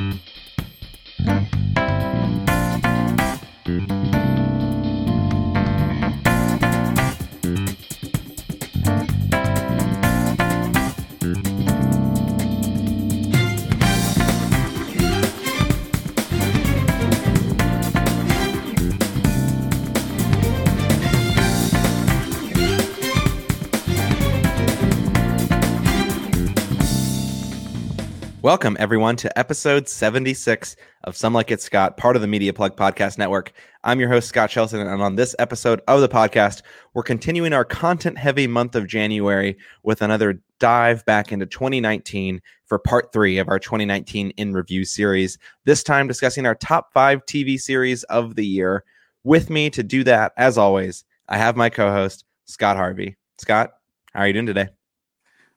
Mm-hmm. 0.00 0.33
Welcome, 28.44 28.76
everyone, 28.78 29.16
to 29.16 29.38
episode 29.38 29.88
76 29.88 30.76
of 31.04 31.16
Some 31.16 31.32
Like 31.32 31.50
It 31.50 31.62
Scott, 31.62 31.96
part 31.96 32.14
of 32.14 32.20
the 32.20 32.28
Media 32.28 32.52
Plug 32.52 32.76
Podcast 32.76 33.16
Network. 33.16 33.54
I'm 33.84 33.98
your 33.98 34.10
host, 34.10 34.28
Scott 34.28 34.50
Shelton, 34.50 34.80
and 34.86 35.00
on 35.00 35.16
this 35.16 35.34
episode 35.38 35.80
of 35.88 36.02
the 36.02 36.10
podcast, 36.10 36.60
we're 36.92 37.04
continuing 37.04 37.54
our 37.54 37.64
content 37.64 38.18
heavy 38.18 38.46
month 38.46 38.74
of 38.74 38.86
January 38.86 39.56
with 39.82 40.02
another 40.02 40.42
dive 40.60 41.02
back 41.06 41.32
into 41.32 41.46
2019 41.46 42.38
for 42.66 42.78
part 42.78 43.14
three 43.14 43.38
of 43.38 43.48
our 43.48 43.58
2019 43.58 44.28
in 44.36 44.52
review 44.52 44.84
series. 44.84 45.38
This 45.64 45.82
time, 45.82 46.06
discussing 46.06 46.44
our 46.44 46.54
top 46.54 46.92
five 46.92 47.24
TV 47.24 47.58
series 47.58 48.02
of 48.04 48.34
the 48.34 48.46
year. 48.46 48.84
With 49.22 49.48
me 49.48 49.70
to 49.70 49.82
do 49.82 50.04
that, 50.04 50.34
as 50.36 50.58
always, 50.58 51.06
I 51.30 51.38
have 51.38 51.56
my 51.56 51.70
co 51.70 51.90
host, 51.90 52.26
Scott 52.44 52.76
Harvey. 52.76 53.16
Scott, 53.38 53.72
how 54.12 54.20
are 54.20 54.26
you 54.26 54.34
doing 54.34 54.44
today? 54.44 54.68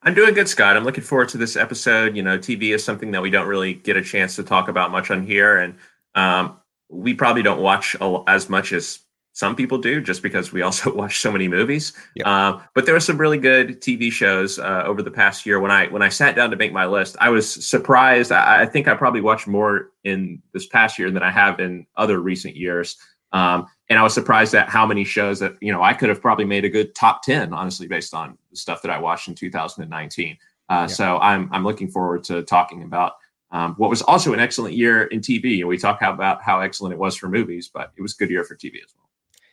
I'm 0.07 0.13
doing 0.13 0.33
good, 0.33 0.47
Scott. 0.47 0.77
I'm 0.77 0.85
looking 0.85 1.03
forward 1.03 1.27
to 1.29 1.37
this 1.37 1.57
episode. 1.57 2.15
You 2.15 2.23
know, 2.23 2.37
TV 2.37 2.73
is 2.73 2.81
something 2.81 3.11
that 3.11 3.21
we 3.21 3.29
don't 3.29 3.45
really 3.45 3.73
get 3.73 3.97
a 3.97 4.01
chance 4.01 4.37
to 4.37 4.43
talk 4.43 4.69
about 4.69 4.89
much 4.89 5.11
on 5.11 5.27
here, 5.27 5.57
and 5.57 5.75
um, 6.15 6.55
we 6.87 7.13
probably 7.13 7.43
don't 7.43 7.59
watch 7.59 7.93
as 8.25 8.49
much 8.49 8.71
as 8.71 8.99
some 9.33 9.53
people 9.53 9.77
do, 9.79 9.99
just 9.99 10.23
because 10.23 10.53
we 10.53 10.61
also 10.63 10.95
watch 10.95 11.19
so 11.19 11.29
many 11.29 11.49
movies. 11.49 11.91
Yep. 12.15 12.25
Uh, 12.25 12.59
but 12.73 12.85
there 12.85 12.93
were 12.93 13.01
some 13.01 13.17
really 13.17 13.37
good 13.37 13.81
TV 13.81 14.09
shows 14.09 14.59
uh, 14.59 14.83
over 14.85 15.03
the 15.03 15.11
past 15.11 15.45
year. 15.45 15.59
When 15.59 15.71
I 15.71 15.87
when 15.87 16.01
I 16.01 16.07
sat 16.07 16.37
down 16.37 16.51
to 16.51 16.55
make 16.55 16.71
my 16.71 16.85
list, 16.85 17.17
I 17.19 17.27
was 17.27 17.67
surprised. 17.67 18.31
I, 18.31 18.61
I, 18.61 18.65
think 18.65 18.87
I 18.87 18.93
probably 18.93 19.19
watched 19.19 19.45
more 19.45 19.91
in 20.05 20.41
this 20.53 20.67
past 20.67 20.97
year 20.97 21.11
than 21.11 21.21
I 21.21 21.31
have 21.31 21.59
in 21.59 21.85
other 21.97 22.21
recent 22.21 22.55
years. 22.55 22.95
Um, 23.37 23.67
and 23.89 23.99
I 23.99 24.03
was 24.03 24.13
surprised 24.13 24.55
at 24.55 24.67
how 24.67 24.85
many 24.85 25.03
shows 25.03 25.39
that 25.39 25.55
you 25.61 25.71
know 25.71 25.81
I 25.81 25.93
could 25.93 26.09
have 26.09 26.21
probably 26.21 26.45
made 26.45 26.65
a 26.65 26.69
good 26.69 26.95
top 26.95 27.21
ten, 27.23 27.53
honestly, 27.53 27.87
based 27.87 28.13
on 28.13 28.37
the 28.51 28.57
stuff 28.57 28.81
that 28.81 28.91
I 28.91 28.99
watched 28.99 29.27
in 29.27 29.35
2019. 29.35 30.37
Uh, 30.69 30.73
yeah. 30.73 30.87
So 30.87 31.17
I'm 31.19 31.49
I'm 31.53 31.63
looking 31.63 31.89
forward 31.89 32.23
to 32.25 32.43
talking 32.43 32.83
about 32.83 33.13
um, 33.51 33.75
what 33.75 33.89
was 33.89 34.01
also 34.01 34.33
an 34.33 34.39
excellent 34.39 34.75
year 34.75 35.03
in 35.03 35.21
TV. 35.21 35.59
And 35.59 35.67
we 35.67 35.77
talk 35.77 36.01
about 36.01 36.41
how 36.41 36.59
excellent 36.59 36.93
it 36.93 36.99
was 36.99 37.15
for 37.15 37.29
movies, 37.29 37.69
but 37.73 37.91
it 37.95 38.01
was 38.01 38.13
a 38.13 38.17
good 38.17 38.29
year 38.29 38.43
for 38.43 38.55
TV 38.55 38.83
as 38.83 38.93
well. 38.97 39.06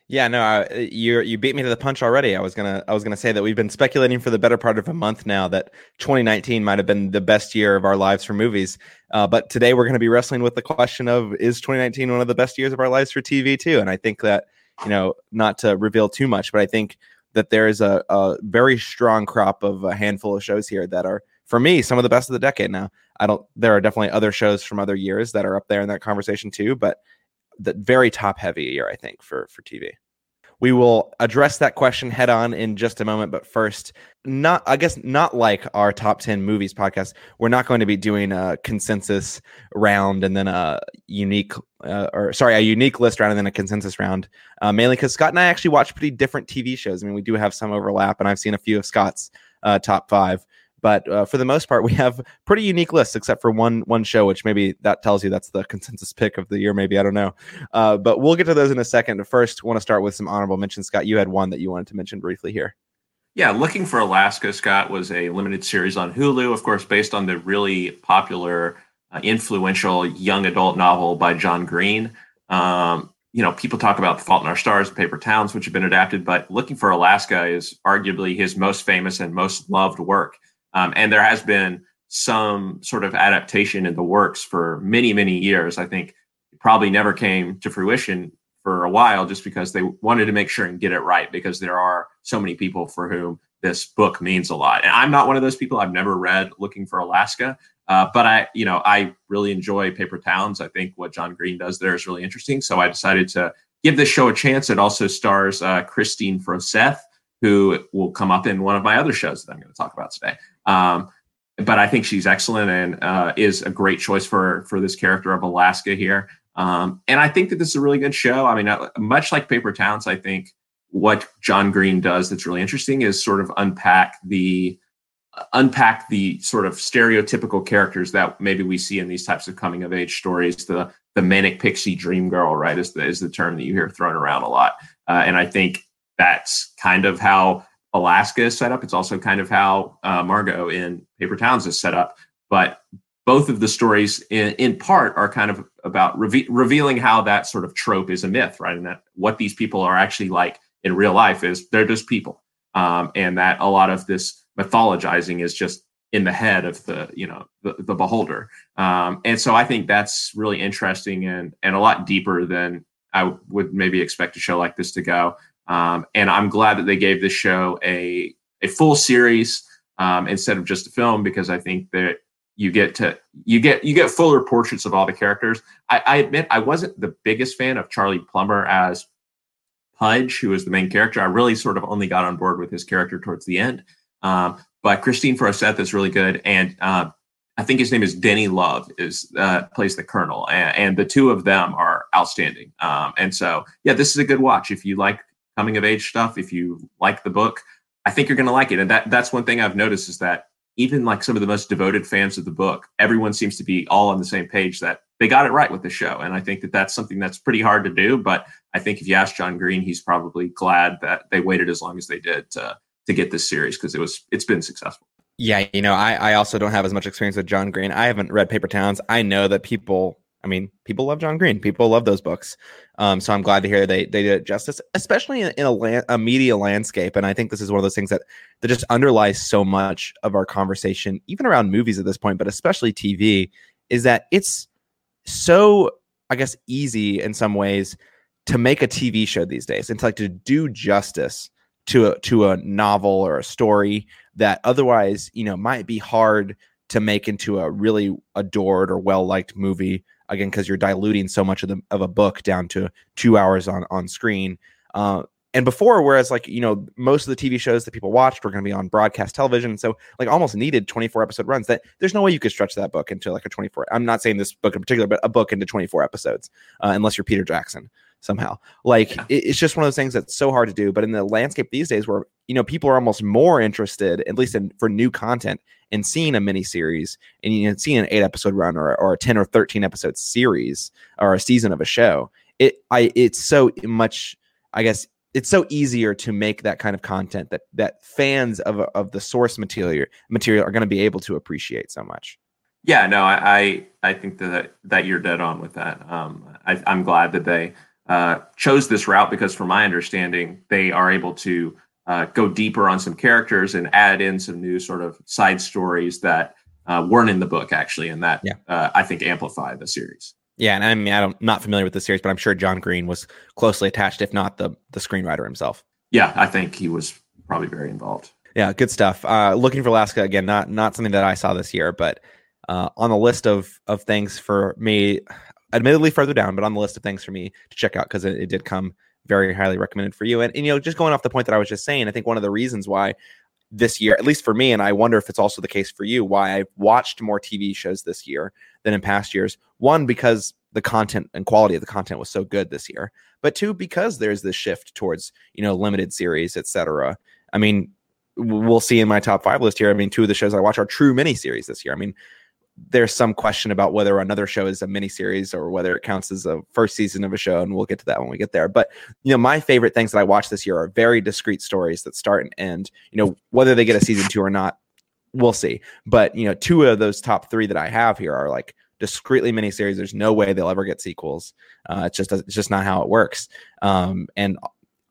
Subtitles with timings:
[0.07, 2.37] Yeah, no, uh, you you beat me to the punch already.
[2.37, 4.79] I was gonna I was gonna say that we've been speculating for the better part
[4.79, 8.23] of a month now that 2019 might have been the best year of our lives
[8.23, 8.77] for movies.
[9.13, 12.21] Uh, but today we're going to be wrestling with the question of is 2019 one
[12.21, 13.79] of the best years of our lives for TV too?
[13.79, 14.45] And I think that
[14.83, 16.99] you know not to reveal too much, but I think
[17.33, 21.07] that there is a, a very strong crop of a handful of shows here that
[21.07, 22.91] are for me some of the best of the decade now.
[23.21, 23.47] I don't.
[23.57, 26.51] There are definitely other shows from other years that are up there in that conversation
[26.51, 26.99] too, but
[27.59, 29.91] the very top heavy year, I think, for for TV.
[30.61, 33.93] We will address that question head on in just a moment, but first,
[34.25, 37.15] not I guess not like our top ten movies podcast.
[37.39, 39.43] We're not going to be doing a consensus
[39.75, 41.53] round and then a unique,
[41.83, 44.29] uh, or sorry, a unique list round and then a consensus round.
[44.63, 47.03] Uh, mainly because Scott and I actually watch pretty different TV shows.
[47.03, 49.31] I mean, we do have some overlap, and I've seen a few of Scott's
[49.65, 50.47] uh, top five.
[50.85, 54.05] But uh, for the most part, we have pretty unique lists, except for one one
[54.05, 56.75] show, which maybe that tells you that's the consensus pick of the year.
[56.75, 57.35] Maybe I don't know,
[57.73, 59.27] uh, but we'll get to those in a second.
[59.27, 60.87] First, want to start with some honorable mentions.
[60.87, 62.77] Scott, you had one that you wanted to mention briefly here.
[63.35, 67.25] Yeah, Looking for Alaska, Scott, was a limited series on Hulu, of course, based on
[67.25, 68.77] the really popular,
[69.11, 72.13] uh, influential young adult novel by John Green.
[72.51, 75.73] Um, you know, people talk about The Fault in Our Stars, Paper Towns, which have
[75.73, 80.37] been adapted, but Looking for Alaska is arguably his most famous and most loved work.
[80.75, 85.39] Um, and there has been some sort of adaptation in the works for many, many
[85.39, 85.79] years.
[85.79, 86.15] I think
[86.53, 90.49] it probably never came to fruition for a while just because they wanted to make
[90.49, 94.21] sure and get it right because there are so many people for whom this book
[94.21, 94.85] means a lot.
[94.85, 95.79] And I'm not one of those people.
[95.79, 97.59] I've never read Looking for Alaska,
[97.89, 100.61] uh, but I, you know, I really enjoy Paper Towns.
[100.61, 102.61] I think what John Green does there is really interesting.
[102.61, 103.53] So I decided to
[103.83, 104.71] give this show a chance.
[104.71, 106.99] It also stars uh, Kristine Froseth,
[107.43, 109.93] who will come up in one of my other shows that I'm going to talk
[109.93, 110.37] about today.
[110.67, 111.09] Um,
[111.59, 115.33] but I think she's excellent and uh, is a great choice for for this character
[115.33, 116.29] of Alaska here.
[116.57, 118.47] Um, and I think that this is a really good show.
[118.47, 120.51] I mean, uh, much like Paper Towns, I think
[120.91, 124.79] what John Green does that's really interesting is sort of unpack the
[125.53, 129.83] unpack the sort of stereotypical characters that maybe we see in these types of coming
[129.83, 130.65] of age stories.
[130.67, 133.89] The the manic pixie dream girl, right, is the is the term that you hear
[133.89, 134.75] thrown around a lot.
[135.09, 135.81] Uh, and I think
[136.19, 138.83] that's kind of how Alaska is set up.
[138.83, 142.19] It's also kind of how uh, Margot in Paper Towns is set up.
[142.51, 142.81] But
[143.25, 147.47] both of the stories, in, in part, are kind of about reve- revealing how that
[147.47, 148.77] sort of trope is a myth, right?
[148.77, 152.43] And that what these people are actually like in real life is they're just people,
[152.75, 157.11] um, and that a lot of this mythologizing is just in the head of the
[157.15, 158.51] you know the, the beholder.
[158.77, 162.85] Um, and so I think that's really interesting and and a lot deeper than
[163.15, 165.37] I would maybe expect a show like this to go.
[165.67, 169.63] Um, and I'm glad that they gave this show a a full series
[169.99, 172.19] um, instead of just a film because I think that
[172.57, 175.63] you get to you get you get fuller portraits of all the characters.
[175.91, 179.07] I, I admit I wasn't the biggest fan of Charlie Plummer as
[179.99, 181.21] Pudge, who was the main character.
[181.21, 183.85] I really sort of only got on board with his character towards the end.
[184.23, 187.11] Um, but Kristine Froseth is really good, and uh,
[187.57, 191.05] I think his name is Denny Love is uh, plays the Colonel, and, and, the
[191.05, 192.73] two of them are outstanding.
[192.81, 195.21] Um, and so, yeah, this is a good watch if you like
[195.57, 197.61] coming of age stuff, if you like the book,
[198.05, 198.79] I think you're going to like it.
[198.79, 200.47] And that that's one thing I've noticed is that
[200.77, 203.87] even like some of the most devoted fans of the book, everyone seems to be
[203.89, 206.19] all on the same page that they got it right with the show.
[206.19, 208.19] And I think that that's something that's pretty hard to do.
[208.19, 211.81] But I think if you ask John Green, he's probably glad that they waited as
[211.81, 212.77] long as they did to
[213.07, 215.07] to get this series because it was it's been successful.
[215.37, 217.91] Yeah, you know, I, I also don't have as much experience with John Green.
[217.91, 219.01] I haven't read Paper Towns.
[219.09, 221.59] I know that people I mean, people love John Green.
[221.59, 222.59] People love those books.
[222.99, 226.05] Um, so I'm glad to hear they they did justice, especially in, in a, land,
[226.11, 227.17] a media landscape.
[227.17, 228.23] And I think this is one of those things that
[228.61, 232.47] that just underlies so much of our conversation, even around movies at this point, but
[232.47, 233.51] especially TV,
[233.89, 234.69] is that it's
[235.25, 235.91] so
[236.29, 237.97] I guess easy in some ways
[238.47, 241.49] to make a TV show these days and to like to do justice
[241.87, 244.07] to a to a novel or a story
[244.37, 246.55] that otherwise you know might be hard
[246.91, 251.45] to make into a really adored or well liked movie again because you're diluting so
[251.45, 254.59] much of the of a book down to two hours on on screen.
[254.95, 255.25] Uh,
[255.55, 258.51] and before, whereas like you know most of the TV shows that people watched were
[258.51, 261.69] going to be on broadcast television, so like almost needed 24 episode runs.
[261.69, 263.87] That there's no way you could stretch that book into like a 24.
[263.93, 267.17] I'm not saying this book in particular, but a book into 24 episodes, uh, unless
[267.17, 267.89] you're Peter Jackson
[268.21, 268.59] somehow.
[268.85, 269.25] Like yeah.
[269.29, 270.93] it, it's just one of those things that's so hard to do.
[270.93, 274.37] But in the landscape these days, where you know people are almost more interested, at
[274.37, 275.61] least in for new content,
[275.93, 279.13] in seeing a mini series and you know, seeing an eight episode run or, or
[279.13, 280.91] a 10 or 13 episode series
[281.21, 282.31] or a season of a show.
[282.59, 284.37] It I it's so much.
[284.77, 288.81] I guess it's so easier to make that kind of content that that fans of
[288.81, 292.39] of the source material material are going to be able to appreciate so much.
[292.85, 296.01] Yeah, no, I I, I think that that you're dead on with that.
[296.11, 297.75] Um, I, I'm glad that they
[298.09, 301.77] uh, chose this route because, from my understanding, they are able to
[302.07, 306.21] uh, go deeper on some characters and add in some new sort of side stories
[306.21, 306.55] that
[306.87, 308.55] uh, weren't in the book actually, and that yeah.
[308.69, 310.35] Uh, I think amplify the series.
[310.57, 313.07] Yeah, and I mean I'm not familiar with the series, but I'm sure John Green
[313.07, 315.85] was closely attached, if not the the screenwriter himself.
[316.11, 317.19] Yeah, I think he was
[317.49, 318.31] probably very involved.
[318.55, 319.25] Yeah, good stuff.
[319.25, 322.21] Uh, looking for Alaska again, not not something that I saw this year, but
[322.69, 325.21] uh, on the list of of things for me,
[325.73, 328.25] admittedly further down, but on the list of things for me to check out because
[328.25, 328.95] it, it, did come
[329.27, 330.41] very highly recommended for you.
[330.41, 332.11] And, and, you know, just going off the point that I was just saying, I
[332.11, 333.15] think one of the reasons why
[333.71, 336.05] this year, at least for me, and I wonder if it's also the case for
[336.05, 338.53] you, why I've watched more TV shows this year
[338.85, 339.59] than in past years.
[339.79, 343.11] One, because the content and quality of the content was so good this year,
[343.43, 347.19] but two, because there's this shift towards you know limited series, etc.
[347.53, 347.91] I mean,
[348.37, 349.91] we'll see in my top five list here.
[349.91, 351.95] I mean, two of the shows I watch are true miniseries this year.
[351.95, 352.15] I mean,
[352.91, 356.45] there's some question about whether another show is a miniseries or whether it counts as
[356.45, 358.69] a first season of a show, and we'll get to that when we get there.
[358.69, 358.91] But
[359.23, 362.17] you know, my favorite things that I watch this year are very discrete stories that
[362.17, 362.91] start and end.
[363.13, 364.79] You know, whether they get a season two or not,
[365.35, 365.81] we'll see.
[366.07, 369.53] But you know, two of those top three that I have here are like discreetly
[369.53, 369.97] miniseries.
[369.97, 371.53] There's no way they'll ever get sequels.
[371.89, 373.49] Uh, it's just it's just not how it works.
[373.83, 374.59] Um, and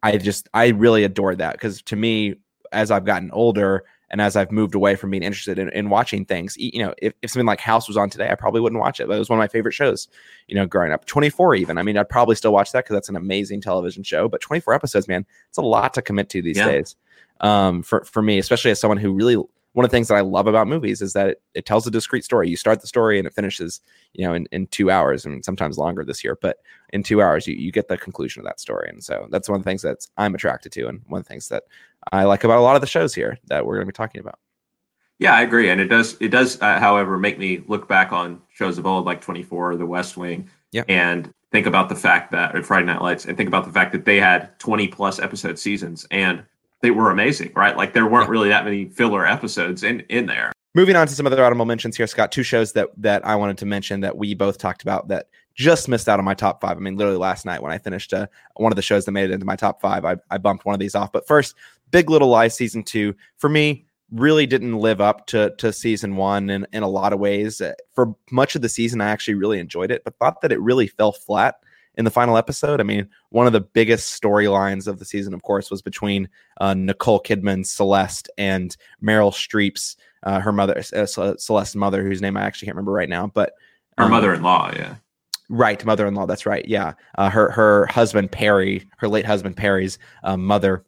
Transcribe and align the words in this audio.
I 0.02 0.18
just 0.18 0.50
I 0.54 0.70
really 0.70 1.04
adore 1.04 1.36
that 1.36 1.54
because 1.54 1.81
to 1.84 1.96
me, 1.96 2.36
as 2.72 2.92
I've 2.92 3.06
gotten 3.06 3.31
older, 3.31 3.84
and 4.14 4.22
as 4.22 4.36
I've 4.36 4.52
moved 4.52 4.75
away 4.75 4.96
from 4.96 5.10
being 5.10 5.24
interested 5.24 5.58
in, 5.58 5.70
in 5.70 5.90
watching 5.90 6.24
things, 6.24 6.56
you 6.56 6.84
know, 6.84 6.94
if, 7.02 7.14
if 7.24 7.31
something 7.31 7.48
like 7.48 7.60
House 7.60 7.88
was 7.88 7.98
on 7.98 8.12
today, 8.12 8.30
I 8.30 8.36
probably 8.36 8.62
wouldn't 8.62 8.80
watch 8.80 9.00
it. 9.00 9.08
But 9.08 9.16
it 9.16 9.20
was 9.20 9.28
one 9.28 9.40
of 9.40 9.42
my 9.42 9.48
favorite 9.48 9.74
shows, 9.74 10.08
you 10.48 10.56
know, 10.56 10.68
growing 10.68 10.92
up. 10.92 11.06
24 11.06 11.56
even. 11.56 11.80
I 11.80 11.84
mean, 11.84 11.98
I'd 11.98 12.10
probably 12.10 12.36
still 12.36 12.54
watch 12.54 12.72
that 12.74 12.84
because 12.84 12.94
that's 12.94 13.10
an 13.10 13.16
amazing 13.16 13.62
television 13.62 14.04
show. 14.04 14.30
But 14.30 14.42
24 14.42 14.75
episodes, 14.75 15.08
man, 15.08 15.25
it's 15.50 15.58
a 15.58 15.64
lot 15.64 15.96
to 15.96 16.04
commit 16.04 16.30
to 16.30 16.44
these 16.44 16.58
yeah. 16.58 16.68
days. 16.68 16.96
Um, 17.42 17.81
for 17.81 18.06
for 18.06 18.22
me, 18.22 18.38
especially 18.38 18.70
as 18.70 18.80
someone 18.80 19.00
who 19.00 19.14
really 19.14 19.44
one 19.74 19.84
of 19.84 19.92
the 19.92 19.96
things 19.96 20.08
that 20.08 20.16
I 20.16 20.22
love 20.22 20.48
about 20.48 20.68
movies 20.68 21.02
is 21.02 21.14
that 21.14 21.30
it, 21.30 21.42
it, 21.56 21.66
tells 21.66 21.86
a 21.86 21.92
discrete 21.92 22.24
story. 22.24 22.50
You 22.50 22.56
start 22.56 22.81
the 22.81 22.88
story 22.88 23.18
and 23.18 23.28
it 23.28 23.34
finishes, 23.34 23.81
you 24.14 24.25
know, 24.25 24.34
in, 24.34 24.48
in 24.52 24.68
two 24.68 24.90
hours 24.90 25.25
and 25.25 25.44
sometimes 25.44 25.78
longer 25.78 26.06
this 26.06 26.24
year, 26.24 26.38
but 26.42 26.58
in 26.92 27.04
two 27.04 27.22
hours 27.22 27.48
you, 27.48 27.56
you 27.56 27.72
get 27.72 27.88
the 27.88 27.98
conclusion 27.98 28.40
of 28.40 28.46
that 28.46 28.60
story. 28.60 28.88
And 28.90 29.04
so 29.04 29.28
that's 29.31 29.50
one 29.50 29.60
of 29.60 29.64
the 29.64 29.70
things 29.70 29.81
that 29.81 30.08
I'm 30.18 30.36
attracted 30.36 30.72
to 30.74 30.88
and 30.88 31.02
one 31.08 31.20
of 31.20 31.25
the 31.25 31.30
things 31.30 31.50
that 31.50 31.64
I 32.12 32.24
like 32.24 32.44
about 32.44 32.60
a 32.60 32.62
lot 32.62 32.75
of 32.75 32.81
the 32.81 32.88
shows 32.88 33.14
here 33.14 33.40
that 33.48 33.66
we're 33.66 33.75
going 33.75 33.88
to 33.88 33.92
be 33.92 33.96
talking 33.96 34.22
about. 34.22 34.40
Yeah, 35.20 35.36
I 35.36 35.42
agree, 35.42 35.70
and 35.70 35.80
it 35.80 35.88
does. 35.88 36.18
It 36.20 36.30
does, 36.30 36.60
uh, 36.62 36.80
however, 36.80 37.18
make 37.18 37.38
me 37.38 37.64
look 37.68 37.88
back 37.88 38.12
on 38.12 38.42
shows 38.52 38.78
of 38.78 38.86
old 38.86 39.06
like 39.06 39.22
Twenty 39.22 39.44
Four, 39.44 39.72
or 39.72 39.78
The 39.78 39.86
West 39.86 40.18
Wing, 40.18 40.50
and 40.89 41.32
think 41.51 41.68
about 41.68 41.88
the 41.88 41.96
fact 41.96 42.32
that 42.32 42.56
or 42.56 42.63
Friday 42.63 42.88
Night 42.88 43.01
Lights, 43.01 43.25
and 43.25 43.38
think 43.38 43.48
about 43.48 43.63
the 43.63 43.72
fact 43.72 43.94
that 43.94 44.06
they 44.06 44.20
had 44.20 44.58
twenty 44.60 44.88
plus 44.88 45.20
episode 45.20 45.60
seasons, 45.60 46.06
and 46.10 46.44
they 46.84 46.92
were 46.92 47.10
amazing, 47.10 47.52
right? 47.56 47.75
Like 47.75 47.94
there 47.94 48.06
weren't 48.06 48.30
really 48.30 48.50
that 48.50 48.66
many 48.66 48.86
filler 48.86 49.25
episodes 49.25 49.84
in 49.84 50.02
in 50.10 50.28
there. 50.28 50.52
Moving 50.75 50.96
on 50.96 51.08
to 51.08 51.16
some 51.16 51.25
other 51.25 51.44
audible 51.44 51.66
mentions 51.66 51.96
here, 51.98 52.06
Scott. 52.06 52.32
Two 52.32 52.44
shows 52.44 52.74
that 52.74 52.90
that 52.98 53.25
I 53.25 53.36
wanted 53.36 53.58
to 53.60 53.66
mention 53.66 54.02
that 54.02 54.18
we 54.18 54.36
both 54.36 54.58
talked 54.60 54.84
about 54.84 55.08
that 55.08 55.28
just 55.56 55.88
missed 55.88 56.10
out 56.10 56.20
on 56.20 56.25
my 56.25 56.34
top 56.34 56.62
five. 56.62 56.78
I 56.78 56.80
mean, 56.82 56.98
literally 56.98 57.18
last 57.18 57.46
night 57.46 57.62
when 57.62 57.72
I 57.72 57.78
finished 57.78 58.13
uh, 58.13 58.28
one 58.58 58.72
of 58.72 58.75
the 58.75 58.82
shows 58.82 59.06
that 59.06 59.12
made 59.12 59.30
it 59.30 59.34
into 59.34 59.46
my 59.46 59.56
top 59.56 59.82
five, 59.82 60.04
I, 60.04 60.18
I 60.30 60.38
bumped 60.38 60.66
one 60.66 60.74
of 60.74 60.80
these 60.80 60.96
off. 60.96 61.12
But 61.12 61.25
first, 61.25 61.56
Big 61.92 62.10
Little 62.10 62.28
Lies 62.28 62.56
season 62.56 62.84
two 62.84 63.16
for 63.38 63.50
me 63.50 63.86
really 64.12 64.46
didn't 64.46 64.78
live 64.78 65.00
up 65.00 65.25
to 65.28 65.54
to 65.60 65.72
season 65.72 66.18
one 66.18 66.50
in, 66.50 66.68
in 66.74 66.84
a 66.84 66.88
lot 66.88 67.13
of 67.13 67.20
ways. 67.20 67.62
Uh, 67.62 67.74
for 67.94 68.13
much 68.30 68.56
of 68.56 68.62
the 68.62 68.70
season, 68.70 69.00
I 69.00 69.10
actually 69.10 69.36
really 69.36 69.60
enjoyed 69.60 69.90
it, 69.90 70.04
but 70.04 70.18
thought 70.18 70.42
that 70.42 70.52
it 70.52 70.60
really 70.60 70.88
fell 70.88 71.13
flat 71.13 71.56
in 71.96 72.06
the 72.06 72.12
final 72.12 72.38
episode. 72.38 72.80
I 72.80 72.84
mean, 72.84 73.08
one 73.30 73.48
of 73.48 73.54
the 73.54 73.62
biggest 73.62 74.22
storylines 74.22 74.88
of 74.88 75.00
the 75.00 75.06
season, 75.06 75.34
of 75.34 75.44
course, 75.44 75.70
was 75.70 75.82
between 75.82 76.30
uh, 76.60 76.74
Nicole 76.74 77.22
Kidman, 77.22 77.66
Celeste, 77.66 78.30
and 78.38 78.76
Meryl 79.02 79.32
Streep's 79.32 79.98
uh, 80.24 80.40
her 80.40 80.52
mother, 80.52 80.82
uh, 80.96 81.06
Celeste's 81.06 81.76
mother, 81.76 82.04
whose 82.04 82.22
name 82.22 82.38
I 82.38 82.44
actually 82.44 82.68
can't 82.68 82.76
remember 82.76 82.94
right 82.94 83.10
now, 83.10 83.28
but 83.28 83.54
her 83.98 84.06
um, 84.06 84.12
mother-in-law, 84.12 84.72
yeah. 84.76 84.96
Right, 85.50 85.84
mother-in-law. 85.84 86.26
That's 86.26 86.46
right. 86.46 86.66
Yeah, 86.68 86.94
uh, 87.18 87.30
her 87.30 87.52
her 87.52 87.86
husband 87.88 88.32
Perry, 88.32 88.88
her 88.98 89.08
late 89.08 89.26
husband 89.26 89.58
Perry's 89.58 90.00
um, 90.24 90.44
mother, 90.44 90.86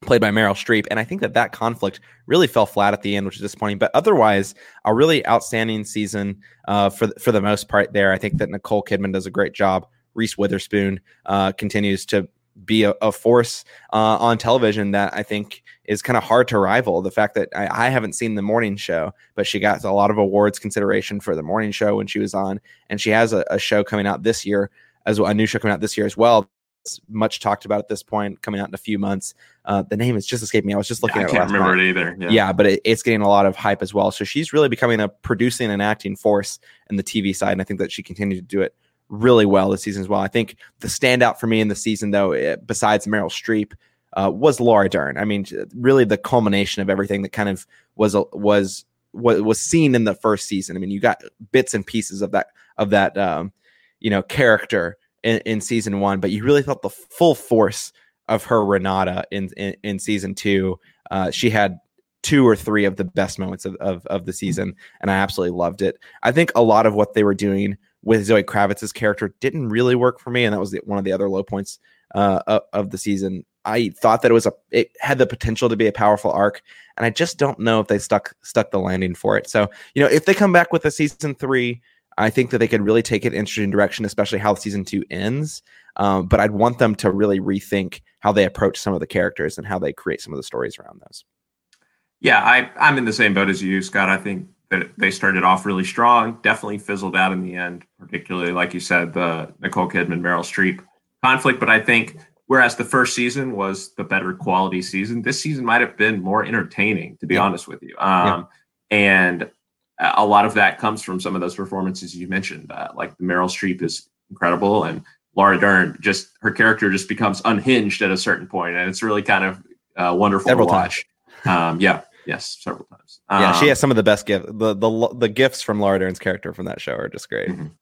played 0.00 0.20
by 0.20 0.30
Meryl 0.30 0.54
Streep. 0.54 0.86
And 0.90 0.98
I 0.98 1.04
think 1.04 1.20
that 1.20 1.34
that 1.34 1.52
conflict 1.52 2.00
really 2.26 2.46
fell 2.46 2.66
flat 2.66 2.94
at 2.94 3.02
the 3.02 3.14
end, 3.14 3.26
which 3.26 3.36
is 3.36 3.42
disappointing. 3.42 3.78
But 3.78 3.90
otherwise, 3.94 4.54
a 4.84 4.94
really 4.94 5.24
outstanding 5.26 5.84
season 5.84 6.40
uh, 6.66 6.90
for 6.90 7.08
for 7.20 7.30
the 7.30 7.42
most 7.42 7.68
part. 7.68 7.92
There, 7.92 8.12
I 8.12 8.18
think 8.18 8.38
that 8.38 8.50
Nicole 8.50 8.82
Kidman 8.82 9.12
does 9.12 9.26
a 9.26 9.30
great 9.30 9.52
job. 9.52 9.86
Reese 10.14 10.38
Witherspoon 10.38 11.00
uh, 11.26 11.52
continues 11.52 12.06
to 12.06 12.28
be 12.64 12.84
a, 12.84 12.94
a 13.02 13.10
force 13.10 13.64
uh, 13.92 13.96
on 13.96 14.38
television 14.38 14.92
that 14.92 15.12
I 15.14 15.22
think 15.22 15.62
is 15.86 16.02
kind 16.02 16.16
of 16.16 16.22
hard 16.22 16.48
to 16.48 16.58
rival. 16.58 17.02
The 17.02 17.10
fact 17.10 17.34
that 17.34 17.48
I, 17.54 17.86
I, 17.86 17.88
haven't 17.90 18.14
seen 18.14 18.36
the 18.36 18.42
morning 18.42 18.76
show, 18.76 19.12
but 19.34 19.46
she 19.46 19.58
got 19.58 19.82
a 19.82 19.90
lot 19.90 20.10
of 20.10 20.18
awards 20.18 20.58
consideration 20.58 21.18
for 21.18 21.34
the 21.34 21.42
morning 21.42 21.72
show 21.72 21.96
when 21.96 22.06
she 22.06 22.20
was 22.20 22.32
on, 22.32 22.60
and 22.88 23.00
she 23.00 23.10
has 23.10 23.32
a, 23.32 23.44
a 23.50 23.58
show 23.58 23.82
coming 23.82 24.06
out 24.06 24.22
this 24.22 24.46
year 24.46 24.70
as 25.04 25.20
well, 25.20 25.30
a 25.30 25.34
new 25.34 25.46
show 25.46 25.58
coming 25.58 25.74
out 25.74 25.80
this 25.80 25.96
year 25.96 26.06
as 26.06 26.16
well 26.16 26.48
It's 26.82 27.00
much 27.08 27.40
talked 27.40 27.64
about 27.64 27.80
at 27.80 27.88
this 27.88 28.02
point, 28.02 28.40
coming 28.40 28.60
out 28.60 28.68
in 28.68 28.74
a 28.74 28.78
few 28.78 28.98
months. 28.98 29.34
Uh, 29.64 29.82
the 29.82 29.96
name 29.96 30.16
is 30.16 30.24
just 30.24 30.42
escaping 30.42 30.68
me. 30.68 30.74
I 30.74 30.76
was 30.76 30.88
just 30.88 31.02
looking 31.02 31.16
Yeah, 31.22 31.22
I 31.22 31.24
at 31.24 31.30
it 31.30 31.36
can't 31.36 31.50
remember 31.50 31.76
night. 31.76 31.84
it 31.84 31.88
either. 31.88 32.16
Yeah. 32.20 32.30
Yeah, 32.30 32.52
but 32.52 32.66
it, 32.66 32.80
it's 32.84 33.02
getting 33.02 33.22
a 33.22 33.28
lot 33.28 33.46
of 33.46 33.56
hype 33.56 33.82
as 33.82 33.92
well. 33.92 34.10
So 34.10 34.24
she's 34.24 34.52
really 34.52 34.68
becoming 34.68 35.00
a 35.00 35.08
producing 35.08 35.70
and 35.70 35.82
acting 35.82 36.14
force 36.14 36.58
in 36.88 36.96
the 36.96 37.02
TV 37.02 37.34
side, 37.34 37.52
and 37.52 37.60
I 37.60 37.64
think 37.64 37.80
that 37.80 37.90
she 37.90 38.02
continued 38.02 38.36
to 38.36 38.42
do 38.42 38.62
it 38.62 38.74
really 39.08 39.46
well 39.46 39.70
this 39.70 39.82
season 39.82 40.02
as 40.02 40.08
well. 40.08 40.20
I 40.20 40.28
think 40.28 40.56
the 40.80 40.88
standout 40.88 41.38
for 41.38 41.46
me 41.46 41.60
in 41.60 41.68
the 41.68 41.74
season, 41.74 42.10
though, 42.10 42.32
eh, 42.32 42.56
besides 42.56 43.06
Meryl 43.06 43.30
Streep, 43.30 43.72
uh, 44.16 44.30
was 44.30 44.60
Laura 44.60 44.88
Dern. 44.88 45.18
I 45.18 45.24
mean, 45.24 45.44
really 45.74 46.04
the 46.04 46.16
culmination 46.16 46.82
of 46.82 46.90
everything 46.90 47.22
that 47.22 47.32
kind 47.32 47.48
of 47.48 47.66
was 47.96 48.16
was 48.32 48.84
what 49.12 49.42
was 49.42 49.60
seen 49.60 49.94
in 49.94 50.04
the 50.04 50.14
first 50.14 50.46
season. 50.46 50.76
I 50.76 50.80
mean, 50.80 50.90
you 50.90 51.00
got 51.00 51.22
bits 51.52 51.74
and 51.74 51.86
pieces 51.86 52.22
of 52.22 52.30
that 52.32 52.48
of 52.78 52.90
that 52.90 53.16
um, 53.18 53.52
you 54.00 54.10
know 54.10 54.22
character 54.22 54.96
in, 55.22 55.38
in 55.40 55.60
season 55.60 56.00
one, 56.00 56.20
but 56.20 56.30
you 56.30 56.44
really 56.44 56.62
felt 56.62 56.82
the 56.82 56.90
full 56.90 57.34
force 57.34 57.92
of 58.28 58.44
her 58.44 58.64
Renata 58.64 59.24
in 59.30 59.50
in, 59.56 59.76
in 59.82 59.98
season 59.98 60.34
two. 60.34 60.78
Uh, 61.10 61.30
she 61.30 61.50
had 61.50 61.78
two 62.22 62.46
or 62.46 62.56
three 62.56 62.86
of 62.86 62.96
the 62.96 63.04
best 63.04 63.38
moments 63.38 63.64
of, 63.64 63.74
of 63.76 64.06
of 64.06 64.26
the 64.26 64.32
season, 64.32 64.74
and 65.00 65.10
I 65.10 65.14
absolutely 65.14 65.56
loved 65.56 65.82
it. 65.82 65.98
I 66.22 66.32
think 66.32 66.52
a 66.54 66.62
lot 66.62 66.86
of 66.86 66.94
what 66.94 67.14
they 67.14 67.24
were 67.24 67.34
doing 67.34 67.76
with 68.04 68.24
Zoe 68.24 68.42
Kravitz's 68.42 68.92
character 68.92 69.34
didn't 69.40 69.68
really 69.68 69.94
work 69.94 70.20
for 70.20 70.30
me, 70.30 70.44
and 70.44 70.52
that 70.52 70.60
was 70.60 70.70
the, 70.70 70.80
one 70.84 70.98
of 70.98 71.04
the 71.04 71.12
other 71.12 71.28
low 71.28 71.42
points 71.42 71.78
uh, 72.14 72.60
of, 72.72 72.90
the 72.90 72.98
season. 72.98 73.44
I 73.64 73.88
thought 73.88 74.22
that 74.22 74.30
it 74.30 74.34
was 74.34 74.46
a 74.46 74.52
it 74.70 74.90
had 75.00 75.18
the 75.18 75.26
potential 75.26 75.68
to 75.68 75.76
be 75.76 75.86
a 75.86 75.92
powerful 75.92 76.30
arc, 76.30 76.62
and 76.96 77.06
I 77.06 77.10
just 77.10 77.38
don't 77.38 77.58
know 77.58 77.80
if 77.80 77.88
they 77.88 77.98
stuck 77.98 78.34
stuck 78.42 78.70
the 78.70 78.78
landing 78.78 79.14
for 79.14 79.36
it. 79.36 79.48
So 79.48 79.70
you 79.94 80.02
know, 80.02 80.08
if 80.08 80.26
they 80.26 80.34
come 80.34 80.52
back 80.52 80.72
with 80.72 80.84
a 80.84 80.90
season 80.90 81.34
three, 81.34 81.80
I 82.18 82.30
think 82.30 82.50
that 82.50 82.58
they 82.58 82.68
could 82.68 82.82
really 82.82 83.02
take 83.02 83.24
it 83.24 83.34
interesting 83.34 83.70
direction, 83.70 84.04
especially 84.04 84.38
how 84.38 84.54
season 84.54 84.84
two 84.84 85.02
ends. 85.10 85.62
Um, 85.96 86.26
but 86.26 86.40
I'd 86.40 86.50
want 86.50 86.78
them 86.78 86.94
to 86.96 87.10
really 87.10 87.40
rethink 87.40 88.00
how 88.20 88.32
they 88.32 88.44
approach 88.44 88.78
some 88.78 88.94
of 88.94 89.00
the 89.00 89.06
characters 89.06 89.58
and 89.58 89.66
how 89.66 89.78
they 89.78 89.92
create 89.92 90.20
some 90.20 90.32
of 90.32 90.36
the 90.36 90.42
stories 90.42 90.78
around 90.78 91.00
those. 91.00 91.24
Yeah, 92.20 92.42
I, 92.42 92.70
I'm 92.78 92.98
in 92.98 93.04
the 93.04 93.12
same 93.12 93.34
boat 93.34 93.48
as 93.48 93.62
you, 93.62 93.82
Scott. 93.82 94.08
I 94.08 94.16
think 94.16 94.48
that 94.70 94.88
they 94.96 95.10
started 95.10 95.44
off 95.44 95.66
really 95.66 95.84
strong, 95.84 96.38
definitely 96.42 96.78
fizzled 96.78 97.16
out 97.16 97.32
in 97.32 97.42
the 97.42 97.54
end, 97.54 97.84
particularly, 97.98 98.52
like 98.52 98.74
you 98.74 98.80
said, 98.80 99.12
the 99.12 99.52
Nicole 99.60 99.88
Kidman, 99.88 100.20
Meryl 100.20 100.40
Streep 100.40 100.84
conflict. 101.22 101.60
But 101.60 101.70
I 101.70 101.80
think 101.80 102.18
whereas 102.46 102.76
the 102.76 102.84
first 102.84 103.14
season 103.14 103.52
was 103.52 103.94
the 103.94 104.04
better 104.04 104.32
quality 104.34 104.82
season, 104.82 105.22
this 105.22 105.40
season 105.40 105.64
might 105.64 105.80
have 105.80 105.96
been 105.96 106.22
more 106.22 106.44
entertaining, 106.44 107.16
to 107.18 107.26
be 107.26 107.34
Yeah. 107.34 107.42
honest 107.42 107.68
with 107.68 107.82
you. 107.82 107.94
Um, 107.98 108.48
And 108.90 109.50
a 109.98 110.24
lot 110.24 110.44
of 110.44 110.54
that 110.54 110.78
comes 110.78 111.02
from 111.02 111.18
some 111.20 111.34
of 111.34 111.40
those 111.40 111.54
performances 111.54 112.14
you 112.14 112.28
mentioned. 112.28 112.70
Uh, 112.70 112.88
like 112.94 113.16
Meryl 113.18 113.48
Streep 113.48 113.82
is 113.82 114.08
incredible, 114.30 114.84
and 114.84 115.02
Laura 115.34 115.58
Dern 115.58 115.96
just 116.00 116.28
her 116.42 116.50
character 116.50 116.90
just 116.90 117.08
becomes 117.08 117.40
unhinged 117.44 118.02
at 118.02 118.10
a 118.10 118.16
certain 118.16 118.46
point, 118.46 118.76
and 118.76 118.88
it's 118.88 119.02
really 119.02 119.22
kind 119.22 119.44
of 119.44 119.62
uh, 119.96 120.14
wonderful 120.14 120.48
Several 120.48 120.68
to 120.68 120.72
watch. 120.72 121.06
Um, 121.46 121.80
yeah, 121.80 122.02
yes, 122.26 122.56
several 122.60 122.84
times. 122.86 123.20
yeah, 123.30 123.52
she 123.52 123.66
Um, 123.66 123.68
has 123.68 123.80
some 123.80 123.90
of 123.90 123.96
the 123.96 124.02
best 124.02 124.26
gifts. 124.26 124.46
The 124.52 124.74
the 124.74 125.08
the 125.18 125.28
gifts 125.28 125.62
from 125.62 125.80
Laura 125.80 125.98
Dern's 125.98 126.18
character 126.18 126.52
from 126.52 126.66
that 126.66 126.80
show 126.80 126.92
are 126.94 127.08
just 127.08 127.28
great. 127.28 127.48
Mhm. 127.48 127.72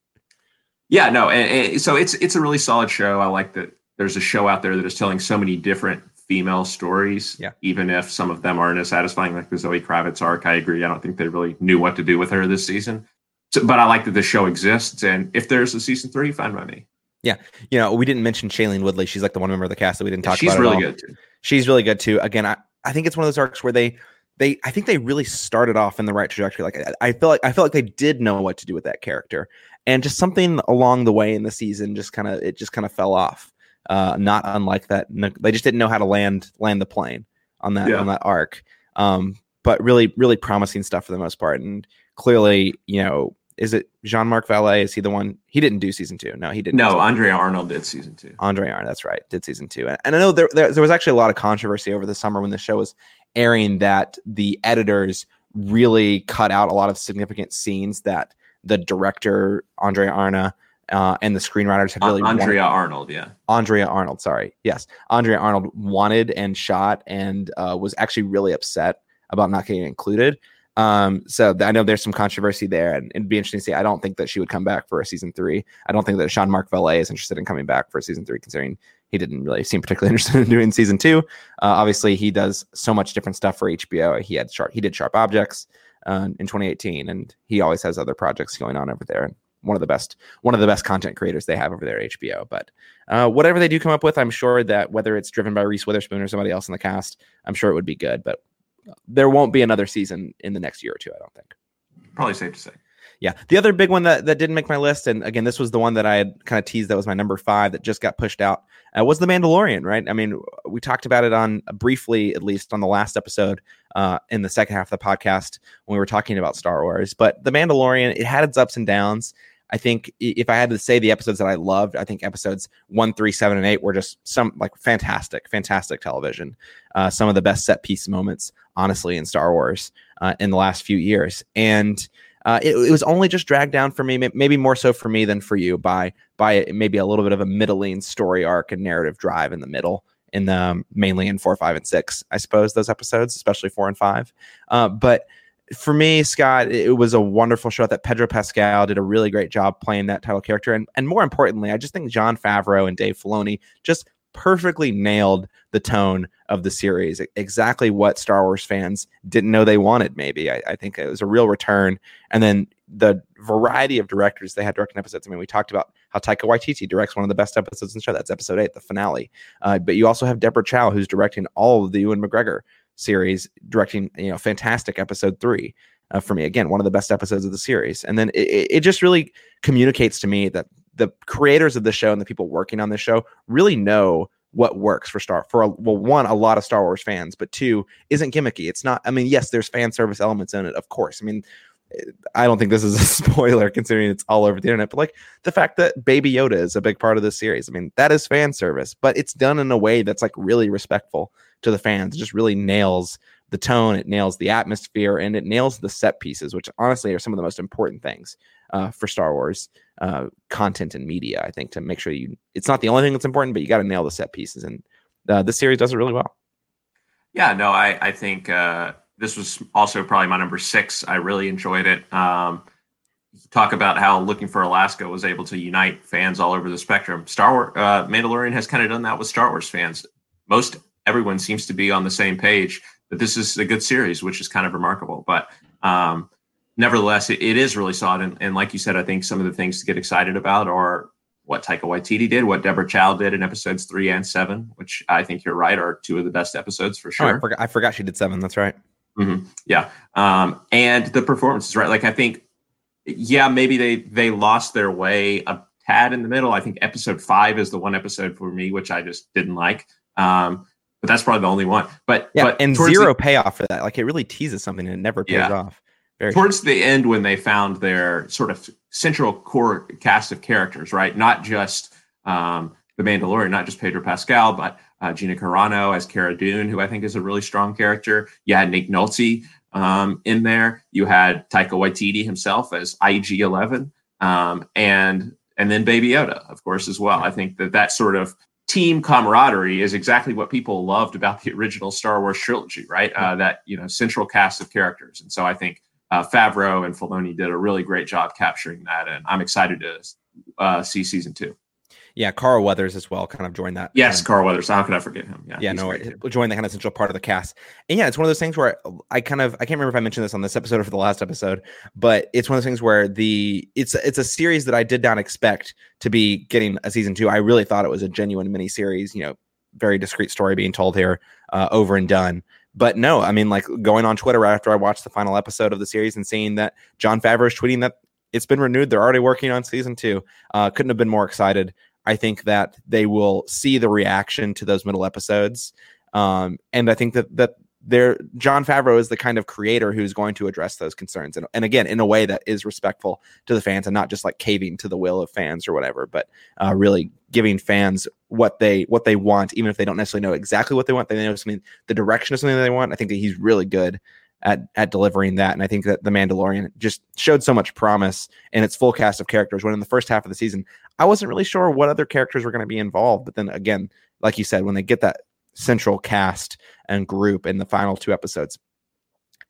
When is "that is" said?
4.76-4.94, 197.96-198.26, 342.26-342.64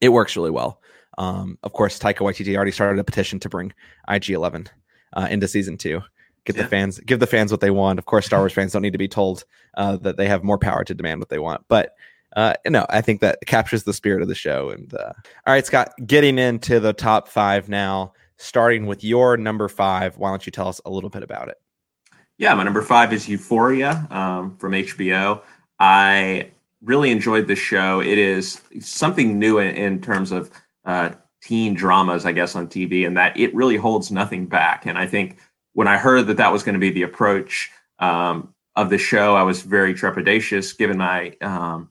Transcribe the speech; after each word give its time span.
it 0.00 0.10
works 0.10 0.36
really 0.36 0.50
well. 0.50 0.80
Um, 1.18 1.58
of 1.62 1.72
course, 1.72 1.98
Taika 1.98 2.18
Waititi 2.18 2.56
already 2.56 2.70
started 2.70 2.98
a 2.98 3.04
petition 3.04 3.38
to 3.40 3.48
bring 3.48 3.72
IG 4.08 4.30
Eleven 4.30 4.68
uh, 5.12 5.28
into 5.30 5.48
season 5.48 5.76
two. 5.76 6.00
Get 6.44 6.56
yeah. 6.56 6.62
the 6.62 6.68
fans, 6.68 6.98
give 7.00 7.20
the 7.20 7.26
fans 7.26 7.50
what 7.50 7.60
they 7.60 7.70
want. 7.70 7.98
Of 7.98 8.06
course, 8.06 8.26
Star 8.26 8.40
Wars 8.40 8.52
fans 8.54 8.72
don't 8.72 8.82
need 8.82 8.92
to 8.92 8.98
be 8.98 9.08
told 9.08 9.44
uh, 9.76 9.96
that 9.98 10.16
they 10.16 10.26
have 10.28 10.42
more 10.42 10.58
power 10.58 10.84
to 10.84 10.94
demand 10.94 11.20
what 11.20 11.28
they 11.28 11.38
want. 11.38 11.62
But 11.68 11.94
uh, 12.34 12.54
no, 12.66 12.86
I 12.88 13.00
think 13.00 13.20
that 13.20 13.38
captures 13.46 13.84
the 13.84 13.92
spirit 13.92 14.22
of 14.22 14.28
the 14.28 14.34
show. 14.34 14.70
And 14.70 14.92
uh, 14.94 15.12
all 15.46 15.52
right, 15.52 15.66
Scott, 15.66 15.92
getting 16.06 16.38
into 16.38 16.80
the 16.80 16.92
top 16.92 17.28
five 17.28 17.68
now, 17.68 18.14
starting 18.38 18.86
with 18.86 19.04
your 19.04 19.36
number 19.36 19.68
five. 19.68 20.16
Why 20.18 20.30
don't 20.30 20.44
you 20.46 20.52
tell 20.52 20.68
us 20.68 20.80
a 20.84 20.90
little 20.90 21.10
bit 21.10 21.22
about 21.22 21.48
it? 21.48 21.58
Yeah, 22.38 22.54
my 22.54 22.64
number 22.64 22.82
five 22.82 23.12
is 23.12 23.28
Euphoria 23.28 24.06
um, 24.10 24.56
from 24.56 24.72
HBO. 24.72 25.42
I 25.82 26.52
really 26.80 27.10
enjoyed 27.10 27.48
the 27.48 27.56
show. 27.56 28.00
It 28.00 28.16
is 28.16 28.60
something 28.78 29.36
new 29.36 29.58
in, 29.58 29.74
in 29.74 30.00
terms 30.00 30.30
of 30.30 30.48
uh, 30.84 31.10
teen 31.42 31.74
dramas, 31.74 32.24
I 32.24 32.30
guess, 32.30 32.54
on 32.54 32.68
TV, 32.68 33.04
and 33.04 33.16
that 33.16 33.36
it 33.36 33.52
really 33.52 33.76
holds 33.76 34.12
nothing 34.12 34.46
back. 34.46 34.86
And 34.86 34.96
I 34.96 35.08
think 35.08 35.38
when 35.72 35.88
I 35.88 35.98
heard 35.98 36.28
that 36.28 36.36
that 36.36 36.52
was 36.52 36.62
going 36.62 36.74
to 36.74 36.78
be 36.78 36.90
the 36.90 37.02
approach 37.02 37.68
um, 37.98 38.54
of 38.76 38.90
the 38.90 38.98
show, 38.98 39.34
I 39.34 39.42
was 39.42 39.62
very 39.62 39.92
trepidatious, 39.92 40.78
given 40.78 40.98
my 40.98 41.36
um, 41.40 41.90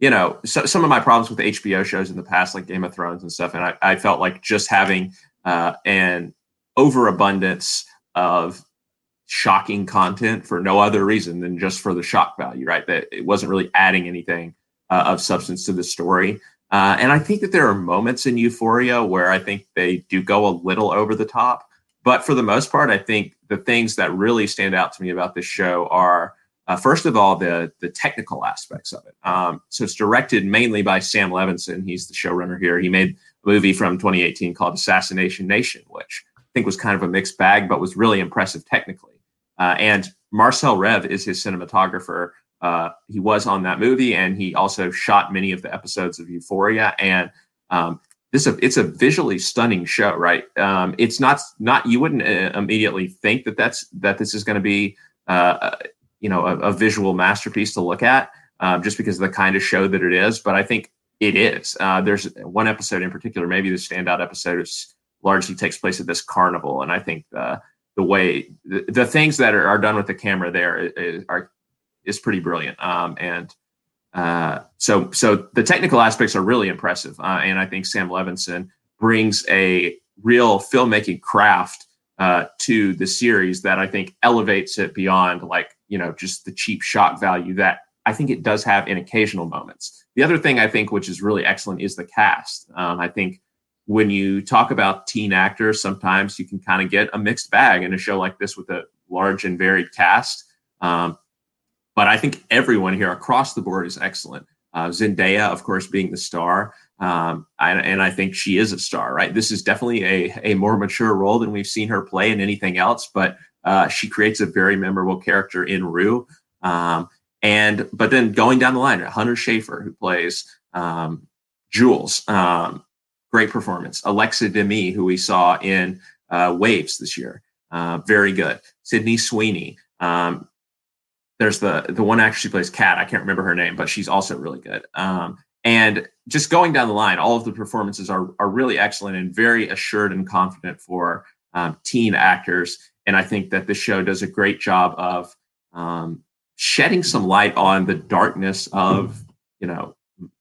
you 0.00 0.10
know, 0.10 0.38
so, 0.44 0.66
some 0.66 0.82
of 0.82 0.90
my 0.90 0.98
problems 0.98 1.30
with 1.30 1.38
HBO 1.38 1.84
shows 1.84 2.10
in 2.10 2.16
the 2.16 2.24
past, 2.24 2.56
like 2.56 2.66
Game 2.66 2.82
of 2.82 2.92
Thrones 2.92 3.22
and 3.22 3.30
stuff, 3.30 3.54
and 3.54 3.64
I, 3.64 3.74
I 3.82 3.96
felt 3.96 4.18
like 4.18 4.42
just 4.42 4.68
having 4.68 5.12
uh, 5.44 5.74
an 5.84 6.34
overabundance 6.76 7.84
of 8.16 8.64
shocking 9.30 9.84
content 9.84 10.44
for 10.44 10.58
no 10.58 10.80
other 10.80 11.04
reason 11.04 11.40
than 11.40 11.58
just 11.58 11.80
for 11.80 11.92
the 11.92 12.02
shock 12.02 12.34
value, 12.38 12.64
right? 12.64 12.86
That 12.86 13.06
it 13.12 13.26
wasn't 13.26 13.50
really 13.50 13.70
adding 13.74 14.08
anything 14.08 14.54
uh, 14.88 15.04
of 15.06 15.20
substance 15.20 15.66
to 15.66 15.72
the 15.72 15.84
story. 15.84 16.40
Uh, 16.70 16.96
and 16.98 17.12
I 17.12 17.18
think 17.18 17.42
that 17.42 17.52
there 17.52 17.68
are 17.68 17.74
moments 17.74 18.24
in 18.24 18.38
Euphoria 18.38 19.04
where 19.04 19.30
I 19.30 19.38
think 19.38 19.66
they 19.76 19.98
do 20.08 20.22
go 20.22 20.46
a 20.46 20.56
little 20.64 20.90
over 20.90 21.14
the 21.14 21.26
top. 21.26 21.68
But 22.04 22.24
for 22.24 22.34
the 22.34 22.42
most 22.42 22.72
part, 22.72 22.88
I 22.88 22.96
think 22.96 23.34
the 23.48 23.58
things 23.58 23.96
that 23.96 24.14
really 24.14 24.46
stand 24.46 24.74
out 24.74 24.94
to 24.94 25.02
me 25.02 25.10
about 25.10 25.34
this 25.34 25.44
show 25.44 25.88
are 25.88 26.34
uh, 26.66 26.76
first 26.76 27.04
of 27.04 27.16
all, 27.16 27.36
the 27.36 27.70
the 27.80 27.90
technical 27.90 28.46
aspects 28.46 28.92
of 28.92 29.04
it. 29.06 29.14
Um, 29.28 29.60
so 29.68 29.84
it's 29.84 29.94
directed 29.94 30.46
mainly 30.46 30.80
by 30.80 31.00
Sam 31.00 31.30
Levinson. 31.30 31.84
He's 31.84 32.08
the 32.08 32.14
showrunner 32.14 32.58
here. 32.58 32.78
He 32.78 32.88
made 32.88 33.10
a 33.44 33.48
movie 33.48 33.74
from 33.74 33.98
2018 33.98 34.54
called 34.54 34.74
Assassination 34.74 35.46
Nation, 35.46 35.82
which 35.88 36.24
I 36.38 36.42
think 36.54 36.64
was 36.64 36.76
kind 36.76 36.94
of 36.94 37.02
a 37.02 37.08
mixed 37.08 37.36
bag, 37.36 37.68
but 37.68 37.80
was 37.80 37.96
really 37.96 38.20
impressive 38.20 38.64
technically. 38.64 39.17
Uh, 39.58 39.74
and 39.78 40.08
Marcell 40.32 40.76
Rév 40.76 41.06
is 41.06 41.24
his 41.24 41.42
cinematographer. 41.42 42.30
Uh, 42.60 42.90
he 43.08 43.20
was 43.20 43.46
on 43.46 43.62
that 43.62 43.80
movie, 43.80 44.14
and 44.14 44.36
he 44.36 44.54
also 44.54 44.90
shot 44.90 45.32
many 45.32 45.52
of 45.52 45.62
the 45.62 45.72
episodes 45.72 46.18
of 46.18 46.28
Euphoria. 46.28 46.94
And 46.98 47.30
um, 47.70 48.00
this 48.32 48.46
it's 48.46 48.76
a 48.76 48.82
visually 48.82 49.38
stunning 49.38 49.84
show, 49.84 50.14
right? 50.14 50.44
Um, 50.58 50.94
it's 50.98 51.20
not 51.20 51.40
not 51.58 51.86
you 51.86 52.00
wouldn't 52.00 52.22
uh, 52.22 52.58
immediately 52.58 53.08
think 53.08 53.44
that 53.44 53.56
that's 53.56 53.86
that 53.92 54.18
this 54.18 54.34
is 54.34 54.44
going 54.44 54.56
to 54.56 54.60
be 54.60 54.96
uh, 55.28 55.76
you 56.20 56.28
know 56.28 56.46
a, 56.46 56.56
a 56.58 56.72
visual 56.72 57.14
masterpiece 57.14 57.74
to 57.74 57.80
look 57.80 58.02
at 58.02 58.30
um, 58.60 58.82
just 58.82 58.96
because 58.96 59.16
of 59.16 59.22
the 59.22 59.34
kind 59.34 59.56
of 59.56 59.62
show 59.62 59.88
that 59.88 60.02
it 60.02 60.12
is 60.12 60.38
but 60.38 60.54
i 60.54 60.62
think 60.62 60.90
it 61.20 61.36
is 61.36 61.76
uh, 61.80 62.00
there's 62.00 62.24
one 62.36 62.68
episode 62.68 63.02
in 63.02 63.10
particular 63.10 63.46
maybe 63.46 63.70
the 63.70 63.76
standout 63.76 64.20
episode 64.20 64.60
is 64.60 64.94
largely 65.22 65.54
takes 65.54 65.78
place 65.78 66.00
at 66.00 66.06
this 66.06 66.22
carnival 66.22 66.82
and 66.82 66.92
i 66.92 66.98
think 66.98 67.24
the 67.98 68.04
way 68.04 68.48
the, 68.64 68.84
the 68.86 69.04
things 69.04 69.36
that 69.38 69.54
are, 69.54 69.66
are, 69.66 69.76
done 69.76 69.96
with 69.96 70.06
the 70.06 70.14
camera 70.14 70.52
there 70.52 70.78
is, 70.78 71.24
are 71.28 71.50
is 72.04 72.20
pretty 72.20 72.38
brilliant 72.38 72.80
um, 72.82 73.16
and 73.18 73.56
uh, 74.14 74.60
so 74.76 75.10
so 75.10 75.48
the 75.54 75.64
technical 75.64 76.00
aspects 76.00 76.36
are 76.36 76.42
really 76.42 76.68
impressive 76.68 77.18
uh, 77.18 77.40
and 77.42 77.58
i 77.58 77.66
think 77.66 77.84
sam 77.84 78.08
levinson 78.08 78.68
brings 79.00 79.44
a 79.48 79.96
real 80.22 80.60
filmmaking 80.60 81.20
craft 81.20 81.86
uh, 82.18 82.46
to 82.58 82.94
the 82.94 83.06
series 83.06 83.62
that 83.62 83.78
I 83.78 83.86
think 83.86 84.16
elevates 84.22 84.78
it 84.78 84.94
beyond 84.94 85.42
like 85.42 85.76
you 85.86 85.98
know 85.98 86.12
just 86.12 86.44
the 86.44 86.52
cheap 86.52 86.82
shock 86.82 87.20
value 87.20 87.54
that 87.54 87.80
I 88.06 88.12
think 88.12 88.30
it 88.30 88.42
does 88.42 88.64
have 88.64 88.88
in 88.88 88.98
occasional 88.98 89.46
moments. 89.46 90.04
The 90.16 90.22
other 90.22 90.38
thing 90.38 90.58
I 90.58 90.66
think 90.66 90.90
which 90.90 91.08
is 91.08 91.22
really 91.22 91.44
excellent 91.44 91.80
is 91.80 91.94
the 91.94 92.04
cast. 92.04 92.70
Um, 92.74 92.98
I 92.98 93.08
think 93.08 93.40
when 93.88 94.10
you 94.10 94.42
talk 94.42 94.70
about 94.70 95.06
teen 95.06 95.32
actors, 95.32 95.80
sometimes 95.80 96.38
you 96.38 96.46
can 96.46 96.58
kind 96.58 96.82
of 96.82 96.90
get 96.90 97.08
a 97.14 97.18
mixed 97.18 97.50
bag 97.50 97.82
in 97.82 97.94
a 97.94 97.98
show 97.98 98.18
like 98.18 98.38
this 98.38 98.54
with 98.54 98.68
a 98.68 98.82
large 99.08 99.46
and 99.46 99.58
varied 99.58 99.90
cast. 99.94 100.44
Um, 100.82 101.16
but 101.96 102.06
I 102.06 102.18
think 102.18 102.44
everyone 102.50 102.92
here 102.92 103.10
across 103.10 103.54
the 103.54 103.62
board 103.62 103.86
is 103.86 103.96
excellent. 103.96 104.46
Uh, 104.74 104.88
Zendaya, 104.88 105.48
of 105.48 105.64
course, 105.64 105.86
being 105.86 106.10
the 106.10 106.18
star, 106.18 106.74
um, 107.00 107.46
I, 107.58 107.72
and 107.72 108.02
I 108.02 108.10
think 108.10 108.34
she 108.34 108.58
is 108.58 108.72
a 108.72 108.78
star. 108.78 109.14
Right, 109.14 109.32
this 109.32 109.50
is 109.50 109.62
definitely 109.62 110.04
a 110.04 110.38
a 110.42 110.54
more 110.54 110.76
mature 110.76 111.14
role 111.14 111.38
than 111.38 111.50
we've 111.50 111.66
seen 111.66 111.88
her 111.88 112.02
play 112.02 112.30
in 112.30 112.40
anything 112.42 112.76
else. 112.76 113.08
But 113.12 113.38
uh, 113.64 113.88
she 113.88 114.06
creates 114.06 114.40
a 114.40 114.46
very 114.46 114.76
memorable 114.76 115.16
character 115.16 115.64
in 115.64 115.86
Rue. 115.86 116.26
Um, 116.60 117.08
and 117.40 117.88
but 117.94 118.10
then 118.10 118.32
going 118.32 118.58
down 118.58 118.74
the 118.74 118.80
line, 118.80 119.00
Hunter 119.00 119.34
Schafer, 119.34 119.82
who 119.82 119.94
plays 119.94 120.44
um, 120.74 121.26
Jules, 121.72 122.22
um, 122.28 122.84
great 123.30 123.50
performance. 123.50 124.02
Alexa 124.04 124.48
Demie, 124.48 124.90
who 124.90 125.04
we 125.04 125.16
saw 125.16 125.58
in 125.60 126.00
uh, 126.30 126.54
Waves 126.58 126.98
this 126.98 127.16
year, 127.16 127.42
uh, 127.70 127.98
very 128.06 128.32
good. 128.32 128.60
Sydney 128.82 129.16
Sweeney. 129.16 129.78
Um, 130.00 130.48
there's 131.38 131.60
the 131.60 131.86
the 131.88 132.02
one 132.02 132.20
actress 132.20 132.42
who 132.42 132.50
plays 132.50 132.70
Kat. 132.70 132.98
I 132.98 133.04
can't 133.04 133.22
remember 133.22 133.42
her 133.42 133.54
name, 133.54 133.76
but 133.76 133.88
she's 133.88 134.08
also 134.08 134.36
really 134.36 134.60
good. 134.60 134.84
Um, 134.94 135.38
and 135.64 136.08
just 136.28 136.50
going 136.50 136.72
down 136.72 136.88
the 136.88 136.94
line, 136.94 137.18
all 137.18 137.36
of 137.36 137.44
the 137.44 137.52
performances 137.52 138.10
are 138.10 138.30
are 138.38 138.48
really 138.48 138.78
excellent 138.78 139.16
and 139.16 139.34
very 139.34 139.68
assured 139.68 140.12
and 140.12 140.28
confident 140.28 140.80
for 140.80 141.24
um, 141.54 141.76
teen 141.84 142.14
actors. 142.14 142.78
And 143.06 143.16
I 143.16 143.22
think 143.22 143.50
that 143.50 143.66
this 143.66 143.78
show 143.78 144.02
does 144.02 144.22
a 144.22 144.26
great 144.26 144.60
job 144.60 144.94
of 144.98 145.34
um, 145.72 146.22
shedding 146.56 147.02
some 147.02 147.26
light 147.26 147.56
on 147.56 147.86
the 147.86 147.94
darkness 147.94 148.68
of 148.72 149.22
you 149.60 149.66
know 149.66 149.94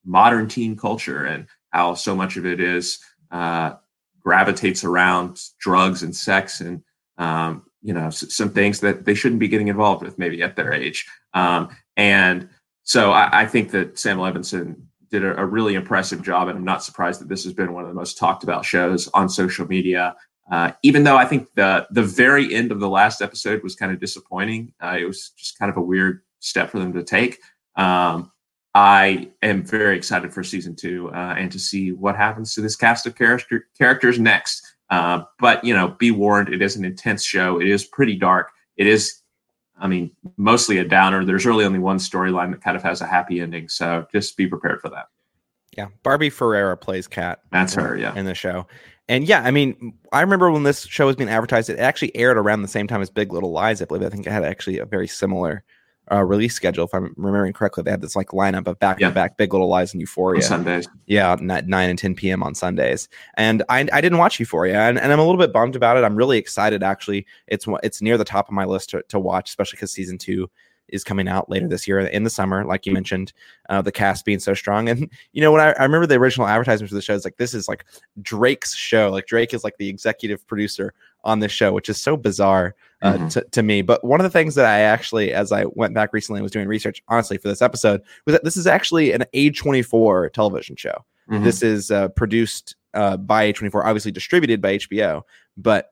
modern 0.04 0.48
teen 0.48 0.76
culture 0.76 1.26
and 1.26 1.48
how 1.72 1.94
so 1.94 2.16
much 2.16 2.38
of 2.38 2.46
it 2.46 2.60
is 2.60 3.00
uh, 3.32 3.74
gravitates 4.20 4.84
around 4.84 5.40
drugs 5.60 6.04
and 6.04 6.16
sex 6.16 6.62
and 6.62 6.84
um, 7.18 7.64
you 7.82 7.94
know 7.94 8.08
s- 8.08 8.34
some 8.34 8.50
things 8.50 8.80
that 8.82 9.06
they 9.06 9.14
shouldn't 9.14 9.40
be 9.40 9.48
getting 9.48 9.68
involved 9.68 10.04
with 10.04 10.18
maybe 10.18 10.42
at 10.42 10.56
their 10.56 10.74
age. 10.74 11.06
Um, 11.34 11.70
and 11.96 12.50
so 12.84 13.12
I, 13.12 13.42
I, 13.42 13.46
think 13.46 13.72
that 13.72 14.00
sam 14.00 14.18
levinson 14.18 14.76
did 15.12 15.24
a, 15.24 15.40
a, 15.40 15.46
really 15.46 15.76
impressive 15.76 16.22
job 16.22 16.48
and 16.48 16.58
i'm 16.58 16.64
not 16.64 16.84
surprised 16.84 17.22
that 17.22 17.28
this 17.28 17.44
has 17.44 17.54
been 17.54 17.74
one 17.74 17.84
of 17.84 17.90
the 17.90 17.96
most 17.96 18.18
talked 18.18 18.44
about 18.44 18.66
shows 18.66 19.08
on 19.10 19.30
social 19.30 19.68
media. 19.68 20.16
Uh, 20.50 20.72
even 20.84 21.04
though 21.04 21.18
i 21.18 21.26
think 21.26 21.48
the 21.56 21.86
the 21.92 22.04
very 22.04 22.54
end 22.54 22.72
of 22.72 22.80
the 22.80 22.90
last 22.90 23.22
episode 23.22 23.62
was 23.64 23.76
kind 23.76 23.92
of 23.92 24.00
disappointing 24.00 24.74
uh, 24.82 24.98
it 24.98 25.06
was 25.06 25.32
just 25.38 25.60
kind 25.60 25.70
of 25.70 25.78
a 25.78 25.82
weird 25.82 26.22
step 26.40 26.70
for 26.70 26.80
them 26.80 26.94
to 26.94 27.04
take. 27.04 27.40
Um, 27.76 28.32
I 28.78 29.32
am 29.42 29.64
very 29.64 29.98
excited 29.98 30.32
for 30.32 30.44
season 30.44 30.76
two 30.76 31.10
uh, 31.10 31.34
and 31.36 31.52
to 31.52 31.58
see 31.58 31.94
what 31.94 32.16
happens 32.16 32.54
to 32.54 32.62
this 32.62 32.76
cast 32.76 33.08
of 33.08 33.16
character, 33.16 33.68
characters 33.76 34.20
next. 34.20 34.76
Uh, 34.92 35.24
but 35.40 35.64
you 35.64 35.74
know, 35.74 35.96
be 35.98 36.12
warned, 36.12 36.50
it 36.50 36.62
is 36.62 36.76
an 36.76 36.86
intense 36.86 37.24
show. 37.24 37.60
It 37.60 37.68
is 37.68 37.86
pretty 37.86 38.16
dark. 38.16 38.52
It 38.76 38.86
is, 38.86 39.24
I 39.80 39.88
mean, 39.88 40.12
mostly 40.38 40.78
a 40.78 40.84
downer. 40.84 41.26
There's 41.26 41.44
really 41.44 41.66
only 41.66 41.80
one 41.80 41.98
storyline 41.98 42.52
that 42.52 42.62
kind 42.62 42.78
of 42.78 42.84
has 42.84 43.02
a 43.02 43.08
happy 43.08 43.42
ending. 43.42 43.68
So 43.68 44.06
just 44.12 44.38
be 44.38 44.46
prepared 44.46 44.80
for 44.80 44.90
that. 44.90 45.08
Yeah, 45.76 45.88
Barbie 46.04 46.30
Ferreira 46.30 46.78
plays 46.78 47.08
Kat. 47.08 47.42
That's 47.52 47.74
her. 47.74 47.98
Yeah, 47.98 48.14
in 48.16 48.26
the 48.26 48.36
show. 48.36 48.68
And 49.10 49.28
yeah, 49.28 49.42
I 49.42 49.50
mean, 49.50 49.98
I 50.14 50.22
remember 50.22 50.52
when 50.52 50.62
this 50.62 50.86
show 50.86 51.08
was 51.08 51.16
being 51.16 51.32
advertised, 51.32 51.72
it 51.72 51.80
actually 51.80 52.16
aired 52.16 52.38
around 52.38 52.62
the 52.62 52.68
same 52.68 52.86
time 52.86 53.02
as 53.02 53.10
Big 53.10 53.34
Little 53.34 53.52
Lies. 53.52 53.82
I 53.82 53.86
believe. 53.86 54.04
I 54.04 54.10
think 54.10 54.28
it 54.28 54.32
had 54.32 54.44
actually 54.44 54.78
a 54.78 54.86
very 54.86 55.08
similar 55.08 55.64
uh, 56.12 56.24
release 56.24 56.54
schedule. 56.54 56.86
If 56.86 56.94
I'm 56.94 57.14
remembering 57.18 57.54
correctly, 57.54 57.84
they 57.84 57.92
had 57.92 58.02
this 58.02 58.16
like 58.16 58.30
lineup 58.30 58.68
of 58.68 58.80
back 58.80 59.00
to 59.00 59.12
back 59.12 59.38
Big 59.38 59.54
Little 59.54 59.68
Lies 59.68 59.94
and 59.94 60.02
Euphoria. 60.02 60.42
On 60.42 60.48
Sundays. 60.48 60.88
Yeah, 61.06 61.36
nine 61.40 61.90
and 61.90 62.00
10 62.00 62.16
p.m. 62.16 62.44
on 62.44 62.56
Sundays. 62.56 63.10
And 63.36 63.64
I, 63.70 63.88
I 63.92 64.02
didn't 64.02 64.18
watch 64.18 64.40
Euphoria, 64.40 64.82
and, 64.82 65.00
and 65.00 65.12
I'm 65.12 65.20
a 65.20 65.24
little 65.24 65.40
bit 65.40 65.54
bummed 65.54 65.76
about 65.76 65.98
it. 65.98 66.04
I'm 66.04 66.16
really 66.16 66.38
excited. 66.38 66.84
Actually, 66.84 67.26
it's 67.48 67.66
it's 67.84 68.02
near 68.02 68.18
the 68.18 68.26
top 68.26 68.48
of 68.48 68.54
my 68.54 68.66
list 68.66 68.90
to, 68.92 69.04
to 69.10 69.20
watch, 69.20 69.50
especially 69.50 69.78
because 69.78 69.92
season 69.92 70.18
two 70.18 70.50
is 70.90 71.04
coming 71.04 71.28
out 71.28 71.50
later 71.50 71.68
this 71.68 71.88
year 71.88 72.00
in 72.00 72.24
the 72.24 72.30
summer, 72.30 72.66
like 72.66 72.86
you 72.86 72.94
mentioned, 72.94 73.34
uh, 73.70 73.82
the 73.82 73.92
cast 73.92 74.26
being 74.26 74.40
so 74.40 74.54
strong. 74.54 74.90
And 74.90 75.10
you 75.34 75.42
know, 75.42 75.52
when 75.52 75.62
I, 75.62 75.72
I 75.74 75.84
remember 75.84 76.08
the 76.08 76.16
original 76.16 76.48
advertisement 76.48 76.90
for 76.90 76.96
the 76.96 77.02
show, 77.02 77.16
it's 77.16 77.26
like 77.26 77.38
this 77.38 77.54
is 77.54 77.68
like 77.68 77.86
Drake's 78.22 78.76
show. 78.76 79.10
Like 79.12 79.28
Drake 79.28 79.54
is 79.54 79.64
like 79.64 79.78
the 79.78 79.90
executive 79.90 80.46
producer 80.48 80.94
on 81.24 81.40
this 81.40 81.52
show, 81.52 81.74
which 81.74 81.90
is 81.90 82.00
so 82.00 82.16
bizarre 82.16 82.76
uh, 83.02 83.14
mm-hmm. 83.14 83.28
to, 83.28 83.42
to 83.52 83.64
me. 83.64 83.82
But 83.82 84.04
one 84.04 84.20
of 84.20 84.24
the 84.24 84.30
things 84.30 84.56
that 84.56 84.66
I 84.66 84.80
actually, 84.80 85.34
as 85.34 85.52
I 85.52 85.66
went 85.74 85.94
back 85.94 86.14
recently 86.14 86.40
and 86.40 86.44
was 86.44 86.52
doing 86.52 86.68
research, 86.68 87.04
honestly, 87.08 87.38
for 87.38 87.48
this 87.48 87.62
episode, 87.62 88.02
was 88.26 88.34
that 88.34 88.44
this 88.44 88.58
is 88.58 88.68
actually 88.68 89.12
an 89.12 89.26
A24 89.34 90.32
television 90.32 90.76
show. 90.76 91.06
Mm-hmm. 91.30 91.44
This 91.44 91.62
is 91.62 91.92
uh, 91.92 92.08
produced 92.10 92.76
uh, 92.94 93.18
by 93.18 93.52
A24, 93.52 93.84
obviously 93.84 94.12
distributed 94.12 94.62
by 94.62 94.78
HBO, 94.78 95.24
but 95.58 95.92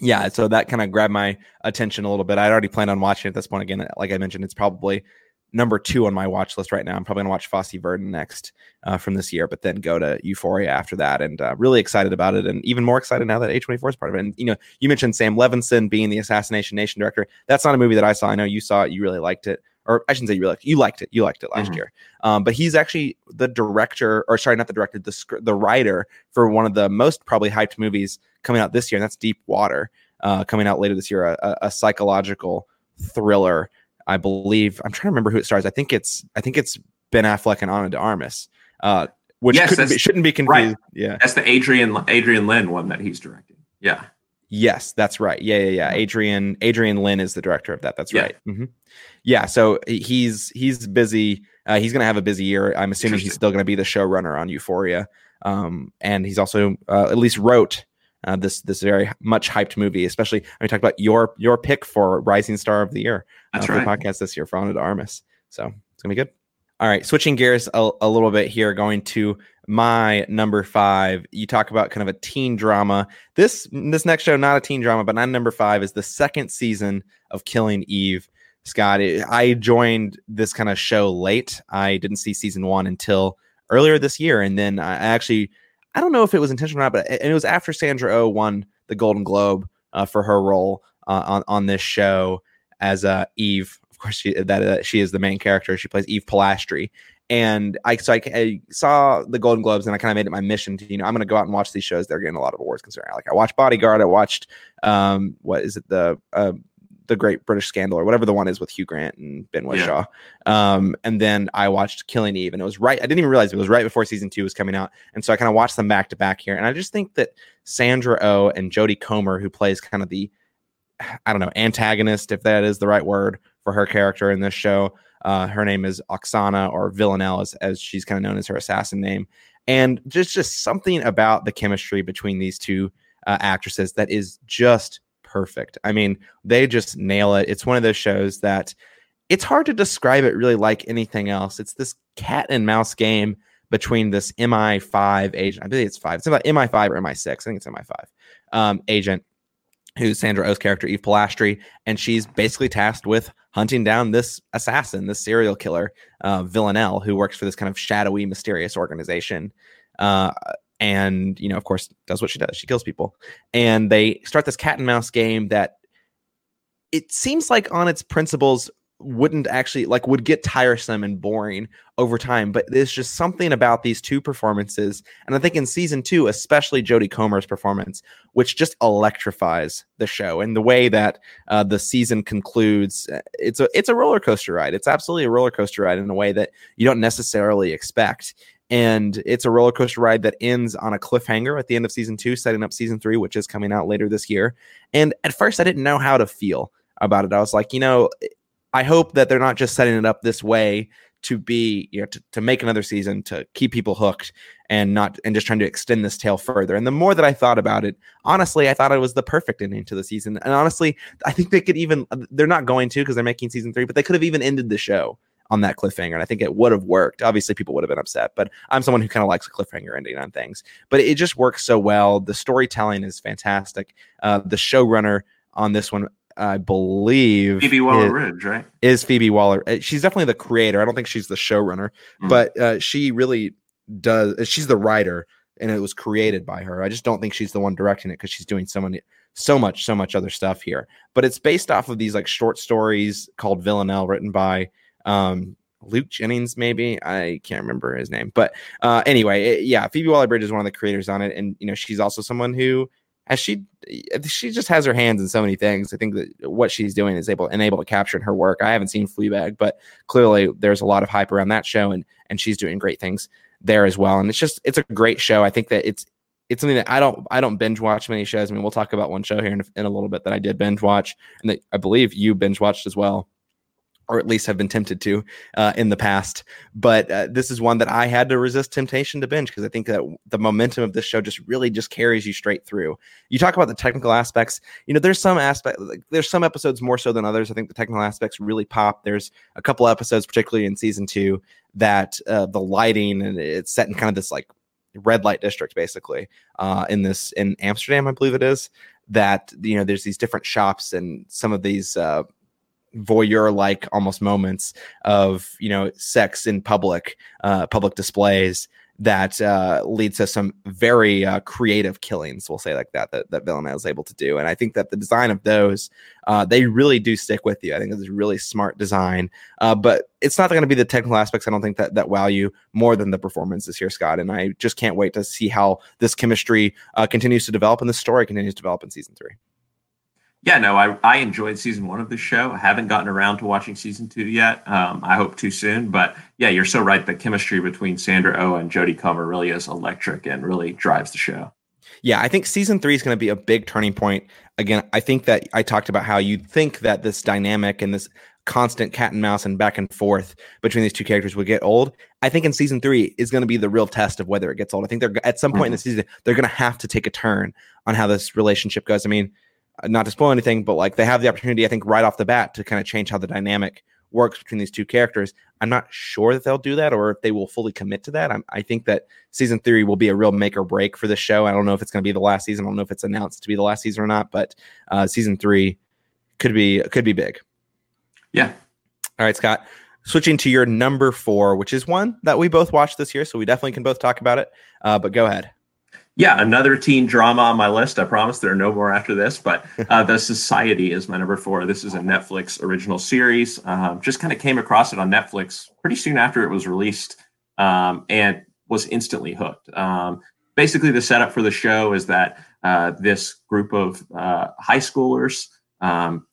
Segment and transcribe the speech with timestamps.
[0.00, 2.38] yeah, so that kind of grabbed my attention a little bit.
[2.38, 3.62] I'd already planned on watching it at this point.
[3.62, 5.04] Again, like I mentioned, it's probably
[5.52, 6.96] number two on my watch list right now.
[6.96, 8.52] I'm probably going to watch Fosse Verdon next
[8.82, 11.22] uh, from this year, but then go to Euphoria after that.
[11.22, 14.10] And uh, really excited about it, and even more excited now that A24 is part
[14.10, 14.20] of it.
[14.20, 17.26] And you know, you mentioned Sam Levinson being the Assassination Nation director.
[17.46, 18.28] That's not a movie that I saw.
[18.28, 18.92] I know you saw it.
[18.92, 19.62] You really liked it.
[19.86, 20.68] Or I shouldn't say you really liked it.
[20.68, 21.08] You liked it.
[21.12, 21.74] You liked it last mm-hmm.
[21.74, 21.92] year.
[22.22, 26.48] Um, but he's actually the director, or sorry, not the director, the the writer for
[26.48, 29.90] one of the most probably hyped movies coming out this year, and that's Deep Water,
[30.20, 32.66] uh, coming out later this year, a, a psychological
[32.98, 33.70] thriller
[34.06, 35.66] I believe I'm trying to remember who it stars.
[35.66, 36.78] I think it's I think it's
[37.10, 38.48] Ben Affleck and Ana de Armas,
[38.82, 39.06] uh,
[39.40, 40.76] which yes, be, shouldn't be confused.
[40.76, 40.76] Right.
[40.92, 43.56] Yeah, that's the Adrian Adrian Lyne one that he's directing.
[43.80, 44.04] Yeah.
[44.50, 45.40] Yes, that's right.
[45.40, 45.92] Yeah, yeah, yeah.
[45.92, 47.96] Adrian Adrian Lyne is the director of that.
[47.96, 48.22] That's yeah.
[48.22, 48.36] right.
[48.46, 48.64] Mm-hmm.
[49.24, 51.42] Yeah, so he's he's busy.
[51.66, 52.74] Uh, he's gonna have a busy year.
[52.76, 55.08] I'm assuming he's still gonna be the showrunner on Euphoria.
[55.42, 57.84] Um, and he's also uh, at least wrote
[58.24, 60.04] uh, this this very much hyped movie.
[60.04, 63.58] Especially, when we talked about your your pick for Rising Star of the Year uh,
[63.58, 63.80] That's right.
[63.80, 65.22] the podcast this year for de Armas.
[65.48, 66.30] So it's gonna be good.
[66.80, 71.24] All right, switching gears a, a, little bit here, going to my number five.
[71.30, 73.06] You talk about kind of a teen drama.
[73.36, 76.50] This this next show, not a teen drama, but not number five, is the second
[76.50, 78.28] season of Killing Eve.
[78.64, 81.60] Scott, I joined this kind of show late.
[81.68, 83.38] I didn't see season one until
[83.70, 85.50] earlier this year, and then I actually
[85.94, 88.28] I don't know if it was intentional or not, but it, was after Sandra oh
[88.28, 92.42] won the Golden Globe uh, for her role uh, on on this show
[92.80, 93.78] as uh, Eve.
[93.90, 95.76] Of course, she, that uh, she is the main character.
[95.76, 96.90] She plays Eve Polastri,
[97.28, 100.30] and I so I, I saw the Golden Globes, and I kind of made it
[100.30, 102.06] my mission to you know I'm going to go out and watch these shows.
[102.06, 103.14] They're getting a lot of awards considering.
[103.14, 104.50] Like I watched Bodyguard, I watched
[104.82, 106.52] um what is it the uh,
[107.06, 110.06] the Great British Scandal or whatever the one is with Hugh Grant and Ben Whishaw.
[110.46, 110.74] Yeah.
[110.74, 112.98] Um, and then I watched Killing Eve, and it was right.
[112.98, 115.32] I didn't even realize it was right before season two was coming out, and so
[115.32, 116.56] I kind of watched them back to back here.
[116.56, 117.30] And I just think that
[117.64, 120.30] Sandra O oh and Jodie Comer, who plays kind of the
[121.26, 124.54] I don't know antagonist, if that is the right word for her character in this
[124.54, 124.94] show.
[125.24, 128.56] Uh, her name is Oksana or Villanelle, as, as she's kind of known as her
[128.56, 129.26] assassin name.
[129.66, 132.92] and just just something about the chemistry between these two
[133.26, 135.00] uh, actresses that is just
[135.34, 135.76] perfect.
[135.82, 137.48] I mean, they just nail it.
[137.48, 138.72] It's one of those shows that
[139.28, 141.58] it's hard to describe it really like anything else.
[141.58, 143.36] It's this cat and mouse game
[143.68, 145.64] between this MI5 agent.
[145.64, 146.18] I believe it's five.
[146.18, 147.26] It's about MI5 or MI6.
[147.26, 148.04] I think it's MI5
[148.52, 149.24] um, agent
[149.98, 155.06] who's Sandra Oh's character, Eve Polastri, and she's basically tasked with hunting down this assassin,
[155.06, 159.52] this serial killer, uh, Villanelle, who works for this kind of shadowy, mysterious organization.
[159.98, 160.32] Uh,
[160.80, 162.56] and, you know, of course, does what she does.
[162.56, 163.14] She kills people.
[163.52, 165.76] And they start this cat and mouse game that
[166.92, 172.16] it seems like on its principles wouldn't actually like would get tiresome and boring over
[172.16, 176.28] time but there's just something about these two performances and i think in season two
[176.28, 181.78] especially jodie comer's performance which just electrifies the show and the way that uh, the
[181.78, 185.82] season concludes uh, it's a it's a roller coaster ride it's absolutely a roller coaster
[185.82, 188.34] ride in a way that you don't necessarily expect
[188.70, 191.92] and it's a roller coaster ride that ends on a cliffhanger at the end of
[191.92, 194.54] season two setting up season three which is coming out later this year
[194.92, 197.80] and at first i didn't know how to feel about it i was like you
[197.80, 198.08] know
[198.74, 200.88] I hope that they're not just setting it up this way
[201.22, 204.32] to be, you know, to, to make another season to keep people hooked
[204.68, 206.74] and not and just trying to extend this tale further.
[206.74, 209.62] And the more that I thought about it, honestly, I thought it was the perfect
[209.62, 210.38] ending to the season.
[210.38, 213.72] And honestly, I think they could even they're not going to because they're making season
[213.72, 215.16] three, but they could have even ended the show
[215.50, 216.14] on that cliffhanger.
[216.14, 217.22] And I think it would have worked.
[217.22, 219.96] Obviously, people would have been upset, but I'm someone who kind of likes a cliffhanger
[219.96, 220.64] ending on things.
[220.88, 222.20] But it just works so well.
[222.20, 223.94] The storytelling is fantastic.
[224.22, 225.20] Uh, the showrunner
[225.54, 228.64] on this one I believe Phoebe Waller Bridge, right?
[228.82, 229.62] Is Phoebe Waller?
[229.68, 230.80] Uh, she's definitely the creator.
[230.80, 231.90] I don't think she's the showrunner,
[232.22, 232.28] mm.
[232.28, 233.54] but uh, she really
[234.00, 234.34] does.
[234.34, 235.26] Uh, she's the writer,
[235.60, 236.82] and it was created by her.
[236.82, 239.00] I just don't think she's the one directing it because she's doing so many,
[239.34, 240.88] so much, so much other stuff here.
[241.14, 244.70] But it's based off of these like short stories called Villanelle, written by
[245.04, 250.08] um, Luke Jennings, maybe I can't remember his name, but uh, anyway, it, yeah, Phoebe
[250.08, 252.54] Waller Bridge is one of the creators on it, and you know she's also someone
[252.54, 252.88] who
[253.26, 253.62] as she
[254.26, 255.92] she just has her hands in so many things.
[255.92, 258.58] I think that what she's doing is able and able to capture in her work.
[258.62, 262.04] I haven't seen Fleabag, but clearly there's a lot of hype around that show, and
[262.30, 263.28] and she's doing great things
[263.60, 264.18] there as well.
[264.20, 265.42] And it's just it's a great show.
[265.44, 266.06] I think that it's
[266.50, 268.50] it's something that I don't I don't binge watch many shows.
[268.50, 270.38] I mean, we'll talk about one show here in, in a little bit that I
[270.38, 273.28] did binge watch, and that I believe you binge watched as well
[274.08, 275.24] or at least have been tempted to
[275.56, 276.44] uh, in the past.
[276.74, 279.68] But uh, this is one that I had to resist temptation to binge because I
[279.68, 282.98] think that the momentum of this show just really just carries you straight through.
[283.30, 284.60] You talk about the technical aspects.
[284.86, 287.50] You know, there's some aspect, like, there's some episodes more so than others.
[287.50, 289.04] I think the technical aspects really pop.
[289.04, 291.42] There's a couple episodes, particularly in season two,
[291.74, 294.48] that uh, the lighting and it's set in kind of this like
[294.94, 298.70] red light district, basically, uh, in this in Amsterdam, I believe it is.
[299.08, 302.22] That you know, there's these different shops and some of these uh,
[302.96, 309.82] voyeur like almost moments of you know sex in public uh, public displays that uh,
[309.84, 313.86] leads to some very uh, creative killings we'll say like that that, that Villanelle is
[313.86, 314.38] able to do.
[314.38, 315.90] And i think that the design of those
[316.26, 317.74] uh, they really do stick with you.
[317.74, 319.30] I think it's a really smart design.
[319.60, 322.08] Uh, but it's not going to be the technical aspects i don't think that that
[322.08, 324.20] wow you more than the performances here scott.
[324.20, 327.88] And i just can't wait to see how this chemistry uh, continues to develop and
[327.88, 329.34] the story continues to develop in season three
[330.46, 332.52] yeah, no, I, I enjoyed season one of the show.
[332.52, 334.66] I haven't gotten around to watching season two yet.
[334.68, 335.90] Um, I hope too soon.
[335.90, 337.04] But yeah, you're so right.
[337.04, 341.18] The chemistry between Sandra Oh and Jodie Comer really is electric and really drives the
[341.18, 341.52] show.
[342.02, 344.24] Yeah, I think season three is going to be a big turning point.
[344.58, 348.08] Again, I think that I talked about how you think that this dynamic and this
[348.44, 351.92] constant cat and mouse and back and forth between these two characters would get old.
[352.20, 354.56] I think in season three is going to be the real test of whether it
[354.56, 354.84] gets old.
[354.84, 355.66] I think they're at some point mm-hmm.
[355.66, 357.54] in the season they're going to have to take a turn
[357.86, 359.06] on how this relationship goes.
[359.06, 359.32] I mean,
[359.84, 362.24] not to spoil anything, but like they have the opportunity, I think, right off the
[362.24, 363.84] bat to kind of change how the dynamic
[364.14, 365.34] works between these two characters.
[365.60, 368.30] I'm not sure that they'll do that or if they will fully commit to that.
[368.30, 371.16] I'm, i think that season three will be a real make or break for the
[371.16, 371.46] show.
[371.46, 372.64] I don't know if it's going to be the last season.
[372.64, 374.54] I don't know if it's announced to be the last season or not, but
[374.88, 375.78] uh, season three
[376.38, 377.38] could be could be big.
[378.32, 378.52] Yeah.
[379.18, 379.66] All right, Scott.
[380.04, 383.38] Switching to your number four, which is one that we both watched this year, so
[383.38, 384.52] we definitely can both talk about it.
[384.82, 385.50] Uh, but go ahead.
[386.16, 387.98] Yeah, another teen drama on my list.
[387.98, 391.36] I promise there are no more after this, but uh, The Society is my number
[391.36, 391.66] four.
[391.66, 393.64] This is a Netflix original series.
[393.64, 397.16] Um, just kind of came across it on Netflix pretty soon after it was released
[397.58, 399.68] um, and was instantly hooked.
[399.76, 400.20] Um,
[400.54, 405.48] basically, the setup for the show is that uh, this group of uh, high schoolers
[405.80, 406.26] um,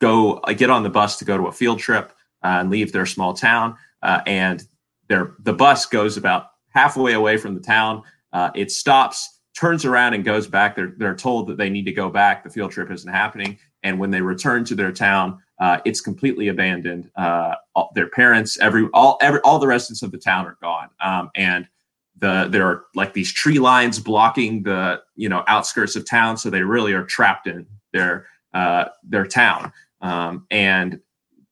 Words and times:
go 0.00 0.38
uh, 0.38 0.52
get 0.52 0.70
on 0.70 0.82
the 0.82 0.90
bus 0.90 1.18
to 1.18 1.24
go 1.24 1.36
to 1.36 1.46
a 1.46 1.52
field 1.52 1.78
trip 1.78 2.12
uh, 2.42 2.58
and 2.60 2.70
leave 2.70 2.92
their 2.92 3.06
small 3.06 3.32
town. 3.32 3.76
Uh, 4.02 4.22
and 4.26 4.64
their, 5.08 5.34
the 5.38 5.52
bus 5.52 5.86
goes 5.86 6.16
about 6.16 6.46
halfway 6.70 7.12
away 7.12 7.36
from 7.36 7.54
the 7.54 7.60
town 7.60 8.02
uh, 8.32 8.50
it 8.54 8.70
stops, 8.70 9.40
turns 9.56 9.84
around, 9.84 10.14
and 10.14 10.24
goes 10.24 10.46
back. 10.46 10.76
They're, 10.76 10.94
they're 10.96 11.16
told 11.16 11.48
that 11.48 11.56
they 11.56 11.70
need 11.70 11.84
to 11.84 11.92
go 11.92 12.10
back. 12.10 12.44
The 12.44 12.50
field 12.50 12.70
trip 12.72 12.90
isn't 12.90 13.12
happening. 13.12 13.58
And 13.82 13.98
when 13.98 14.10
they 14.10 14.20
return 14.20 14.64
to 14.66 14.74
their 14.74 14.92
town, 14.92 15.40
uh, 15.58 15.78
it's 15.84 16.00
completely 16.00 16.48
abandoned. 16.48 17.10
Uh, 17.16 17.54
all, 17.74 17.90
their 17.94 18.08
parents, 18.08 18.58
every 18.58 18.88
all 18.94 19.18
every 19.20 19.40
all 19.40 19.58
the 19.58 19.66
residents 19.66 20.02
of 20.02 20.10
the 20.10 20.18
town 20.18 20.46
are 20.46 20.56
gone. 20.60 20.88
Um, 21.00 21.30
and 21.34 21.68
the 22.18 22.48
there 22.50 22.66
are 22.66 22.84
like 22.94 23.12
these 23.12 23.32
tree 23.32 23.58
lines 23.58 23.98
blocking 23.98 24.62
the 24.62 25.02
you 25.16 25.28
know 25.28 25.44
outskirts 25.48 25.96
of 25.96 26.08
town, 26.08 26.36
so 26.36 26.50
they 26.50 26.62
really 26.62 26.92
are 26.92 27.04
trapped 27.04 27.46
in 27.46 27.66
their 27.92 28.26
uh, 28.54 28.86
their 29.02 29.26
town, 29.26 29.72
um, 30.00 30.46
and 30.50 31.00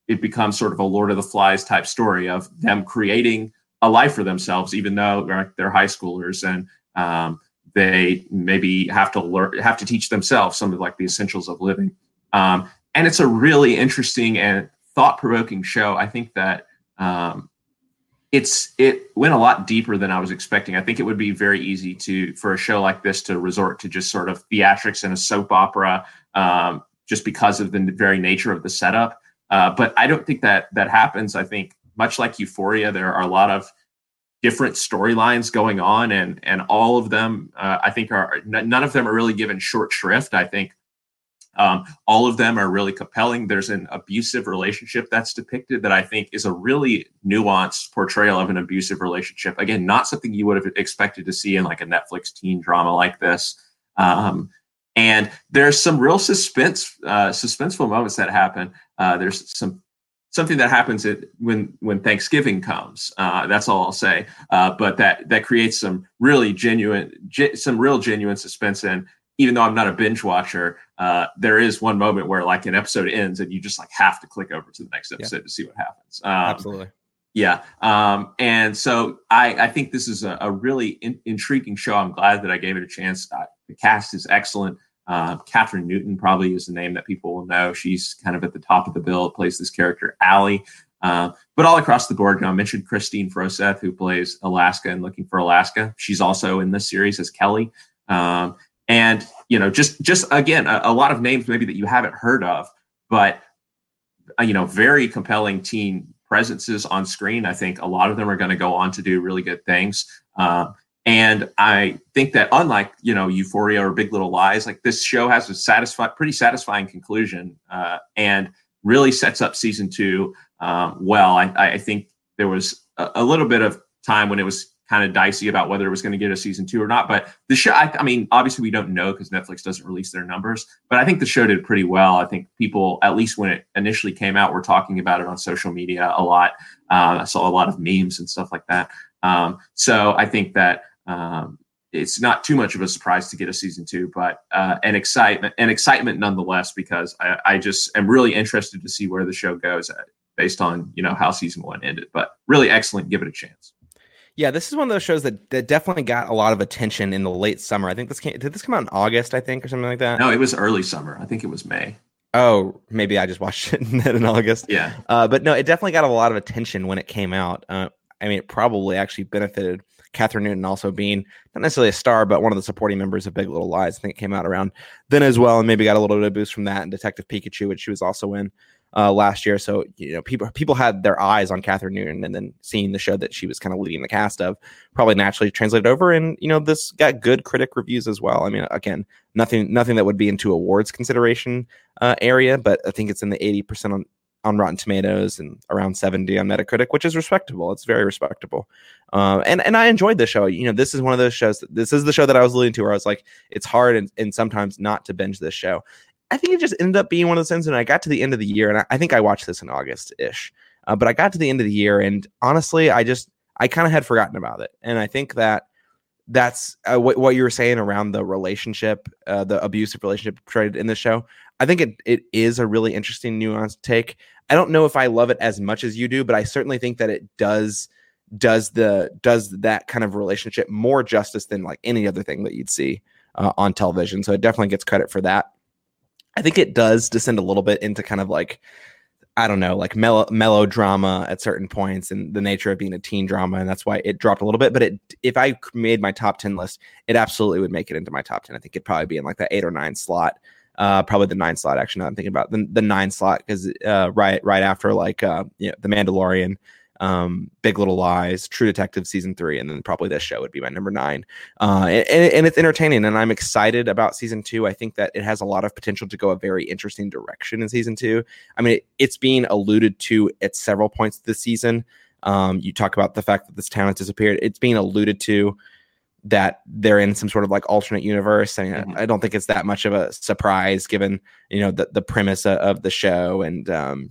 it 0.08 0.22
becomes 0.22 0.58
sort 0.58 0.72
of 0.72 0.78
a 0.78 0.84
Lord 0.84 1.10
of 1.10 1.16
the 1.16 1.22
Flies 1.22 1.64
type 1.64 1.86
story 1.86 2.28
of 2.28 2.48
them 2.60 2.84
creating 2.84 3.52
a 3.82 3.88
life 3.88 4.14
for 4.14 4.24
themselves, 4.24 4.74
even 4.74 4.94
though 4.94 5.24
they're, 5.56 5.70
high 5.70 5.86
schoolers 5.86 6.46
and 6.48 6.66
um, 6.96 7.40
they 7.74 8.26
maybe 8.30 8.88
have 8.88 9.12
to 9.12 9.22
learn 9.22 9.58
have 9.58 9.76
to 9.76 9.86
teach 9.86 10.08
themselves 10.08 10.56
some 10.56 10.72
of 10.72 10.80
like 10.80 10.96
the 10.96 11.04
essentials 11.04 11.48
of 11.48 11.60
living. 11.60 11.94
Um, 12.32 12.68
and 12.94 13.06
it's 13.06 13.20
a 13.20 13.26
really 13.26 13.76
interesting 13.76 14.38
and 14.38 14.68
thought 14.94 15.18
provoking 15.18 15.62
show. 15.62 15.96
I 15.96 16.06
think 16.06 16.34
that 16.34 16.66
um, 16.98 17.48
it's 18.32 18.74
it 18.78 19.10
went 19.14 19.34
a 19.34 19.38
lot 19.38 19.66
deeper 19.66 19.96
than 19.96 20.10
I 20.10 20.20
was 20.20 20.30
expecting. 20.30 20.76
I 20.76 20.82
think 20.82 20.98
it 20.98 21.04
would 21.04 21.18
be 21.18 21.30
very 21.30 21.60
easy 21.60 21.94
to 21.94 22.34
for 22.34 22.52
a 22.52 22.58
show 22.58 22.82
like 22.82 23.02
this 23.02 23.22
to 23.24 23.38
resort 23.38 23.78
to 23.80 23.88
just 23.88 24.10
sort 24.10 24.28
of 24.28 24.46
theatrics 24.48 25.04
and 25.04 25.12
a 25.12 25.16
soap 25.16 25.52
opera, 25.52 26.04
um, 26.34 26.82
just 27.08 27.24
because 27.24 27.60
of 27.60 27.70
the 27.70 27.78
very 27.78 28.18
nature 28.18 28.52
of 28.52 28.62
the 28.62 28.68
setup. 28.68 29.20
Uh, 29.50 29.70
but 29.70 29.94
I 29.96 30.06
don't 30.06 30.26
think 30.26 30.42
that 30.42 30.68
that 30.74 30.90
happens. 30.90 31.34
I 31.34 31.44
think 31.44 31.74
much 31.98 32.18
like 32.18 32.38
Euphoria, 32.38 32.92
there 32.92 33.12
are 33.12 33.22
a 33.22 33.26
lot 33.26 33.50
of 33.50 33.70
different 34.42 34.76
storylines 34.76 35.52
going 35.52 35.80
on, 35.80 36.12
and 36.12 36.40
and 36.44 36.62
all 36.68 36.96
of 36.96 37.10
them, 37.10 37.52
uh, 37.56 37.78
I 37.82 37.90
think, 37.90 38.12
are 38.12 38.40
none 38.46 38.84
of 38.84 38.92
them 38.92 39.06
are 39.06 39.12
really 39.14 39.34
given 39.34 39.58
short 39.58 39.92
shrift. 39.92 40.32
I 40.32 40.44
think 40.44 40.72
um, 41.58 41.84
all 42.06 42.26
of 42.26 42.36
them 42.36 42.56
are 42.58 42.70
really 42.70 42.92
compelling. 42.92 43.46
There's 43.46 43.68
an 43.68 43.88
abusive 43.90 44.46
relationship 44.46 45.08
that's 45.10 45.34
depicted 45.34 45.82
that 45.82 45.92
I 45.92 46.02
think 46.02 46.28
is 46.32 46.44
a 46.44 46.52
really 46.52 47.08
nuanced 47.26 47.92
portrayal 47.92 48.38
of 48.38 48.48
an 48.48 48.58
abusive 48.58 49.00
relationship. 49.00 49.58
Again, 49.58 49.84
not 49.84 50.06
something 50.06 50.32
you 50.32 50.46
would 50.46 50.56
have 50.56 50.72
expected 50.76 51.26
to 51.26 51.32
see 51.32 51.56
in 51.56 51.64
like 51.64 51.80
a 51.80 51.86
Netflix 51.86 52.32
teen 52.32 52.60
drama 52.60 52.94
like 52.94 53.18
this. 53.18 53.56
Um, 53.96 54.50
and 54.94 55.30
there's 55.50 55.80
some 55.80 55.98
real 55.98 56.18
suspense, 56.18 56.96
uh, 57.04 57.30
suspenseful 57.30 57.88
moments 57.88 58.16
that 58.16 58.30
happen. 58.30 58.72
Uh, 58.96 59.16
there's 59.16 59.56
some 59.56 59.82
something 60.30 60.58
that 60.58 60.70
happens 60.70 61.06
at, 61.06 61.24
when 61.38 61.72
when 61.80 62.00
Thanksgiving 62.00 62.60
comes. 62.60 63.12
Uh, 63.16 63.46
that's 63.46 63.68
all 63.68 63.84
I'll 63.84 63.92
say. 63.92 64.26
Uh, 64.50 64.72
but 64.72 64.96
that 64.98 65.28
that 65.28 65.44
creates 65.44 65.78
some 65.78 66.06
really 66.20 66.52
genuine, 66.52 67.12
ge- 67.28 67.56
some 67.56 67.78
real 67.78 67.98
genuine 67.98 68.36
suspense. 68.36 68.84
And 68.84 69.06
even 69.38 69.54
though 69.54 69.62
I'm 69.62 69.74
not 69.74 69.88
a 69.88 69.92
binge 69.92 70.24
watcher, 70.24 70.78
uh, 70.98 71.26
there 71.38 71.58
is 71.58 71.80
one 71.80 71.98
moment 71.98 72.26
where 72.26 72.44
like 72.44 72.66
an 72.66 72.74
episode 72.74 73.08
ends 73.08 73.40
and 73.40 73.52
you 73.52 73.60
just 73.60 73.78
like 73.78 73.90
have 73.92 74.20
to 74.20 74.26
click 74.26 74.50
over 74.52 74.70
to 74.72 74.82
the 74.82 74.90
next 74.92 75.12
episode 75.12 75.36
yeah. 75.36 75.42
to 75.42 75.48
see 75.48 75.64
what 75.64 75.76
happens. 75.76 76.20
Um, 76.24 76.32
Absolutely. 76.32 76.88
Yeah. 77.34 77.62
Um, 77.82 78.34
and 78.40 78.76
so 78.76 79.20
I, 79.30 79.54
I 79.54 79.68
think 79.68 79.92
this 79.92 80.08
is 80.08 80.24
a, 80.24 80.36
a 80.40 80.50
really 80.50 80.88
in, 81.02 81.20
intriguing 81.24 81.76
show. 81.76 81.94
I'm 81.94 82.10
glad 82.10 82.42
that 82.42 82.50
I 82.50 82.58
gave 82.58 82.76
it 82.76 82.82
a 82.82 82.86
chance. 82.86 83.30
Uh, 83.30 83.44
the 83.68 83.76
cast 83.76 84.12
is 84.12 84.26
excellent. 84.28 84.76
Uh, 85.08 85.38
Kathryn 85.38 85.84
Newton 85.84 86.16
probably 86.16 86.54
is 86.54 86.66
the 86.66 86.72
name 86.72 86.94
that 86.94 87.06
people 87.06 87.34
will 87.34 87.46
know. 87.46 87.72
She's 87.72 88.14
kind 88.22 88.36
of 88.36 88.44
at 88.44 88.52
the 88.52 88.58
top 88.58 88.86
of 88.86 88.94
the 88.94 89.00
bill, 89.00 89.30
plays 89.30 89.58
this 89.58 89.70
character, 89.70 90.16
Allie. 90.22 90.62
Uh, 91.02 91.30
but 91.56 91.64
all 91.64 91.78
across 91.78 92.06
the 92.06 92.14
board, 92.14 92.38
you 92.38 92.42
know, 92.42 92.48
I 92.48 92.52
mentioned 92.52 92.86
Kristine 92.86 93.32
Froseth, 93.32 93.80
who 93.80 93.90
plays 93.90 94.38
Alaska 94.42 94.90
and 94.90 95.02
Looking 95.02 95.26
for 95.26 95.38
Alaska. 95.38 95.94
She's 95.96 96.20
also 96.20 96.60
in 96.60 96.70
this 96.70 96.88
series 96.88 97.18
as 97.18 97.30
Kelly. 97.30 97.72
Um, 98.08 98.56
and 98.88 99.26
you 99.48 99.58
know 99.58 99.70
just 99.70 100.00
just 100.00 100.26
again 100.30 100.66
a, 100.66 100.80
a, 100.84 100.92
lot 100.92 101.12
of 101.12 101.20
names 101.20 101.46
maybe 101.46 101.64
that 101.66 101.76
you 101.76 101.86
haven't 101.86 102.14
heard 102.14 102.42
of 102.42 102.66
but 103.08 103.42
uh, 104.40 104.42
you 104.42 104.54
know 104.54 104.66
very 104.66 105.06
compelling 105.06 105.62
teen 105.62 106.12
presences 106.26 106.84
on 106.86 107.06
screen 107.06 107.44
i 107.44 107.52
think 107.52 107.80
a 107.80 107.86
lot 107.86 108.10
of 108.10 108.16
them 108.16 108.28
are 108.28 108.36
going 108.36 108.50
to 108.50 108.56
go 108.56 108.74
on 108.74 108.90
to 108.90 109.02
do 109.02 109.20
really 109.20 109.42
good 109.42 109.64
things 109.64 110.06
uh, 110.38 110.66
and 111.08 111.48
i 111.56 111.98
think 112.12 112.32
that 112.32 112.48
unlike 112.52 112.92
you 113.00 113.14
know 113.14 113.28
euphoria 113.28 113.84
or 113.84 113.92
big 113.92 114.12
little 114.12 114.30
lies 114.30 114.66
like 114.66 114.82
this 114.82 115.02
show 115.02 115.28
has 115.28 115.48
a 115.48 115.54
satisfied 115.54 116.14
pretty 116.16 116.32
satisfying 116.32 116.86
conclusion 116.86 117.56
uh, 117.70 117.98
and 118.16 118.50
really 118.84 119.10
sets 119.10 119.40
up 119.40 119.56
season 119.56 119.88
two 119.88 120.34
um, 120.60 120.98
well 121.00 121.36
I, 121.36 121.52
I 121.56 121.78
think 121.78 122.08
there 122.36 122.48
was 122.48 122.86
a, 122.98 123.10
a 123.16 123.24
little 123.24 123.48
bit 123.48 123.62
of 123.62 123.80
time 124.04 124.28
when 124.28 124.38
it 124.38 124.44
was 124.44 124.74
kind 124.88 125.04
of 125.04 125.12
dicey 125.12 125.48
about 125.48 125.68
whether 125.68 125.86
it 125.86 125.90
was 125.90 126.00
going 126.00 126.12
to 126.12 126.18
get 126.18 126.30
a 126.30 126.36
season 126.36 126.64
two 126.64 126.82
or 126.82 126.86
not. 126.86 127.08
But 127.08 127.28
the 127.48 127.56
show, 127.56 127.72
I, 127.72 127.94
I 127.98 128.02
mean, 128.02 128.26
obviously 128.30 128.62
we 128.62 128.70
don't 128.70 128.94
know 128.94 129.12
because 129.12 129.28
Netflix 129.28 129.62
doesn't 129.62 129.86
release 129.86 130.10
their 130.10 130.24
numbers, 130.24 130.66
but 130.88 130.98
I 130.98 131.04
think 131.04 131.20
the 131.20 131.26
show 131.26 131.46
did 131.46 131.62
pretty 131.62 131.84
well. 131.84 132.16
I 132.16 132.24
think 132.24 132.48
people, 132.56 132.98
at 133.02 133.14
least 133.14 133.36
when 133.36 133.50
it 133.50 133.66
initially 133.76 134.12
came 134.12 134.34
out, 134.34 134.54
were 134.54 134.62
talking 134.62 134.98
about 134.98 135.20
it 135.20 135.26
on 135.26 135.36
social 135.36 135.72
media 135.72 136.14
a 136.16 136.22
lot. 136.22 136.52
Uh, 136.90 137.18
I 137.20 137.24
saw 137.24 137.46
a 137.46 137.50
lot 137.50 137.68
of 137.68 137.78
memes 137.78 138.18
and 138.18 138.30
stuff 138.30 138.50
like 138.50 138.66
that. 138.68 138.90
Um, 139.22 139.58
so 139.74 140.14
I 140.16 140.24
think 140.24 140.54
that 140.54 140.84
um, 141.08 141.58
it's 141.92 142.20
not 142.20 142.44
too 142.44 142.54
much 142.54 142.74
of 142.74 142.82
a 142.82 142.88
surprise 142.88 143.30
to 143.30 143.36
get 143.36 143.48
a 143.48 143.52
season 143.52 143.84
two, 143.84 144.10
but 144.14 144.40
uh, 144.52 144.76
an 144.82 144.94
excitement, 144.94 145.54
an 145.58 145.70
excitement 145.70 146.18
nonetheless, 146.18 146.72
because 146.72 147.16
I, 147.20 147.38
I 147.44 147.58
just 147.58 147.90
am 147.96 148.08
really 148.08 148.34
interested 148.34 148.82
to 148.82 148.88
see 148.88 149.06
where 149.06 149.24
the 149.24 149.32
show 149.32 149.56
goes 149.56 149.88
at, 149.88 150.04
based 150.36 150.60
on 150.60 150.92
you 150.94 151.02
know 151.02 151.14
how 151.14 151.30
season 151.30 151.62
one 151.62 151.82
ended. 151.82 152.06
But 152.12 152.32
really 152.46 152.70
excellent. 152.70 153.08
Give 153.08 153.22
it 153.22 153.28
a 153.28 153.32
chance. 153.32 153.72
Yeah, 154.36 154.52
this 154.52 154.68
is 154.68 154.76
one 154.76 154.88
of 154.88 154.94
those 154.94 155.02
shows 155.02 155.24
that, 155.24 155.50
that 155.50 155.66
definitely 155.66 156.04
got 156.04 156.28
a 156.28 156.32
lot 156.32 156.52
of 156.52 156.60
attention 156.60 157.12
in 157.12 157.24
the 157.24 157.30
late 157.30 157.60
summer. 157.60 157.88
I 157.88 157.94
think 157.94 158.08
this 158.08 158.20
came 158.20 158.38
did 158.38 158.52
this 158.52 158.62
come 158.62 158.74
out 158.74 158.82
in 158.82 158.88
August, 158.90 159.34
I 159.34 159.40
think, 159.40 159.64
or 159.64 159.68
something 159.68 159.88
like 159.88 159.98
that? 159.98 160.20
No, 160.20 160.30
it 160.30 160.38
was 160.38 160.54
early 160.54 160.82
summer. 160.82 161.18
I 161.20 161.24
think 161.24 161.42
it 161.42 161.48
was 161.48 161.64
May. 161.64 161.96
Oh, 162.34 162.80
maybe 162.90 163.18
I 163.18 163.24
just 163.24 163.40
watched 163.40 163.72
it 163.72 163.80
in 163.80 164.24
August. 164.26 164.66
Yeah. 164.68 164.92
Uh, 165.08 165.26
but 165.26 165.42
no, 165.42 165.54
it 165.54 165.64
definitely 165.64 165.92
got 165.92 166.04
a 166.04 166.08
lot 166.08 166.30
of 166.30 166.36
attention 166.36 166.86
when 166.86 166.98
it 166.98 167.08
came 167.08 167.32
out. 167.32 167.64
Uh, 167.68 167.88
I 168.20 168.28
mean, 168.28 168.38
it 168.38 168.48
probably 168.48 168.96
actually 168.96 169.24
benefited 169.24 169.82
Kathryn 170.12 170.42
Newton 170.42 170.64
also 170.64 170.90
being 170.90 171.24
not 171.54 171.62
necessarily 171.62 171.90
a 171.90 171.92
star, 171.92 172.26
but 172.26 172.42
one 172.42 172.52
of 172.52 172.56
the 172.56 172.62
supporting 172.62 172.98
members 172.98 173.26
of 173.26 173.34
Big 173.34 173.48
Little 173.48 173.68
Lies. 173.68 173.96
I 173.96 174.00
think 174.00 174.14
it 174.14 174.20
came 174.20 174.32
out 174.32 174.46
around 174.46 174.72
then 175.08 175.22
as 175.22 175.38
well, 175.38 175.58
and 175.58 175.66
maybe 175.66 175.84
got 175.84 175.96
a 175.96 176.00
little 176.00 176.16
bit 176.16 176.26
of 176.26 176.32
boost 176.32 176.54
from 176.54 176.64
that 176.64 176.82
and 176.82 176.90
Detective 176.90 177.28
Pikachu, 177.28 177.68
which 177.68 177.80
she 177.80 177.90
was 177.90 178.02
also 178.02 178.34
in 178.34 178.50
uh, 178.96 179.12
last 179.12 179.44
year. 179.44 179.58
So 179.58 179.84
you 179.96 180.12
know, 180.14 180.22
people 180.22 180.50
people 180.54 180.74
had 180.74 181.02
their 181.02 181.20
eyes 181.20 181.50
on 181.50 181.62
Kathryn 181.62 181.92
Newton, 181.92 182.24
and 182.24 182.34
then 182.34 182.54
seeing 182.62 182.92
the 182.92 182.98
show 182.98 183.16
that 183.16 183.34
she 183.34 183.46
was 183.46 183.58
kind 183.58 183.74
of 183.74 183.80
leading 183.80 184.02
the 184.02 184.08
cast 184.08 184.40
of, 184.40 184.56
probably 184.94 185.14
naturally 185.14 185.50
translated 185.50 185.86
over. 185.86 186.12
And 186.12 186.36
you 186.40 186.48
know, 186.48 186.58
this 186.58 186.92
got 186.92 187.20
good 187.20 187.44
critic 187.44 187.70
reviews 187.76 188.08
as 188.08 188.20
well. 188.20 188.44
I 188.44 188.50
mean, 188.50 188.66
again, 188.70 189.04
nothing 189.34 189.72
nothing 189.72 189.96
that 189.96 190.04
would 190.04 190.16
be 190.16 190.28
into 190.28 190.52
awards 190.52 190.90
consideration 190.90 191.66
uh, 192.00 192.14
area, 192.20 192.58
but 192.58 192.80
I 192.86 192.90
think 192.90 193.10
it's 193.10 193.22
in 193.22 193.30
the 193.30 193.44
eighty 193.44 193.62
percent 193.62 194.06
on 194.44 194.58
Rotten 194.58 194.76
Tomatoes 194.76 195.38
and 195.38 195.58
around 195.70 195.96
70 195.96 196.38
on 196.38 196.46
Metacritic, 196.46 196.86
which 196.90 197.04
is 197.04 197.16
respectable. 197.16 197.72
It's 197.72 197.84
very 197.84 198.04
respectable. 198.04 198.68
Uh, 199.12 199.42
and 199.46 199.60
and 199.66 199.76
I 199.76 199.86
enjoyed 199.86 200.18
the 200.18 200.26
show. 200.26 200.46
You 200.46 200.66
know, 200.66 200.72
this 200.72 200.94
is 200.94 201.02
one 201.02 201.12
of 201.12 201.18
those 201.18 201.34
shows. 201.34 201.60
That, 201.60 201.74
this 201.74 201.92
is 201.92 202.04
the 202.04 202.12
show 202.12 202.26
that 202.26 202.36
I 202.36 202.42
was 202.42 202.54
alluding 202.54 202.74
to, 202.74 202.82
where 202.82 202.92
I 202.92 202.94
was 202.94 203.06
like, 203.06 203.24
it's 203.50 203.66
hard 203.66 203.96
and, 203.96 204.10
and 204.16 204.34
sometimes 204.34 204.78
not 204.78 205.04
to 205.06 205.14
binge 205.14 205.38
this 205.38 205.54
show. 205.54 205.82
I 206.30 206.36
think 206.36 206.54
it 206.54 206.60
just 206.60 206.76
ended 206.78 206.96
up 206.96 207.10
being 207.10 207.26
one 207.26 207.38
of 207.38 207.40
those 207.40 207.48
things. 207.48 207.66
And 207.66 207.74
I 207.74 207.84
got 207.84 208.02
to 208.02 208.08
the 208.08 208.22
end 208.22 208.32
of 208.32 208.38
the 208.38 208.46
year, 208.46 208.68
and 208.68 208.78
I, 208.78 208.84
I 208.90 208.98
think 208.98 209.12
I 209.12 209.20
watched 209.20 209.46
this 209.46 209.62
in 209.62 209.70
August 209.70 210.12
ish. 210.18 210.52
Uh, 210.86 210.96
but 210.96 211.08
I 211.08 211.12
got 211.12 211.32
to 211.32 211.38
the 211.38 211.50
end 211.50 211.60
of 211.60 211.66
the 211.66 211.72
year, 211.72 212.00
and 212.00 212.26
honestly, 212.42 212.90
I 212.90 213.04
just 213.04 213.28
I 213.58 213.68
kind 213.68 213.86
of 213.86 213.92
had 213.92 214.06
forgotten 214.06 214.36
about 214.36 214.60
it. 214.60 214.70
And 214.82 214.98
I 214.98 215.06
think 215.06 215.34
that 215.34 215.64
that's 216.28 216.76
uh, 216.90 217.00
what, 217.00 217.16
what 217.16 217.34
you 217.34 217.42
were 217.42 217.50
saying 217.50 217.78
around 217.78 218.12
the 218.12 218.24
relationship, 218.24 219.08
uh, 219.26 219.44
the 219.44 219.62
abusive 219.64 220.02
relationship 220.02 220.38
portrayed 220.44 220.76
in 220.76 220.86
the 220.86 220.94
show. 220.94 221.26
I 221.60 221.66
think 221.66 221.80
it 221.80 222.00
it 222.04 222.20
is 222.32 222.58
a 222.58 222.66
really 222.66 222.94
interesting 222.94 223.40
nuanced 223.40 223.82
take. 223.82 224.16
I 224.50 224.54
don't 224.54 224.70
know 224.70 224.84
if 224.84 224.96
I 224.96 225.06
love 225.06 225.30
it 225.30 225.38
as 225.40 225.60
much 225.60 225.84
as 225.84 225.96
you 225.96 226.08
do, 226.08 226.24
but 226.24 226.34
I 226.34 226.44
certainly 226.44 226.78
think 226.78 226.98
that 226.98 227.10
it 227.10 227.24
does 227.36 227.88
does 228.36 228.70
the 228.70 229.10
does 229.22 229.50
that 229.50 229.86
kind 229.88 230.04
of 230.04 230.14
relationship 230.14 230.68
more 230.68 231.02
justice 231.02 231.46
than 231.46 231.62
like 231.62 231.80
any 231.84 232.06
other 232.06 232.22
thing 232.22 232.44
that 232.44 232.54
you'd 232.54 232.70
see 232.70 233.02
uh, 233.34 233.52
on 233.56 233.74
television. 233.74 234.22
So 234.22 234.32
it 234.32 234.40
definitely 234.40 234.68
gets 234.68 234.84
credit 234.84 235.10
for 235.10 235.20
that. 235.22 235.52
I 236.36 236.42
think 236.42 236.58
it 236.58 236.74
does 236.74 237.08
descend 237.08 237.38
a 237.38 237.42
little 237.42 237.62
bit 237.62 237.82
into 237.82 238.02
kind 238.02 238.20
of 238.20 238.28
like 238.28 238.60
I 239.36 239.46
don't 239.46 239.60
know, 239.60 239.76
like 239.76 239.94
mellow 239.94 240.26
melodrama 240.32 241.24
at 241.28 241.40
certain 241.40 241.68
points 241.68 242.10
and 242.10 242.34
the 242.34 242.40
nature 242.40 242.72
of 242.72 242.78
being 242.78 242.92
a 242.92 242.98
teen 242.98 243.24
drama, 243.24 243.58
and 243.58 243.68
that's 243.68 243.86
why 243.86 244.02
it 244.04 244.18
dropped 244.18 244.42
a 244.42 244.44
little 244.44 244.58
bit. 244.58 244.72
But 244.72 244.82
it, 244.82 245.00
if 245.22 245.36
I 245.36 245.56
made 245.74 246.00
my 246.00 246.10
top 246.10 246.38
ten 246.38 246.56
list, 246.56 246.80
it 247.06 247.14
absolutely 247.14 247.60
would 247.60 247.70
make 247.70 247.88
it 247.88 247.96
into 247.96 248.10
my 248.10 248.20
top 248.20 248.42
ten. 248.42 248.56
I 248.56 248.58
think 248.58 248.74
it'd 248.74 248.84
probably 248.84 249.06
be 249.06 249.16
in 249.16 249.24
like 249.24 249.36
the 249.36 249.46
eight 249.54 249.64
or 249.64 249.70
nine 249.70 249.94
slot, 249.94 250.38
uh, 250.78 251.02
probably 251.02 251.26
the 251.26 251.34
nine 251.34 251.56
slot. 251.56 251.76
Actually, 251.78 252.00
now 252.00 252.06
I'm 252.06 252.14
thinking 252.14 252.28
about 252.28 252.50
the, 252.50 252.66
the 252.72 252.82
nine 252.82 253.10
slot 253.10 253.42
because 253.46 253.70
uh, 253.84 254.10
right 254.14 254.42
right 254.44 254.62
after 254.62 254.94
like 254.94 255.22
uh, 255.22 255.44
you 255.58 255.68
know, 255.68 255.74
the 255.80 255.88
Mandalorian, 255.88 256.56
um, 257.00 257.50
Big 257.62 257.78
Little 257.78 257.96
Lies, 257.96 258.46
True 258.46 258.68
Detective 258.68 259.06
season 259.06 259.34
three, 259.34 259.58
and 259.58 259.68
then 259.68 259.82
probably 259.82 260.08
this 260.08 260.22
show 260.22 260.40
would 260.40 260.52
be 260.52 260.60
my 260.60 260.68
number 260.68 260.92
nine. 260.92 261.26
Uh, 261.60 261.86
and, 261.88 262.32
and, 262.32 262.46
it's 262.46 262.56
entertaining, 262.56 263.04
and 263.04 263.18
I'm 263.18 263.32
excited 263.32 263.88
about 263.88 264.14
season 264.14 264.42
two. 264.42 264.68
I 264.68 264.72
think 264.72 264.94
that 264.94 265.10
it 265.14 265.24
has 265.24 265.40
a 265.40 265.44
lot 265.44 265.64
of 265.64 265.74
potential 265.74 266.06
to 266.08 266.16
go 266.16 266.30
a 266.30 266.38
very 266.38 266.64
interesting 266.64 267.10
direction 267.10 267.60
in 267.60 267.68
season 267.68 267.96
two. 267.96 268.24
I 268.56 268.62
mean, 268.62 268.74
it, 268.74 268.86
it's 268.98 269.16
being 269.16 269.46
alluded 269.46 269.98
to 270.00 270.30
at 270.40 270.54
several 270.54 270.88
points 270.88 271.18
this 271.18 271.40
season. 271.40 271.84
Um, 272.22 272.60
you 272.60 272.72
talk 272.72 272.96
about 272.96 273.14
the 273.14 273.22
fact 273.22 273.46
that 273.46 273.56
this 273.56 273.68
town 273.68 273.86
has 273.86 273.96
disappeared. 273.96 274.38
It's 274.42 274.58
being 274.58 274.76
alluded 274.76 275.20
to 275.22 275.56
that 276.24 276.60
they're 276.66 276.98
in 276.98 277.14
some 277.14 277.28
sort 277.28 277.44
of 277.44 277.50
like 277.50 277.68
alternate 277.68 278.02
universe. 278.02 278.58
I, 278.58 278.62
mean, 278.64 278.72
mm-hmm. 278.74 278.98
I 278.98 279.06
don't 279.06 279.20
think 279.20 279.34
it's 279.34 279.46
that 279.46 279.66
much 279.66 279.84
of 279.84 279.92
a 279.92 280.12
surprise 280.12 280.86
given 280.86 281.20
you 281.50 281.60
know 281.60 281.70
the 281.70 281.88
the 281.92 282.02
premise 282.02 282.46
of, 282.46 282.58
of 282.58 282.82
the 282.82 282.90
show 282.90 283.42
and 283.42 283.68
um, 283.70 284.10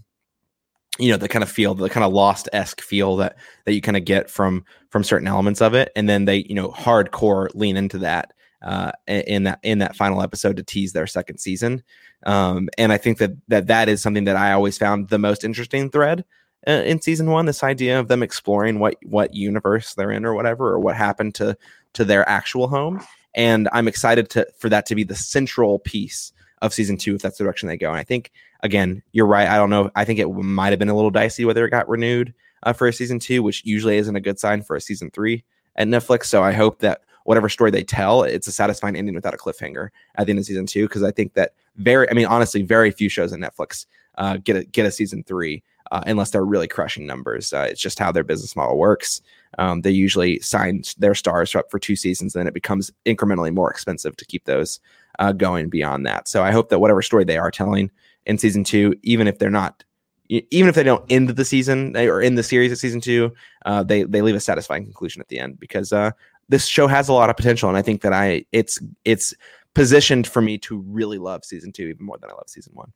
you 1.00 1.12
know 1.12 1.18
the 1.18 1.28
kind 1.28 1.44
of 1.44 1.50
feel 1.50 1.74
the 1.74 1.90
kind 1.90 2.04
of 2.04 2.14
lost 2.14 2.50
esque 2.54 2.82
feel 2.82 3.18
that 3.18 3.38
that 3.66 3.74
you 3.74 3.82
kind 3.82 3.98
of 3.98 4.06
get 4.06 4.30
from 4.30 4.64
from 4.90 5.04
certain 5.04 5.28
elements 5.28 5.62
of 5.62 5.74
it 5.74 5.92
and 5.96 6.08
then 6.10 6.26
they 6.26 6.38
you 6.50 6.56
know 6.56 6.70
hardcore 6.70 7.50
lean 7.54 7.78
into 7.78 7.98
that 7.98 8.34
uh 8.64 8.92
in 9.08 9.44
that 9.44 9.60
in 9.64 9.80
that 9.80 9.96
final 9.96 10.22
episode 10.22 10.58
to 10.58 10.64
tease 10.64 10.94
their 10.94 11.08
second 11.08 11.38
season 11.38 11.84
um 12.26 12.70
and 12.78 12.92
i 12.92 12.98
think 12.98 13.18
that 13.20 13.32
that 13.48 13.68
that 13.68 13.90
is 13.90 14.02
something 14.02 14.24
that 14.24 14.36
i 14.36 14.52
always 14.52 14.78
found 14.78 15.10
the 15.10 15.20
most 15.20 15.44
interesting 15.44 15.90
thread 15.90 16.26
uh, 16.68 16.72
in 16.72 17.02
season 17.02 17.30
one 17.30 17.46
this 17.46 17.64
idea 17.64 18.00
of 18.00 18.08
them 18.08 18.24
exploring 18.24 18.80
what 18.80 18.96
what 19.04 19.34
universe 19.34 19.94
they're 19.94 20.12
in 20.12 20.26
or 20.26 20.34
whatever 20.34 20.70
or 20.70 20.80
what 20.80 20.96
happened 20.96 21.36
to 21.36 21.56
to 21.98 22.06
their 22.06 22.28
actual 22.30 22.68
home 22.68 23.02
and 23.36 23.68
i'm 23.74 23.88
excited 23.88 24.30
to 24.30 24.48
for 24.58 24.70
that 24.70 24.86
to 24.86 24.96
be 24.96 25.04
the 25.04 25.16
central 25.16 25.80
piece 25.80 26.32
of 26.62 26.74
season 26.74 26.98
two 26.98 27.16
if 27.16 27.22
that's 27.22 27.38
the 27.38 27.44
direction 27.44 27.68
they 27.68 27.78
go 27.78 27.90
and 27.90 27.98
i 27.98 28.04
think 28.04 28.32
again, 28.64 29.04
you're 29.12 29.26
right. 29.28 29.48
I 29.48 29.58
don't 29.58 29.70
know. 29.70 29.92
I 29.96 30.06
think 30.06 30.20
it 30.20 30.28
might 30.30 30.70
have 30.70 30.80
been 30.80 30.90
a 30.90 30.96
little 30.96 31.12
dicey 31.12 31.46
whether 31.46 31.66
it 31.66 31.72
got 31.72 31.88
renewed 31.90 32.34
uh, 32.64 32.74
for 32.74 32.88
a 32.88 32.94
season 32.94 33.20
two, 33.20 33.44
which 33.44 33.64
usually 33.66 33.98
isn't 33.98 34.16
a 34.16 34.22
good 34.22 34.40
sign 34.40 34.62
for 34.62 34.76
a 34.76 34.82
season 34.82 35.12
three 35.12 35.44
at 35.76 35.88
Netflix. 35.88 36.26
So 36.26 36.44
I 36.44 36.52
hope 36.54 36.80
that 36.80 37.02
whatever 37.24 37.50
story 37.50 37.72
they 37.72 37.84
tell, 37.84 38.24
it's 38.24 38.48
a 38.48 38.52
satisfying 38.52 38.96
ending 38.96 39.16
without 39.16 39.34
a 39.34 39.38
cliffhanger 39.38 39.90
at 40.16 40.26
the 40.26 40.32
end 40.32 40.40
of 40.40 40.46
season 40.46 40.66
two. 40.66 40.88
Because 40.88 41.04
I 41.04 41.12
think 41.12 41.34
that 41.34 41.54
very, 41.76 42.10
I 42.10 42.14
mean, 42.14 42.26
honestly, 42.26 42.62
very 42.62 42.92
few 42.92 43.10
shows 43.10 43.34
on 43.34 43.40
Netflix 43.40 43.86
uh, 44.18 44.38
get 44.38 44.56
a 44.56 44.64
get 44.64 44.86
a 44.86 44.92
season 44.92 45.24
three. 45.24 45.64
Uh, 45.92 46.04
unless 46.06 46.32
they're 46.32 46.46
really 46.46 46.68
crushing 46.68 47.06
numbers, 47.06 47.54
uh, 47.54 47.68
it's 47.70 47.82
just 47.82 48.00
how 48.00 48.12
their 48.12 48.24
business 48.24 48.56
model 48.56 48.78
works. 48.78 49.22
Um, 49.58 49.82
they 49.82 49.92
usually 49.92 50.40
sign 50.40 50.84
their 50.98 51.16
stars 51.16 51.56
up 51.56 51.72
for 51.72 51.80
two 51.80 51.96
seasons, 51.96 52.36
and 52.36 52.42
then 52.42 52.48
it 52.48 52.54
becomes 52.54 52.92
incrementally 53.06 53.54
more 53.54 53.72
expensive 53.72 54.16
to 54.18 54.26
keep 54.26 54.46
those 54.46 54.80
uh, 55.20 55.32
going 55.32 55.70
beyond 55.70 56.06
that. 56.06 56.28
So 56.28 56.44
I 56.44 56.52
hope 56.52 56.70
that 56.70 56.80
whatever 56.80 57.02
story 57.02 57.24
they 57.24 57.38
are 57.38 57.52
telling 57.52 57.90
in 58.26 58.38
season 58.38 58.64
two, 58.64 58.96
even 59.04 59.28
if 59.28 59.40
they're 59.40 59.50
not, 59.50 59.84
even 60.30 60.68
if 60.68 60.76
they 60.76 60.84
don't 60.84 61.06
end 61.10 61.30
the 61.30 61.46
season 61.46 61.96
or 61.96 62.22
in 62.22 62.36
the 62.36 62.44
series 62.44 62.72
of 62.72 62.78
season 62.78 63.02
two, 63.02 63.34
uh, 63.66 63.84
they 63.84 64.04
they 64.04 64.22
leave 64.22 64.36
a 64.36 64.40
satisfying 64.40 64.84
conclusion 64.84 65.22
at 65.22 65.30
the 65.30 65.40
end 65.40 65.60
because 65.60 65.94
uh, 65.94 66.12
this 66.50 66.66
show 66.66 66.88
has 66.88 67.10
a 67.10 67.14
lot 67.14 67.30
of 67.30 67.38
potential, 67.38 67.70
and 67.70 67.78
I 67.78 67.82
think 67.82 68.02
that 68.02 68.14
I 68.14 68.46
it's 68.52 68.80
it's 69.06 69.34
positioned 69.74 70.28
for 70.28 70.42
me 70.42 70.58
to 70.58 70.80
really 70.80 71.18
love 71.18 71.46
season 71.46 71.72
two 71.72 71.84
even 71.84 72.06
more 72.06 72.18
than 72.18 72.30
I 72.30 72.34
love 72.34 72.50
season 72.50 72.74
one. 72.76 72.92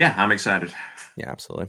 Yeah, 0.00 0.14
I'm 0.16 0.32
excited. 0.32 0.72
Yeah, 1.16 1.30
absolutely. 1.30 1.68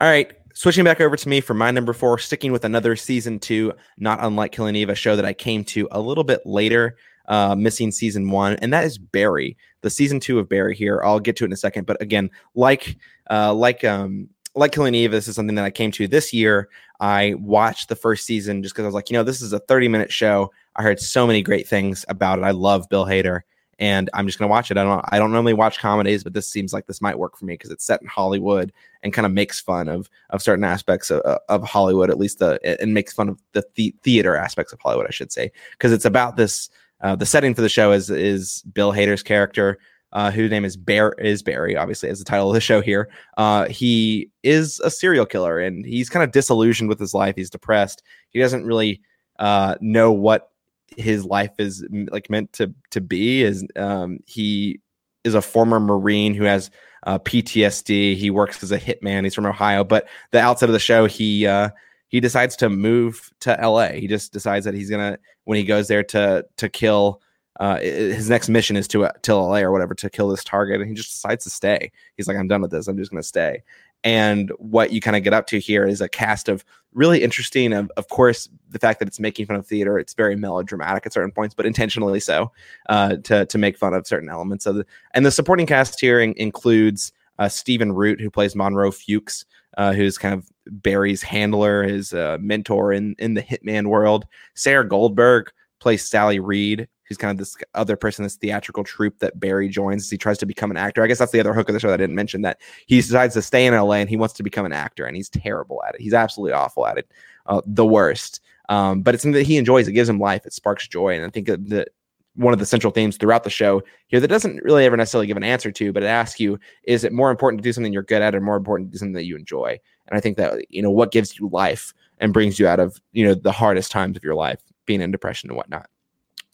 All 0.00 0.08
right, 0.08 0.32
switching 0.54 0.84
back 0.84 1.00
over 1.00 1.16
to 1.16 1.28
me 1.28 1.40
for 1.40 1.54
my 1.54 1.70
number 1.72 1.92
four, 1.92 2.18
sticking 2.18 2.52
with 2.52 2.64
another 2.64 2.94
season 2.94 3.40
two, 3.40 3.72
not 3.98 4.20
unlike 4.22 4.52
Killing 4.52 4.76
Eve, 4.76 4.88
a 4.88 4.94
show 4.94 5.16
that 5.16 5.24
I 5.24 5.32
came 5.32 5.64
to 5.64 5.88
a 5.90 6.00
little 6.00 6.24
bit 6.24 6.46
later 6.46 6.96
uh, 7.26 7.54
missing 7.54 7.90
season 7.90 8.30
one, 8.30 8.54
and 8.56 8.72
that 8.72 8.84
is 8.84 8.98
Barry, 8.98 9.56
the 9.80 9.90
season 9.90 10.20
two 10.20 10.38
of 10.38 10.48
Barry. 10.48 10.76
Here, 10.76 11.02
I'll 11.04 11.20
get 11.20 11.36
to 11.36 11.44
it 11.44 11.48
in 11.48 11.52
a 11.52 11.56
second. 11.56 11.86
But 11.86 12.00
again, 12.00 12.30
like 12.54 12.96
uh, 13.30 13.52
like 13.52 13.84
um, 13.84 14.28
like 14.54 14.72
Killing 14.72 14.94
Eve, 14.94 15.10
this 15.10 15.28
is 15.28 15.34
something 15.34 15.56
that 15.56 15.64
I 15.64 15.70
came 15.70 15.90
to 15.92 16.06
this 16.06 16.32
year. 16.32 16.68
I 17.00 17.34
watched 17.38 17.88
the 17.88 17.96
first 17.96 18.26
season 18.26 18.62
just 18.62 18.74
because 18.74 18.84
I 18.84 18.88
was 18.88 18.94
like, 18.94 19.10
you 19.10 19.14
know, 19.14 19.24
this 19.24 19.42
is 19.42 19.52
a 19.52 19.58
30 19.58 19.88
minute 19.88 20.12
show. 20.12 20.52
I 20.76 20.82
heard 20.82 21.00
so 21.00 21.26
many 21.26 21.42
great 21.42 21.66
things 21.66 22.04
about 22.08 22.38
it. 22.38 22.44
I 22.44 22.52
love 22.52 22.88
Bill 22.88 23.06
Hader, 23.06 23.40
and 23.78 24.10
I'm 24.14 24.26
just 24.26 24.38
gonna 24.38 24.50
watch 24.50 24.70
it. 24.70 24.78
I 24.78 24.84
don't 24.84 25.04
I 25.08 25.18
don't 25.18 25.32
normally 25.32 25.54
watch 25.54 25.78
comedies, 25.78 26.22
but 26.24 26.32
this 26.32 26.48
seems 26.48 26.72
like 26.72 26.86
this 26.86 27.00
might 27.00 27.18
work 27.18 27.36
for 27.36 27.44
me 27.44 27.54
because 27.54 27.70
it's 27.70 27.84
set 27.84 28.00
in 28.02 28.08
Hollywood 28.08 28.72
and 29.02 29.12
kind 29.12 29.26
of 29.26 29.32
makes 29.32 29.60
fun 29.60 29.88
of 29.88 30.08
of 30.30 30.42
certain 30.42 30.64
aspects 30.64 31.10
of, 31.10 31.20
of 31.48 31.62
Hollywood, 31.62 32.10
at 32.10 32.18
least 32.18 32.38
the 32.38 32.60
and 32.80 32.94
makes 32.94 33.12
fun 33.12 33.28
of 33.28 33.40
the, 33.52 33.64
the 33.74 33.94
theater 34.02 34.36
aspects 34.36 34.72
of 34.72 34.80
Hollywood, 34.80 35.06
I 35.06 35.12
should 35.12 35.32
say, 35.32 35.50
because 35.72 35.92
it's 35.92 36.04
about 36.04 36.36
this 36.36 36.70
uh, 37.02 37.16
the 37.16 37.26
setting 37.26 37.54
for 37.54 37.62
the 37.62 37.68
show 37.68 37.92
is 37.92 38.10
is 38.10 38.62
Bill 38.72 38.92
Hader's 38.92 39.22
character, 39.22 39.78
uh, 40.12 40.30
whose 40.30 40.50
name 40.50 40.64
is 40.64 40.76
Bear 40.76 41.12
is 41.18 41.42
Barry, 41.42 41.76
obviously 41.76 42.08
as 42.08 42.18
the 42.18 42.24
title 42.24 42.48
of 42.48 42.54
the 42.54 42.60
show 42.60 42.80
here. 42.80 43.08
Uh, 43.36 43.66
he 43.68 44.30
is 44.42 44.80
a 44.80 44.90
serial 44.90 45.26
killer, 45.26 45.58
and 45.58 45.84
he's 45.84 46.08
kind 46.08 46.22
of 46.22 46.30
disillusioned 46.30 46.88
with 46.88 47.00
his 47.00 47.14
life. 47.14 47.34
He's 47.36 47.50
depressed. 47.50 48.02
He 48.30 48.38
doesn't 48.38 48.64
really 48.64 49.00
uh, 49.38 49.74
know 49.80 50.12
what 50.12 50.51
his 50.96 51.24
life 51.24 51.52
is 51.58 51.84
like 51.90 52.30
meant 52.30 52.52
to 52.54 52.74
to 52.90 53.00
be. 53.00 53.42
Is 53.42 53.66
um, 53.76 54.18
he 54.26 54.80
is 55.24 55.34
a 55.34 55.42
former 55.42 55.80
Marine 55.80 56.34
who 56.34 56.44
has 56.44 56.70
uh, 57.04 57.18
PTSD. 57.18 58.16
He 58.16 58.30
works 58.30 58.62
as 58.62 58.72
a 58.72 58.78
hitman. 58.78 59.24
He's 59.24 59.34
from 59.34 59.46
Ohio, 59.46 59.84
but 59.84 60.08
the 60.30 60.40
outset 60.40 60.68
of 60.68 60.72
the 60.72 60.78
show, 60.78 61.06
he 61.06 61.46
uh, 61.46 61.70
he 62.08 62.20
decides 62.20 62.56
to 62.56 62.68
move 62.68 63.30
to 63.40 63.58
LA. 63.60 63.88
He 63.88 64.06
just 64.06 64.32
decides 64.32 64.64
that 64.64 64.74
he's 64.74 64.90
gonna 64.90 65.18
when 65.44 65.56
he 65.56 65.64
goes 65.64 65.88
there 65.88 66.04
to 66.04 66.44
to 66.56 66.68
kill. 66.68 67.20
Uh, 67.60 67.78
his 67.78 68.30
next 68.30 68.48
mission 68.48 68.76
is 68.76 68.88
to 68.88 69.04
uh, 69.04 69.12
to 69.22 69.34
LA 69.34 69.58
or 69.58 69.72
whatever 69.72 69.94
to 69.94 70.10
kill 70.10 70.28
this 70.28 70.44
target, 70.44 70.80
and 70.80 70.88
he 70.88 70.94
just 70.94 71.12
decides 71.12 71.44
to 71.44 71.50
stay. 71.50 71.92
He's 72.16 72.26
like, 72.26 72.36
I'm 72.36 72.48
done 72.48 72.62
with 72.62 72.70
this. 72.70 72.88
I'm 72.88 72.96
just 72.96 73.10
gonna 73.10 73.22
stay. 73.22 73.62
And 74.04 74.50
what 74.58 74.92
you 74.92 75.00
kind 75.00 75.16
of 75.16 75.22
get 75.22 75.32
up 75.32 75.46
to 75.48 75.60
here 75.60 75.86
is 75.86 76.00
a 76.00 76.08
cast 76.08 76.48
of 76.48 76.64
really 76.92 77.22
interesting. 77.22 77.72
Of 77.72 77.90
of 77.96 78.08
course, 78.08 78.48
the 78.68 78.78
fact 78.78 78.98
that 78.98 79.08
it's 79.08 79.20
making 79.20 79.46
fun 79.46 79.56
of 79.56 79.66
theater. 79.66 79.98
It's 79.98 80.14
very 80.14 80.36
melodramatic 80.36 81.06
at 81.06 81.12
certain 81.12 81.30
points, 81.32 81.54
but 81.54 81.66
intentionally 81.66 82.20
so 82.20 82.50
uh, 82.88 83.16
to 83.24 83.46
to 83.46 83.58
make 83.58 83.78
fun 83.78 83.94
of 83.94 84.06
certain 84.06 84.28
elements 84.28 84.66
of 84.66 84.78
it. 84.78 84.86
And 85.12 85.24
the 85.24 85.30
supporting 85.30 85.66
cast 85.66 86.00
here 86.00 86.20
in, 86.20 86.34
includes 86.36 87.12
uh, 87.38 87.48
Stephen 87.48 87.92
Root, 87.92 88.20
who 88.20 88.30
plays 88.30 88.56
Monroe 88.56 88.90
Fuchs, 88.90 89.44
uh, 89.78 89.92
who's 89.92 90.18
kind 90.18 90.34
of 90.34 90.50
Barry's 90.66 91.22
handler, 91.22 91.82
his 91.82 92.12
uh, 92.12 92.38
mentor 92.40 92.92
in 92.92 93.14
in 93.18 93.34
the 93.34 93.42
hitman 93.42 93.86
world. 93.86 94.26
Sarah 94.54 94.88
Goldberg 94.88 95.52
plays 95.78 96.06
Sally 96.06 96.38
Reed, 96.38 96.88
who's 97.12 97.18
kind 97.18 97.30
of 97.30 97.38
this 97.38 97.56
other 97.74 97.96
person, 97.96 98.22
this 98.22 98.36
theatrical 98.36 98.84
troupe 98.84 99.18
that 99.18 99.38
Barry 99.38 99.68
joins 99.68 100.04
as 100.04 100.10
he 100.10 100.16
tries 100.16 100.38
to 100.38 100.46
become 100.46 100.70
an 100.70 100.76
actor. 100.76 101.02
I 101.02 101.06
guess 101.06 101.18
that's 101.18 101.32
the 101.32 101.40
other 101.40 101.52
hook 101.52 101.68
of 101.68 101.74
the 101.74 101.80
show 101.80 101.88
that 101.88 101.94
I 101.94 101.98
didn't 101.98 102.16
mention 102.16 102.42
that 102.42 102.60
he 102.86 102.96
decides 102.96 103.34
to 103.34 103.42
stay 103.42 103.66
in 103.66 103.74
LA 103.74 103.96
and 103.96 104.08
he 104.08 104.16
wants 104.16 104.34
to 104.34 104.42
become 104.42 104.66
an 104.66 104.72
actor, 104.72 105.04
and 105.04 105.16
he's 105.16 105.28
terrible 105.28 105.82
at 105.86 105.94
it. 105.94 106.00
He's 106.00 106.14
absolutely 106.14 106.52
awful 106.52 106.86
at 106.86 106.98
it, 106.98 107.10
uh, 107.46 107.60
the 107.66 107.86
worst. 107.86 108.40
Um, 108.68 109.02
but 109.02 109.14
it's 109.14 109.22
something 109.22 109.38
that 109.38 109.46
he 109.46 109.58
enjoys. 109.58 109.88
It 109.88 109.92
gives 109.92 110.08
him 110.08 110.18
life. 110.18 110.46
It 110.46 110.52
sparks 110.52 110.88
joy, 110.88 111.14
and 111.14 111.26
I 111.26 111.28
think 111.28 111.46
that 111.48 111.88
one 112.34 112.52
of 112.52 112.58
the 112.58 112.66
central 112.66 112.92
themes 112.92 113.16
throughout 113.16 113.44
the 113.44 113.50
show 113.50 113.82
here 114.06 114.20
that 114.20 114.28
doesn't 114.28 114.62
really 114.62 114.86
ever 114.86 114.96
necessarily 114.96 115.26
give 115.26 115.36
an 115.36 115.44
answer 115.44 115.70
to, 115.70 115.92
but 115.92 116.02
it 116.02 116.06
asks 116.06 116.40
you, 116.40 116.58
is 116.84 117.04
it 117.04 117.12
more 117.12 117.30
important 117.30 117.62
to 117.62 117.68
do 117.68 117.72
something 117.72 117.92
you're 117.92 118.02
good 118.02 118.22
at 118.22 118.34
or 118.34 118.40
more 118.40 118.56
important 118.56 118.88
to 118.88 118.92
do 118.92 118.98
something 118.98 119.12
that 119.14 119.26
you 119.26 119.36
enjoy? 119.36 119.78
And 120.08 120.16
I 120.16 120.20
think 120.20 120.36
that, 120.38 120.70
you 120.70 120.82
know, 120.82 120.90
what 120.90 121.12
gives 121.12 121.38
you 121.38 121.48
life 121.52 121.92
and 122.18 122.32
brings 122.32 122.58
you 122.58 122.66
out 122.66 122.80
of, 122.80 123.00
you 123.12 123.24
know, 123.24 123.34
the 123.34 123.52
hardest 123.52 123.90
times 123.90 124.16
of 124.16 124.24
your 124.24 124.34
life, 124.34 124.60
being 124.86 125.00
in 125.00 125.10
depression 125.10 125.50
and 125.50 125.56
whatnot, 125.56 125.88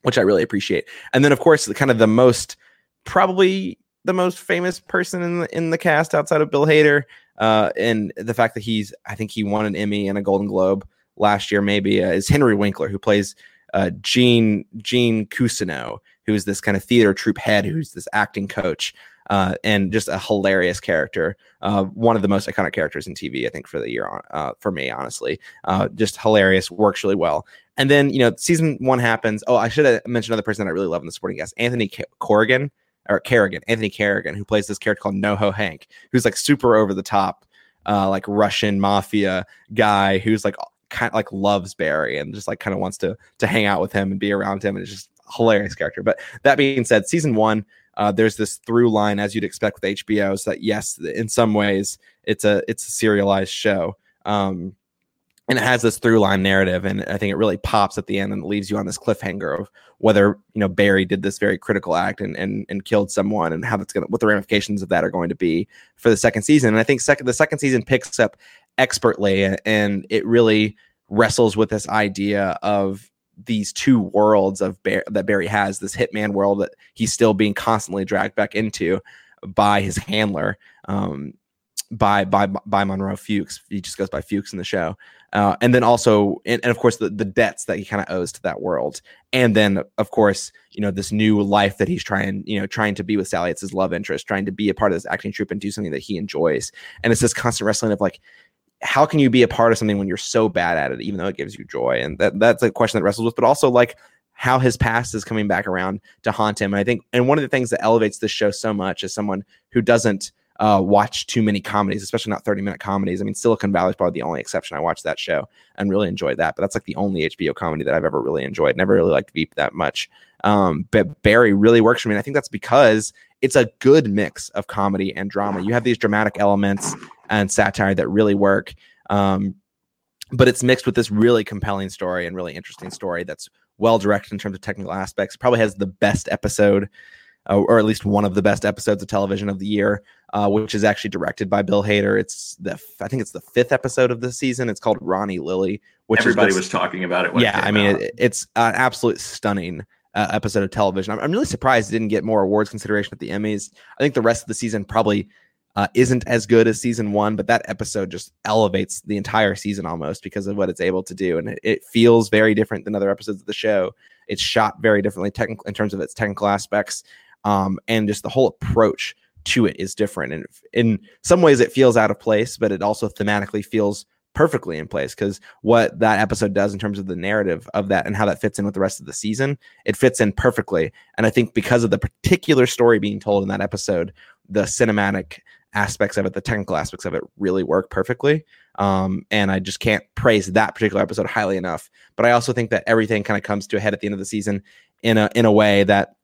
which 0.09 0.17
I 0.17 0.23
really 0.23 0.43
appreciate. 0.43 0.89
And 1.13 1.23
then, 1.23 1.33
of 1.33 1.39
course, 1.39 1.67
the 1.67 1.75
kind 1.75 1.91
of 1.91 1.99
the 1.99 2.07
most, 2.07 2.57
probably 3.05 3.79
the 4.05 4.15
most 4.15 4.39
famous 4.39 4.81
person 4.81 5.23
in 5.23 5.41
the, 5.41 5.55
in 5.55 5.69
the 5.69 5.77
cast 5.77 6.15
outside 6.15 6.41
of 6.41 6.51
Bill 6.51 6.65
Hader, 6.65 7.03
uh, 7.37 7.69
and 7.77 8.11
the 8.17 8.33
fact 8.33 8.55
that 8.55 8.63
he's, 8.63 8.95
I 9.05 9.15
think 9.15 9.31
he 9.31 9.45
won 9.45 9.67
an 9.67 9.77
Emmy 9.77 10.09
and 10.09 10.17
a 10.17 10.23
Golden 10.23 10.47
Globe 10.47 10.89
last 11.19 11.53
year, 11.53 11.61
maybe, 11.61 12.03
uh, 12.03 12.11
is 12.11 12.27
Henry 12.27 12.55
Winkler, 12.55 12.89
who 12.89 12.99
plays 12.99 13.37
uh, 13.75 13.91
Gene 14.01 14.65
Gene 14.79 15.27
Cousineau, 15.27 15.99
who's 16.25 16.47
this 16.47 16.63
kind 16.63 16.75
of 16.75 16.83
theater 16.83 17.13
troupe 17.13 17.37
head, 17.37 17.67
who's 17.67 17.93
this 17.93 18.09
acting 18.15 18.49
coach, 18.49 18.95
uh, 19.29 19.55
and 19.63 19.93
just 19.93 20.09
a 20.09 20.19
hilarious 20.19 20.81
character. 20.81 21.37
Uh, 21.61 21.85
one 21.85 22.17
of 22.17 22.23
the 22.23 22.29
most 22.29 22.49
iconic 22.49 22.73
characters 22.73 23.07
in 23.07 23.15
TV, 23.15 23.47
I 23.47 23.51
think, 23.51 23.67
for 23.67 23.79
the 23.81 23.91
year. 23.91 24.23
Uh, 24.31 24.53
for 24.59 24.71
me, 24.71 24.91
honestly, 24.91 25.39
uh, 25.65 25.89
just 25.89 26.21
hilarious, 26.21 26.71
works 26.71 27.03
really 27.05 27.17
well. 27.17 27.47
And 27.77 27.91
then 27.91 28.11
you 28.11 28.19
know, 28.19 28.33
season 28.37 28.77
one 28.81 28.99
happens. 28.99 29.45
Oh, 29.47 29.57
I 29.57 29.69
should 29.69 29.87
have 29.87 30.07
mentioned 30.07 30.33
another 30.33 30.45
person 30.45 30.65
that 30.65 30.71
I 30.71 30.75
really 30.75 30.87
love 30.87 31.03
in 31.03 31.07
the 31.07 31.13
supporting 31.13 31.39
cast, 31.39 31.55
Anthony 31.57 31.91
Corrigan 32.19 32.71
or 33.09 33.21
Carrigan, 33.21 33.63
Anthony 33.69 33.91
Kerrigan, 33.91 34.35
who 34.35 34.45
plays 34.45 34.67
this 34.67 34.79
character 34.79 35.03
called 35.03 35.15
NoHo 35.15 35.55
Hank, 35.55 35.89
who's 36.13 36.25
like 36.25 36.37
super 36.37 36.77
over 36.77 36.95
the 36.95 37.03
top. 37.03 37.45
Uh, 37.87 38.07
like 38.11 38.25
Russian 38.29 38.81
mafia 38.81 39.47
guy 39.73 40.19
who's 40.19 40.45
like 40.45 40.57
kind 40.91 41.09
of 41.09 41.15
like 41.15 41.33
loves 41.33 41.73
Barry 41.75 42.19
and 42.19 42.35
just 42.35 42.47
like 42.47 42.61
kind 42.61 42.75
of 42.75 42.81
wants 42.81 42.99
to 42.99 43.17
to 43.39 43.47
hang 43.47 43.65
out 43.65 43.81
with 43.81 43.93
him 43.93 44.11
and 44.11 44.21
be 44.21 44.31
around 44.31 44.63
him 44.63 44.77
and 44.77 44.83
it's 44.83 44.91
just 44.91 45.11
hilarious 45.35 45.75
character. 45.75 46.03
But 46.03 46.21
that 46.43 46.57
being 46.57 46.85
said, 46.85 47.09
season 47.09 47.35
one, 47.35 47.65
uh, 47.99 48.13
there's 48.13 48.37
this 48.37 48.57
through 48.57 48.91
line 48.91 49.19
as 49.19 49.35
you'd 49.35 49.45
expect 49.45 49.79
with 49.81 49.99
HBO, 49.99 50.39
so 50.39 50.51
that 50.51 50.63
yes, 50.63 50.99
in 50.99 51.29
some 51.29 51.53
ways 51.53 51.99
it's 52.23 52.45
a 52.45 52.63
it's 52.69 52.87
a 52.87 52.91
serialized 52.91 53.53
show. 53.53 53.97
Um, 54.25 54.75
and 55.49 55.59
it 55.59 55.65
has 55.65 55.81
this 55.81 55.99
through 55.99 56.21
line 56.21 56.43
narrative, 56.43 56.85
and 56.85 57.03
I 57.05 57.17
think 57.17 57.33
it 57.33 57.37
really 57.37 57.57
pops 57.57 57.97
at 57.99 58.07
the 58.07 58.19
end 58.19 58.33
and 58.33 58.45
leaves 58.45 58.71
you 58.71 58.77
on 58.77 58.87
this 58.87 58.99
cliffhanger 58.99 59.59
of 59.59 59.71
whether 59.97 60.39
you 60.55 60.61
know 60.61 60.69
Barry 60.69 61.05
did 61.05 61.23
this 61.23 61.39
very 61.39 61.59
critical 61.59 61.97
act 61.97 62.21
and 62.21 62.37
and, 62.37 62.67
and 62.69 62.85
killed 62.85 63.11
someone, 63.11 63.53
and 63.53 63.65
how 63.65 63.77
that's 63.77 63.93
gonna 63.93 64.07
what 64.09 64.21
the 64.21 64.27
ramifications 64.27 64.81
of 64.81 64.91
that 64.91 65.05
are 65.05 65.11
going 65.11 65.29
to 65.29 65.35
be 65.35 65.67
for 65.97 66.09
the 66.09 66.17
second 66.17 66.43
season. 66.43 66.69
And 66.69 66.79
I 66.79 66.85
think 66.85 67.01
second 67.01 67.27
the 67.27 67.33
second 67.33 67.59
season 67.59 67.83
picks 67.83 68.21
up 68.21 68.37
expertly 68.77 69.45
and 69.65 70.07
it 70.09 70.25
really 70.25 70.77
wrestles 71.09 71.57
with 71.57 71.71
this 71.71 71.89
idea 71.89 72.59
of 72.63 73.11
these 73.45 73.73
two 73.73 74.01
worlds 74.01 74.61
of 74.61 74.83
Bear, 74.83 75.05
that 75.11 75.27
Barry 75.27 75.47
has 75.47 75.79
this 75.79 75.95
hitman 75.95 76.33
world 76.33 76.61
that 76.61 76.75
he's 76.95 77.13
still 77.13 77.35
being 77.35 77.55
constantly 77.55 78.05
dragged 78.05 78.35
back 78.35 78.55
into 78.55 79.01
by 79.47 79.81
his 79.81 79.97
handler 79.97 80.59
um, 80.89 81.35
by 81.91 82.25
by 82.25 82.47
by 82.47 82.85
Monroe 82.85 83.17
Fuchs. 83.17 83.63
He 83.69 83.81
just 83.81 83.97
goes 83.97 84.11
by 84.11 84.21
Fuchs 84.21 84.53
in 84.53 84.59
the 84.59 84.65
show. 84.65 84.97
Uh, 85.35 85.57
and 85.61 85.75
then 85.75 85.83
also, 85.83 86.41
and, 86.47 86.59
and, 86.65 86.71
of 86.71 86.79
course, 86.79 86.97
the, 86.97 87.11
the 87.11 87.25
debts 87.25 87.67
that 87.67 87.79
he 87.79 87.85
kind 87.85 88.01
of 88.01 88.11
owes 88.11 88.33
to 88.33 88.41
that 88.41 88.63
world, 88.63 89.03
and 89.31 89.55
then 89.55 89.83
of 89.99 90.11
course, 90.11 90.53
you 90.71 90.81
know, 90.81 90.91
this 90.91 91.13
new 91.13 91.43
life 91.43 91.77
that 91.77 91.87
he's 91.87 92.03
trying, 92.03 92.43
you 92.47 92.59
know, 92.59 92.67
trying 92.67 92.95
to 92.95 93.05
be 93.05 93.19
with 93.19 93.29
Sally. 93.29 93.51
It's 93.51 93.61
his 93.61 93.75
love 93.75 93.93
interest, 93.93 94.27
trying 94.27 94.47
to 94.47 94.53
be 94.53 94.71
a 94.71 94.75
part 94.75 94.91
of 94.91 94.97
this 94.97 95.05
acting 95.05 95.31
troupe 95.31 95.51
and 95.51 95.61
do 95.61 95.71
something 95.71 95.93
that 95.93 95.99
he 95.99 96.17
enjoys. 96.17 96.73
And 97.03 97.13
it's 97.13 97.21
this 97.21 97.35
constant 97.35 97.67
wrestling 97.67 97.93
of 97.93 98.01
like, 98.01 98.21
how 98.83 99.07
can 99.07 99.19
you 99.19 99.31
be 99.31 99.43
a 99.43 99.49
part 99.49 99.73
of 99.73 99.79
something 99.79 99.99
when 99.99 100.09
you're 100.09 100.17
so 100.17 100.49
bad 100.49 100.79
at 100.79 100.93
it, 100.93 101.01
even 101.01 101.19
though 101.19 101.27
it 101.27 101.37
gives 101.37 101.59
you 101.59 101.65
joy? 101.65 102.01
And 102.01 102.19
that 102.19 102.39
that's 102.39 102.63
a 102.63 102.71
question 102.71 102.99
that 102.99 103.05
wrestles 103.05 103.25
with, 103.25 103.35
but 103.35 103.45
also 103.45 103.69
like 103.69 103.97
how 104.33 104.59
his 104.59 104.77
past 104.77 105.15
is 105.15 105.25
coming 105.25 105.49
back 105.49 105.67
around 105.67 106.01
to 106.23 106.31
haunt 106.31 106.61
him. 106.61 106.73
And 106.73 106.79
I 106.79 106.85
think, 106.85 107.03
and 107.13 107.27
one 107.27 107.39
of 107.39 107.43
the 107.43 107.49
things 107.49 107.71
that 107.71 107.83
elevates 107.83 108.19
this 108.19 108.31
show 108.31 108.53
so 108.53 108.73
much 108.73 109.03
is 109.03 109.13
someone 109.13 109.45
who 109.73 109.83
doesn't 109.83 110.31
uh, 110.61 110.81
watch 110.83 111.27
too 111.27 111.43
many 111.43 111.61
comedies, 111.61 112.03
especially 112.03 112.31
not 112.31 112.45
30 112.45 112.63
minute 112.63 112.81
comedies. 112.81 113.21
I 113.21 113.25
mean, 113.25 113.35
Silicon 113.35 113.73
Valley 113.73 113.91
is 113.91 113.97
probably 113.97 114.19
the 114.19 114.27
only 114.27 114.41
exception. 114.41 114.77
I 114.77 114.81
watched 114.81 115.05
that 115.05 115.19
show 115.19 115.49
and 115.77 115.91
really 115.91 116.09
enjoyed 116.09 116.37
that, 116.39 116.57
but 116.57 116.63
that's 116.63 116.75
like 116.75 116.85
the 116.85 116.97
only 116.97 117.29
HBO 117.29 117.55
comedy 117.55 117.85
that 117.85 117.95
I've 117.95 118.05
ever 118.05 118.21
really 118.21 118.45
enjoyed. 118.45 118.77
Never 118.77 118.95
really 118.95 119.11
liked 119.11 119.33
Veep 119.33 119.55
that 119.55 119.75
much. 119.75 120.11
Um, 120.45 120.87
but 120.91 121.23
Barry 121.23 121.53
really 121.53 121.81
works 121.81 122.03
for 122.03 122.09
me. 122.09 122.15
And 122.15 122.19
I 122.19 122.23
think 122.23 122.35
that's 122.35 122.49
because 122.49 123.13
it's 123.43 123.57
a 123.57 123.71
good 123.79 124.11
mix 124.11 124.49
of 124.51 124.67
comedy 124.67 125.15
and 125.15 125.31
drama. 125.31 125.63
You 125.63 125.73
have 125.73 125.85
these 125.85 125.99
dramatic 125.99 126.37
elements 126.39 126.95
and 127.31 127.51
satire 127.51 127.95
that 127.95 128.09
really 128.09 128.35
work. 128.35 128.75
Um, 129.11 129.55
but 130.33 130.49
it's 130.49 130.63
mixed 130.63 130.87
with 130.87 130.95
this 130.95 131.11
really 131.11 131.45
compelling 131.45 131.89
story 131.89 132.27
and 132.27 132.37
really 132.37 132.55
interesting 132.55 132.91
story 132.91 133.25
that's 133.25 133.49
well 133.79 133.99
directed 133.99 134.33
in 134.33 134.39
terms 134.39 134.55
of 134.55 134.61
technical 134.61 134.93
aspects. 134.93 135.37
Probably 135.37 135.61
has 135.61 135.75
the 135.75 135.87
best 135.87 136.29
episode 136.31 136.89
uh, 137.49 137.61
or 137.61 137.79
at 137.79 137.85
least 137.85 138.05
one 138.05 138.25
of 138.25 138.35
the 138.35 138.43
best 138.43 138.65
episodes 138.65 139.03
of 139.03 139.09
television 139.09 139.49
of 139.49 139.59
the 139.59 139.67
year, 139.67 140.03
uh, 140.35 140.49
which 140.49 140.75
is 140.75 140.85
actually 140.85 141.11
directed 141.11 141.49
by 141.49 141.63
Bill 141.63 141.83
Hader. 141.83 142.21
It's 142.21 142.57
the 142.57 142.79
I 143.01 143.09
think 143.09 143.23
it's 143.23 143.31
the 143.31 143.41
fifth 143.41 143.73
episode 143.73 144.11
of 144.11 144.21
the 144.21 144.33
season. 144.33 144.69
It's 144.69 144.81
called 144.81 144.99
Ronny 145.01 145.39
Lily, 145.39 145.81
which 146.07 146.21
everybody 146.21 146.55
was 146.55 146.69
talking 146.69 147.05
about 147.05 147.27
it. 147.27 147.41
yeah, 147.41 147.61
I 147.63 147.71
mean, 147.71 147.97
it, 147.97 148.13
it's 148.19 148.47
an 148.57 148.75
absolute 148.75 149.21
stunning. 149.21 149.85
Uh, 150.19 150.27
episode 150.33 150.65
of 150.65 150.71
television. 150.73 151.13
I'm, 151.13 151.21
I'm, 151.21 151.31
really 151.31 151.45
surprised 151.45 151.91
it 151.91 151.93
didn't 151.93 152.09
get 152.09 152.25
more 152.25 152.43
awards 152.43 152.71
consideration 152.71 153.11
at 153.13 153.21
the 153.21 153.29
Emmys. 153.29 153.71
I 154.01 154.03
think 154.03 154.15
the 154.15 154.21
rest 154.21 154.43
of 154.43 154.49
the 154.49 154.55
season 154.55 154.85
probably 154.85 155.29
uh, 155.77 155.87
isn't 155.95 156.27
as 156.27 156.45
good 156.45 156.67
as 156.67 156.81
season 156.81 157.13
one, 157.13 157.37
but 157.37 157.47
that 157.47 157.63
episode 157.67 158.11
just 158.11 158.33
elevates 158.45 159.01
the 159.03 159.17
entire 159.17 159.55
season 159.55 159.87
almost 159.87 160.25
because 160.25 160.49
of 160.49 160.57
what 160.57 160.71
it's 160.71 160.81
able 160.81 161.05
to 161.05 161.15
do, 161.15 161.39
and 161.39 161.51
it, 161.51 161.61
it 161.63 161.85
feels 161.85 162.31
very 162.31 162.53
different 162.53 162.85
than 162.85 162.97
other 162.97 163.11
episodes 163.11 163.41
of 163.41 163.47
the 163.47 163.53
show. 163.53 163.95
It's 164.27 164.43
shot 164.43 164.83
very 164.83 165.03
differently 165.03 165.31
technical 165.31 165.65
in 165.69 165.75
terms 165.75 165.95
of 165.95 166.01
its 166.01 166.15
technical 166.15 166.49
aspects 166.49 167.05
um, 167.45 167.79
and 167.87 168.09
just 168.09 168.25
the 168.25 168.29
whole 168.29 168.49
approach 168.49 169.15
to 169.45 169.67
it 169.67 169.77
is 169.79 169.95
different. 169.95 170.33
And 170.33 170.47
in 170.73 170.99
some 171.23 171.43
ways, 171.43 171.61
it 171.61 171.71
feels 171.71 171.97
out 171.97 172.11
of 172.11 172.19
place, 172.19 172.57
but 172.57 172.73
it 172.73 172.83
also 172.83 173.09
thematically 173.09 173.65
feels 173.65 174.05
perfectly 174.39 174.79
in 174.79 174.87
place 174.87 175.17
because 175.17 175.41
what 175.63 175.99
that 175.99 176.21
episode 176.21 176.55
does 176.55 176.73
in 176.73 176.79
terms 176.79 177.01
of 177.01 177.07
the 177.07 177.17
narrative 177.17 177.69
of 177.75 177.89
that 177.89 178.07
and 178.07 178.15
how 178.15 178.25
that 178.25 178.41
fits 178.41 178.57
in 178.57 178.65
with 178.65 178.73
the 178.73 178.79
rest 178.79 179.01
of 179.01 179.07
the 179.07 179.13
season, 179.13 179.59
it 179.85 179.97
fits 179.97 180.21
in 180.21 180.31
perfectly. 180.31 180.93
And 181.17 181.27
I 181.27 181.31
think 181.31 181.55
because 181.55 181.83
of 181.83 181.91
the 181.91 181.99
particular 181.99 182.65
story 182.65 183.01
being 183.01 183.19
told 183.19 183.43
in 183.43 183.49
that 183.49 183.61
episode, 183.61 184.13
the 184.49 184.63
cinematic 184.63 185.41
aspects 185.75 186.17
of 186.17 186.25
it, 186.25 186.35
the 186.35 186.41
technical 186.41 186.77
aspects 186.77 187.05
of 187.05 187.15
it 187.15 187.25
really 187.37 187.65
work 187.65 187.91
perfectly. 187.91 188.45
Um, 188.79 189.27
and 189.33 189.51
I 189.51 189.59
just 189.59 189.81
can't 189.81 190.05
praise 190.15 190.53
that 190.53 190.77
particular 190.77 191.03
episode 191.03 191.27
highly 191.27 191.57
enough. 191.57 191.91
But 192.15 192.25
I 192.25 192.31
also 192.31 192.53
think 192.53 192.71
that 192.71 192.85
everything 192.87 193.25
kind 193.25 193.39
of 193.39 193.43
comes 193.43 193.67
to 193.67 193.77
a 193.77 193.81
head 193.81 193.93
at 193.93 193.99
the 193.99 194.07
end 194.07 194.15
of 194.15 194.21
the 194.21 194.25
season 194.25 194.63
in 195.03 195.19
a 195.19 195.29
in 195.35 195.47
a 195.47 195.53
way 195.53 195.83
that 195.83 196.15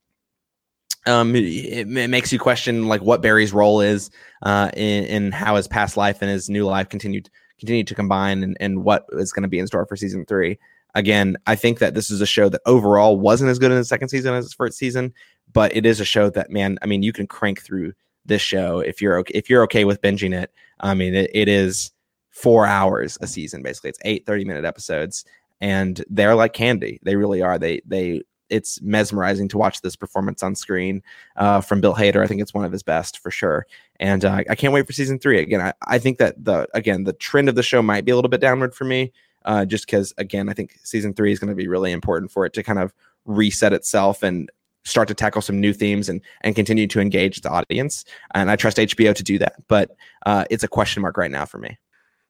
um, 1.06 1.34
it, 1.34 1.42
it, 1.42 2.08
makes 2.08 2.32
you 2.32 2.38
question 2.38 2.86
like 2.86 3.02
what 3.02 3.22
Barry's 3.22 3.52
role 3.52 3.80
is 3.80 4.10
uh, 4.42 4.70
in, 4.72 5.04
in 5.04 5.32
how 5.32 5.56
his 5.56 5.66
past 5.66 5.96
life 5.96 6.22
and 6.22 6.30
his 6.30 6.48
new 6.48 6.64
life 6.64 6.88
continued 6.88 7.28
continue 7.58 7.84
to 7.84 7.94
combine 7.94 8.42
and, 8.42 8.56
and 8.60 8.84
what 8.84 9.06
is 9.12 9.32
going 9.32 9.42
to 9.42 9.48
be 9.48 9.58
in 9.58 9.66
store 9.66 9.86
for 9.86 9.96
season 9.96 10.24
three. 10.26 10.58
Again, 10.94 11.36
I 11.46 11.56
think 11.56 11.80
that 11.80 11.94
this 11.94 12.10
is 12.10 12.20
a 12.20 12.26
show 12.26 12.48
that 12.48 12.60
overall 12.66 13.18
wasn't 13.18 13.50
as 13.50 13.58
good 13.58 13.72
in 13.72 13.78
the 13.78 13.84
second 13.84 14.08
season 14.08 14.34
as 14.34 14.44
its 14.44 14.54
first 14.54 14.78
season, 14.78 15.12
but 15.52 15.74
it 15.74 15.84
is 15.84 16.00
a 16.00 16.04
show 16.04 16.30
that 16.30 16.50
man, 16.50 16.78
I 16.82 16.86
mean, 16.86 17.02
you 17.02 17.12
can 17.12 17.26
crank 17.26 17.62
through 17.62 17.94
this 18.24 18.42
show 18.42 18.80
if 18.80 19.02
you're 19.02 19.18
okay 19.18 19.34
if 19.34 19.50
you're 19.50 19.62
okay 19.64 19.84
with 19.84 20.00
binging 20.00 20.34
it. 20.34 20.52
I 20.80 20.94
mean, 20.94 21.14
it, 21.14 21.30
it 21.34 21.48
is 21.48 21.90
four 22.30 22.66
hours 22.66 23.18
a 23.20 23.26
season 23.26 23.62
basically. 23.62 23.90
It's 23.90 23.98
eight 24.04 24.26
30 24.26 24.44
minute 24.44 24.64
episodes 24.64 25.24
and 25.60 26.04
they're 26.10 26.34
like 26.34 26.52
candy. 26.52 27.00
They 27.02 27.16
really 27.16 27.42
are. 27.42 27.58
They 27.58 27.80
they 27.86 28.22
it's 28.54 28.80
mesmerizing 28.82 29.48
to 29.48 29.58
watch 29.58 29.80
this 29.80 29.96
performance 29.96 30.42
on 30.42 30.54
screen 30.54 31.02
uh, 31.36 31.60
from 31.60 31.80
Bill 31.80 31.94
Hader. 31.94 32.22
I 32.22 32.28
think 32.28 32.40
it's 32.40 32.54
one 32.54 32.64
of 32.64 32.70
his 32.70 32.84
best 32.84 33.18
for 33.18 33.30
sure, 33.30 33.66
and 33.98 34.24
uh, 34.24 34.44
I 34.48 34.54
can't 34.54 34.72
wait 34.72 34.86
for 34.86 34.92
season 34.92 35.18
three. 35.18 35.40
Again, 35.40 35.60
I, 35.60 35.72
I 35.82 35.98
think 35.98 36.18
that 36.18 36.42
the 36.42 36.68
again 36.72 37.02
the 37.02 37.12
trend 37.12 37.48
of 37.48 37.56
the 37.56 37.62
show 37.62 37.82
might 37.82 38.04
be 38.04 38.12
a 38.12 38.14
little 38.14 38.28
bit 38.28 38.40
downward 38.40 38.74
for 38.74 38.84
me, 38.84 39.12
uh, 39.44 39.64
just 39.64 39.86
because 39.86 40.14
again 40.18 40.48
I 40.48 40.52
think 40.52 40.78
season 40.84 41.14
three 41.14 41.32
is 41.32 41.40
going 41.40 41.50
to 41.50 41.56
be 41.56 41.66
really 41.66 41.90
important 41.90 42.30
for 42.30 42.46
it 42.46 42.52
to 42.52 42.62
kind 42.62 42.78
of 42.78 42.94
reset 43.24 43.72
itself 43.72 44.22
and 44.22 44.50
start 44.84 45.08
to 45.08 45.14
tackle 45.14 45.42
some 45.42 45.60
new 45.60 45.72
themes 45.72 46.08
and 46.08 46.20
and 46.42 46.54
continue 46.54 46.86
to 46.86 47.00
engage 47.00 47.40
the 47.40 47.50
audience. 47.50 48.04
And 48.34 48.52
I 48.52 48.56
trust 48.56 48.76
HBO 48.76 49.14
to 49.14 49.22
do 49.24 49.38
that, 49.38 49.54
but 49.66 49.96
uh, 50.26 50.44
it's 50.48 50.62
a 50.62 50.68
question 50.68 51.02
mark 51.02 51.16
right 51.16 51.30
now 51.30 51.44
for 51.44 51.58
me. 51.58 51.76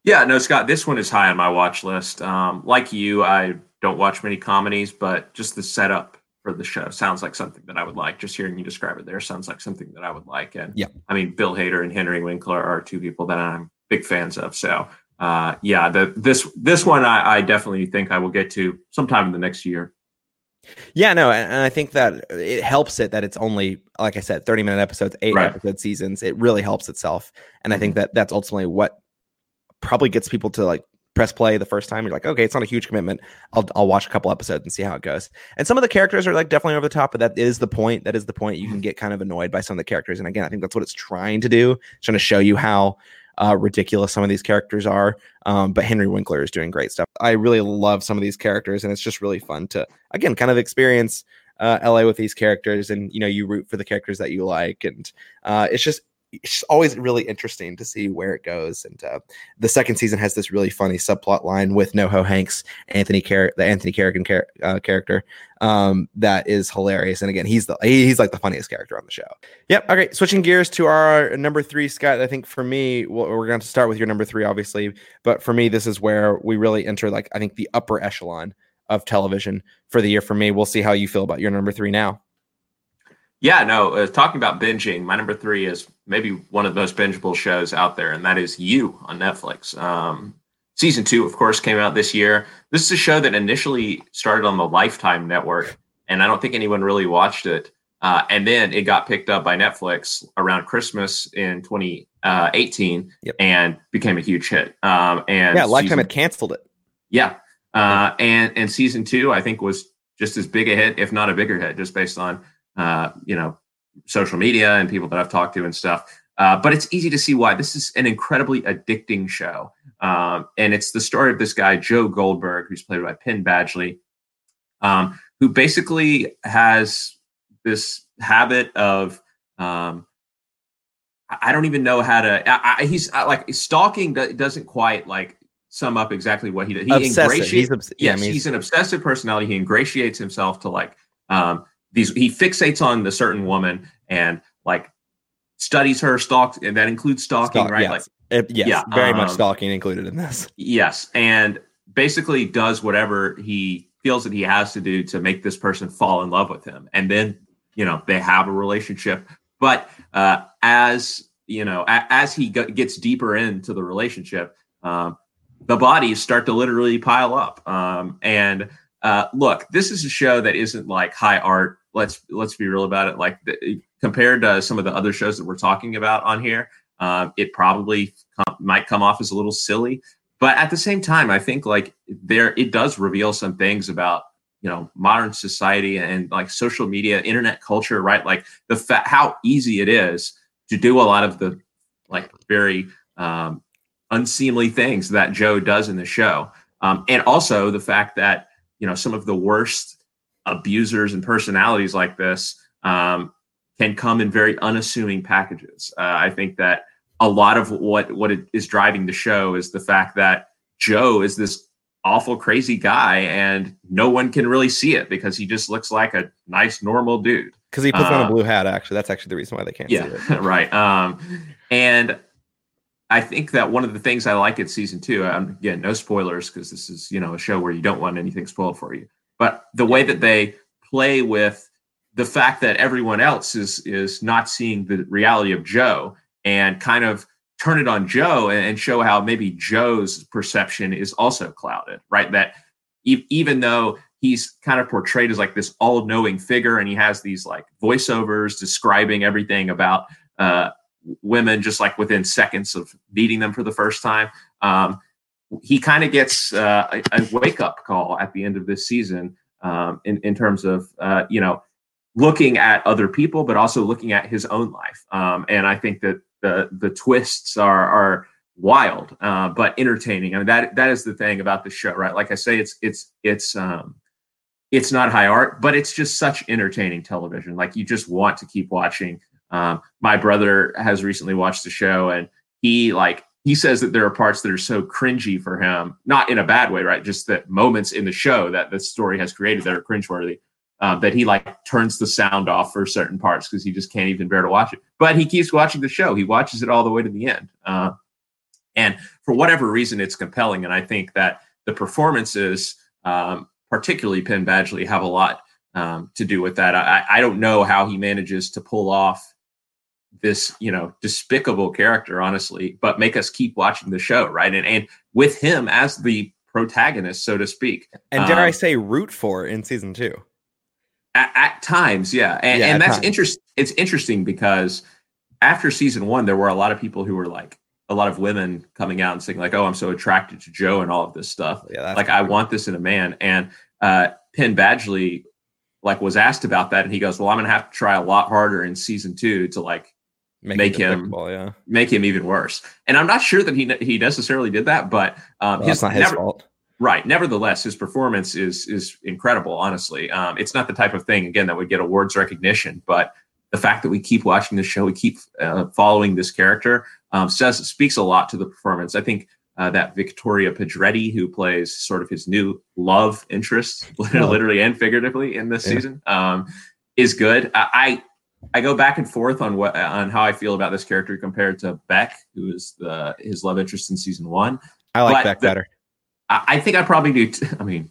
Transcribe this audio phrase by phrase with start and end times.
[0.05, 2.21] Yeah, no, Scott, this one is high on my watch list.
[2.21, 3.55] Um, like you, I
[3.85, 7.77] don't watch many comedies, but just the setup for the show sounds like something that
[7.77, 8.19] I would like.
[8.19, 10.55] Just hearing you describe it there sounds like something that I would like.
[10.55, 14.05] And yeah, I mean, Bill Hader and Henry Winkler are two people that I'm big
[14.05, 14.57] fans of.
[14.57, 18.79] So uh, yeah, the this this one I, I definitely think I will get to
[18.91, 19.93] sometime in the next year.
[20.95, 24.47] Yeah, no, and I think that it helps it that it's only, like I said,
[24.47, 25.55] 30 minute episodes, eight right.
[25.55, 26.23] episode seasons.
[26.23, 27.33] It really helps itself.
[27.63, 28.01] And I think mm-hmm.
[28.01, 28.99] that that's ultimately what
[29.83, 30.83] probably gets people to like
[31.15, 33.21] press play the first time, you're like, okay, it's not a huge commitment.
[33.53, 35.31] I'll I'll watch a couple episodes and see how it goes.
[35.57, 37.67] And some of the characters are like definitely over the top, but that is the
[37.67, 38.05] point.
[38.05, 38.59] That is the point.
[38.59, 38.83] You can mm-hmm.
[38.83, 40.19] get kind of annoyed by some of the characters.
[40.19, 41.73] And again, I think that's what it's trying to do.
[41.73, 42.99] It's trying to show you how
[43.39, 45.17] uh, ridiculous some of these characters are.
[45.47, 47.07] Um, but Henry Winkler is doing great stuff.
[47.21, 50.51] I really love some of these characters, and it's just really fun to again kind
[50.51, 51.25] of experience
[51.61, 54.45] uh, LA with these characters, and you know you root for the characters that you
[54.45, 55.13] like, and
[55.45, 56.03] uh, it's just
[56.43, 58.85] it's always really interesting to see where it goes.
[58.85, 59.21] And uh,
[59.59, 63.65] the second season has this really funny subplot line with NoHo Hanks, Anthony Car- the
[63.65, 65.25] Anthony Carrigan char- uh, character,
[65.61, 67.23] um, that is hilarious.
[67.23, 69.23] And again, he's the he's like the funniest character on the show.
[69.69, 69.91] Yep.
[69.91, 72.21] Okay, switching gears to our number three, Scott.
[72.21, 75.55] I think for me, we're going to start with your number three, obviously, but for
[75.55, 78.55] me, this is where we really enter like I think the upper echelon
[78.89, 80.21] of television for the year.
[80.21, 82.21] For me, we'll see how you feel about your number three now.
[83.45, 86.97] Yeah, no, uh, talking about binging, my number three is maybe one of the most
[86.97, 89.77] bingeable shows out there, and that is You on Netflix.
[89.77, 90.33] Um,
[90.77, 92.47] season two, of course, came out this year.
[92.71, 95.77] This is a show that initially started on the Lifetime network,
[96.09, 97.71] and I don't think anyone really watched it.
[98.01, 103.35] Uh, and then it got picked up by Netflix around Christmas in 2018 yep.
[103.39, 104.75] and became a huge hit.
[104.83, 106.67] Um, and yeah, Lifetime season, had canceled it.
[107.11, 107.35] Yeah,
[107.75, 109.85] uh, and and season two, I think, was
[110.19, 112.43] just as big a hit, if not a bigger hit, just based on
[112.77, 113.59] uh, you know,
[114.07, 116.21] social media and people that I've talked to and stuff.
[116.37, 119.73] Uh, but it's easy to see why this is an incredibly addicting show.
[120.01, 123.99] Um, and it's the story of this guy, Joe Goldberg, who's played by Penn Badgley,
[124.81, 127.17] um, who basically has
[127.65, 129.23] this habit of,
[129.59, 130.07] um,
[131.31, 132.49] I, don't even know how to.
[132.49, 136.85] I, I, he's I, like stalking doesn't quite like sum up exactly what he does.
[136.85, 137.33] He obsessive.
[137.33, 137.51] ingratiates.
[137.51, 139.47] He's obs- yes, yeah, I mean, he's, he's an obsessive personality.
[139.47, 140.97] He ingratiates himself to like
[141.31, 141.65] um,
[141.95, 142.13] these.
[142.13, 144.91] He fixates on the certain woman and like
[145.57, 147.83] studies her, stalks, and that includes stalking, Stalk, right?
[147.83, 147.91] Yes.
[147.91, 150.49] Like, it, yes, yeah, very um, much stalking included in this.
[150.57, 151.61] Yes, and
[151.95, 156.23] basically does whatever he feels that he has to do to make this person fall
[156.23, 157.39] in love with him, and then
[157.75, 159.29] you know they have a relationship.
[159.61, 165.17] But uh, as you know, a- as he g- gets deeper into the relationship, um,
[165.67, 167.67] the bodies start to literally pile up.
[167.69, 168.69] Um, and
[169.03, 171.79] uh, look, this is a show that isn't like high art.
[171.95, 173.19] Let's let's be real about it.
[173.19, 176.69] Like the, compared to some of the other shows that we're talking about on here,
[177.01, 180.03] um, it probably com- might come off as a little silly.
[180.41, 184.25] But at the same time, I think like there it does reveal some things about
[184.61, 188.25] you know modern society and like social media, internet culture, right?
[188.27, 190.33] Like the fa- how easy it is
[190.71, 191.61] to do a lot of the
[192.09, 193.63] like very um,
[194.11, 198.87] unseemly things that Joe does in the show, um, and also the fact that you
[198.87, 200.04] know some of the worst
[200.47, 203.33] abusers and personalities like this um,
[203.79, 205.93] can come in very unassuming packages.
[205.99, 206.85] Uh, I think that
[207.21, 211.37] a lot of what what is driving the show is the fact that Joe is
[211.37, 211.69] this
[212.05, 216.13] awful crazy guy and no one can really see it because he just looks like
[216.13, 219.09] a nice normal dude because he puts uh, on a uh, blue hat actually that's
[219.09, 220.41] actually the reason why they can't yeah see it.
[220.43, 221.19] right um
[221.71, 222.19] and
[223.09, 225.95] i think that one of the things i like at season two um, again no
[225.95, 228.93] spoilers because this is you know a show where you don't want anything spoiled for
[228.93, 229.09] you
[229.39, 230.55] but the way that they
[230.91, 231.69] play with
[232.15, 237.05] the fact that everyone else is is not seeing the reality of joe and kind
[237.05, 237.27] of
[237.61, 242.31] turn it on Joe and show how maybe Joe's perception is also clouded, right?
[242.33, 242.55] That
[243.05, 247.23] e- even though he's kind of portrayed as like this all-knowing figure and he has
[247.23, 250.05] these like voiceovers describing everything about
[250.39, 250.71] uh,
[251.23, 254.29] women just like within seconds of meeting them for the first time
[254.63, 254.99] um,
[255.63, 259.37] he kind of gets uh, a, a wake-up call at the end of this season
[259.63, 261.63] um, in, in terms of uh, you know
[262.17, 266.01] looking at other people but also looking at his own life um, and i think
[266.01, 268.27] that the the twists are are
[268.57, 270.35] wild uh, but entertaining.
[270.35, 272.15] I mean that that is the thing about the show, right?
[272.15, 273.97] Like I say, it's it's it's um
[274.71, 277.57] it's not high art, but it's just such entertaining television.
[277.57, 279.21] Like you just want to keep watching.
[279.51, 282.29] Um, my brother has recently watched the show, and
[282.61, 286.31] he like he says that there are parts that are so cringy for him, not
[286.31, 287.05] in a bad way, right?
[287.05, 290.39] Just that moments in the show that the story has created that are cringeworthy
[290.81, 294.09] uh, that he like turns the sound off for certain parts because he just can't
[294.09, 294.81] even bear to watch it.
[294.99, 296.15] But he keeps watching the show.
[296.15, 297.49] He watches it all the way to the end.
[297.65, 297.93] Uh,
[298.77, 300.65] and for whatever reason, it's compelling.
[300.65, 305.43] And I think that the performances, um, particularly Penn Badgley, have a lot
[305.75, 306.75] um, to do with that.
[306.75, 309.34] I, I don't know how he manages to pull off
[310.23, 314.55] this, you know, despicable character, honestly, but make us keep watching the show, right?
[314.55, 317.89] And and with him as the protagonist, so to speak.
[318.13, 320.15] And dare um, I say, root for in season two.
[321.17, 323.43] At, at times, yeah, and, yeah, and that's interesting.
[323.57, 324.83] It's interesting because
[325.43, 327.59] after season one, there were a lot of people who were like,
[327.89, 330.81] a lot of women coming out and saying like, "Oh, I'm so attracted to Joe
[330.81, 331.65] and all of this stuff.
[331.71, 333.51] Yeah, like I want this in a man." And
[333.81, 335.25] uh, Penn Badgley
[335.83, 337.95] like was asked about that, and he goes, "Well, I'm going to have to try
[337.95, 339.94] a lot harder in season two to like
[340.45, 341.53] make, make him yeah.
[341.67, 345.17] make him even worse." And I'm not sure that he he necessarily did that, but
[345.41, 346.45] um, well, his, not his never, fault.
[346.81, 347.07] Right.
[347.07, 349.53] Nevertheless, his performance is is incredible.
[349.53, 353.15] Honestly, um, it's not the type of thing again that would get awards recognition, but
[353.53, 357.29] the fact that we keep watching the show, we keep uh, following this character, um,
[357.29, 358.97] says speaks a lot to the performance.
[358.97, 364.61] I think uh, that Victoria Pedretti, who plays sort of his new love interest, literally
[364.61, 365.75] and figuratively in this yeah.
[365.75, 366.47] season, um,
[366.97, 367.53] is good.
[367.55, 368.03] I,
[368.55, 371.59] I go back and forth on what on how I feel about this character compared
[371.61, 374.61] to Beck, who is the his love interest in season one.
[374.95, 375.69] I like but Beck the, better.
[376.29, 377.31] I, think I probably do.
[377.31, 377.91] T- I mean,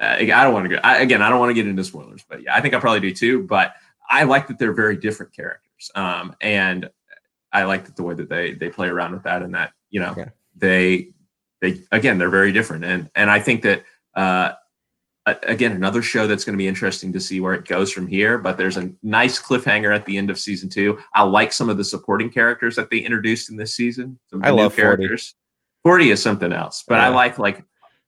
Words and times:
uh, 0.00 0.16
I 0.18 0.26
don't 0.26 0.52
want 0.52 0.68
to 0.68 0.76
go 0.76 0.80
I, 0.84 0.98
again. 0.98 1.22
I 1.22 1.30
don't 1.30 1.40
want 1.40 1.50
to 1.50 1.54
get 1.54 1.66
into 1.66 1.82
spoilers, 1.84 2.22
but 2.28 2.42
yeah, 2.42 2.54
I 2.54 2.60
think 2.60 2.74
I 2.74 2.80
probably 2.80 3.00
do 3.00 3.14
too. 3.14 3.44
But 3.44 3.74
I 4.10 4.24
like 4.24 4.46
that 4.48 4.58
they're 4.58 4.74
very 4.74 4.96
different 4.96 5.34
characters, 5.34 5.90
um, 5.94 6.36
and 6.42 6.90
I 7.50 7.64
like 7.64 7.86
that 7.86 7.96
the 7.96 8.02
way 8.02 8.14
that 8.14 8.28
they 8.28 8.52
they 8.52 8.68
play 8.68 8.88
around 8.88 9.12
with 9.12 9.22
that, 9.22 9.42
and 9.42 9.54
that 9.54 9.72
you 9.88 10.00
know 10.00 10.26
they 10.54 11.08
they 11.62 11.80
again 11.90 12.18
they're 12.18 12.28
very 12.28 12.52
different, 12.52 12.84
and 12.84 13.10
and 13.14 13.30
I 13.30 13.40
think 13.40 13.62
that 13.62 13.84
uh, 14.14 14.52
again 15.26 15.72
another 15.72 16.02
show 16.02 16.26
that's 16.26 16.44
going 16.44 16.54
to 16.54 16.58
be 16.58 16.66
interesting 16.66 17.12
to 17.12 17.20
see 17.20 17.40
where 17.40 17.54
it 17.54 17.66
goes 17.66 17.92
from 17.92 18.06
here. 18.06 18.38
But 18.38 18.58
there's 18.58 18.76
a 18.76 18.92
nice 19.02 19.40
cliffhanger 19.40 19.94
at 19.94 20.04
the 20.04 20.18
end 20.18 20.30
of 20.30 20.38
season 20.38 20.68
two. 20.68 20.98
I 21.14 21.22
like 21.22 21.52
some 21.52 21.68
of 21.68 21.76
the 21.76 21.84
supporting 21.84 22.30
characters 22.30 22.76
that 22.76 22.90
they 22.90 22.98
introduced 22.98 23.50
in 23.50 23.56
this 23.56 23.74
season. 23.74 24.18
I 24.42 24.50
love 24.50 24.74
characters. 24.74 25.34
40 25.84 26.10
is 26.10 26.22
something 26.22 26.52
else, 26.52 26.84
but 26.86 26.96
yeah. 26.96 27.06
I 27.06 27.08
like 27.08 27.38
like 27.38 27.64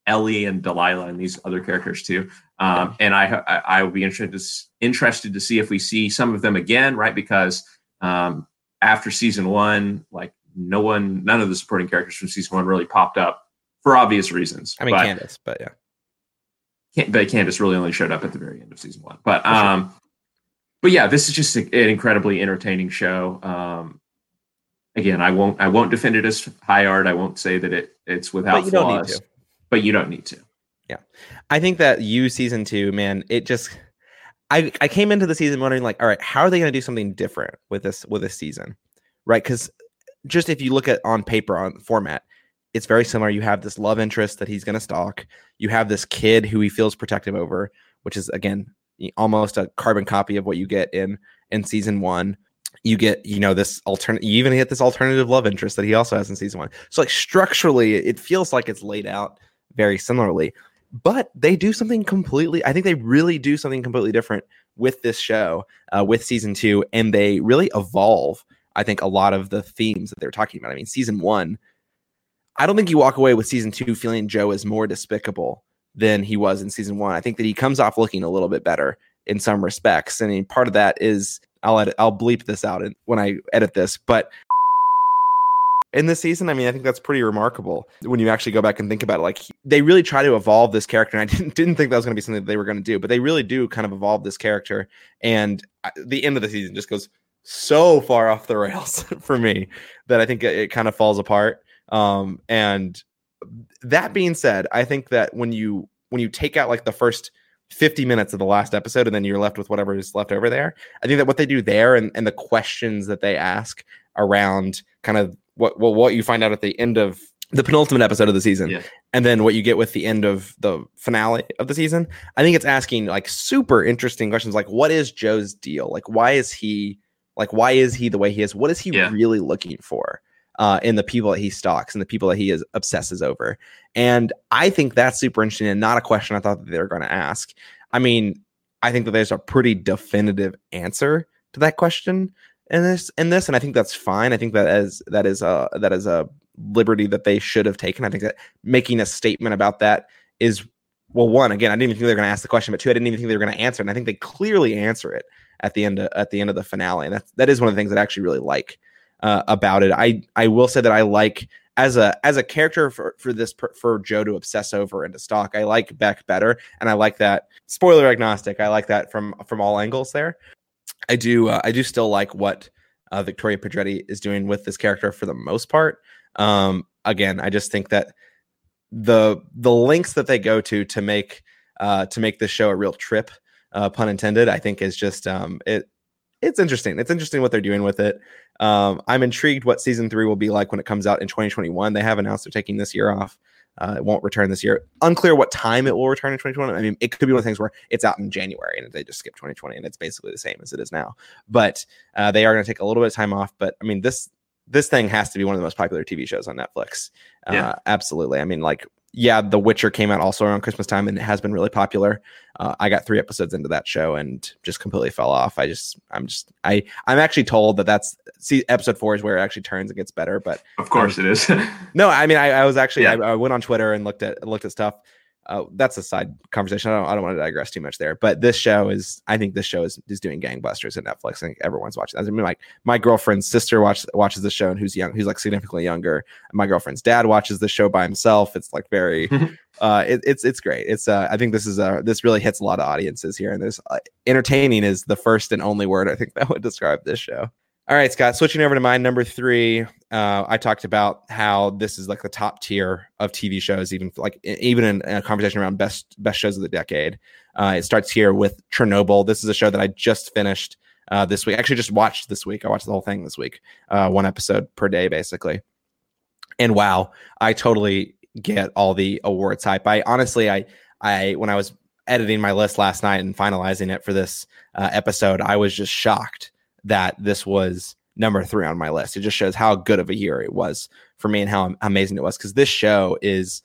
Ellie 0.07 0.45
and 0.45 0.63
Delilah 0.63 1.07
and 1.07 1.19
these 1.19 1.39
other 1.45 1.61
characters 1.61 2.03
too. 2.03 2.29
Um, 2.59 2.97
and 3.01 3.15
I, 3.15 3.43
I, 3.47 3.63
I 3.79 3.83
will 3.83 3.91
be 3.91 4.05
interested 4.05 4.33
to, 4.33 4.45
interested 4.81 5.33
to 5.33 5.41
see 5.41 5.59
if 5.59 5.71
we 5.71 5.79
see 5.79 6.09
some 6.11 6.35
of 6.35 6.43
them 6.43 6.57
again, 6.57 6.97
right? 6.97 7.15
Because 7.15 7.65
um, 8.01 8.47
after 8.83 9.11
season 9.11 9.49
one, 9.49 10.05
like 10.13 10.33
no 10.55 10.81
one, 10.81 11.25
none 11.25 11.41
of 11.41 11.49
the 11.49 11.57
supporting 11.57 11.89
characters 11.89 12.17
from 12.17 12.29
season 12.29 12.57
one 12.57 12.67
really 12.67 12.87
popped 12.87 13.19
up 13.19 13.45
for 13.83 13.97
obvious 13.97 14.31
reasons. 14.31 14.77
I 14.79 14.85
mean, 14.85 14.95
but, 14.95 15.05
Candace, 15.05 15.39
but 15.45 15.57
yeah. 15.61 15.69
Can't, 16.95 17.11
but 17.11 17.29
Candace 17.29 17.61
really 17.61 17.77
only 17.77 17.93
showed 17.93 18.13
up 18.13 18.25
at 18.25 18.33
the 18.33 18.39
very 18.39 18.61
end 18.61 18.73
of 18.73 18.79
season 18.79 19.03
one. 19.03 19.19
But 19.25 19.45
um, 19.45 19.89
sure. 19.89 20.01
but 20.83 20.91
yeah, 20.93 21.07
this 21.07 21.29
is 21.29 21.35
just 21.35 21.57
an 21.57 21.73
incredibly 21.73 22.41
entertaining 22.41 22.89
show. 22.89 23.41
Um, 23.43 24.01
again, 24.97 25.21
I 25.21 25.31
won't 25.31 25.61
I 25.61 25.69
won't 25.69 25.91
defend 25.91 26.17
it 26.17 26.25
as 26.25 26.49
high 26.63 26.87
art. 26.87 27.07
I 27.07 27.15
won't 27.15 27.39
say 27.39 27.59
that 27.59 27.73
it 27.73 27.97
it's 28.07 28.33
without 28.33 28.65
but 28.65 28.71
flaws. 28.71 29.21
But 29.71 29.83
you 29.83 29.93
don't 29.93 30.09
need 30.09 30.25
to. 30.27 30.39
Yeah, 30.89 30.99
I 31.51 31.59
think 31.59 31.79
that 31.79 32.03
you 32.03 32.29
season 32.29 32.65
two, 32.65 32.93
man, 32.93 33.25
it 33.29 33.47
just. 33.47 33.77
I, 34.51 34.71
I 34.81 34.89
came 34.89 35.11
into 35.11 35.27
the 35.27 35.35
season 35.35 35.59
wondering 35.59 35.83
like, 35.83 36.01
all 36.01 36.07
right, 36.07 36.21
how 36.21 36.43
are 36.43 36.51
they 36.51 36.59
going 36.59 36.71
to 36.71 36.79
do 36.79 36.83
something 36.83 37.15
different 37.15 37.55
with 37.71 37.83
this 37.83 38.05
with 38.07 38.23
this 38.23 38.37
season, 38.37 38.77
right? 39.25 39.43
Because 39.43 39.71
just 40.27 40.49
if 40.49 40.61
you 40.63 40.73
look 40.73 40.87
at 40.87 41.01
on 41.05 41.25
paper 41.25 41.57
on 41.57 41.79
format, 41.81 42.23
it's 42.75 42.87
very 42.87 43.05
similar. 43.05 43.31
You 43.31 43.41
have 43.41 43.63
this 43.63 43.79
love 43.79 43.99
interest 43.99 44.41
that 44.41 44.49
he's 44.49 44.65
going 44.65 44.75
to 44.75 44.81
stalk. 44.81 45.27
You 45.59 45.69
have 45.71 45.89
this 45.89 46.05
kid 46.05 46.45
who 46.45 46.61
he 46.61 46.69
feels 46.69 46.95
protective 46.95 47.35
over, 47.35 47.71
which 48.03 48.17
is 48.17 48.29
again 48.31 48.67
almost 49.17 49.57
a 49.57 49.71
carbon 49.77 50.05
copy 50.05 50.37
of 50.37 50.45
what 50.45 50.57
you 50.57 50.67
get 50.67 50.93
in 50.93 51.19
in 51.51 51.65
season 51.65 52.01
one 52.01 52.37
you 52.83 52.97
get 52.97 53.25
you 53.25 53.41
know 53.41 53.55
this 53.55 53.81
alternate 53.87 54.23
you 54.23 54.39
even 54.39 54.53
get 54.53 54.69
this 54.69 54.81
alternative 54.81 55.29
love 55.29 55.47
interest 55.47 55.77
that 55.77 55.85
he 55.85 55.95
also 55.95 56.17
has 56.17 56.31
in 56.31 56.37
season 56.37 56.59
one 56.59 56.71
so 56.91 57.03
like 57.03 57.11
structurally 57.11 57.95
it 57.95 58.19
feels 58.19 58.53
like 58.53 58.69
it's 58.69 58.83
laid 58.83 59.07
out 59.07 59.39
very 59.75 59.99
similarly 59.99 60.53
but 61.03 61.31
they 61.35 61.57
do 61.57 61.73
something 61.73 62.05
completely 62.05 62.65
i 62.65 62.73
think 62.73 62.85
they 62.85 62.95
really 62.95 63.39
do 63.39 63.57
something 63.57 63.83
completely 63.83 64.13
different 64.13 64.45
with 64.77 65.03
this 65.03 65.19
show 65.19 65.65
uh, 65.97 66.05
with 66.05 66.25
season 66.25 66.55
two 66.55 66.85
and 66.93 67.13
they 67.15 67.41
really 67.41 67.71
evolve 67.75 68.45
i 68.77 68.83
think 68.83 69.01
a 69.01 69.07
lot 69.07 69.33
of 69.33 69.51
the 69.51 69.63
themes 69.63 70.11
that 70.11 70.21
they're 70.21 70.31
talking 70.31 70.61
about 70.61 70.73
i 70.73 70.75
mean 70.75 70.87
season 70.87 71.19
one 71.21 71.59
i 72.59 72.67
don't 72.67 72.77
think 72.77 72.91
you 72.91 72.99
walk 72.99 73.17
away 73.17 73.35
with 73.35 73.47
season 73.47 73.71
two 73.71 73.95
feeling 73.95 74.29
joe 74.29 74.51
is 74.51 74.65
more 74.65 74.87
despicable 74.87 75.63
than 75.95 76.23
he 76.23 76.37
was 76.37 76.63
in 76.63 76.71
season 76.71 76.99
one 76.99 77.13
i 77.13 77.21
think 77.21 77.37
that 77.37 77.47
he 77.47 77.55
comes 77.55 77.81
off 77.81 77.99
looking 77.99 78.23
a 78.23 78.31
little 78.31 78.49
bit 78.49 78.65
better 78.65 78.99
in 79.27 79.39
some 79.39 79.65
respects 79.65 80.21
and 80.21 80.49
part 80.49 80.67
of 80.67 80.73
that 80.75 80.97
is 81.01 81.41
I'll 81.65 81.81
edit, 81.81 81.95
I'll 81.99 82.17
bleep 82.17 82.45
this 82.45 82.63
out 82.65 82.83
when 83.07 83.19
I 83.19 83.37
edit 83.53 83.73
this, 83.73 83.97
but 83.97 84.31
in 85.95 86.07
this 86.07 86.21
season, 86.21 86.49
I 86.49 86.55
mean, 86.55 86.67
I 86.67 86.73
think 86.73 86.83
that's 86.83 86.99
pretty 86.99 87.23
remarkable 87.23 87.89
when 88.03 88.19
you 88.19 88.29
actually 88.29 88.53
go 88.53 88.61
back 88.61 88.81
and 88.81 88.91
think 88.91 89.03
about 89.03 89.21
it. 89.21 89.23
Like 89.23 89.39
they 89.65 89.81
really 89.81 90.03
try 90.03 90.23
to 90.23 90.35
evolve 90.35 90.73
this 90.73 90.87
character, 90.87 91.17
and 91.17 91.31
I 91.31 91.35
didn't 91.37 91.55
didn't 91.55 91.77
think 91.77 91.91
that 91.91 91.97
was 91.97 92.05
going 92.05 92.15
to 92.15 92.19
be 92.19 92.21
something 92.21 92.45
that 92.45 92.51
they 92.51 92.57
were 92.57 92.65
going 92.65 92.77
to 92.77 92.83
do, 92.83 92.99
but 92.99 93.09
they 93.09 93.21
really 93.21 93.45
do 93.45 93.69
kind 93.69 93.87
of 93.87 93.93
evolve 93.93 94.25
this 94.25 94.37
character. 94.37 94.89
And 95.23 95.63
the 96.05 96.25
end 96.25 96.37
of 96.37 96.43
the 96.43 96.49
season 96.49 96.75
just 96.75 96.91
goes 96.91 97.09
so 97.45 98.01
far 98.01 98.29
off 98.29 98.47
the 98.49 98.59
rails 98.59 99.03
for 99.21 99.39
me 99.39 99.69
that 100.09 100.21
I 100.21 100.27
think 100.27 100.43
it, 100.43 100.59
it 100.59 100.71
kind 100.71 100.89
of 100.89 100.97
falls 100.97 101.19
apart. 101.19 101.64
Um, 101.91 102.41
and 102.49 103.03
that 103.83 104.13
being 104.13 104.35
said, 104.35 104.67
I 104.73 104.85
think 104.85 105.11
that 105.11 105.35
when 105.35 105.53
you 105.53 105.89
when 106.11 106.21
you 106.21 106.29
take 106.29 106.57
out 106.57 106.69
like 106.69 106.85
the 106.85 106.93
first 106.93 107.31
50 107.71 108.05
minutes 108.05 108.33
of 108.33 108.39
the 108.39 108.45
last 108.45 108.75
episode 108.75 109.07
and 109.07 109.15
then 109.15 109.25
you're 109.25 109.39
left 109.39 109.59
with 109.59 109.69
whatever 109.69 109.97
is 109.97 110.15
left 110.15 110.33
over 110.33 110.49
there. 110.49 110.75
I 111.03 111.07
think 111.07 111.19
that 111.19 111.27
what 111.27 111.39
they 111.39 111.47
do 111.47 111.61
there 111.61 111.97
and, 111.97 112.11
and 112.15 112.27
the 112.27 112.33
questions 112.33 113.07
that 113.07 113.21
they 113.21 113.37
ask 113.37 113.85
around 114.17 114.83
kind 115.03 115.19
of 115.19 115.37
what 115.57 115.79
well, 115.81 115.95
what 115.95 116.15
you 116.15 116.23
find 116.23 116.45
out 116.45 116.53
at 116.53 116.61
the 116.61 116.79
end 116.79 116.99
of 116.99 117.21
the 117.51 117.63
penultimate 117.63 118.03
episode 118.03 118.29
of 118.29 118.35
the 118.35 118.41
season 118.41 118.71
yeah. 118.71 118.83
and 119.13 119.25
then 119.25 119.45
what 119.45 119.55
you 119.55 119.63
get 119.63 119.77
with 119.77 119.93
the 119.93 120.07
end 120.07 120.25
of 120.25 120.55
the 120.59 120.83
finale 120.97 121.45
of 121.59 121.69
the 121.69 121.75
season 121.75 122.07
i 122.37 122.43
think 122.43 122.57
it's 122.57 122.65
asking 122.65 123.07
like 123.07 123.29
super 123.29 123.85
interesting 123.85 124.31
questions 124.31 124.55
like 124.55 124.67
what 124.69 124.91
is 124.91 125.13
joe's 125.13 125.55
deal 125.55 125.89
like 125.91 126.09
why 126.09 126.33
is 126.33 126.51
he 126.51 126.99
like 127.37 127.53
why 127.53 127.73
is 127.73 127.95
he 127.95 128.09
the 128.09 128.19
way 128.19 128.33
he 128.33 128.43
is 128.43 128.55
what 128.55 128.71
is 128.71 128.81
he 128.81 128.91
yeah. 128.91 129.11
really 129.11 129.41
looking 129.41 129.77
for 129.83 130.21
uh, 130.59 130.81
in 130.83 130.97
the 130.97 131.03
people 131.03 131.31
that 131.31 131.41
he 131.41 131.51
stalks 131.51 131.95
and 131.95 132.03
the 132.03 132.07
people 132.07 132.29
that 132.29 132.37
he 132.37 132.51
is 132.51 132.65
obsesses 132.75 133.23
over. 133.23 133.59
And 133.95 134.33
I 134.51 134.71
think 134.71 134.95
that's 134.95 135.19
super 135.19 135.43
interesting 135.43 135.67
and 135.67 135.81
not 135.81 135.99
a 135.99 136.01
question 136.01 136.37
I 136.37 136.41
thought 136.41 136.65
that 136.65 136.71
they 136.71 136.79
were 136.79 136.89
going 136.89 137.03
to 137.03 137.13
ask. 137.13 137.53
I 137.93 137.99
mean, 137.99 138.41
I 138.83 138.93
think 138.93 139.05
that 139.05 139.13
there's 139.13 139.33
a 139.33 139.39
pretty 139.39 139.75
definitive 139.75 140.55
answer 140.73 141.27
to 141.55 141.61
that 141.61 141.77
question 141.77 142.33
in 142.71 142.83
this 142.83 143.11
in 143.19 143.31
this, 143.31 143.49
and 143.49 143.57
I 143.57 143.59
think 143.59 143.75
that's 143.75 143.95
fine. 143.95 144.33
I 144.33 144.37
think 144.37 144.53
that 144.55 144.67
as 144.67 145.03
that 145.07 145.27
is 145.27 145.43
a 145.43 145.69
that 145.73 145.93
is 145.93 146.07
a 146.07 146.29
liberty 146.57 147.07
that 147.07 147.25
they 147.25 147.39
should 147.39 147.67
have 147.67 147.77
taken. 147.77 148.05
I 148.05 148.11
think 148.11 148.23
that 148.23 148.37
making 148.63 149.01
a 149.01 149.07
statement 149.07 149.55
about 149.55 149.79
that 149.81 150.07
is 150.41 150.65
well, 151.13 151.29
one 151.29 151.53
again, 151.53 151.71
I 151.71 151.75
didn't 151.75 151.85
even 151.85 151.97
think 151.97 152.07
they 152.07 152.13
were 152.13 152.17
going 152.17 152.27
to 152.27 152.33
ask 152.33 152.43
the 152.43 152.49
question, 152.49 152.73
but 152.73 152.81
two, 152.81 152.91
I 152.91 152.93
didn't 152.93 153.07
even 153.07 153.19
think 153.19 153.29
they 153.29 153.37
were 153.37 153.45
going 153.45 153.57
to 153.57 153.61
answer, 153.61 153.81
it. 153.81 153.85
and 153.85 153.91
I 153.91 153.95
think 153.95 154.07
they 154.07 154.15
clearly 154.15 154.75
answer 154.75 155.13
it 155.13 155.25
at 155.61 155.75
the 155.75 155.85
end 155.85 155.99
of, 155.99 156.09
at 156.17 156.31
the 156.31 156.41
end 156.41 156.51
of 156.51 156.57
the 156.57 156.65
finale, 156.65 157.07
and 157.07 157.15
that's 157.15 157.31
that 157.33 157.49
is 157.49 157.61
one 157.61 157.69
of 157.69 157.75
the 157.75 157.79
things 157.79 157.91
that 157.91 157.99
I 157.99 158.03
actually 158.03 158.25
really 158.25 158.41
like 158.41 158.79
uh, 159.23 159.43
about 159.49 159.83
it. 159.83 159.93
I 159.93 160.23
I 160.37 160.49
will 160.49 160.69
say 160.69 160.81
that 160.81 160.93
I 160.93 161.03
like 161.03 161.49
as 161.77 161.97
a 161.97 162.17
as 162.25 162.37
a 162.37 162.43
character 162.43 162.91
for 162.91 163.17
for 163.19 163.33
this 163.33 163.55
for 163.81 163.99
Joe 163.99 164.25
to 164.25 164.37
obsess 164.37 164.73
over 164.73 165.05
and 165.05 165.13
to 165.13 165.19
stalk. 165.19 165.55
I 165.55 165.65
like 165.65 165.97
Beck 165.99 166.27
better, 166.27 166.59
and 166.81 166.89
I 166.89 166.93
like 166.93 167.19
that 167.19 167.49
spoiler 167.67 168.07
agnostic. 168.07 168.61
I 168.61 168.69
like 168.69 168.87
that 168.89 169.11
from 169.11 169.35
from 169.47 169.61
all 169.61 169.81
angles. 169.81 170.13
There, 170.13 170.37
I 171.09 171.17
do 171.17 171.49
uh, 171.49 171.61
I 171.65 171.73
do 171.73 171.83
still 171.83 172.09
like 172.09 172.35
what 172.35 172.69
uh, 173.13 173.23
Victoria 173.23 173.59
Pedretti 173.59 174.05
is 174.09 174.21
doing 174.21 174.47
with 174.47 174.65
this 174.65 174.77
character 174.77 175.13
for 175.13 175.27
the 175.27 175.35
most 175.35 175.69
part. 175.69 175.99
Um, 176.37 176.85
again, 177.05 177.41
I 177.41 177.51
just 177.51 177.73
think 177.73 177.89
that 177.91 178.13
the 178.93 179.39
the 179.55 179.73
links 179.73 180.13
that 180.13 180.27
they 180.27 180.39
go 180.39 180.61
to 180.61 180.85
to 180.85 181.03
make 181.03 181.43
uh, 181.81 182.07
to 182.07 182.21
make 182.21 182.39
this 182.39 182.51
show 182.51 182.71
a 182.71 182.77
real 182.77 182.93
trip, 182.93 183.31
uh, 183.73 183.91
pun 183.91 184.09
intended, 184.09 184.49
I 184.49 184.59
think 184.59 184.81
is 184.81 184.97
just 184.97 185.27
um, 185.27 185.61
it 185.67 185.89
it's 186.45 186.59
interesting. 186.59 186.99
It's 186.99 187.11
interesting 187.11 187.43
what 187.43 187.51
they're 187.51 187.61
doing 187.61 187.83
with 187.83 188.01
it. 188.01 188.21
Um, 188.61 189.03
I'm 189.09 189.23
intrigued 189.23 189.65
what 189.65 189.81
season 189.81 190.09
three 190.11 190.27
will 190.27 190.37
be 190.37 190.51
like 190.51 190.71
when 190.71 190.81
it 190.81 190.87
comes 190.87 191.07
out 191.07 191.23
in 191.23 191.29
2021. 191.29 191.93
They 191.93 192.03
have 192.03 192.19
announced 192.19 192.45
they're 192.45 192.51
taking 192.51 192.77
this 192.77 192.95
year 192.95 193.11
off. 193.11 193.39
Uh, 193.79 193.95
it 193.97 194.05
won't 194.05 194.23
return 194.23 194.51
this 194.51 194.63
year. 194.63 194.85
Unclear 195.03 195.35
what 195.35 195.51
time 195.51 195.87
it 195.87 195.97
will 195.97 196.09
return 196.09 196.33
in 196.33 196.39
2021. 196.39 196.77
I 196.77 196.83
mean, 196.83 196.97
it 197.01 197.11
could 197.11 197.27
be 197.27 197.33
one 197.33 197.39
of 197.39 197.45
the 197.45 197.49
things 197.49 197.59
where 197.59 197.73
it's 197.91 198.05
out 198.05 198.19
in 198.19 198.31
January 198.31 198.79
and 198.79 198.93
they 198.93 199.03
just 199.03 199.19
skip 199.19 199.35
2020 199.35 199.77
and 199.77 199.85
it's 199.85 199.97
basically 199.97 200.31
the 200.31 200.39
same 200.39 200.59
as 200.63 200.73
it 200.73 200.79
is 200.79 200.93
now. 200.93 201.15
But 201.49 201.85
uh, 202.15 202.31
they 202.31 202.47
are 202.47 202.53
going 202.55 202.65
to 202.65 202.71
take 202.71 202.81
a 202.81 202.85
little 202.85 203.03
bit 203.03 203.09
of 203.09 203.15
time 203.15 203.33
off. 203.33 203.53
But 203.59 203.75
I 203.83 203.85
mean, 203.85 204.01
this 204.01 204.31
this 204.67 204.89
thing 204.89 205.09
has 205.09 205.31
to 205.31 205.39
be 205.39 205.45
one 205.45 205.55
of 205.55 205.61
the 205.61 205.65
most 205.65 205.77
popular 205.77 206.05
TV 206.05 206.27
shows 206.27 206.47
on 206.47 206.57
Netflix. 206.57 207.11
Uh, 207.47 207.53
yeah. 207.53 207.75
Absolutely. 207.87 208.39
I 208.39 208.45
mean, 208.45 208.61
like 208.61 208.87
yeah, 209.17 209.41
The 209.41 209.61
Witcher 209.61 209.91
came 209.91 210.11
out 210.11 210.21
also 210.21 210.45
around 210.45 210.63
Christmas 210.63 210.89
time 210.89 211.07
and 211.07 211.17
it 211.17 211.23
has 211.23 211.41
been 211.41 211.53
really 211.53 211.69
popular. 211.69 212.21
Uh, 212.59 212.75
I 212.81 212.89
got 212.89 213.07
three 213.07 213.21
episodes 213.21 213.55
into 213.55 213.69
that 213.69 213.87
show 213.87 214.17
and 214.17 214.51
just 214.65 214.81
completely 214.81 215.11
fell 215.11 215.31
off. 215.31 215.57
I 215.57 215.69
just, 215.69 216.01
I'm 216.11 216.27
just, 216.27 216.51
I, 216.65 216.83
I'm 217.07 217.19
actually 217.19 217.45
told 217.45 217.77
that 217.77 217.87
that's 217.87 218.17
see 218.39 218.65
episode 218.69 218.99
four 218.99 219.15
is 219.15 219.23
where 219.23 219.39
it 219.39 219.41
actually 219.41 219.63
turns 219.63 219.91
and 219.91 219.97
gets 219.97 220.11
better. 220.11 220.41
But 220.41 220.65
of 220.79 220.91
course 220.91 221.17
um, 221.17 221.27
it 221.27 221.31
is. 221.31 221.49
no, 221.95 222.09
I 222.09 222.27
mean, 222.27 222.39
I, 222.39 222.51
I 222.51 222.65
was 222.65 222.77
actually, 222.77 223.05
yeah. 223.05 223.13
I, 223.13 223.31
I, 223.31 223.35
went 223.37 223.55
on 223.55 223.61
Twitter 223.61 223.93
and 223.93 224.05
looked 224.05 224.25
at 224.25 224.47
looked 224.47 224.65
at 224.65 224.73
stuff 224.73 224.97
uh, 225.47 225.65
that's 225.73 225.97
a 225.99 226.03
side 226.03 226.35
conversation. 226.51 226.91
I 226.91 226.99
don't, 226.99 227.07
I 227.09 227.15
don't 227.15 227.23
want 227.23 227.37
to 227.37 227.41
digress 227.41 227.71
too 227.71 227.81
much 227.81 227.99
there, 227.99 228.15
but 228.15 228.41
this 228.41 228.57
show 228.57 228.89
is, 228.89 229.23
I 229.27 229.37
think 229.37 229.55
this 229.55 229.67
show 229.67 229.83
is, 229.83 230.01
is 230.09 230.21
doing 230.21 230.41
gangbusters 230.41 230.97
at 230.97 231.05
Netflix. 231.05 231.37
I 231.37 231.47
think 231.47 231.59
everyone's 231.63 231.97
watching. 231.97 232.19
I 232.19 232.23
mean, 232.23 232.45
like 232.45 232.61
my 232.85 232.99
girlfriend's 232.99 233.47
sister 233.47 233.81
watch, 233.81 234.07
watches 234.15 234.43
the 234.43 234.51
show 234.51 234.71
and 234.71 234.79
who's 234.79 234.97
young, 234.97 235.15
who's 235.15 235.27
like 235.27 235.39
significantly 235.39 235.85
younger. 235.85 236.25
My 236.53 236.67
girlfriend's 236.67 237.03
dad 237.03 237.27
watches 237.27 237.59
the 237.59 237.69
show 237.69 237.89
by 237.89 238.03
himself. 238.05 238.57
It's 238.57 238.73
like 238.73 238.89
very, 238.91 239.29
uh, 239.81 240.05
it, 240.07 240.21
it's, 240.25 240.45
it's 240.45 240.61
great. 240.61 240.87
It's, 240.87 241.09
uh, 241.09 241.29
I 241.31 241.37
think 241.37 241.53
this 241.53 241.67
is, 241.67 241.79
uh, 241.79 242.01
this 242.03 242.25
really 242.25 242.41
hits 242.41 242.61
a 242.61 242.65
lot 242.65 242.81
of 242.81 242.89
audiences 242.89 243.37
here. 243.37 243.53
And 243.53 243.63
this 243.63 243.81
uh, 243.91 243.99
entertaining 244.27 244.85
is 244.85 245.05
the 245.05 245.17
first 245.17 245.53
and 245.53 245.63
only 245.63 245.87
word 245.87 246.09
I 246.09 246.17
think 246.17 246.35
that 246.35 246.49
would 246.49 246.63
describe 246.63 247.05
this 247.05 247.19
show. 247.19 247.51
All 247.87 247.95
right, 247.95 248.11
Scott, 248.11 248.35
switching 248.35 248.63
over 248.63 248.75
to 248.75 248.81
my 248.81 248.97
number 248.97 249.25
three. 249.25 249.83
Uh, 250.11 250.45
I 250.49 250.57
talked 250.57 250.85
about 250.85 251.25
how 251.29 251.71
this 251.71 251.99
is 251.99 252.09
like 252.09 252.23
the 252.23 252.31
top 252.31 252.63
tier 252.63 253.09
of 253.21 253.31
TV 253.31 253.61
shows, 253.61 253.93
even 253.93 254.11
like 254.17 254.41
even 254.43 254.85
in 254.85 255.03
a 255.03 255.21
conversation 255.21 255.61
around 255.61 255.77
best 255.77 256.15
best 256.23 256.39
shows 256.39 256.57
of 256.57 256.63
the 256.63 256.69
decade. 256.71 257.19
Uh, 257.55 257.75
it 257.77 257.83
starts 257.83 258.11
here 258.11 258.33
with 258.33 258.63
Chernobyl. 258.71 259.27
This 259.27 259.45
is 259.45 259.51
a 259.51 259.55
show 259.55 259.69
that 259.69 259.83
I 259.83 259.89
just 259.89 260.33
finished 260.33 260.79
uh, 261.11 261.27
this 261.27 261.45
week. 261.45 261.59
Actually, 261.59 261.77
just 261.77 261.93
watched 261.93 262.31
this 262.31 262.47
week. 262.47 262.65
I 262.65 262.69
watched 262.69 262.87
the 262.87 262.93
whole 262.93 263.03
thing 263.03 263.23
this 263.23 263.37
week, 263.37 263.61
uh, 263.91 264.09
one 264.09 264.25
episode 264.25 264.75
per 264.77 264.89
day, 264.89 265.09
basically. 265.09 265.61
And 266.59 266.75
wow, 266.75 267.11
I 267.43 267.53
totally 267.53 268.15
get 268.41 268.71
all 268.77 268.95
the 268.95 269.21
awards 269.25 269.63
hype. 269.63 269.87
I 269.87 270.03
honestly, 270.07 270.49
I, 270.49 270.65
I 271.03 271.33
when 271.35 271.51
I 271.51 271.55
was 271.55 271.75
editing 272.07 272.41
my 272.41 272.53
list 272.53 272.79
last 272.79 273.03
night 273.03 273.21
and 273.21 273.37
finalizing 273.37 273.95
it 273.95 274.07
for 274.07 274.15
this 274.15 274.47
uh, 274.75 274.89
episode, 274.91 275.43
I 275.43 275.57
was 275.57 275.75
just 275.75 275.93
shocked 275.93 276.51
that 276.85 277.17
this 277.19 277.45
was 277.47 277.97
number 278.17 278.45
three 278.45 278.67
on 278.67 278.79
my 278.79 278.91
list. 278.91 279.17
It 279.17 279.21
just 279.21 279.37
shows 279.37 279.55
how 279.55 279.75
good 279.75 279.99
of 279.99 280.11
a 280.11 280.15
year 280.15 280.41
it 280.41 280.53
was 280.53 280.89
for 281.19 281.29
me 281.29 281.41
and 281.41 281.51
how 281.51 281.75
amazing 281.81 282.17
it 282.17 282.23
was 282.23 282.37
because 282.37 282.55
this 282.55 282.69
show 282.69 283.19
is 283.23 283.63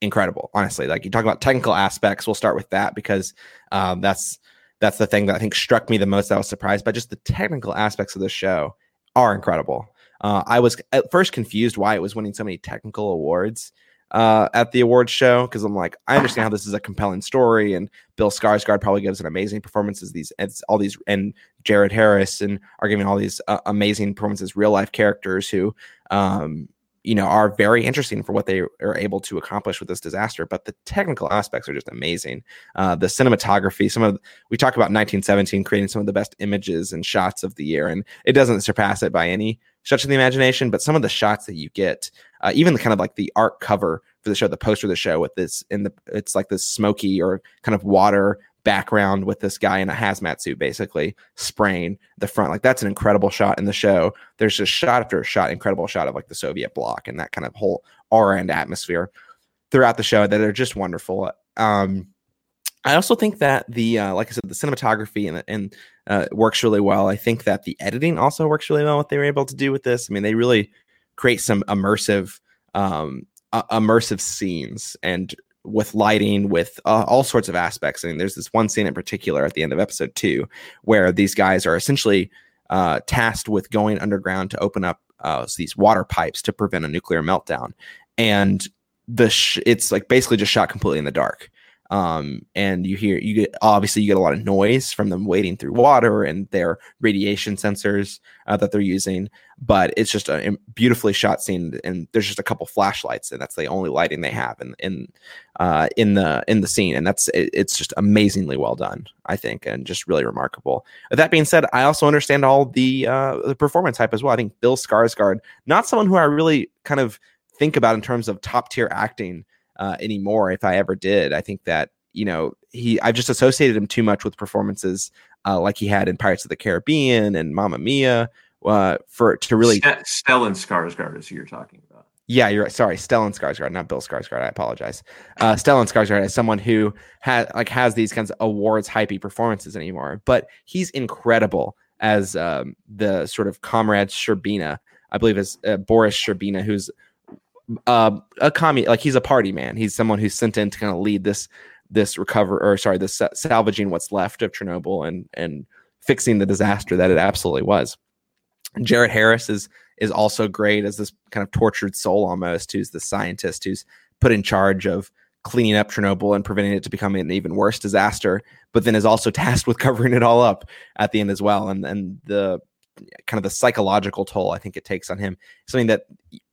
incredible. 0.00 0.50
Honestly, 0.54 0.86
like 0.86 1.04
you 1.04 1.10
talk 1.10 1.24
about 1.24 1.40
technical 1.40 1.74
aspects, 1.74 2.26
we'll 2.26 2.34
start 2.34 2.56
with 2.56 2.68
that 2.70 2.94
because 2.94 3.34
um, 3.70 4.00
that's 4.00 4.38
that's 4.80 4.98
the 4.98 5.06
thing 5.06 5.26
that 5.26 5.36
I 5.36 5.38
think 5.38 5.54
struck 5.54 5.88
me 5.88 5.96
the 5.96 6.06
most. 6.06 6.32
I 6.32 6.36
was 6.36 6.48
surprised 6.48 6.84
by 6.84 6.92
just 6.92 7.10
the 7.10 7.16
technical 7.16 7.74
aspects 7.74 8.16
of 8.16 8.22
the 8.22 8.28
show 8.28 8.74
are 9.14 9.34
incredible. 9.34 9.86
Uh, 10.22 10.42
I 10.46 10.60
was 10.60 10.76
at 10.92 11.10
first 11.10 11.32
confused 11.32 11.76
why 11.76 11.94
it 11.94 12.02
was 12.02 12.16
winning 12.16 12.34
so 12.34 12.44
many 12.44 12.58
technical 12.58 13.12
awards 13.12 13.72
uh, 14.12 14.48
at 14.54 14.72
the 14.72 14.80
awards 14.80 15.10
show 15.10 15.46
because 15.46 15.64
I'm 15.64 15.74
like, 15.74 15.96
I 16.06 16.16
understand 16.16 16.44
how 16.44 16.50
this 16.50 16.66
is 16.66 16.74
a 16.74 16.80
compelling 16.80 17.22
story, 17.22 17.74
and 17.74 17.90
Bill 18.16 18.30
Skarsgård 18.30 18.80
probably 18.80 19.00
gives 19.00 19.20
an 19.20 19.26
amazing 19.26 19.60
performances. 19.62 20.12
These 20.12 20.32
it's 20.38 20.62
all 20.68 20.78
these 20.78 20.96
and 21.06 21.34
Jared 21.64 21.92
Harris 21.92 22.40
and 22.40 22.60
are 22.80 22.88
giving 22.88 23.06
all 23.06 23.16
these 23.16 23.40
uh, 23.48 23.58
amazing 23.66 24.14
performances, 24.14 24.54
real 24.54 24.70
life 24.70 24.92
characters 24.92 25.48
who 25.48 25.74
um, 26.10 26.68
you 27.04 27.14
know 27.14 27.24
are 27.24 27.54
very 27.54 27.84
interesting 27.84 28.22
for 28.22 28.32
what 28.32 28.46
they 28.46 28.60
are 28.60 28.96
able 28.96 29.20
to 29.20 29.38
accomplish 29.38 29.80
with 29.80 29.88
this 29.88 30.00
disaster 30.00 30.46
but 30.46 30.64
the 30.64 30.74
technical 30.84 31.30
aspects 31.32 31.68
are 31.68 31.74
just 31.74 31.88
amazing 31.88 32.42
uh, 32.76 32.94
the 32.94 33.06
cinematography 33.06 33.90
some 33.90 34.02
of 34.02 34.18
we 34.50 34.56
talk 34.56 34.74
about 34.74 34.84
1917 34.84 35.64
creating 35.64 35.88
some 35.88 36.00
of 36.00 36.06
the 36.06 36.12
best 36.12 36.36
images 36.38 36.92
and 36.92 37.04
shots 37.04 37.42
of 37.42 37.54
the 37.56 37.64
year 37.64 37.88
and 37.88 38.04
it 38.24 38.32
doesn't 38.32 38.60
surpass 38.60 39.02
it 39.02 39.12
by 39.12 39.28
any 39.28 39.58
stretch 39.82 40.04
of 40.04 40.08
the 40.08 40.14
imagination 40.14 40.70
but 40.70 40.82
some 40.82 40.96
of 40.96 41.02
the 41.02 41.08
shots 41.08 41.46
that 41.46 41.54
you 41.54 41.68
get 41.70 42.10
uh, 42.42 42.52
even 42.54 42.72
the 42.72 42.78
kind 42.78 42.92
of 42.92 42.98
like 42.98 43.16
the 43.16 43.32
art 43.36 43.60
cover 43.60 44.02
for 44.20 44.28
the 44.28 44.34
show 44.34 44.48
the 44.48 44.56
poster 44.56 44.86
of 44.86 44.90
the 44.90 44.96
show 44.96 45.20
with 45.20 45.34
this 45.34 45.64
in 45.70 45.82
the 45.82 45.92
it's 46.08 46.34
like 46.34 46.48
this 46.48 46.64
smoky 46.64 47.20
or 47.20 47.42
kind 47.62 47.74
of 47.74 47.84
water 47.84 48.38
background 48.64 49.24
with 49.24 49.40
this 49.40 49.58
guy 49.58 49.78
in 49.78 49.88
a 49.88 49.94
hazmat 49.94 50.40
suit 50.40 50.58
basically 50.58 51.16
spraying 51.34 51.98
the 52.18 52.28
front. 52.28 52.50
Like 52.50 52.62
that's 52.62 52.82
an 52.82 52.88
incredible 52.88 53.30
shot 53.30 53.58
in 53.58 53.64
the 53.64 53.72
show. 53.72 54.14
There's 54.38 54.56
just 54.56 54.72
shot 54.72 55.02
after 55.02 55.22
shot 55.24 55.50
incredible 55.50 55.86
shot 55.86 56.08
of 56.08 56.14
like 56.14 56.28
the 56.28 56.34
soviet 56.34 56.74
bloc 56.74 57.08
and 57.08 57.18
that 57.18 57.32
kind 57.32 57.46
of 57.46 57.54
whole 57.54 57.84
aura 58.10 58.38
and 58.38 58.50
atmosphere 58.50 59.10
throughout 59.70 59.96
the 59.96 60.02
show 60.02 60.26
that 60.26 60.40
are 60.40 60.52
just 60.52 60.76
wonderful. 60.76 61.30
Um 61.56 62.08
i 62.84 62.94
also 62.94 63.14
think 63.14 63.38
that 63.38 63.64
the 63.68 63.98
uh, 63.98 64.14
like 64.14 64.28
i 64.28 64.30
said 64.32 64.42
the 64.44 64.54
cinematography 64.54 65.28
and, 65.28 65.42
and 65.48 65.76
uh, 66.06 66.26
works 66.32 66.62
really 66.62 66.80
well 66.80 67.08
i 67.08 67.16
think 67.16 67.44
that 67.44 67.64
the 67.64 67.76
editing 67.80 68.18
also 68.18 68.46
works 68.46 68.68
really 68.68 68.84
well 68.84 68.96
what 68.96 69.08
they 69.08 69.18
were 69.18 69.24
able 69.24 69.44
to 69.44 69.54
do 69.54 69.72
with 69.72 69.82
this 69.82 70.08
i 70.10 70.12
mean 70.12 70.22
they 70.22 70.34
really 70.34 70.70
create 71.16 71.40
some 71.40 71.62
immersive 71.68 72.40
um 72.74 73.26
uh, 73.52 73.62
immersive 73.64 74.20
scenes 74.20 74.96
and 75.02 75.34
with 75.64 75.94
lighting, 75.94 76.48
with 76.48 76.80
uh, 76.84 77.04
all 77.06 77.22
sorts 77.22 77.48
of 77.48 77.54
aspects. 77.54 78.04
I 78.04 78.08
mean, 78.08 78.18
there's 78.18 78.34
this 78.34 78.52
one 78.52 78.68
scene 78.68 78.86
in 78.86 78.94
particular 78.94 79.44
at 79.44 79.54
the 79.54 79.62
end 79.62 79.72
of 79.72 79.78
episode 79.78 80.14
two 80.14 80.48
where 80.82 81.12
these 81.12 81.34
guys 81.34 81.66
are 81.66 81.76
essentially 81.76 82.30
uh, 82.70 83.00
tasked 83.06 83.48
with 83.48 83.70
going 83.70 83.98
underground 83.98 84.50
to 84.50 84.58
open 84.60 84.84
up 84.84 85.00
uh, 85.20 85.46
these 85.56 85.76
water 85.76 86.04
pipes 86.04 86.42
to 86.42 86.52
prevent 86.52 86.84
a 86.84 86.88
nuclear 86.88 87.22
meltdown, 87.22 87.72
and 88.18 88.66
the 89.06 89.30
sh- 89.30 89.60
it's 89.64 89.92
like 89.92 90.08
basically 90.08 90.36
just 90.36 90.50
shot 90.50 90.68
completely 90.68 90.98
in 90.98 91.04
the 91.04 91.12
dark. 91.12 91.50
Um, 91.92 92.46
and 92.54 92.86
you 92.86 92.96
hear 92.96 93.18
you 93.18 93.34
get 93.34 93.54
obviously 93.60 94.00
you 94.00 94.08
get 94.08 94.16
a 94.16 94.20
lot 94.20 94.32
of 94.32 94.42
noise 94.42 94.94
from 94.94 95.10
them 95.10 95.26
wading 95.26 95.58
through 95.58 95.74
water 95.74 96.24
and 96.24 96.48
their 96.48 96.78
radiation 97.02 97.56
sensors 97.56 98.18
uh, 98.46 98.56
that 98.56 98.72
they're 98.72 98.80
using 98.80 99.28
but 99.60 99.92
it's 99.94 100.10
just 100.10 100.30
a 100.30 100.56
beautifully 100.72 101.12
shot 101.12 101.42
scene 101.42 101.78
and 101.84 102.08
there's 102.12 102.26
just 102.26 102.38
a 102.38 102.42
couple 102.42 102.64
flashlights 102.64 103.30
and 103.30 103.42
that's 103.42 103.56
the 103.56 103.66
only 103.66 103.90
lighting 103.90 104.22
they 104.22 104.30
have 104.30 104.58
in 104.62 104.74
in 104.78 105.06
uh, 105.60 105.86
in 105.98 106.14
the 106.14 106.42
in 106.48 106.62
the 106.62 106.66
scene 106.66 106.96
and 106.96 107.06
that's 107.06 107.28
it, 107.28 107.50
it's 107.52 107.76
just 107.76 107.92
amazingly 107.98 108.56
well 108.56 108.74
done 108.74 109.06
i 109.26 109.36
think 109.36 109.66
and 109.66 109.84
just 109.84 110.08
really 110.08 110.24
remarkable. 110.24 110.86
With 111.10 111.18
that 111.18 111.30
being 111.30 111.44
said 111.44 111.66
i 111.74 111.82
also 111.82 112.06
understand 112.06 112.42
all 112.42 112.64
the 112.64 113.06
uh, 113.06 113.36
the 113.44 113.54
performance 113.54 113.98
hype 113.98 114.14
as 114.14 114.22
well. 114.22 114.32
I 114.32 114.36
think 114.36 114.58
bill 114.62 114.78
skarsgård 114.78 115.40
not 115.66 115.86
someone 115.86 116.06
who 116.06 116.16
i 116.16 116.22
really 116.22 116.70
kind 116.84 117.00
of 117.00 117.20
think 117.58 117.76
about 117.76 117.94
in 117.94 118.00
terms 118.00 118.28
of 118.28 118.40
top 118.40 118.70
tier 118.70 118.88
acting 118.90 119.44
uh, 119.76 119.96
anymore 120.00 120.50
if 120.50 120.64
I 120.64 120.76
ever 120.76 120.94
did. 120.94 121.32
I 121.32 121.40
think 121.40 121.64
that 121.64 121.90
you 122.12 122.24
know 122.24 122.52
he 122.70 123.00
I've 123.00 123.14
just 123.14 123.30
associated 123.30 123.76
him 123.76 123.86
too 123.86 124.02
much 124.02 124.24
with 124.24 124.36
performances 124.36 125.10
uh, 125.46 125.60
like 125.60 125.78
he 125.78 125.86
had 125.86 126.08
in 126.08 126.16
Pirates 126.16 126.44
of 126.44 126.48
the 126.48 126.56
Caribbean 126.56 127.34
and 127.34 127.54
Mamma 127.54 127.78
Mia 127.78 128.30
uh, 128.64 128.98
for 129.08 129.36
to 129.36 129.56
really 129.56 129.80
Stellan 129.80 130.52
Skarsgård 130.52 131.18
is 131.18 131.28
who 131.28 131.36
you're 131.36 131.46
talking 131.46 131.82
about. 131.90 132.06
Yeah, 132.28 132.48
you're 132.48 132.62
right. 132.62 132.72
Sorry, 132.72 132.96
Stellan 132.96 133.38
Skarsgård, 133.38 133.72
not 133.72 133.88
Bill 133.88 134.00
Skarsgård. 134.00 134.40
I 134.40 134.46
apologize. 134.46 135.02
Uh, 135.40 135.54
Stellan 135.54 135.90
Skarsgård 135.92 136.24
is 136.24 136.32
someone 136.32 136.58
who 136.58 136.94
has 137.20 137.46
like 137.54 137.68
has 137.68 137.94
these 137.94 138.12
kinds 138.12 138.30
of 138.30 138.36
awards 138.40 138.88
hypey 138.88 139.20
performances 139.20 139.76
anymore, 139.76 140.22
but 140.24 140.46
he's 140.64 140.90
incredible 140.90 141.76
as 142.00 142.36
um, 142.36 142.74
the 142.88 143.26
sort 143.26 143.48
of 143.48 143.60
comrade 143.60 144.08
Shcherbina. 144.08 144.78
I 145.10 145.18
believe 145.18 145.36
is 145.36 145.58
uh, 145.66 145.76
Boris 145.76 146.16
Shcherbina, 146.16 146.62
who's 146.62 146.90
uh, 147.86 148.18
a 148.40 148.50
commie, 148.50 148.86
like 148.86 149.00
he's 149.00 149.14
a 149.14 149.20
party 149.20 149.52
man. 149.52 149.76
He's 149.76 149.94
someone 149.94 150.18
who's 150.18 150.34
sent 150.34 150.56
in 150.56 150.70
to 150.70 150.78
kind 150.78 150.92
of 150.92 151.00
lead 151.00 151.24
this 151.24 151.48
this 151.90 152.16
recover 152.16 152.58
or 152.58 152.76
sorry, 152.78 152.98
this 152.98 153.20
salvaging 153.34 153.90
what's 153.90 154.12
left 154.12 154.42
of 154.42 154.52
Chernobyl 154.52 155.06
and 155.06 155.28
and 155.34 155.66
fixing 156.00 156.38
the 156.38 156.46
disaster 156.46 156.96
that 156.96 157.10
it 157.10 157.18
absolutely 157.18 157.62
was. 157.62 157.96
Jared 158.82 159.10
Harris 159.10 159.50
is 159.50 159.68
is 159.98 160.10
also 160.10 160.48
great 160.48 160.84
as 160.84 160.96
this 160.96 161.12
kind 161.30 161.42
of 161.46 161.50
tortured 161.52 161.94
soul 161.94 162.26
almost, 162.26 162.72
who's 162.72 162.90
the 162.90 163.00
scientist 163.00 163.64
who's 163.64 163.84
put 164.20 164.32
in 164.32 164.42
charge 164.42 164.86
of 164.86 165.10
cleaning 165.44 165.74
up 165.74 165.90
Chernobyl 165.90 166.34
and 166.34 166.44
preventing 166.44 166.72
it 166.72 166.82
to 166.84 166.90
become 166.90 167.14
an 167.16 167.30
even 167.30 167.56
worse 167.56 167.78
disaster, 167.78 168.42
but 168.72 168.84
then 168.84 168.94
is 168.94 169.04
also 169.04 169.30
tasked 169.32 169.66
with 169.66 169.78
covering 169.78 170.14
it 170.14 170.22
all 170.22 170.40
up 170.40 170.68
at 170.96 171.12
the 171.12 171.20
end 171.20 171.30
as 171.30 171.42
well. 171.42 171.68
And 171.68 171.84
and 171.84 172.18
the 172.24 172.60
kind 173.26 173.38
of 173.38 173.42
the 173.42 173.50
psychological 173.50 174.24
toll 174.24 174.50
I 174.50 174.58
think 174.58 174.76
it 174.76 174.84
takes 174.84 175.10
on 175.10 175.18
him. 175.18 175.36
Something 175.66 175.86
that 175.88 176.06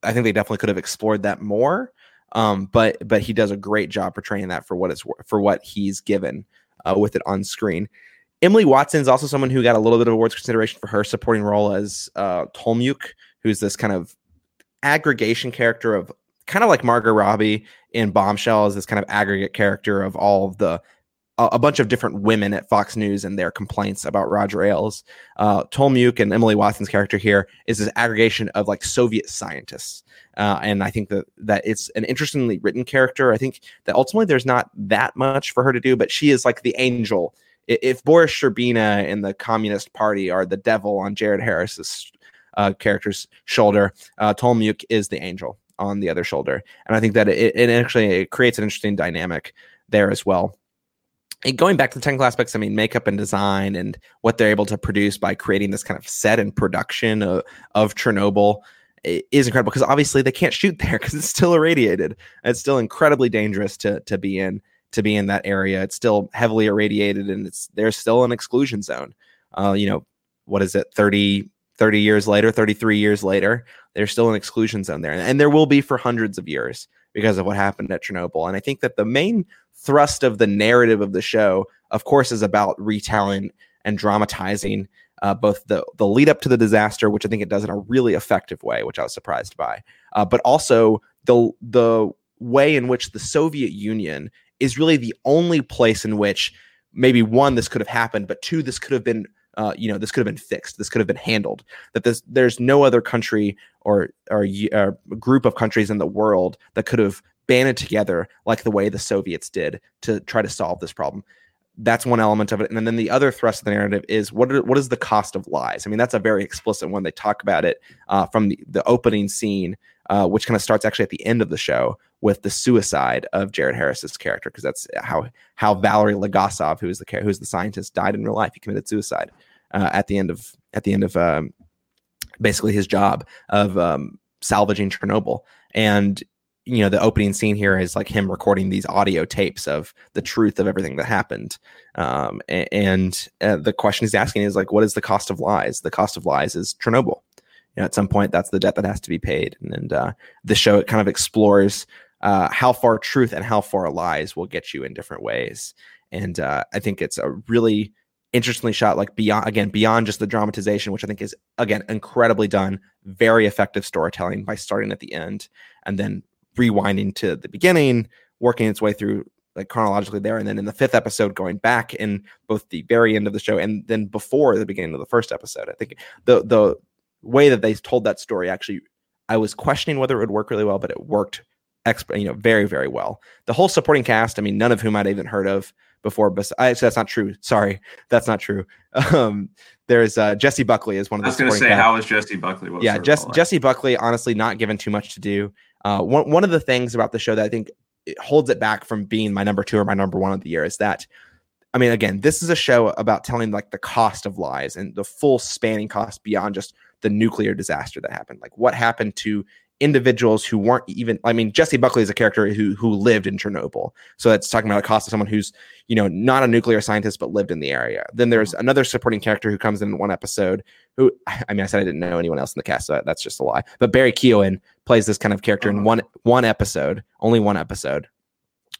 I 0.03 0.13
think 0.13 0.23
they 0.23 0.31
definitely 0.31 0.57
could 0.57 0.69
have 0.69 0.77
explored 0.77 1.23
that 1.23 1.41
more. 1.41 1.91
Um, 2.33 2.67
but 2.67 2.97
but 3.07 3.21
he 3.21 3.33
does 3.33 3.51
a 3.51 3.57
great 3.57 3.89
job 3.89 4.13
portraying 4.13 4.49
that 4.49 4.67
for 4.67 4.75
what 4.75 4.91
it's 4.91 5.03
for 5.25 5.41
what 5.41 5.63
he's 5.63 5.99
given 5.99 6.45
uh, 6.85 6.95
with 6.97 7.15
it 7.15 7.21
on 7.25 7.43
screen. 7.43 7.89
Emily 8.41 8.65
Watson 8.65 9.01
is 9.01 9.07
also 9.07 9.27
someone 9.27 9.49
who 9.49 9.63
got 9.63 9.75
a 9.75 9.79
little 9.79 9.97
bit 9.97 10.07
of 10.07 10.13
awards 10.13 10.35
consideration 10.35 10.79
for 10.79 10.87
her 10.87 11.03
supporting 11.03 11.43
role 11.43 11.73
as 11.73 12.09
uh, 12.15 12.45
who's 13.41 13.59
this 13.59 13.75
kind 13.75 13.91
of 13.91 14.15
aggregation 14.83 15.51
character 15.51 15.93
of 15.93 16.11
kind 16.45 16.63
of 16.63 16.69
like 16.69 16.83
Margot 16.83 17.11
Robbie 17.11 17.65
in 17.91 18.11
Bombshell, 18.11 18.67
is 18.67 18.75
this 18.75 18.85
kind 18.85 19.01
of 19.01 19.05
aggregate 19.09 19.53
character 19.53 20.01
of 20.01 20.15
all 20.15 20.47
of 20.47 20.57
the 20.57 20.81
a, 21.39 21.59
bunch 21.59 21.79
of 21.79 21.87
different 21.87 22.21
women 22.21 22.53
at 22.53 22.67
Fox 22.67 22.95
News 22.95 23.23
and 23.23 23.39
their 23.39 23.51
complaints 23.51 24.03
about 24.03 24.29
Roger 24.29 24.61
Ailes. 24.61 25.03
Uh, 25.37 25.63
Tolmuk 25.65 26.19
and 26.19 26.33
Emily 26.33 26.55
Watson's 26.55 26.89
character 26.89 27.17
here 27.17 27.47
is 27.65 27.77
this 27.77 27.89
aggregation 27.95 28.49
of 28.49 28.67
like 28.67 28.83
Soviet 28.83 29.29
scientists. 29.29 30.03
Uh, 30.37 30.59
and 30.61 30.83
I 30.83 30.91
think 30.91 31.09
that 31.09 31.25
that 31.37 31.63
it's 31.65 31.89
an 31.89 32.03
interestingly 32.05 32.59
written 32.59 32.83
character. 32.83 33.31
I 33.31 33.37
think 33.37 33.61
that 33.85 33.95
ultimately 33.95 34.25
there's 34.25 34.45
not 34.45 34.69
that 34.75 35.15
much 35.15 35.51
for 35.51 35.63
her 35.63 35.71
to 35.71 35.79
do, 35.79 35.95
but 35.95 36.11
she 36.11 36.29
is 36.29 36.45
like 36.45 36.61
the 36.61 36.75
angel. 36.77 37.33
If 37.67 38.03
Boris 38.03 38.31
Shcherbina 38.31 39.09
and 39.09 39.23
the 39.23 39.33
Communist 39.33 39.93
Party 39.93 40.29
are 40.29 40.45
the 40.45 40.57
devil 40.57 40.97
on 40.99 41.15
Jared 41.15 41.41
Harris's 41.41 42.11
uh, 42.57 42.73
character's 42.73 43.27
shoulder, 43.45 43.93
uh, 44.17 44.33
Tolmuk 44.33 44.83
is 44.89 45.07
the 45.07 45.21
angel 45.21 45.57
on 45.77 45.99
the 45.99 46.09
other 46.09 46.23
shoulder, 46.23 46.63
and 46.87 46.95
I 46.95 46.99
think 46.99 47.13
that 47.13 47.29
it, 47.29 47.55
it 47.55 47.69
actually 47.69 48.25
creates 48.25 48.57
an 48.57 48.65
interesting 48.65 48.95
dynamic 48.95 49.53
there 49.87 50.11
as 50.11 50.25
well 50.25 50.58
and 51.45 51.57
going 51.57 51.77
back 51.77 51.91
to 51.91 51.99
the 51.99 52.03
technical 52.03 52.25
aspects, 52.25 52.55
I 52.55 52.59
mean, 52.59 52.75
makeup 52.75 53.07
and 53.07 53.17
design 53.17 53.75
and 53.75 53.97
what 54.21 54.37
they're 54.37 54.49
able 54.49 54.65
to 54.65 54.77
produce 54.77 55.17
by 55.17 55.35
creating 55.35 55.71
this 55.71 55.83
kind 55.83 55.97
of 55.97 56.07
set 56.07 56.39
and 56.39 56.55
production 56.55 57.21
of, 57.23 57.43
of 57.75 57.95
Chernobyl 57.95 58.61
is 59.03 59.47
incredible 59.47 59.71
because 59.71 59.83
obviously 59.83 60.21
they 60.21 60.31
can't 60.31 60.53
shoot 60.53 60.77
there 60.79 60.99
because 60.99 61.13
it's 61.13 61.29
still 61.29 61.53
irradiated. 61.53 62.17
It's 62.43 62.59
still 62.59 62.77
incredibly 62.77 63.29
dangerous 63.29 63.77
to 63.77 64.01
to 64.01 64.17
be 64.17 64.39
in 64.39 64.61
to 64.91 65.01
be 65.01 65.15
in 65.15 65.27
that 65.27 65.45
area. 65.45 65.83
It's 65.83 65.95
still 65.95 66.29
heavily 66.33 66.65
irradiated 66.65 67.29
and 67.29 67.47
it's 67.47 67.67
there's 67.75 67.95
still 67.95 68.23
an 68.23 68.31
exclusion 68.31 68.81
zone. 68.81 69.13
Uh, 69.57 69.73
you 69.73 69.87
know, 69.87 70.05
what 70.45 70.61
is 70.61 70.75
it, 70.75 70.87
30, 70.93 71.49
30 71.77 71.99
years 72.01 72.27
later, 72.27 72.51
33 72.51 72.97
years 72.97 73.23
later, 73.23 73.65
there's 73.95 74.11
still 74.11 74.29
an 74.29 74.35
exclusion 74.35 74.83
zone 74.83 75.01
there. 75.01 75.13
And 75.13 75.39
there 75.39 75.49
will 75.49 75.65
be 75.65 75.81
for 75.81 75.97
hundreds 75.97 76.37
of 76.37 76.47
years 76.47 76.87
because 77.13 77.37
of 77.37 77.45
what 77.45 77.55
happened 77.55 77.91
at 77.91 78.03
Chernobyl. 78.03 78.47
And 78.47 78.55
I 78.55 78.59
think 78.59 78.81
that 78.81 78.95
the 78.95 79.05
main 79.05 79.45
thrust 79.73 80.23
of 80.23 80.37
the 80.37 80.47
narrative 80.47 81.01
of 81.01 81.13
the 81.13 81.21
show, 81.21 81.65
of 81.91 82.03
course, 82.03 82.31
is 82.31 82.41
about 82.41 82.79
retelling 82.79 83.51
and 83.85 83.97
dramatizing 83.97 84.87
uh, 85.21 85.33
both 85.33 85.65
the 85.65 85.83
the 85.97 86.07
lead 86.07 86.29
up 86.29 86.41
to 86.41 86.49
the 86.49 86.57
disaster, 86.57 87.09
which 87.09 87.25
I 87.25 87.29
think 87.29 87.41
it 87.41 87.49
does 87.49 87.63
in 87.63 87.69
a 87.69 87.77
really 87.77 88.13
effective 88.13 88.63
way, 88.63 88.83
which 88.83 88.99
I 88.99 89.03
was 89.03 89.13
surprised 89.13 89.57
by, 89.57 89.83
uh, 90.13 90.25
but 90.25 90.41
also 90.45 91.01
the 91.25 91.51
the 91.61 92.09
way 92.39 92.75
in 92.75 92.87
which 92.87 93.11
the 93.11 93.19
Soviet 93.19 93.71
Union 93.71 94.31
is 94.59 94.77
really 94.77 94.97
the 94.97 95.15
only 95.25 95.61
place 95.61 96.05
in 96.05 96.17
which 96.17 96.53
maybe 96.93 97.21
one 97.21 97.55
this 97.55 97.67
could 97.67 97.81
have 97.81 97.87
happened, 97.87 98.27
but 98.27 98.41
two 98.41 98.63
this 98.63 98.79
could 98.79 98.93
have 98.93 99.03
been 99.03 99.25
uh, 99.59 99.73
you 99.77 99.91
know 99.91 99.97
this 99.97 100.11
could 100.11 100.21
have 100.21 100.33
been 100.33 100.37
fixed 100.37 100.77
this 100.77 100.89
could 100.89 100.99
have 100.99 101.07
been 101.07 101.15
handled 101.17 101.63
that 101.93 102.05
this 102.05 102.23
there's 102.27 102.59
no 102.59 102.83
other 102.83 103.01
country 103.01 103.57
or 103.81 104.09
or, 104.31 104.47
or 104.71 104.97
group 105.19 105.45
of 105.45 105.55
countries 105.55 105.91
in 105.91 105.97
the 105.97 106.07
world 106.07 106.57
that 106.75 106.85
could 106.85 106.99
have 106.99 107.21
banded 107.45 107.75
together 107.75 108.29
like 108.45 108.63
the 108.63 108.71
way 108.71 108.87
the 108.87 108.99
Soviets 108.99 109.49
did 109.49 109.81
to 110.01 110.19
try 110.21 110.41
to 110.41 110.47
solve 110.47 110.79
this 110.79 110.93
problem. 110.93 111.23
That's 111.79 112.05
one 112.05 112.19
element 112.19 112.51
of 112.51 112.61
it, 112.61 112.71
and 112.71 112.87
then 112.87 112.95
the 112.95 113.09
other 113.09 113.31
thrust 113.31 113.61
of 113.61 113.65
the 113.65 113.71
narrative 113.71 114.03
is 114.07 114.31
what 114.31 114.51
are, 114.51 114.61
what 114.61 114.77
is 114.77 114.89
the 114.89 114.97
cost 114.97 115.35
of 115.35 115.47
lies? 115.47 115.85
I 115.85 115.89
mean, 115.89 115.97
that's 115.97 116.13
a 116.13 116.19
very 116.19 116.43
explicit 116.43 116.89
one. 116.89 117.03
They 117.03 117.11
talk 117.11 117.41
about 117.41 117.65
it 117.65 117.81
uh, 118.09 118.25
from 118.27 118.49
the, 118.49 118.59
the 118.67 118.85
opening 118.85 119.29
scene, 119.29 119.77
uh, 120.09 120.27
which 120.27 120.45
kind 120.45 120.55
of 120.55 120.61
starts 120.61 120.83
actually 120.83 121.03
at 121.03 121.09
the 121.09 121.25
end 121.25 121.41
of 121.41 121.49
the 121.49 121.57
show 121.57 121.97
with 122.21 122.41
the 122.41 122.49
suicide 122.49 123.25
of 123.31 123.53
Jared 123.53 123.77
Harris's 123.77 124.17
character, 124.17 124.49
because 124.49 124.63
that's 124.63 124.87
how 124.97 125.27
how 125.55 125.73
Valery 125.73 126.15
Legasov, 126.15 126.81
who 126.81 126.89
is 126.89 126.99
the 126.99 127.21
who's 127.21 127.39
the 127.39 127.45
scientist, 127.45 127.93
died 127.93 128.13
in 128.13 128.25
real 128.25 128.35
life. 128.35 128.51
He 128.53 128.59
committed 128.59 128.87
suicide 128.87 129.31
uh, 129.73 129.89
at 129.93 130.07
the 130.07 130.17
end 130.17 130.29
of 130.29 130.53
at 130.73 130.83
the 130.83 130.93
end 130.93 131.03
of 131.03 131.15
um, 131.17 131.53
basically 132.39 132.73
his 132.73 132.87
job 132.87 133.25
of 133.49 133.77
um, 133.77 134.19
salvaging 134.41 134.89
Chernobyl, 134.89 135.39
and 135.73 136.23
you 136.65 136.79
know 136.79 136.89
the 136.89 137.01
opening 137.01 137.33
scene 137.33 137.55
here 137.55 137.77
is 137.77 137.95
like 137.95 138.07
him 138.07 138.29
recording 138.29 138.69
these 138.69 138.85
audio 138.87 139.25
tapes 139.25 139.67
of 139.67 139.93
the 140.13 140.21
truth 140.21 140.59
of 140.59 140.67
everything 140.67 140.97
that 140.97 141.05
happened 141.05 141.57
um, 141.95 142.41
and 142.47 143.27
uh, 143.41 143.55
the 143.55 143.73
question 143.73 144.05
he's 144.05 144.13
asking 144.13 144.43
is 144.43 144.55
like 144.55 144.71
what 144.71 144.83
is 144.83 144.93
the 144.93 145.01
cost 145.01 145.31
of 145.31 145.39
lies 145.39 145.81
the 145.81 145.89
cost 145.89 146.15
of 146.15 146.27
lies 146.27 146.55
is 146.55 146.75
chernobyl 146.75 147.21
know, 147.79 147.85
at 147.85 147.95
some 147.95 148.07
point, 148.07 148.31
that's 148.31 148.49
the 148.49 148.59
debt 148.59 148.75
that 148.75 148.85
has 148.85 148.99
to 149.01 149.09
be 149.09 149.19
paid. 149.19 149.57
And, 149.61 149.73
and 149.73 149.93
uh, 149.93 150.13
the 150.43 150.55
show 150.55 150.77
it 150.77 150.87
kind 150.87 151.01
of 151.01 151.07
explores 151.07 151.87
uh, 152.21 152.49
how 152.51 152.73
far 152.73 152.99
truth 152.99 153.33
and 153.33 153.43
how 153.43 153.61
far 153.61 153.89
lies 153.91 154.35
will 154.35 154.45
get 154.45 154.73
you 154.73 154.83
in 154.83 154.93
different 154.93 155.23
ways. 155.23 155.73
And 156.11 156.39
uh, 156.39 156.65
I 156.73 156.79
think 156.79 157.01
it's 157.01 157.17
a 157.17 157.31
really 157.47 157.93
interestingly 158.33 158.73
shot, 158.73 158.97
like 158.97 159.15
beyond 159.15 159.47
again 159.47 159.69
beyond 159.69 160.05
just 160.05 160.19
the 160.19 160.27
dramatization, 160.27 160.93
which 160.93 161.03
I 161.03 161.07
think 161.07 161.21
is 161.21 161.35
again 161.57 161.83
incredibly 161.89 162.47
done, 162.47 162.79
very 163.05 163.45
effective 163.45 163.85
storytelling 163.85 164.43
by 164.43 164.55
starting 164.55 164.91
at 164.91 164.99
the 164.99 165.13
end 165.13 165.49
and 165.83 165.97
then 165.97 166.23
rewinding 166.57 167.15
to 167.15 167.35
the 167.35 167.49
beginning, 167.49 168.07
working 168.39 168.67
its 168.67 168.81
way 168.81 168.93
through 168.93 169.25
like 169.55 169.69
chronologically 169.69 170.19
there, 170.19 170.37
and 170.37 170.47
then 170.47 170.59
in 170.59 170.65
the 170.65 170.73
fifth 170.73 170.95
episode 170.95 171.35
going 171.35 171.57
back 171.57 171.93
in 171.95 172.23
both 172.47 172.67
the 172.69 172.83
very 172.83 173.15
end 173.15 173.27
of 173.27 173.33
the 173.33 173.39
show 173.39 173.57
and 173.57 173.85
then 173.87 174.05
before 174.05 174.57
the 174.57 174.65
beginning 174.65 174.93
of 174.93 174.99
the 174.99 175.05
first 175.05 175.31
episode. 175.31 175.69
I 175.69 175.73
think 175.73 175.95
the 176.25 176.43
the 176.43 176.75
way 177.21 177.49
that 177.49 177.61
they 177.61 177.73
told 177.73 178.03
that 178.03 178.19
story 178.19 178.49
actually, 178.49 178.81
I 179.27 179.37
was 179.37 179.53
questioning 179.53 179.99
whether 179.99 180.17
it 180.17 180.19
would 180.21 180.31
work 180.31 180.49
really 180.49 180.63
well, 180.63 180.79
but 180.79 180.91
it 180.91 181.05
worked 181.05 181.41
exp- 181.85 182.17
you 182.17 182.25
know 182.25 182.33
very 182.33 182.65
very 182.65 182.87
well. 182.87 183.21
The 183.45 183.53
whole 183.53 183.69
supporting 183.69 184.03
cast, 184.03 184.39
I 184.39 184.41
mean, 184.41 184.57
none 184.57 184.71
of 184.71 184.81
whom 184.81 184.95
I'd 184.95 185.07
even 185.07 185.25
heard 185.25 185.47
of 185.47 185.73
before. 186.01 186.29
But 186.29 186.51
actually, 186.57 186.85
that's 186.85 186.95
not 186.95 187.07
true. 187.07 187.35
Sorry, 187.41 187.79
that's 188.09 188.27
not 188.27 188.39
true. 188.39 188.65
Um, 189.13 189.49
there's 189.87 190.17
uh, 190.17 190.33
Jessie 190.33 190.63
Buckley 190.63 190.97
is 190.97 191.11
one 191.11 191.19
of 191.19 191.23
the. 191.23 191.27
I 191.27 191.29
was 191.29 191.37
going 191.37 191.51
to 191.51 191.57
say, 191.57 191.69
how 191.69 191.95
is 191.95 192.05
Jessie 192.05 192.37
Buckley? 192.37 192.71
What 192.71 192.81
yeah, 192.81 192.97
Jess, 192.97 193.25
Jessie 193.33 193.59
Buckley, 193.59 193.95
honestly, 193.97 194.33
not 194.33 194.57
given 194.57 194.79
too 194.79 194.89
much 194.89 195.13
to 195.13 195.19
do. 195.19 195.53
Uh, 195.85 196.01
one 196.01 196.29
one 196.31 196.43
of 196.43 196.49
the 196.49 196.59
things 196.59 196.95
about 196.95 197.11
the 197.11 197.19
show 197.19 197.35
that 197.35 197.45
I 197.45 197.49
think 197.49 197.69
it 198.07 198.19
holds 198.19 198.49
it 198.49 198.59
back 198.59 198.85
from 198.85 199.03
being 199.03 199.31
my 199.31 199.43
number 199.43 199.63
two 199.63 199.77
or 199.77 199.85
my 199.85 199.93
number 199.93 200.17
one 200.17 200.31
of 200.31 200.41
the 200.41 200.49
year 200.49 200.63
is 200.63 200.77
that 200.77 201.05
I 201.73 201.77
mean, 201.77 201.91
again, 201.91 202.21
this 202.21 202.41
is 202.41 202.49
a 202.49 202.55
show 202.55 202.89
about 202.89 203.23
telling 203.23 203.51
like 203.51 203.71
the 203.71 203.77
cost 203.77 204.25
of 204.25 204.37
lies 204.37 204.75
and 204.75 204.95
the 204.95 205.03
full 205.03 205.37
spanning 205.37 205.87
cost 205.87 206.23
beyond 206.23 206.55
just 206.55 206.73
the 207.01 207.09
nuclear 207.09 207.53
disaster 207.53 208.01
that 208.01 208.11
happened. 208.11 208.39
Like 208.41 208.57
what 208.57 208.73
happened 208.73 209.15
to 209.17 209.45
individuals 209.79 210.45
who 210.45 210.57
weren't 210.57 210.83
even 210.87 211.19
I 211.23 211.33
mean 211.33 211.51
Jessie 211.51 211.77
Buckley 211.77 212.01
is 212.01 212.09
a 212.09 212.13
character 212.13 212.51
who 212.53 212.75
who 212.75 212.89
lived 212.89 213.27
in 213.27 213.37
Chernobyl. 213.37 213.91
So 214.17 214.29
that's 214.29 214.49
talking 214.49 214.69
about 214.69 214.79
a 214.79 214.87
cost 214.87 215.07
of 215.07 215.11
someone 215.11 215.27
who's, 215.27 215.53
you 215.87 215.95
know, 215.95 216.07
not 216.07 216.43
a 216.43 216.47
nuclear 216.47 216.81
scientist 216.81 217.19
but 217.19 217.31
lived 217.31 217.51
in 217.51 217.59
the 217.59 217.71
area. 217.71 218.05
Then 218.13 218.29
there's 218.29 218.53
another 218.53 218.83
supporting 218.83 219.19
character 219.19 219.49
who 219.49 219.57
comes 219.57 219.81
in 219.81 219.97
one 219.97 220.11
episode 220.11 220.63
who 220.97 221.11
I 221.27 221.53
mean 221.53 221.61
I 221.61 221.65
said 221.65 221.81
I 221.81 221.85
didn't 221.85 221.99
know 221.99 222.19
anyone 222.19 222.39
else 222.39 222.53
in 222.53 222.59
the 222.59 222.63
cast, 222.63 222.87
so 222.87 223.01
that's 223.05 223.23
just 223.23 223.39
a 223.39 223.43
lie. 223.43 223.63
But 223.79 223.91
Barry 223.91 224.11
Keoghan 224.11 224.59
plays 224.85 225.05
this 225.05 225.17
kind 225.17 225.33
of 225.33 225.41
character 225.41 225.69
in 225.69 225.77
uh-huh. 225.77 225.85
one 225.85 226.01
one 226.23 226.45
episode, 226.45 227.03
only 227.21 227.39
one 227.39 227.57
episode. 227.57 228.07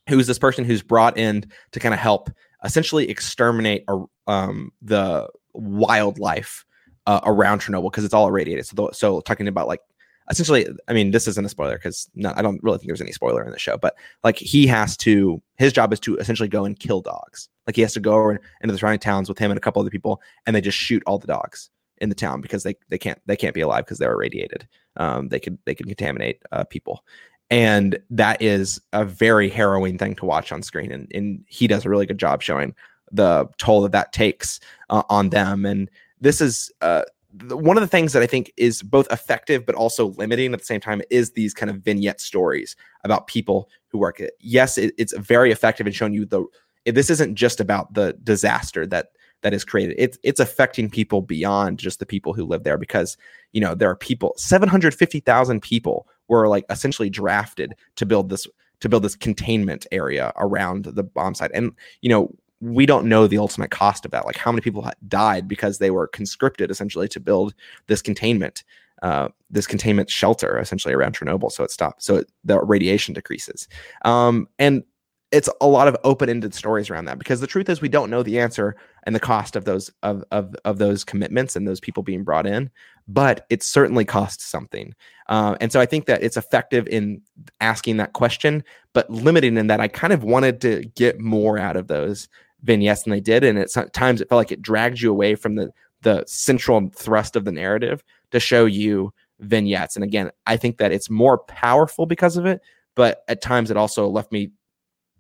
Who's 0.09 0.27
this 0.27 0.39
person 0.39 0.65
who's 0.65 0.81
brought 0.81 1.17
in 1.17 1.49
to 1.71 1.79
kind 1.79 1.93
of 1.93 1.99
help 1.99 2.29
essentially 2.63 3.09
exterminate 3.09 3.85
um, 4.27 4.71
the 4.81 5.27
wildlife 5.53 6.65
uh, 7.09 7.21
around 7.23 7.61
Chernobyl 7.61 7.91
because 7.91 8.03
it's 8.03 8.13
all 8.13 8.27
irradiated. 8.27 8.65
So, 8.65 8.89
so 8.93 9.21
talking 9.21 9.47
about 9.47 9.67
like 9.67 9.81
essentially, 10.29 10.67
I 10.87 10.93
mean, 10.93 11.11
this 11.11 11.27
isn't 11.27 11.45
a 11.45 11.49
spoiler 11.49 11.77
because 11.77 12.09
I 12.23 12.41
don't 12.41 12.61
really 12.63 12.77
think 12.77 12.87
there's 12.87 13.01
any 13.01 13.11
spoiler 13.11 13.43
in 13.43 13.51
the 13.51 13.59
show, 13.59 13.77
but 13.77 13.95
like 14.23 14.37
he 14.37 14.67
has 14.67 14.95
to, 14.97 15.41
his 15.57 15.73
job 15.73 15.91
is 15.91 15.99
to 16.01 16.17
essentially 16.17 16.49
go 16.49 16.65
and 16.65 16.79
kill 16.79 17.01
dogs. 17.01 17.49
Like 17.65 17.75
he 17.75 17.81
has 17.81 17.93
to 17.93 17.99
go 17.99 18.29
into 18.29 18.41
the 18.61 18.77
surrounding 18.77 18.99
towns 18.99 19.29
with 19.29 19.39
him 19.39 19.51
and 19.51 19.57
a 19.57 19.61
couple 19.61 19.81
other 19.81 19.89
people, 19.89 20.21
and 20.45 20.55
they 20.55 20.61
just 20.61 20.77
shoot 20.77 21.03
all 21.05 21.19
the 21.19 21.27
dogs 21.27 21.69
in 21.99 22.09
the 22.09 22.15
town 22.15 22.41
because 22.41 22.63
they 22.63 22.75
they 22.89 22.97
can't 22.97 23.19
they 23.25 23.35
can't 23.35 23.53
be 23.53 23.61
alive 23.61 23.85
because 23.85 23.97
they're 23.97 24.13
irradiated. 24.13 24.67
Um, 24.97 25.29
they 25.29 25.39
could 25.39 25.57
they 25.65 25.75
could 25.75 25.87
contaminate 25.87 26.41
uh, 26.51 26.63
people, 26.63 27.03
and 27.49 27.99
that 28.09 28.41
is 28.41 28.79
a 28.93 29.05
very 29.05 29.49
harrowing 29.49 29.97
thing 29.97 30.15
to 30.15 30.25
watch 30.25 30.51
on 30.51 30.63
screen. 30.63 30.91
And 30.91 31.11
and 31.13 31.43
he 31.47 31.67
does 31.67 31.85
a 31.85 31.89
really 31.89 32.05
good 32.05 32.17
job 32.17 32.41
showing 32.41 32.73
the 33.11 33.47
toll 33.57 33.81
that 33.81 33.91
that 33.91 34.13
takes 34.13 34.59
uh, 34.89 35.03
on 35.09 35.29
them. 35.29 35.65
And 35.65 35.89
this 36.21 36.41
is 36.41 36.71
uh, 36.81 37.03
one 37.31 37.77
of 37.77 37.81
the 37.81 37.87
things 37.87 38.13
that 38.13 38.23
I 38.23 38.27
think 38.27 38.51
is 38.57 38.81
both 38.81 39.11
effective 39.11 39.65
but 39.65 39.75
also 39.75 40.07
limiting 40.17 40.53
at 40.53 40.59
the 40.59 40.65
same 40.65 40.81
time 40.81 41.01
is 41.09 41.31
these 41.31 41.53
kind 41.53 41.69
of 41.69 41.77
vignette 41.77 42.19
stories 42.19 42.75
about 43.03 43.27
people 43.27 43.69
who 43.89 43.99
work 43.99 44.19
it. 44.19 44.33
Yes, 44.39 44.77
it, 44.77 44.93
it's 44.97 45.13
very 45.15 45.51
effective 45.51 45.85
in 45.87 45.93
showing 45.93 46.13
you 46.13 46.25
the. 46.25 46.45
This 46.85 47.09
isn't 47.09 47.35
just 47.35 47.59
about 47.59 47.93
the 47.93 48.17
disaster 48.23 48.87
that 48.87 49.09
that 49.41 49.53
is 49.53 49.63
created. 49.63 49.95
It's 49.99 50.17
it's 50.23 50.39
affecting 50.39 50.89
people 50.89 51.21
beyond 51.21 51.77
just 51.77 51.99
the 51.99 52.05
people 52.05 52.33
who 52.33 52.45
live 52.45 52.63
there 52.63 52.77
because 52.77 53.15
you 53.51 53.61
know 53.61 53.75
there 53.75 53.89
are 53.89 53.95
people. 53.95 54.33
Seven 54.37 54.67
hundred 54.67 54.95
fifty 54.95 55.19
thousand 55.19 55.61
people 55.61 56.07
were 56.27 56.47
like 56.47 56.65
essentially 56.69 57.09
drafted 57.09 57.75
to 57.95 58.05
build 58.05 58.29
this 58.29 58.47
to 58.79 58.89
build 58.89 59.03
this 59.03 59.15
containment 59.15 59.85
area 59.91 60.31
around 60.37 60.85
the 60.85 61.03
bomb 61.03 61.35
site, 61.35 61.51
and 61.53 61.73
you 62.01 62.09
know 62.09 62.33
we 62.61 62.85
don't 62.85 63.07
know 63.07 63.27
the 63.27 63.37
ultimate 63.37 63.71
cost 63.71 64.05
of 64.05 64.11
that. 64.11 64.25
Like 64.25 64.37
how 64.37 64.51
many 64.51 64.61
people 64.61 64.89
died 65.07 65.47
because 65.47 65.77
they 65.77 65.91
were 65.91 66.07
conscripted 66.07 66.71
essentially 66.71 67.07
to 67.09 67.19
build 67.19 67.53
this 67.87 68.01
containment, 68.01 68.63
uh, 69.01 69.29
this 69.49 69.67
containment 69.67 70.09
shelter 70.09 70.59
essentially 70.59 70.93
around 70.93 71.15
Chernobyl, 71.15 71.51
so 71.51 71.63
it 71.63 71.71
stopped, 71.71 72.03
so 72.03 72.17
it, 72.17 72.31
the 72.43 72.59
radiation 72.59 73.13
decreases. 73.13 73.67
Um, 74.03 74.47
and 74.57 74.83
it's 75.31 75.49
a 75.61 75.67
lot 75.67 75.87
of 75.87 75.95
open-ended 76.03 76.53
stories 76.53 76.89
around 76.89 77.05
that 77.05 77.19
because 77.19 77.39
the 77.39 77.47
truth 77.47 77.69
is 77.69 77.81
we 77.81 77.89
don't 77.89 78.09
know 78.09 78.23
the 78.23 78.39
answer 78.39 78.75
and 79.03 79.15
the 79.15 79.19
cost 79.19 79.55
of 79.55 79.65
those 79.65 79.91
of 80.03 80.23
of, 80.31 80.55
of 80.65 80.77
those 80.77 81.03
commitments 81.03 81.55
and 81.55 81.67
those 81.67 81.79
people 81.79 82.03
being 82.03 82.23
brought 82.23 82.47
in 82.47 82.69
but 83.07 83.45
it 83.49 83.63
certainly 83.63 84.05
costs 84.05 84.45
something 84.45 84.93
uh, 85.27 85.55
and 85.61 85.71
so 85.71 85.79
i 85.79 85.85
think 85.85 86.05
that 86.05 86.23
it's 86.23 86.37
effective 86.37 86.87
in 86.87 87.21
asking 87.61 87.97
that 87.97 88.13
question 88.13 88.63
but 88.93 89.09
limiting 89.09 89.57
in 89.57 89.67
that 89.67 89.79
i 89.79 89.87
kind 89.87 90.13
of 90.13 90.23
wanted 90.23 90.59
to 90.61 90.83
get 90.95 91.19
more 91.19 91.57
out 91.57 91.75
of 91.75 91.87
those 91.87 92.27
vignettes 92.63 93.03
than 93.03 93.11
they 93.11 93.19
did, 93.19 93.43
and 93.43 93.57
at 93.57 93.93
times 93.93 94.21
it 94.21 94.29
felt 94.29 94.39
like 94.39 94.51
it 94.51 94.61
dragged 94.61 95.01
you 95.01 95.09
away 95.11 95.35
from 95.35 95.55
the 95.55 95.71
the 96.01 96.23
central 96.27 96.89
thrust 96.95 97.35
of 97.35 97.45
the 97.45 97.51
narrative 97.51 98.03
to 98.31 98.39
show 98.39 98.65
you 98.65 99.13
vignettes. 99.39 99.95
And 99.95 100.03
again, 100.03 100.31
I 100.45 100.57
think 100.57 100.77
that 100.77 100.91
it's 100.91 101.09
more 101.09 101.39
powerful 101.39 102.05
because 102.05 102.37
of 102.37 102.45
it, 102.45 102.61
but 102.95 103.23
at 103.27 103.41
times 103.41 103.69
it 103.69 103.77
also 103.77 104.07
left 104.07 104.31
me 104.31 104.51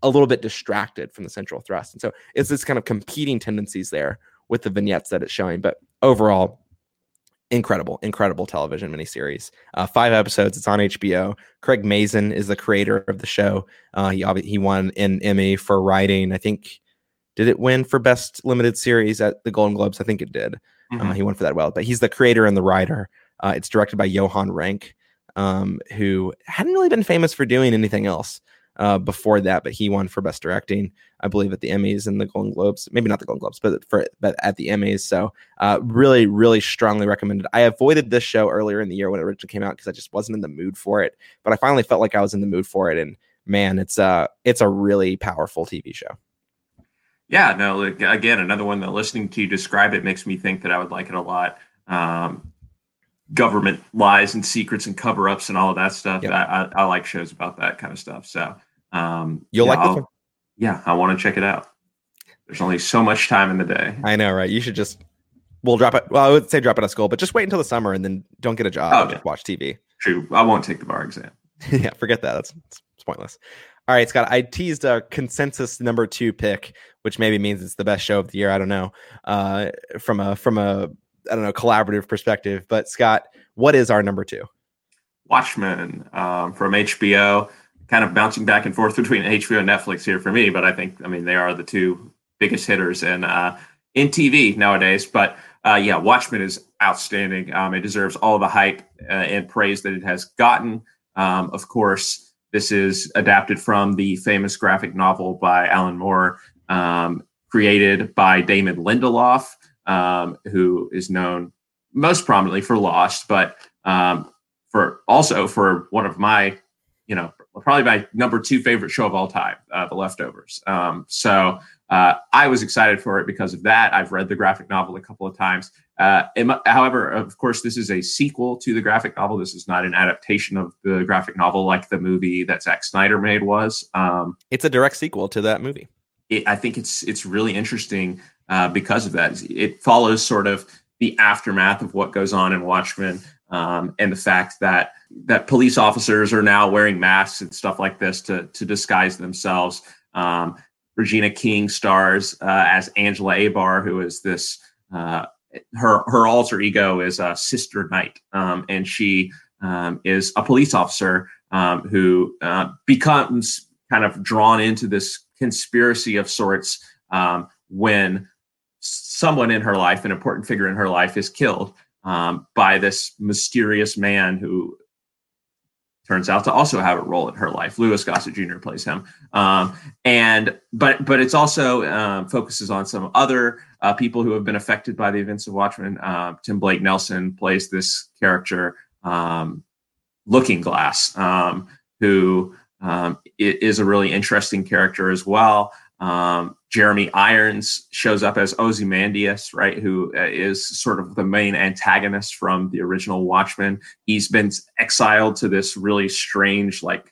a 0.01 0.09
little 0.09 0.27
bit 0.27 0.41
distracted 0.41 1.11
from 1.13 1.25
the 1.25 1.29
central 1.29 1.61
thrust. 1.61 1.93
And 1.93 2.01
so 2.01 2.11
it's 2.33 2.49
this 2.49 2.63
kind 2.63 2.79
of 2.79 2.85
competing 2.85 3.39
tendencies 3.39 3.89
there 3.89 4.19
with 4.47 4.61
the 4.61 4.69
vignettes 4.69 5.09
that 5.09 5.21
it's 5.21 5.31
showing. 5.31 5.59
But 5.61 5.77
overall, 6.01 6.61
incredible, 7.51 7.99
incredible 8.01 8.45
television 8.45 8.91
miniseries. 8.93 9.51
Uh, 9.73 9.87
five 9.87 10.13
episodes. 10.13 10.57
It's 10.57 10.67
on 10.67 10.79
HBO. 10.79 11.35
Craig 11.61 11.83
Mazin 11.83 12.31
is 12.31 12.47
the 12.47 12.55
creator 12.55 12.99
of 13.07 13.19
the 13.19 13.27
show. 13.27 13.65
Uh, 13.93 14.09
he 14.09 14.23
he 14.43 14.57
won 14.57 14.91
an 14.97 15.21
Emmy 15.21 15.55
for 15.55 15.81
writing. 15.81 16.31
I 16.31 16.37
think 16.37 16.79
did 17.35 17.47
it 17.47 17.59
win 17.59 17.83
for 17.83 17.99
best 17.99 18.43
limited 18.45 18.77
series 18.77 19.21
at 19.21 19.43
the 19.43 19.51
Golden 19.51 19.75
Globes? 19.75 20.01
I 20.01 20.03
think 20.03 20.21
it 20.21 20.31
did. 20.31 20.55
Uh, 20.55 20.95
mm-hmm. 20.95 21.09
Uh, 21.09 21.13
he 21.13 21.21
won 21.21 21.35
for 21.35 21.43
that 21.43 21.55
well, 21.55 21.71
but 21.71 21.83
he's 21.83 21.99
the 21.99 22.09
creator 22.09 22.45
and 22.45 22.57
the 22.57 22.63
writer. 22.63 23.09
Uh, 23.41 23.53
it's 23.55 23.69
directed 23.69 23.95
by 23.95 24.05
Johan 24.05 24.51
Renck, 24.51 24.95
um, 25.35 25.79
who 25.95 26.33
hadn't 26.45 26.73
really 26.73 26.89
been 26.89 27.03
famous 27.03 27.33
for 27.33 27.45
doing 27.45 27.73
anything 27.73 28.05
else 28.05 28.41
uh, 28.79 28.97
before 28.97 29.41
that, 29.41 29.63
but 29.63 29.73
he 29.73 29.89
won 29.89 30.07
for 30.07 30.21
best 30.21 30.41
directing, 30.41 30.91
I 31.19 31.27
believe, 31.27 31.51
at 31.51 31.59
the 31.59 31.69
Emmys 31.69 32.07
and 32.07 32.19
the 32.19 32.25
Golden 32.25 32.53
Globes. 32.53 32.87
Maybe 32.91 33.09
not 33.09 33.19
the 33.19 33.25
Golden 33.25 33.41
Globes, 33.41 33.59
but 33.59 33.83
for 33.85 34.07
but 34.21 34.35
at 34.41 34.55
the 34.55 34.69
Emmys. 34.69 35.01
So 35.01 35.33
uh, 35.59 35.79
really, 35.83 36.25
really 36.25 36.61
strongly 36.61 37.05
recommended. 37.05 37.45
I 37.51 37.61
avoided 37.61 38.09
this 38.09 38.23
show 38.23 38.49
earlier 38.49 38.79
in 38.79 38.87
the 38.87 38.95
year 38.95 39.09
when 39.09 39.19
it 39.19 39.23
originally 39.23 39.51
came 39.51 39.63
out 39.63 39.75
because 39.75 39.87
I 39.87 39.91
just 39.91 40.13
wasn't 40.13 40.35
in 40.35 40.41
the 40.41 40.47
mood 40.47 40.77
for 40.77 41.03
it. 41.03 41.17
But 41.43 41.51
I 41.51 41.57
finally 41.57 41.83
felt 41.83 42.01
like 42.01 42.15
I 42.15 42.21
was 42.21 42.33
in 42.33 42.41
the 42.41 42.47
mood 42.47 42.65
for 42.65 42.89
it, 42.89 42.97
and 42.97 43.17
man, 43.45 43.79
it's 43.79 43.99
uh 43.99 44.27
it's 44.45 44.61
a 44.61 44.69
really 44.69 45.17
powerful 45.17 45.65
TV 45.65 45.93
show. 45.93 46.17
Yeah, 47.29 47.55
no, 47.55 47.77
like, 47.77 48.01
again, 48.01 48.39
another 48.39 48.65
one 48.65 48.79
that 48.79 48.91
listening 48.91 49.29
to 49.29 49.41
you 49.41 49.47
describe 49.47 49.93
it 49.93 50.03
makes 50.03 50.25
me 50.25 50.35
think 50.35 50.63
that 50.63 50.71
I 50.71 50.79
would 50.79 50.91
like 50.91 51.09
it 51.09 51.15
a 51.15 51.21
lot. 51.21 51.59
Um, 51.87 52.51
government 53.33 53.83
lies 53.93 54.33
and 54.33 54.45
secrets 54.45 54.87
and 54.87 54.97
cover 54.97 55.29
ups 55.29 55.49
and 55.49 55.57
all 55.57 55.69
of 55.69 55.75
that 55.75 55.93
stuff. 55.93 56.23
Yep. 56.23 56.31
I, 56.31 56.43
I, 56.43 56.81
I, 56.81 56.85
like 56.85 57.05
shows 57.05 57.31
about 57.31 57.57
that 57.57 57.77
kind 57.77 57.93
of 57.93 57.99
stuff. 57.99 58.25
So 58.25 58.55
um, 58.91 59.45
you'll 59.51 59.67
yeah, 59.67 59.73
like 59.75 59.97
it. 59.97 60.03
Yeah, 60.57 60.81
I 60.85 60.93
want 60.93 61.17
to 61.17 61.21
check 61.21 61.37
it 61.37 61.43
out. 61.43 61.67
There's 62.47 62.61
only 62.61 62.79
so 62.79 63.03
much 63.03 63.29
time 63.29 63.51
in 63.51 63.59
the 63.59 63.63
day. 63.63 63.95
I 64.03 64.15
know, 64.15 64.33
right? 64.33 64.49
You 64.49 64.59
should 64.59 64.75
just 64.75 65.03
we'll 65.63 65.77
drop 65.77 65.93
it. 65.93 66.05
Well, 66.09 66.23
I 66.23 66.29
would 66.29 66.49
say 66.49 66.59
drop 66.59 66.77
it 66.79 66.83
at 66.83 66.91
school, 66.91 67.07
but 67.07 67.19
just 67.19 67.33
wait 67.33 67.43
until 67.43 67.59
the 67.59 67.63
summer 67.63 67.93
and 67.93 68.03
then 68.03 68.23
don't 68.39 68.55
get 68.55 68.65
a 68.65 68.71
job. 68.71 68.93
Oh, 68.95 69.11
yeah. 69.11 69.21
watch 69.23 69.43
TV. 69.43 69.77
True. 70.01 70.27
I 70.31 70.41
won't 70.41 70.63
take 70.63 70.79
the 70.79 70.85
bar 70.85 71.03
exam. 71.03 71.31
yeah, 71.71 71.91
forget 71.91 72.21
that. 72.21 72.33
That's, 72.33 72.51
that's 72.51 73.03
pointless. 73.05 73.37
All 73.89 73.95
right, 73.95 74.07
Scott. 74.07 74.27
I 74.29 74.43
teased 74.43 74.85
a 74.85 75.01
consensus 75.09 75.81
number 75.81 76.05
two 76.05 76.31
pick, 76.31 76.75
which 77.01 77.17
maybe 77.17 77.39
means 77.39 77.63
it's 77.63 77.73
the 77.73 77.83
best 77.83 78.05
show 78.05 78.19
of 78.19 78.27
the 78.27 78.37
year. 78.37 78.51
I 78.51 78.59
don't 78.59 78.69
know. 78.69 78.91
Uh, 79.23 79.71
from 79.97 80.19
a 80.19 80.35
from 80.35 80.59
a 80.59 80.91
I 81.31 81.33
don't 81.33 81.41
know 81.41 81.51
collaborative 81.51 82.07
perspective, 82.07 82.65
but 82.67 82.87
Scott, 82.87 83.23
what 83.55 83.73
is 83.73 83.89
our 83.89 84.03
number 84.03 84.23
two? 84.23 84.43
Watchmen 85.25 86.07
um, 86.13 86.53
from 86.53 86.73
HBO. 86.73 87.49
Kind 87.87 88.03
of 88.03 88.13
bouncing 88.13 88.45
back 88.45 88.67
and 88.67 88.75
forth 88.75 88.95
between 88.95 89.23
HBO 89.23 89.57
and 89.57 89.67
Netflix 89.67 90.05
here 90.05 90.19
for 90.19 90.31
me, 90.31 90.51
but 90.51 90.63
I 90.63 90.71
think 90.71 90.97
I 91.03 91.07
mean 91.07 91.25
they 91.25 91.35
are 91.35 91.55
the 91.55 91.63
two 91.63 92.13
biggest 92.39 92.67
hitters 92.67 93.01
in 93.01 93.23
uh, 93.23 93.57
in 93.95 94.09
TV 94.09 94.55
nowadays. 94.55 95.07
But 95.07 95.35
uh, 95.65 95.81
yeah, 95.81 95.97
Watchmen 95.97 96.43
is 96.43 96.63
outstanding. 96.79 97.51
Um, 97.55 97.73
it 97.73 97.81
deserves 97.81 98.15
all 98.17 98.37
the 98.37 98.47
hype 98.47 98.83
uh, 99.09 99.13
and 99.13 99.49
praise 99.49 99.81
that 99.81 99.93
it 99.93 100.03
has 100.03 100.25
gotten. 100.25 100.83
Um, 101.15 101.49
of 101.53 101.67
course 101.67 102.28
this 102.51 102.71
is 102.71 103.11
adapted 103.15 103.59
from 103.59 103.93
the 103.93 104.15
famous 104.17 104.57
graphic 104.57 104.95
novel 104.95 105.35
by 105.35 105.67
Alan 105.67 105.97
Moore, 105.97 106.39
um, 106.67 107.23
created 107.49 108.13
by 108.15 108.41
Damon 108.41 108.77
Lindelof, 108.77 109.47
um, 109.85 110.37
who 110.45 110.89
is 110.93 111.09
known 111.09 111.51
most 111.93 112.25
prominently 112.25 112.61
for 112.61 112.77
Lost, 112.77 113.27
but 113.27 113.57
um, 113.85 114.31
for 114.69 115.01
also 115.07 115.47
for 115.47 115.87
one 115.91 116.05
of 116.05 116.17
my, 116.19 116.57
you 117.07 117.15
know, 117.15 117.33
probably 117.61 117.83
my 117.83 118.07
number 118.13 118.39
two 118.39 118.61
favorite 118.61 118.89
show 118.89 119.05
of 119.05 119.15
all 119.15 119.27
time, 119.27 119.55
uh, 119.73 119.87
The 119.87 119.95
Leftovers. 119.95 120.61
Um, 120.67 121.05
so 121.07 121.59
uh, 121.89 122.13
I 122.31 122.47
was 122.47 122.61
excited 122.61 123.01
for 123.01 123.19
it 123.19 123.27
because 123.27 123.53
of 123.53 123.63
that. 123.63 123.93
I've 123.93 124.11
read 124.11 124.29
the 124.29 124.35
graphic 124.35 124.69
novel 124.69 124.95
a 124.95 125.01
couple 125.01 125.25
of 125.25 125.35
times. 125.35 125.71
Uh, 125.99 126.23
however, 126.65 127.09
of 127.09 127.37
course, 127.37 127.61
this 127.61 127.75
is 127.75 127.91
a 127.91 128.01
sequel 128.01 128.55
to 128.55 128.73
the 128.73 128.81
graphic 128.81 129.17
novel. 129.17 129.37
This 129.37 129.53
is 129.53 129.67
not 129.67 129.83
an 129.83 129.93
adaptation 129.93 130.55
of 130.55 130.73
the 130.83 131.03
graphic 131.03 131.35
novel 131.35 131.65
like 131.65 131.89
the 131.89 131.99
movie 131.99 132.45
that 132.45 132.63
Zack 132.63 132.85
Snyder 132.85 133.19
made 133.19 133.43
was. 133.43 133.87
Um, 133.93 134.37
it's 134.49 134.63
a 134.63 134.69
direct 134.69 134.95
sequel 134.95 135.27
to 135.29 135.41
that 135.41 135.61
movie. 135.61 135.89
It, 136.29 136.47
I 136.47 136.55
think 136.55 136.77
it's 136.77 137.03
it's 137.03 137.25
really 137.25 137.53
interesting 137.53 138.21
uh, 138.47 138.69
because 138.69 139.05
of 139.05 139.11
that. 139.11 139.43
It 139.51 139.83
follows 139.83 140.25
sort 140.25 140.47
of 140.47 140.65
the 140.99 141.17
aftermath 141.19 141.81
of 141.81 141.93
what 141.93 142.13
goes 142.13 142.31
on 142.31 142.53
in 142.53 142.61
Watchmen 142.61 143.19
um, 143.49 143.93
and 143.99 144.11
the 144.11 144.17
fact 144.17 144.55
that 144.61 144.93
that 145.25 145.47
police 145.47 145.77
officers 145.77 146.31
are 146.31 146.43
now 146.43 146.69
wearing 146.69 146.97
masks 146.97 147.41
and 147.41 147.53
stuff 147.53 147.77
like 147.77 147.99
this 147.99 148.21
to 148.21 148.47
to 148.53 148.65
disguise 148.65 149.17
themselves. 149.17 149.81
Um, 150.13 150.55
Regina 150.95 151.29
King 151.29 151.67
stars 151.67 152.35
uh, 152.41 152.65
as 152.67 152.89
Angela 152.95 153.35
Abar, 153.35 153.83
who 153.83 154.01
is 154.01 154.21
this 154.21 154.59
uh, 154.93 155.25
her 155.75 156.03
her 156.07 156.27
alter 156.27 156.61
ego 156.61 156.99
is 157.01 157.19
uh, 157.19 157.35
Sister 157.35 157.87
Night, 157.89 158.19
um, 158.33 158.65
and 158.69 158.87
she 158.87 159.31
um, 159.61 159.99
is 160.03 160.31
a 160.35 160.43
police 160.43 160.73
officer 160.73 161.29
um, 161.51 161.81
who 161.89 162.35
uh, 162.41 162.69
becomes 162.85 163.67
kind 163.89 164.03
of 164.03 164.21
drawn 164.21 164.61
into 164.61 164.87
this 164.87 165.25
conspiracy 165.37 166.17
of 166.17 166.29
sorts 166.29 166.83
um, 167.11 167.47
when 167.69 168.27
someone 168.79 169.51
in 169.51 169.61
her 169.61 169.75
life, 169.75 170.05
an 170.05 170.11
important 170.11 170.47
figure 170.47 170.67
in 170.67 170.75
her 170.75 170.89
life, 170.89 171.17
is 171.17 171.29
killed 171.29 171.73
um, 172.03 172.47
by 172.55 172.77
this 172.77 173.13
mysterious 173.19 173.97
man 173.97 174.37
who 174.37 174.77
turns 176.09 176.27
out 176.27 176.43
to 176.43 176.51
also 176.51 176.79
have 176.79 176.97
a 176.97 177.03
role 177.03 177.29
in 177.29 177.35
her 177.35 177.51
life. 177.51 177.77
Louis 177.77 178.03
Gossett 178.03 178.33
Jr. 178.33 178.57
plays 178.57 178.83
him, 178.83 179.05
um, 179.31 179.77
and 180.05 180.59
but 180.73 181.05
but 181.05 181.19
it's 181.19 181.35
also 181.35 181.85
um, 181.85 182.27
focuses 182.27 182.71
on 182.71 182.87
some 182.87 183.11
other 183.13 183.59
uh, 183.81 183.93
people 183.93 184.23
who 184.23 184.31
have 184.31 184.43
been 184.43 184.55
affected 184.55 184.97
by 184.97 185.11
the 185.11 185.19
events 185.19 185.45
of 185.45 185.53
Watchmen. 185.53 185.99
Uh, 185.99 186.33
Tim 186.43 186.59
Blake 186.59 186.81
Nelson 186.81 187.35
plays 187.35 187.69
this 187.69 188.09
character, 188.19 188.75
um, 189.03 189.63
Looking 190.25 190.61
Glass, 190.61 191.15
um, 191.15 191.67
who 191.99 192.55
um, 192.81 193.19
is 193.37 193.77
a 193.77 193.85
really 193.85 194.11
interesting 194.11 194.63
character 194.63 195.11
as 195.11 195.27
well. 195.27 195.71
Um, 195.99 196.55
Jeremy 196.71 197.11
Irons 197.13 197.87
shows 197.91 198.23
up 198.23 198.37
as 198.37 198.55
Ozymandias, 198.57 199.53
right, 199.53 199.77
who 199.79 200.15
uh, 200.15 200.53
sort 200.53 200.99
of 200.99 201.15
the 201.15 201.23
main 201.23 201.55
antagonist 201.55 202.35
from 202.35 202.69
the 202.71 202.81
original 202.81 203.25
Watchmen. 203.25 203.81
He's 204.05 204.27
been 204.27 204.51
exiled 204.77 205.35
to 205.37 205.49
this 205.49 205.75
really 205.75 206.07
strange, 206.07 206.83
like, 206.83 207.11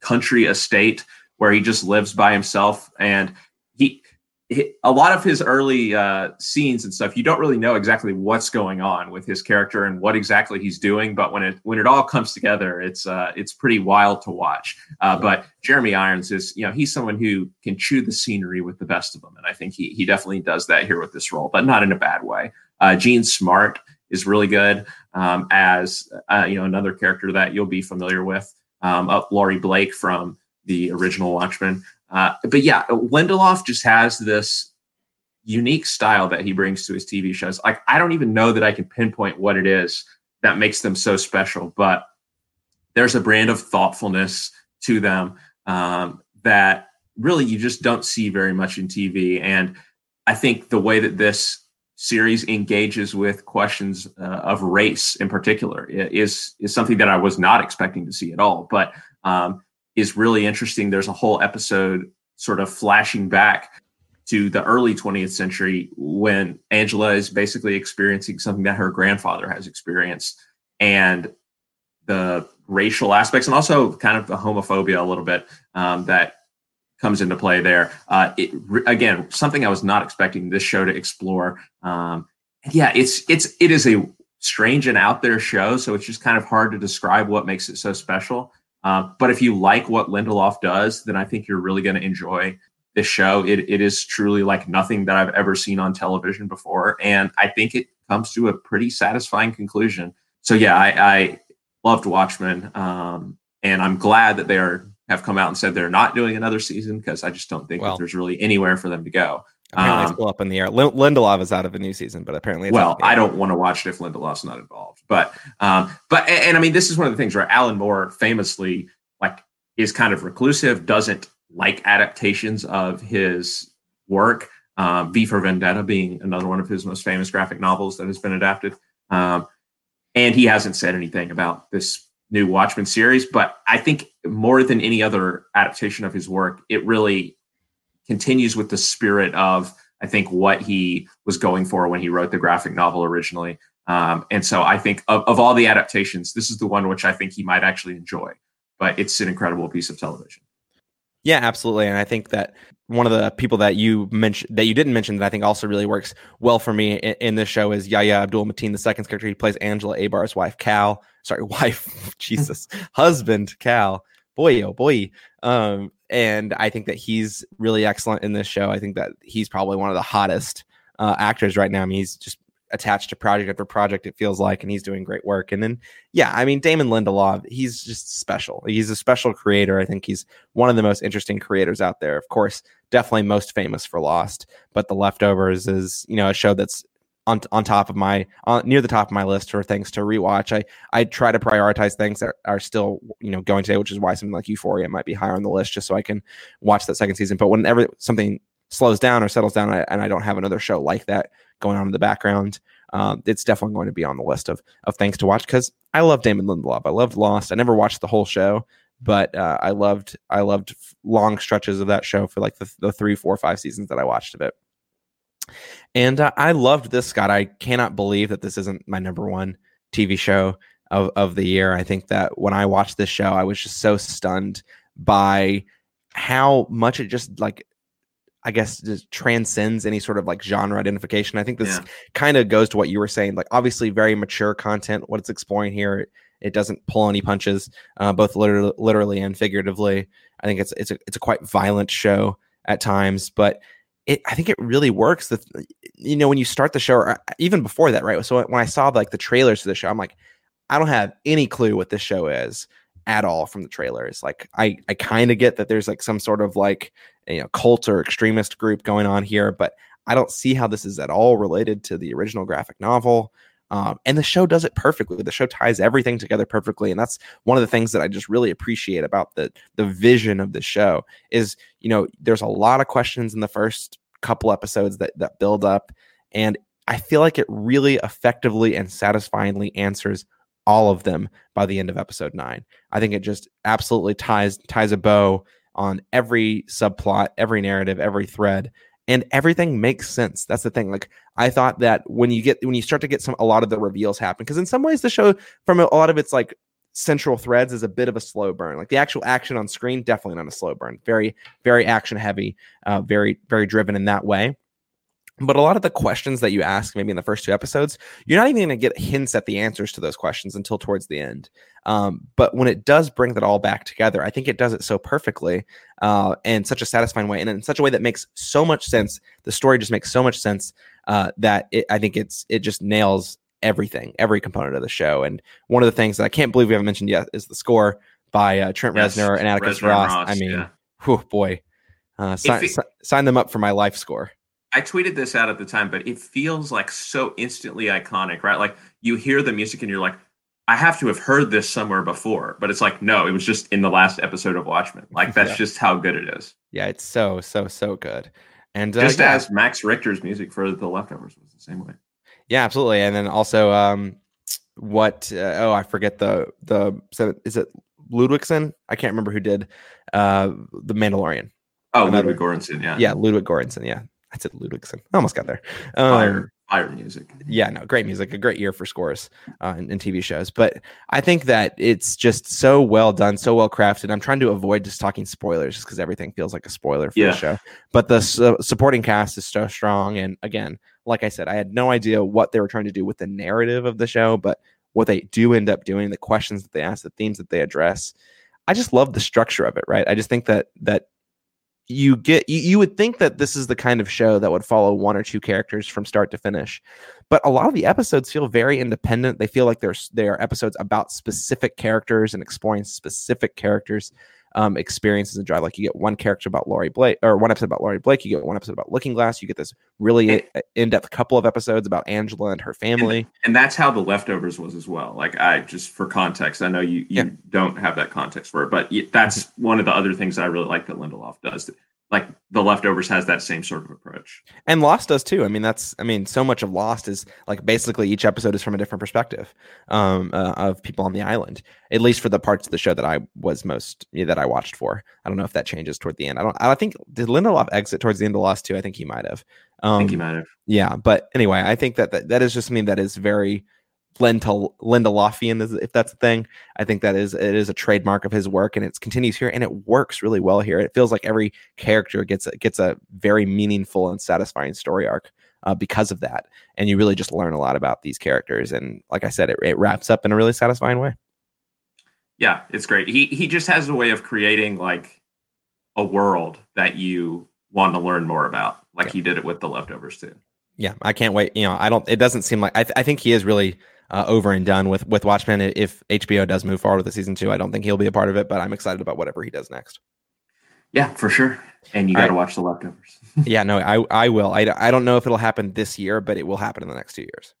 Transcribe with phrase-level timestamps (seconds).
[0.00, 1.04] country estate
[1.38, 3.32] where he just lives by himself, and
[4.50, 8.48] a lot of his early uh, scenes and stuff, you don't really know exactly what's
[8.48, 11.14] going on with his character and what exactly he's doing.
[11.14, 14.76] But when it when it all comes together, it's uh, it's pretty wild to watch.
[15.02, 18.78] Uh, but Jeremy Irons is, you know, he's someone who can chew the scenery with
[18.78, 21.30] the best of them, and I think he he definitely does that here with this
[21.30, 22.52] role, but not in a bad way.
[22.80, 23.78] Uh, Jean Smart
[24.08, 28.50] is really good um, as uh, you know another character that you'll be familiar with.
[28.80, 31.82] Um, Laurie Blake from the original Watchmen.
[32.10, 34.72] Uh, but yeah, Lindelof just has this
[35.44, 37.60] unique style that he brings to his TV shows.
[37.64, 40.04] Like I don't even know that I can pinpoint what it is
[40.42, 42.04] that makes them so special, but
[42.94, 44.50] there's a brand of thoughtfulness
[44.82, 45.36] to them
[45.66, 49.40] um, that really you just don't see very much in TV.
[49.40, 49.76] And
[50.26, 51.64] I think the way that this
[51.96, 57.38] series engages with questions uh, of race in particular is is something that I was
[57.38, 58.68] not expecting to see at all.
[58.70, 58.92] But
[59.24, 59.62] um,
[59.98, 60.90] is really interesting.
[60.90, 63.82] There's a whole episode sort of flashing back
[64.26, 69.66] to the early 20th century when Angela is basically experiencing something that her grandfather has
[69.66, 70.40] experienced
[70.78, 71.32] and
[72.06, 76.34] the racial aspects and also kind of the homophobia a little bit um, that
[77.00, 77.90] comes into play there.
[78.06, 78.50] Uh, it,
[78.86, 81.60] again, something I was not expecting this show to explore.
[81.82, 82.28] Um,
[82.70, 84.06] yeah, it's it's it is a
[84.38, 87.68] strange and out there show, so it's just kind of hard to describe what makes
[87.68, 88.52] it so special.
[88.84, 92.02] Uh, but if you like what Lindelof does, then I think you're really going to
[92.02, 92.58] enjoy
[92.94, 93.44] this show.
[93.44, 96.96] It, it is truly like nothing that I've ever seen on television before.
[97.02, 100.14] And I think it comes to a pretty satisfying conclusion.
[100.42, 101.40] So, yeah, I, I
[101.84, 102.70] loved Watchmen.
[102.74, 106.36] Um, and I'm glad that they are have come out and said they're not doing
[106.36, 109.10] another season because I just don't think well, that there's really anywhere for them to
[109.10, 109.44] go.
[109.72, 110.66] Apparently, um, it's still up in the air.
[110.66, 113.56] L- Lindelof is out of a new season, but apparently, well, I don't want to
[113.56, 115.02] watch it if Lindelof's not involved.
[115.08, 117.76] But, um, but, and, and, I mean, this is one of the things where Alan
[117.76, 118.88] Moore famously
[119.20, 119.44] like
[119.76, 123.70] is kind of reclusive, doesn't like adaptations of his
[124.08, 124.48] work.
[124.78, 128.18] Um, v for Vendetta being another one of his most famous graphic novels that has
[128.18, 128.76] been adapted.
[129.10, 129.48] Um,
[130.14, 134.80] and he hasn't said anything about this new Watchmen series, but I think more than
[134.80, 137.37] any other adaptation of his work, it really
[138.08, 142.30] continues with the spirit of I think what he was going for when he wrote
[142.30, 143.58] the graphic novel originally.
[143.88, 147.04] Um, and so I think of, of all the adaptations, this is the one which
[147.04, 148.32] I think he might actually enjoy.
[148.78, 150.42] But it's an incredible piece of television.
[151.24, 151.88] Yeah, absolutely.
[151.88, 152.54] And I think that
[152.86, 155.66] one of the people that you mentioned that you didn't mention that I think also
[155.66, 159.08] really works well for me in, in this show is Yahya Abdul Mateen, the second
[159.08, 159.26] character.
[159.26, 161.02] He plays Angela Abar's wife, Cal.
[161.24, 164.04] Sorry, wife, Jesus, husband, Cal.
[164.38, 165.10] Boy, oh boy.
[165.42, 168.70] Um, and I think that he's really excellent in this show.
[168.70, 170.62] I think that he's probably one of the hottest
[171.00, 171.82] uh, actors right now.
[171.82, 172.38] I mean, he's just
[172.70, 174.06] attached to project after project.
[174.06, 175.50] It feels like, and he's doing great work.
[175.50, 175.80] And then,
[176.12, 178.62] yeah, I mean, Damon Lindelof, he's just special.
[178.64, 179.80] He's a special creator.
[179.80, 182.16] I think he's one of the most interesting creators out there.
[182.16, 186.54] Of course, definitely most famous for Lost, but The Leftovers is you know a show
[186.54, 186.84] that's
[187.28, 190.00] on on top of my on, near the top of my list for things to
[190.00, 190.50] rewatch.
[190.52, 190.64] I
[190.98, 194.14] I try to prioritize things that are still you know going today, which is why
[194.14, 196.22] something like Euphoria might be higher on the list, just so I can
[196.60, 197.36] watch that second season.
[197.36, 198.40] But whenever something
[198.70, 201.30] slows down or settles down, and I don't have another show like that
[201.60, 202.60] going on in the background,
[202.92, 205.70] um, it's definitely going to be on the list of of things to watch because
[205.92, 206.82] I love Damon Lindelof.
[206.86, 207.52] I loved Lost.
[207.52, 208.66] I never watched the whole show,
[209.02, 210.74] but uh, I loved I loved
[211.04, 214.04] long stretches of that show for like the, the three, four, five seasons that I
[214.04, 214.54] watched of it.
[215.94, 217.30] And uh, I loved this, Scott.
[217.30, 219.56] I cannot believe that this isn't my number one
[219.92, 220.56] TV show
[220.90, 221.74] of, of the year.
[221.74, 224.62] I think that when I watched this show, I was just so stunned
[224.96, 225.64] by
[226.14, 227.64] how much it just like
[228.44, 231.38] I guess just transcends any sort of like genre identification.
[231.38, 231.84] I think this yeah.
[232.14, 233.34] kind of goes to what you were saying.
[233.34, 235.08] Like obviously very mature content.
[235.08, 236.08] What it's exploring here, it,
[236.40, 240.06] it doesn't pull any punches, uh, both literally, literally and figuratively.
[240.40, 243.60] I think it's it's a it's a quite violent show at times, but
[244.08, 245.28] it I think it really works.
[245.28, 245.44] That
[245.94, 248.24] you know when you start the show, or uh, even before that, right?
[248.24, 250.16] So when I saw like the trailers to the show, I'm like,
[250.70, 252.66] I don't have any clue what this show is
[253.06, 254.22] at all from the trailers.
[254.22, 256.92] Like I I kind of get that there's like some sort of like
[257.28, 259.74] you know cult or extremist group going on here, but
[260.06, 263.32] I don't see how this is at all related to the original graphic novel.
[263.70, 265.22] Um, and the show does it perfectly.
[265.22, 268.28] The show ties everything together perfectly, and that's one of the things that I just
[268.28, 271.04] really appreciate about the the vision of the show.
[271.30, 275.38] Is you know there's a lot of questions in the first couple episodes that that
[275.38, 275.92] build up,
[276.32, 280.24] and I feel like it really effectively and satisfyingly answers
[280.66, 282.64] all of them by the end of episode nine.
[282.92, 288.26] I think it just absolutely ties ties a bow on every subplot, every narrative, every
[288.26, 288.70] thread,
[289.08, 290.44] and everything makes sense.
[290.44, 290.90] That's the thing.
[290.90, 293.62] Like I thought that when you get when you start to get some a lot
[293.62, 296.32] of the reveals happen because in some ways the show from a, lot of its
[296.32, 296.54] like
[296.92, 298.76] central threads is a bit of a slow burn.
[298.76, 300.98] Like the actual action on screen, definitely not a slow burn.
[301.06, 302.54] Very very action heavy,
[302.86, 304.56] uh, very very driven in that way.
[305.40, 307.98] But a lot of the questions that you ask, maybe in the first two episodes,
[308.26, 311.06] you're not even going to get hints at the answers to those questions until towards
[311.06, 311.48] the end.
[311.86, 314.82] Um, but when it does bring that all back together, I think it does it
[314.82, 315.64] so perfectly
[316.02, 318.84] uh, and such a satisfying way, and in such a way that makes so much
[318.84, 319.20] sense.
[319.44, 320.72] The story just makes so much sense
[321.06, 325.22] uh, that it, I think it's it just nails everything, every component of the show.
[325.22, 327.54] And one of the things that I can't believe we haven't mentioned yet is the
[327.54, 327.98] score
[328.32, 330.10] by uh, Trent yes, Reznor and Atticus Ross.
[330.10, 330.28] Ross.
[330.28, 330.68] I mean, yeah.
[331.04, 331.62] whew, boy,
[332.18, 334.32] uh, si- it, sign them up for my life score.
[334.78, 338.60] I tweeted this out at the time, but it feels like so instantly iconic, right?
[338.60, 340.14] Like you hear the music and you're like,
[340.68, 343.66] I have to have heard this somewhere before, but it's like, no, it was just
[343.72, 345.08] in the last episode of Watchmen.
[345.10, 345.56] Like that's yeah.
[345.56, 346.54] just how good it is.
[346.70, 348.30] Yeah, it's so, so, so good.
[348.76, 349.32] And uh, just yeah.
[349.32, 351.94] as Max Richter's music for The Leftovers was the same way.
[352.48, 353.00] Yeah, absolutely.
[353.00, 354.14] And then also, um,
[354.76, 357.00] what, uh, oh, I forget the, the,
[357.44, 357.66] is it
[358.12, 358.74] Ludwigson?
[358.88, 359.66] I can't remember who did
[360.12, 360.52] uh,
[360.84, 361.50] The Mandalorian.
[361.94, 362.96] Oh, Ludwig Göransson, yeah.
[362.96, 364.02] Yeah, Ludwig Göransson, yeah.
[364.32, 365.00] I said Ludwigson.
[365.12, 365.62] I almost got there.
[365.96, 367.30] Um, fire, fire music.
[367.46, 368.32] Yeah, no, great music.
[368.32, 369.30] A great year for scores
[369.60, 370.50] uh, in, in, TV shows.
[370.50, 374.10] But I think that it's just so well done, so well crafted.
[374.10, 377.18] I'm trying to avoid just talking spoilers, just because everything feels like a spoiler for
[377.18, 377.30] yeah.
[377.30, 377.58] the show.
[377.92, 380.18] But the su- supporting cast is so strong.
[380.18, 383.04] And again, like I said, I had no idea what they were trying to do
[383.04, 384.60] with the narrative of the show, but
[384.92, 387.60] what they do end up doing, the questions that they ask, the themes that they
[387.60, 388.12] address.
[388.66, 390.06] I just love the structure of it, right?
[390.06, 391.08] I just think that that
[391.88, 394.64] you get you, you would think that this is the kind of show that would
[394.64, 396.82] follow one or two characters from start to finish
[397.30, 399.38] but a lot of the episodes feel very independent.
[399.38, 404.12] They feel like there's they are episodes about specific characters and exploring specific characters
[404.58, 405.62] um, experiences and drive.
[405.62, 408.24] Like you get one character about Laurie Blake, or one episode about Laurie Blake.
[408.24, 409.40] You get one episode about Looking Glass.
[409.40, 410.42] You get this really
[410.74, 413.18] in depth couple of episodes about Angela and her family.
[413.18, 415.14] And, and, that's how the leftovers was as well.
[415.16, 417.30] Like I just for context, I know you you yeah.
[417.50, 419.62] don't have that context for it, but that's mm-hmm.
[419.62, 421.70] one of the other things that I really like that Lindelof does
[422.10, 424.42] like the leftovers has that same sort of approach.
[424.66, 425.44] And lost does too.
[425.44, 428.62] I mean that's i mean so much of lost is like basically each episode is
[428.62, 429.52] from a different perspective
[429.88, 432.94] um, uh, of people on the island at least for the parts of the show
[432.94, 435.04] that i was most yeah, that i watched for.
[435.24, 436.38] I don't know if that changes toward the end.
[436.38, 438.76] I don't i think did lindelof exit towards the end of lost too?
[438.76, 439.44] I think he might have.
[439.82, 440.46] Um, i think he um, might have.
[440.66, 443.64] yeah but anyway i think that that, that is just something that is very
[444.20, 446.46] Linda Linda Lothian, if that's a thing.
[446.76, 449.48] I think that is it is a trademark of his work, and it continues here,
[449.48, 450.80] and it works really well here.
[450.80, 455.30] It feels like every character gets a, gets a very meaningful and satisfying story arc
[455.62, 458.72] uh, because of that, and you really just learn a lot about these characters.
[458.72, 461.14] And like I said, it, it wraps up in a really satisfying way.
[462.38, 463.08] Yeah, it's great.
[463.08, 465.20] He he just has a way of creating like
[465.96, 469.12] a world that you want to learn more about, like yeah.
[469.12, 470.34] he did it with the leftovers too.
[470.76, 471.56] Yeah, I can't wait.
[471.56, 472.08] You know, I don't.
[472.08, 472.84] It doesn't seem like I.
[472.84, 473.76] Th- I think he is really
[474.10, 475.60] uh, over and done with with Watchmen.
[475.60, 478.12] If HBO does move forward with the season two, I don't think he'll be a
[478.12, 480.00] part of it, but I'm excited about whatever he does next.
[480.92, 481.62] Yeah, for sure.
[481.92, 482.36] And you got to right.
[482.36, 483.18] watch the leftovers.
[483.44, 484.52] yeah, no, I I will.
[484.52, 486.94] I, I don't know if it'll happen this year, but it will happen in the
[486.94, 487.54] next two years.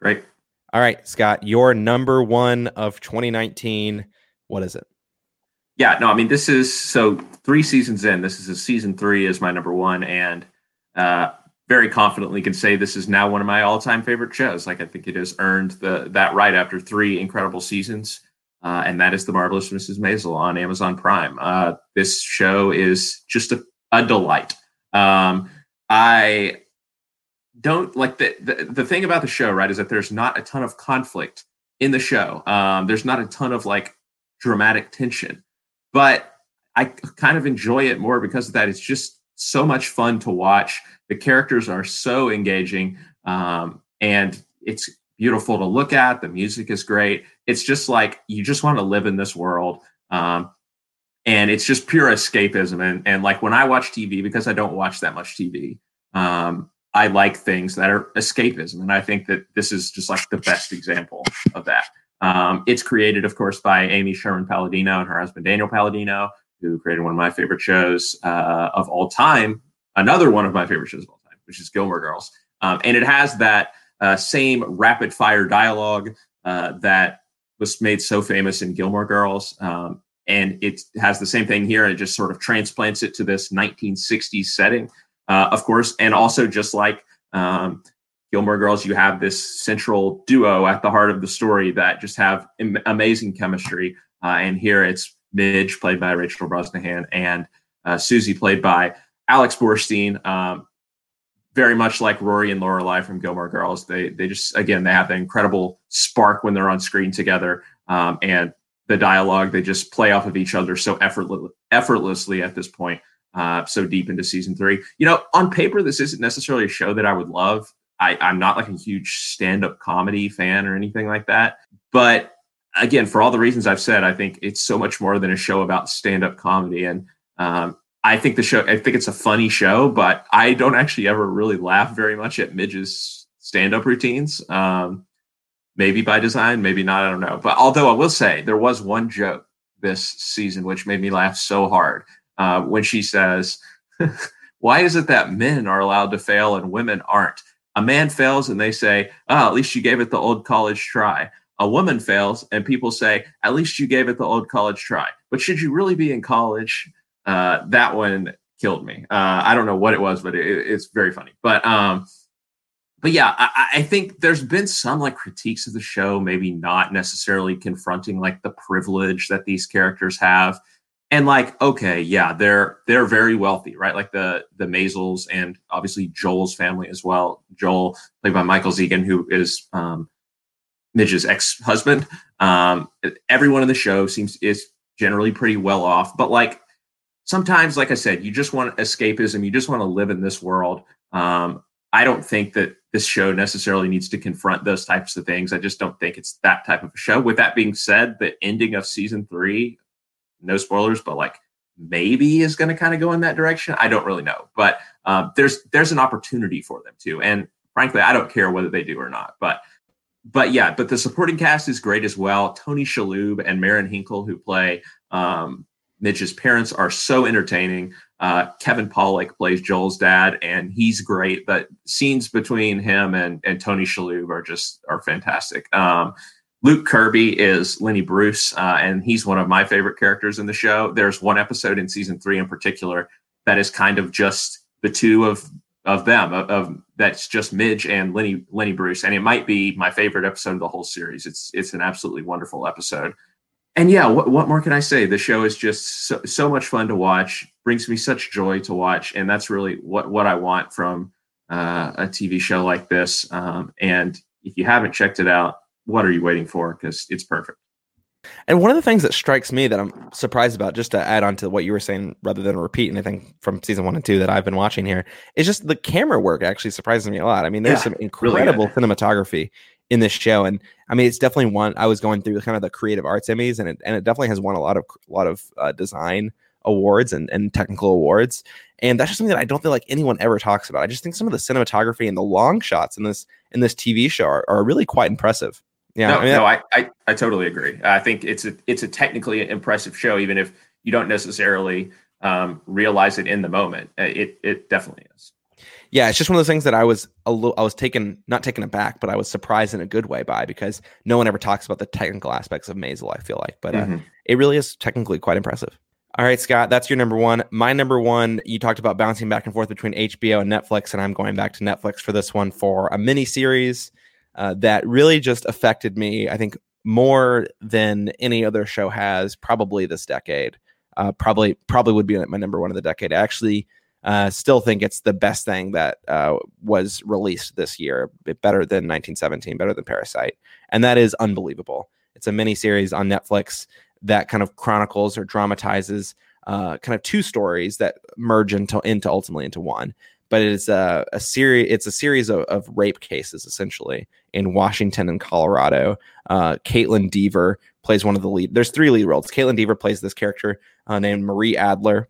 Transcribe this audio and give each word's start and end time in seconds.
Great. 0.00 0.24
All 0.72 0.80
right, 0.80 1.06
Scott, 1.08 1.44
your 1.44 1.74
number 1.74 2.22
one 2.22 2.68
of 2.68 3.00
2019. 3.00 4.04
What 4.48 4.62
is 4.62 4.76
it? 4.76 4.86
Yeah, 5.76 5.96
no, 6.00 6.10
I 6.10 6.14
mean 6.14 6.28
this 6.28 6.48
is 6.48 6.72
so 6.72 7.16
three 7.44 7.62
seasons 7.62 8.04
in. 8.04 8.20
This 8.20 8.40
is 8.40 8.48
a 8.48 8.56
season 8.56 8.96
three 8.96 9.26
is 9.26 9.40
my 9.40 9.52
number 9.52 9.72
one, 9.72 10.02
and 10.02 10.44
uh, 10.96 11.30
very 11.68 11.88
confidently 11.88 12.40
can 12.40 12.54
say 12.54 12.76
this 12.76 12.96
is 12.96 13.08
now 13.08 13.28
one 13.28 13.40
of 13.40 13.46
my 13.46 13.62
all-time 13.62 14.02
favorite 14.02 14.34
shows. 14.34 14.66
Like 14.66 14.80
I 14.80 14.86
think 14.86 15.06
it 15.06 15.16
has 15.16 15.34
earned 15.38 15.72
the 15.72 16.08
that 16.10 16.34
right 16.34 16.54
after 16.54 16.80
three 16.80 17.20
incredible 17.20 17.60
seasons, 17.60 18.20
uh, 18.62 18.82
and 18.86 19.00
that 19.00 19.14
is 19.14 19.26
the 19.26 19.32
marvelous 19.32 19.70
Mrs. 19.70 19.98
Maisel 19.98 20.34
on 20.34 20.56
Amazon 20.56 20.96
Prime. 20.96 21.38
Uh, 21.40 21.74
this 21.94 22.22
show 22.22 22.70
is 22.70 23.22
just 23.28 23.52
a, 23.52 23.62
a 23.92 24.04
delight. 24.04 24.54
Um, 24.94 25.50
I 25.90 26.62
don't 27.60 27.94
like 27.94 28.18
the, 28.18 28.34
the 28.40 28.64
the 28.70 28.84
thing 28.84 29.04
about 29.04 29.20
the 29.20 29.28
show, 29.28 29.50
right, 29.52 29.70
is 29.70 29.76
that 29.76 29.90
there's 29.90 30.10
not 30.10 30.38
a 30.38 30.42
ton 30.42 30.62
of 30.62 30.78
conflict 30.78 31.44
in 31.80 31.90
the 31.90 31.98
show. 31.98 32.42
Um, 32.46 32.86
there's 32.86 33.04
not 33.04 33.20
a 33.20 33.26
ton 33.26 33.52
of 33.52 33.66
like 33.66 33.94
dramatic 34.40 34.90
tension, 34.90 35.44
but 35.92 36.32
I 36.76 36.86
kind 36.86 37.36
of 37.36 37.44
enjoy 37.44 37.90
it 37.90 38.00
more 38.00 38.20
because 38.20 38.48
of 38.48 38.54
that. 38.54 38.68
It's 38.70 38.80
just 38.80 39.17
so 39.38 39.64
much 39.64 39.88
fun 39.88 40.18
to 40.20 40.30
watch. 40.30 40.80
The 41.08 41.16
characters 41.16 41.68
are 41.68 41.84
so 41.84 42.30
engaging, 42.30 42.98
um, 43.24 43.82
and 44.00 44.40
it's 44.60 44.90
beautiful 45.16 45.58
to 45.58 45.64
look 45.64 45.92
at. 45.92 46.20
The 46.20 46.28
music 46.28 46.70
is 46.70 46.82
great. 46.82 47.24
It's 47.46 47.62
just 47.62 47.88
like 47.88 48.20
you 48.28 48.44
just 48.44 48.62
want 48.62 48.78
to 48.78 48.82
live 48.84 49.06
in 49.06 49.16
this 49.16 49.34
world. 49.34 49.80
Um, 50.10 50.50
and 51.26 51.50
it's 51.50 51.64
just 51.64 51.86
pure 51.86 52.08
escapism. 52.08 52.82
And, 52.82 53.02
and 53.06 53.22
like 53.22 53.42
when 53.42 53.52
I 53.52 53.64
watch 53.64 53.90
TV, 53.90 54.22
because 54.22 54.46
I 54.46 54.52
don't 54.52 54.74
watch 54.74 55.00
that 55.00 55.14
much 55.14 55.36
TV, 55.36 55.78
um, 56.14 56.70
I 56.94 57.08
like 57.08 57.36
things 57.36 57.74
that 57.74 57.90
are 57.90 58.10
escapism. 58.16 58.80
And 58.80 58.92
I 58.92 59.00
think 59.00 59.26
that 59.26 59.44
this 59.54 59.72
is 59.72 59.90
just 59.90 60.08
like 60.08 60.28
the 60.30 60.38
best 60.38 60.72
example 60.72 61.24
of 61.54 61.64
that. 61.66 61.86
Um, 62.20 62.64
it's 62.66 62.82
created, 62.82 63.24
of 63.24 63.36
course, 63.36 63.60
by 63.60 63.84
Amy 63.84 64.14
Sherman 64.14 64.46
Palladino 64.46 65.00
and 65.00 65.08
her 65.08 65.20
husband 65.20 65.44
Daniel 65.44 65.68
Palladino, 65.68 66.30
who 66.60 66.78
created 66.78 67.02
one 67.02 67.12
of 67.12 67.18
my 67.18 67.30
favorite 67.30 67.60
shows 67.60 68.16
uh, 68.22 68.70
of 68.74 68.88
all 68.88 69.08
time. 69.08 69.62
Another 69.96 70.30
one 70.30 70.46
of 70.46 70.52
my 70.52 70.66
favorite 70.66 70.88
shows 70.88 71.04
of 71.04 71.10
all 71.10 71.20
time, 71.28 71.38
which 71.46 71.60
is 71.60 71.68
Gilmore 71.70 72.00
Girls. 72.00 72.30
Um, 72.60 72.80
and 72.84 72.96
it 72.96 73.04
has 73.04 73.36
that 73.38 73.72
uh, 74.00 74.16
same 74.16 74.64
rapid 74.64 75.12
fire 75.12 75.46
dialogue 75.46 76.14
uh, 76.44 76.72
that 76.80 77.20
was 77.58 77.80
made 77.80 78.00
so 78.00 78.22
famous 78.22 78.62
in 78.62 78.74
Gilmore 78.74 79.04
Girls. 79.04 79.56
Um, 79.60 80.02
and 80.26 80.58
it 80.62 80.80
has 81.00 81.18
the 81.18 81.26
same 81.26 81.46
thing 81.46 81.64
here. 81.64 81.84
And 81.84 81.92
it 81.92 81.96
just 81.96 82.14
sort 82.14 82.30
of 82.30 82.38
transplants 82.38 83.02
it 83.02 83.14
to 83.14 83.24
this 83.24 83.50
1960s 83.50 84.46
setting, 84.46 84.90
uh, 85.28 85.48
of 85.50 85.64
course. 85.64 85.94
And 85.98 86.14
also, 86.14 86.46
just 86.46 86.74
like 86.74 87.02
um, 87.32 87.82
Gilmore 88.30 88.58
Girls, 88.58 88.84
you 88.84 88.94
have 88.94 89.20
this 89.20 89.62
central 89.62 90.22
duo 90.26 90.66
at 90.66 90.82
the 90.82 90.90
heart 90.90 91.10
of 91.10 91.20
the 91.20 91.26
story 91.26 91.70
that 91.72 92.00
just 92.00 92.16
have 92.16 92.46
Im- 92.58 92.78
amazing 92.86 93.34
chemistry. 93.34 93.96
Uh, 94.22 94.36
and 94.40 94.58
here 94.58 94.84
it's 94.84 95.16
Midge, 95.32 95.80
played 95.80 96.00
by 96.00 96.12
Rachel 96.12 96.48
Brosnahan, 96.48 97.06
and 97.12 97.46
uh, 97.84 97.98
Susie, 97.98 98.34
played 98.34 98.62
by 98.62 98.94
Alex 99.28 99.56
Borstein. 99.56 100.24
Um, 100.26 100.66
very 101.54 101.74
much 101.74 102.00
like 102.00 102.20
Rory 102.20 102.52
and 102.52 102.60
Lorelai 102.60 103.04
from 103.04 103.18
Gilmore 103.18 103.48
Girls. 103.48 103.86
They 103.86 104.10
they 104.10 104.28
just 104.28 104.56
again 104.56 104.84
they 104.84 104.92
have 104.92 105.08
the 105.08 105.14
incredible 105.14 105.80
spark 105.88 106.44
when 106.44 106.54
they're 106.54 106.70
on 106.70 106.80
screen 106.80 107.10
together, 107.10 107.64
um, 107.88 108.18
and 108.22 108.52
the 108.86 108.96
dialogue 108.96 109.52
they 109.52 109.62
just 109.62 109.92
play 109.92 110.12
off 110.12 110.26
of 110.26 110.36
each 110.36 110.54
other 110.54 110.76
so 110.76 110.96
effortless, 110.96 111.50
effortlessly 111.70 112.42
at 112.42 112.54
this 112.54 112.68
point. 112.68 113.00
Uh, 113.34 113.64
so 113.66 113.86
deep 113.86 114.08
into 114.08 114.24
season 114.24 114.56
three, 114.56 114.82
you 114.98 115.06
know, 115.06 115.22
on 115.34 115.50
paper 115.50 115.82
this 115.82 116.00
isn't 116.00 116.20
necessarily 116.20 116.64
a 116.64 116.68
show 116.68 116.94
that 116.94 117.04
I 117.04 117.12
would 117.12 117.28
love. 117.28 117.72
I, 118.00 118.16
I'm 118.20 118.38
not 118.38 118.56
like 118.56 118.68
a 118.68 118.72
huge 118.72 119.18
stand-up 119.18 119.80
comedy 119.80 120.28
fan 120.28 120.66
or 120.66 120.74
anything 120.76 121.06
like 121.06 121.26
that, 121.26 121.58
but 121.92 122.37
again, 122.76 123.06
for 123.06 123.22
all 123.22 123.30
the 123.30 123.38
reasons 123.38 123.66
I've 123.66 123.80
said, 123.80 124.04
I 124.04 124.14
think 124.14 124.38
it's 124.42 124.60
so 124.60 124.78
much 124.78 125.00
more 125.00 125.18
than 125.18 125.30
a 125.30 125.36
show 125.36 125.62
about 125.62 125.88
stand-up 125.88 126.36
comedy. 126.36 126.84
And 126.84 127.06
um, 127.38 127.76
I 128.04 128.16
think 128.16 128.36
the 128.36 128.42
show, 128.42 128.66
I 128.66 128.78
think 128.78 128.96
it's 128.96 129.08
a 129.08 129.12
funny 129.12 129.48
show, 129.48 129.88
but 129.88 130.26
I 130.32 130.54
don't 130.54 130.74
actually 130.74 131.08
ever 131.08 131.26
really 131.26 131.56
laugh 131.56 131.94
very 131.94 132.16
much 132.16 132.38
at 132.38 132.54
Midge's 132.54 133.26
stand-up 133.38 133.84
routines. 133.86 134.48
Um, 134.48 135.06
maybe 135.76 136.02
by 136.02 136.20
design, 136.20 136.60
maybe 136.60 136.82
not. 136.82 137.04
I 137.04 137.10
don't 137.10 137.20
know. 137.20 137.40
But 137.42 137.56
although 137.56 137.88
I 137.88 137.94
will 137.94 138.10
say 138.10 138.42
there 138.42 138.56
was 138.56 138.82
one 138.82 139.08
joke 139.08 139.46
this 139.80 140.02
season 140.02 140.64
which 140.64 140.86
made 140.86 141.00
me 141.00 141.10
laugh 141.10 141.36
so 141.36 141.68
hard 141.68 142.02
uh, 142.36 142.60
when 142.62 142.82
she 142.82 143.00
says, 143.00 143.58
"Why 144.58 144.80
is 144.80 144.96
it 144.96 145.06
that 145.06 145.32
men 145.32 145.66
are 145.66 145.80
allowed 145.80 146.10
to 146.10 146.18
fail 146.18 146.56
and 146.56 146.70
women 146.70 147.00
aren't?" 147.02 147.40
A 147.76 147.82
man 147.82 148.10
fails 148.10 148.48
and 148.48 148.60
they 148.60 148.72
say, 148.72 149.10
"Oh, 149.28 149.46
at 149.46 149.54
least 149.54 149.74
you 149.74 149.80
gave 149.80 150.00
it 150.00 150.10
the 150.10 150.18
old 150.18 150.44
college 150.44 150.84
try." 150.84 151.30
A 151.58 151.68
woman 151.68 152.00
fails 152.00 152.46
and 152.52 152.64
people 152.64 152.90
say, 152.90 153.24
"At 153.42 153.54
least 153.54 153.78
you 153.78 153.86
gave 153.86 154.08
it 154.08 154.18
the 154.18 154.24
old 154.24 154.48
college 154.48 154.80
try." 154.80 155.08
But 155.30 155.40
should 155.40 155.60
you 155.60 155.72
really 155.72 155.94
be 155.94 156.12
in 156.12 156.22
college? 156.22 156.90
Uh, 157.26 157.60
that 157.68 157.94
one 157.94 158.34
killed 158.60 158.84
me. 158.84 159.04
Uh, 159.10 159.42
I 159.44 159.54
don't 159.54 159.66
know 159.66 159.76
what 159.76 159.94
it 159.94 160.00
was, 160.00 160.22
but 160.22 160.34
it, 160.34 160.46
it's 160.46 160.88
very 160.92 161.12
funny. 161.12 161.32
But 161.42 161.64
um, 161.64 162.06
but 163.00 163.12
yeah, 163.12 163.34
I, 163.38 163.68
I, 163.74 163.82
think 163.82 164.20
there's 164.20 164.42
been 164.42 164.66
some 164.66 164.98
like 164.98 165.16
critiques 165.16 165.66
of 165.66 165.72
the 165.72 165.80
show, 165.80 166.18
maybe 166.18 166.52
not 166.52 166.92
necessarily 166.92 167.56
confronting 167.56 168.18
like 168.18 168.42
the 168.42 168.50
privilege 168.50 169.28
that 169.28 169.44
these 169.44 169.66
characters 169.66 170.18
have. 170.18 170.58
And 171.10 171.24
like, 171.24 171.60
okay, 171.62 172.02
yeah, 172.02 172.34
they're 172.34 172.78
they're 172.86 173.06
very 173.06 173.34
wealthy, 173.34 173.76
right? 173.76 173.94
Like 173.94 174.12
the 174.12 174.44
the 174.56 174.66
Maisels 174.66 175.26
and 175.30 175.58
obviously 175.70 176.08
Joel's 176.08 176.54
family 176.54 176.88
as 176.88 177.02
well. 177.02 177.44
Joel, 177.54 177.96
played 178.22 178.34
by 178.34 178.42
Michael 178.42 178.72
Zegan, 178.72 179.04
who 179.04 179.26
is 179.30 179.68
um, 179.72 180.10
Midge's 180.98 181.24
ex 181.24 181.58
husband. 181.60 182.06
Um, 182.40 182.88
everyone 183.30 183.62
in 183.62 183.68
the 183.68 183.74
show 183.74 184.06
seems 184.06 184.36
is 184.42 184.66
generally 184.98 185.32
pretty 185.32 185.56
well 185.56 185.84
off, 185.84 186.16
but 186.16 186.30
like 186.30 186.60
sometimes, 187.24 187.76
like 187.76 187.90
I 187.90 187.94
said, 187.94 188.24
you 188.24 188.30
just 188.30 188.52
want 188.52 188.76
escapism. 188.76 189.44
You 189.44 189.50
just 189.50 189.68
want 189.68 189.80
to 189.80 189.86
live 189.86 190.10
in 190.10 190.20
this 190.20 190.42
world. 190.42 190.82
Um, 191.12 191.62
I 191.92 192.04
don't 192.04 192.24
think 192.24 192.52
that 192.54 192.76
this 192.92 193.06
show 193.06 193.32
necessarily 193.32 193.88
needs 193.88 194.08
to 194.10 194.18
confront 194.18 194.64
those 194.64 194.84
types 194.84 195.16
of 195.16 195.24
things. 195.24 195.52
I 195.52 195.58
just 195.58 195.78
don't 195.78 195.98
think 196.00 196.18
it's 196.18 196.38
that 196.42 196.66
type 196.66 196.82
of 196.82 196.90
a 196.94 196.98
show. 196.98 197.20
With 197.20 197.36
that 197.36 197.54
being 197.54 197.74
said, 197.74 198.16
the 198.18 198.34
ending 198.42 198.74
of 198.74 198.86
season 198.86 199.26
three, 199.26 199.78
no 200.42 200.56
spoilers, 200.56 201.00
but 201.00 201.16
like 201.16 201.36
maybe 201.78 202.40
is 202.40 202.56
going 202.56 202.68
to 202.68 202.74
kind 202.74 202.92
of 202.92 203.00
go 203.00 203.12
in 203.12 203.20
that 203.20 203.36
direction. 203.36 203.76
I 203.78 203.88
don't 203.88 204.04
really 204.04 204.22
know, 204.22 204.48
but 204.56 204.80
um, 205.04 205.32
there's 205.36 205.62
there's 205.72 205.92
an 205.92 205.98
opportunity 205.98 206.60
for 206.60 206.82
them 206.84 206.94
too. 206.98 207.22
And 207.22 207.46
frankly, 207.72 208.00
I 208.00 208.12
don't 208.12 208.30
care 208.30 208.50
whether 208.50 208.70
they 208.70 208.82
do 208.82 208.98
or 208.98 209.08
not. 209.08 209.36
But 209.38 209.60
but 210.30 210.52
yeah, 210.52 210.74
but 210.74 210.88
the 210.88 210.98
supporting 210.98 211.36
cast 211.36 211.68
is 211.68 211.80
great 211.80 212.04
as 212.04 212.16
well. 212.16 212.52
Tony 212.52 212.84
Shalhoub 212.84 213.42
and 213.44 213.60
Marin 213.60 213.88
Hinkle, 213.88 214.26
who 214.26 214.36
play 214.36 214.82
um, 215.10 215.66
parents, 216.36 216.72
are 216.72 216.90
so 216.90 217.26
entertaining. 217.26 217.94
Uh, 218.20 218.46
Kevin 218.60 218.88
Pollak 218.88 219.36
plays 219.36 219.60
Joel's 219.60 219.96
dad, 219.96 220.38
and 220.42 220.72
he's 220.72 221.00
great. 221.00 221.46
But 221.46 221.68
scenes 221.86 222.28
between 222.28 222.78
him 222.78 223.14
and, 223.14 223.40
and 223.44 223.60
Tony 223.60 223.84
Shalhoub 223.84 224.28
are 224.28 224.42
just 224.42 224.84
are 224.88 225.02
fantastic. 225.02 225.74
Um, 225.74 226.14
Luke 226.62 226.86
Kirby 226.86 227.38
is 227.38 227.80
Lenny 227.80 228.00
Bruce, 228.00 228.52
uh, 228.56 228.78
and 228.80 229.02
he's 229.04 229.24
one 229.24 229.38
of 229.38 229.48
my 229.48 229.64
favorite 229.64 229.98
characters 229.98 230.38
in 230.38 230.46
the 230.46 230.52
show. 230.52 230.92
There's 230.92 231.22
one 231.22 231.38
episode 231.38 231.78
in 231.78 231.88
season 231.88 232.18
three 232.18 232.38
in 232.38 232.48
particular 232.48 233.08
that 233.46 233.58
is 233.58 233.70
kind 233.70 233.98
of 233.98 234.10
just 234.10 234.58
the 234.82 234.90
two 234.90 235.24
of 235.24 235.48
of 235.88 236.04
them 236.04 236.32
of, 236.32 236.50
of, 236.50 236.76
that's 236.96 237.26
just 237.26 237.52
Midge 237.52 237.86
and 237.86 238.14
Lenny 238.14 238.44
Lenny 238.50 238.72
Bruce, 238.72 239.02
and 239.02 239.14
it 239.14 239.20
might 239.20 239.46
be 239.46 239.74
my 239.76 239.90
favorite 239.90 240.24
episode 240.24 240.52
of 240.52 240.60
the 240.60 240.68
whole 240.68 240.84
series. 240.84 241.26
It's 241.26 241.50
it's 241.54 241.74
an 241.74 241.80
absolutely 241.80 242.22
wonderful 242.22 242.66
episode 242.66 243.14
and 243.78 243.92
yeah, 243.92 244.08
what, 244.08 244.28
what 244.28 244.48
more 244.48 244.60
can 244.60 244.72
I 244.72 244.80
say? 244.80 245.06
The 245.06 245.16
show 245.16 245.44
is 245.44 245.56
just 245.56 246.08
so, 246.08 246.20
so 246.24 246.50
much 246.50 246.66
fun 246.66 246.88
to 246.88 246.96
watch, 246.96 247.46
brings 247.62 247.88
me 247.88 247.96
such 247.96 248.32
joy 248.32 248.58
to 248.60 248.74
watch, 248.74 249.14
and 249.14 249.30
that's 249.30 249.50
really 249.50 249.76
what 249.76 250.10
what 250.10 250.26
I 250.26 250.34
want 250.34 250.72
from 250.72 251.12
uh, 251.48 251.92
a 251.96 252.08
TV 252.08 252.40
show 252.40 252.64
like 252.64 252.88
this. 252.88 253.30
Um, 253.30 253.72
and 253.80 254.20
if 254.42 254.56
you 254.56 254.64
haven't 254.64 254.94
checked 254.94 255.20
it 255.20 255.28
out, 255.28 255.58
what 255.84 256.04
are 256.04 256.10
you 256.10 256.22
waiting 256.24 256.44
for? 256.44 256.74
Because 256.74 257.06
it's 257.08 257.22
perfect. 257.22 257.56
And 258.46 258.60
one 258.60 258.70
of 258.70 258.76
the 258.76 258.82
things 258.82 259.02
that 259.02 259.14
strikes 259.14 259.52
me 259.52 259.68
that 259.68 259.78
I'm 259.78 259.92
surprised 260.12 260.56
about, 260.56 260.74
just 260.74 260.90
to 260.92 260.98
add 260.98 261.22
on 261.22 261.36
to 261.36 261.50
what 261.50 261.64
you 261.64 261.72
were 261.72 261.80
saying, 261.80 262.16
rather 262.22 262.42
than 262.42 262.56
repeat 262.56 262.90
anything 262.90 263.34
from 263.40 263.62
season 263.62 263.84
one 263.84 263.94
and 263.94 264.04
two 264.04 264.18
that 264.18 264.30
I've 264.30 264.44
been 264.44 264.56
watching 264.56 264.86
here, 264.86 265.04
is 265.36 265.46
just 265.46 265.66
the 265.66 265.76
camera 265.76 266.20
work 266.20 266.42
actually 266.42 266.70
surprises 266.70 267.10
me 267.10 267.18
a 267.18 267.26
lot. 267.26 267.44
I 267.44 267.50
mean, 267.50 267.62
there's 267.62 267.80
yeah, 267.80 267.84
some 267.84 267.96
incredible 268.00 268.66
really 268.74 268.88
cinematography 268.88 269.50
in 269.90 270.00
this 270.00 270.12
show. 270.12 270.44
And 270.44 270.62
I 270.88 270.94
mean, 270.94 271.06
it's 271.06 271.18
definitely 271.18 271.46
one 271.46 271.74
I 271.76 271.86
was 271.86 272.00
going 272.00 272.22
through 272.22 272.40
kind 272.40 272.56
of 272.56 272.62
the 272.62 272.70
creative 272.70 273.04
arts 273.04 273.28
Emmys, 273.28 273.58
and 273.58 273.68
it 273.68 273.80
and 273.84 273.96
it 273.96 274.04
definitely 274.04 274.28
has 274.28 274.40
won 274.40 274.54
a 274.54 274.60
lot 274.60 274.76
of 274.76 274.84
a 275.08 275.12
lot 275.12 275.26
of 275.26 275.44
uh, 275.56 275.72
design 275.72 276.32
awards 276.64 277.12
and, 277.12 277.30
and 277.30 277.52
technical 277.54 277.90
awards. 277.90 278.44
And 278.80 278.98
that's 278.98 279.10
just 279.10 279.18
something 279.18 279.34
that 279.34 279.40
I 279.40 279.44
don't 279.44 279.62
feel 279.62 279.70
like 279.70 279.84
anyone 279.88 280.16
ever 280.20 280.38
talks 280.38 280.70
about. 280.70 280.82
I 280.82 280.86
just 280.86 281.02
think 281.02 281.14
some 281.14 281.26
of 281.26 281.32
the 281.32 281.38
cinematography 281.38 282.06
and 282.06 282.16
the 282.16 282.22
long 282.22 282.60
shots 282.60 282.96
in 282.96 283.04
this 283.04 283.26
in 283.52 283.60
this 283.60 283.74
TV 283.74 284.10
show 284.10 284.26
are, 284.26 284.44
are 284.48 284.62
really 284.62 284.86
quite 284.86 285.10
impressive. 285.10 285.62
Yeah, 285.94 286.08
no, 286.08 286.18
I 286.18 286.24
mean, 286.24 286.32
no, 286.34 286.44
I, 286.44 286.62
I, 286.72 286.90
I 287.08 287.14
totally 287.14 287.46
agree. 287.46 287.78
I 287.82 287.98
think 287.98 288.24
it's 288.24 288.44
a 288.44 288.56
it's 288.66 288.82
a 288.82 288.88
technically 288.88 289.48
impressive 289.48 289.96
show, 289.96 290.18
even 290.18 290.38
if 290.38 290.52
you 290.84 290.92
don't 290.92 291.08
necessarily 291.08 291.90
um, 292.20 292.60
realize 292.66 293.18
it 293.18 293.26
in 293.26 293.42
the 293.42 293.48
moment. 293.48 293.90
Uh, 293.98 294.02
it 294.02 294.38
it 294.44 294.70
definitely 294.70 295.06
is 295.16 295.32
yeah, 295.90 296.08
it's 296.08 296.18
just 296.18 296.28
one 296.28 296.36
of 296.36 296.40
those 296.40 296.46
things 296.46 296.64
that 296.64 296.74
I 296.74 296.84
was 296.84 297.08
a 297.24 297.32
little, 297.32 297.54
I 297.56 297.62
was 297.62 297.74
taken, 297.74 298.18
not 298.26 298.42
taken 298.42 298.62
aback, 298.62 299.00
but 299.00 299.08
I 299.08 299.16
was 299.16 299.30
surprised 299.30 299.74
in 299.74 299.80
a 299.80 299.86
good 299.86 300.06
way 300.06 300.22
by 300.22 300.44
because 300.44 300.82
no 301.04 301.16
one 301.16 301.26
ever 301.26 301.38
talks 301.38 301.64
about 301.64 301.78
the 301.78 301.86
technical 301.86 302.32
aspects 302.32 302.68
of 302.68 302.76
Maisel. 302.76 303.14
I 303.16 303.22
feel 303.22 303.38
like, 303.40 303.58
but 303.60 303.74
uh, 303.74 303.84
mm-hmm. 303.84 303.96
it 304.26 304.36
really 304.36 304.56
is 304.56 304.76
technically 304.76 305.18
quite 305.18 305.36
impressive. 305.36 305.78
All 306.18 306.24
right, 306.24 306.40
Scott, 306.40 306.68
that's 306.68 306.90
your 306.90 306.96
number 306.96 307.16
one. 307.16 307.44
My 307.50 307.72
number 307.72 308.00
one, 308.00 308.40
you 308.44 308.58
talked 308.58 308.78
about 308.78 308.98
bouncing 308.98 309.28
back 309.28 309.46
and 309.46 309.54
forth 309.54 309.68
between 309.68 309.94
HBO 309.94 310.40
and 310.40 310.50
Netflix, 310.50 310.92
and 310.92 311.00
I'm 311.00 311.12
going 311.12 311.36
back 311.36 311.52
to 311.54 311.64
Netflix 311.64 312.00
for 312.00 312.12
this 312.12 312.34
one 312.34 312.50
for 312.50 312.88
a 312.88 312.98
mini 312.98 313.24
series 313.24 313.92
uh, 314.38 314.54
that 314.54 314.86
really 314.86 315.20
just 315.20 315.44
affected 315.46 315.98
me. 315.98 316.28
I 316.28 316.36
think 316.36 316.56
more 316.84 317.48
than 317.60 318.10
any 318.20 318.44
other 318.44 318.64
show 318.64 318.88
has, 318.88 319.36
probably 319.36 319.84
this 319.84 320.06
decade. 320.06 320.56
Uh, 320.96 321.12
probably, 321.12 321.54
probably 321.66 321.92
would 321.92 322.06
be 322.06 322.16
my 322.26 322.38
number 322.38 322.60
one 322.60 322.70
of 322.70 322.74
the 322.74 322.80
decade. 322.80 323.12
I 323.12 323.20
actually 323.20 323.66
uh, 324.04 324.30
still 324.30 324.60
think 324.60 324.80
it's 324.80 325.00
the 325.00 325.12
best 325.12 325.44
thing 325.44 325.72
that 325.72 325.98
uh, 326.08 326.38
was 326.62 327.02
released 327.04 327.56
this 327.56 327.78
year, 327.78 328.10
better 328.24 328.64
than 328.64 328.86
1917, 328.86 329.56
better 329.56 329.74
than 329.74 329.84
Parasite, 329.84 330.38
and 330.70 330.82
that 330.82 330.98
is 330.98 331.14
unbelievable. 331.14 331.90
It's 332.14 332.26
a 332.26 332.32
mini 332.32 332.54
series 332.54 332.92
on 332.92 333.08
Netflix 333.08 333.66
that 334.02 334.28
kind 334.28 334.42
of 334.42 334.56
chronicles 334.56 335.18
or 335.18 335.24
dramatizes 335.24 336.14
uh, 336.46 336.78
kind 336.78 336.94
of 336.94 337.02
two 337.02 337.22
stories 337.22 337.76
that 337.76 337.98
merge 338.16 338.54
into 338.54 338.80
into 338.80 339.10
ultimately 339.10 339.44
into 339.44 339.60
one. 339.60 339.94
But 340.30 340.42
it's 340.42 340.68
a, 340.68 341.06
a 341.12 341.20
series. 341.20 341.70
It's 341.70 341.86
a 341.86 341.92
series 341.92 342.28
of, 342.28 342.40
of, 342.44 342.68
rape 342.76 343.00
cases 343.00 343.46
essentially 343.46 344.06
in 344.32 344.52
Washington 344.52 345.08
and 345.08 345.18
Colorado. 345.18 345.96
Uh, 346.28 346.56
Kaitlyn 346.64 347.10
Dever 347.10 347.58
plays 347.82 348.04
one 348.04 348.14
of 348.14 348.22
the 348.22 348.28
lead. 348.28 348.54
There's 348.54 348.70
three 348.70 348.90
lead 348.90 349.06
roles. 349.06 349.28
Kaitlyn 349.28 349.56
Dever 349.56 349.74
plays 349.74 350.00
this 350.00 350.14
character 350.14 350.60
uh, 350.86 350.98
named 350.98 351.24
Marie 351.24 351.56
Adler, 351.56 352.08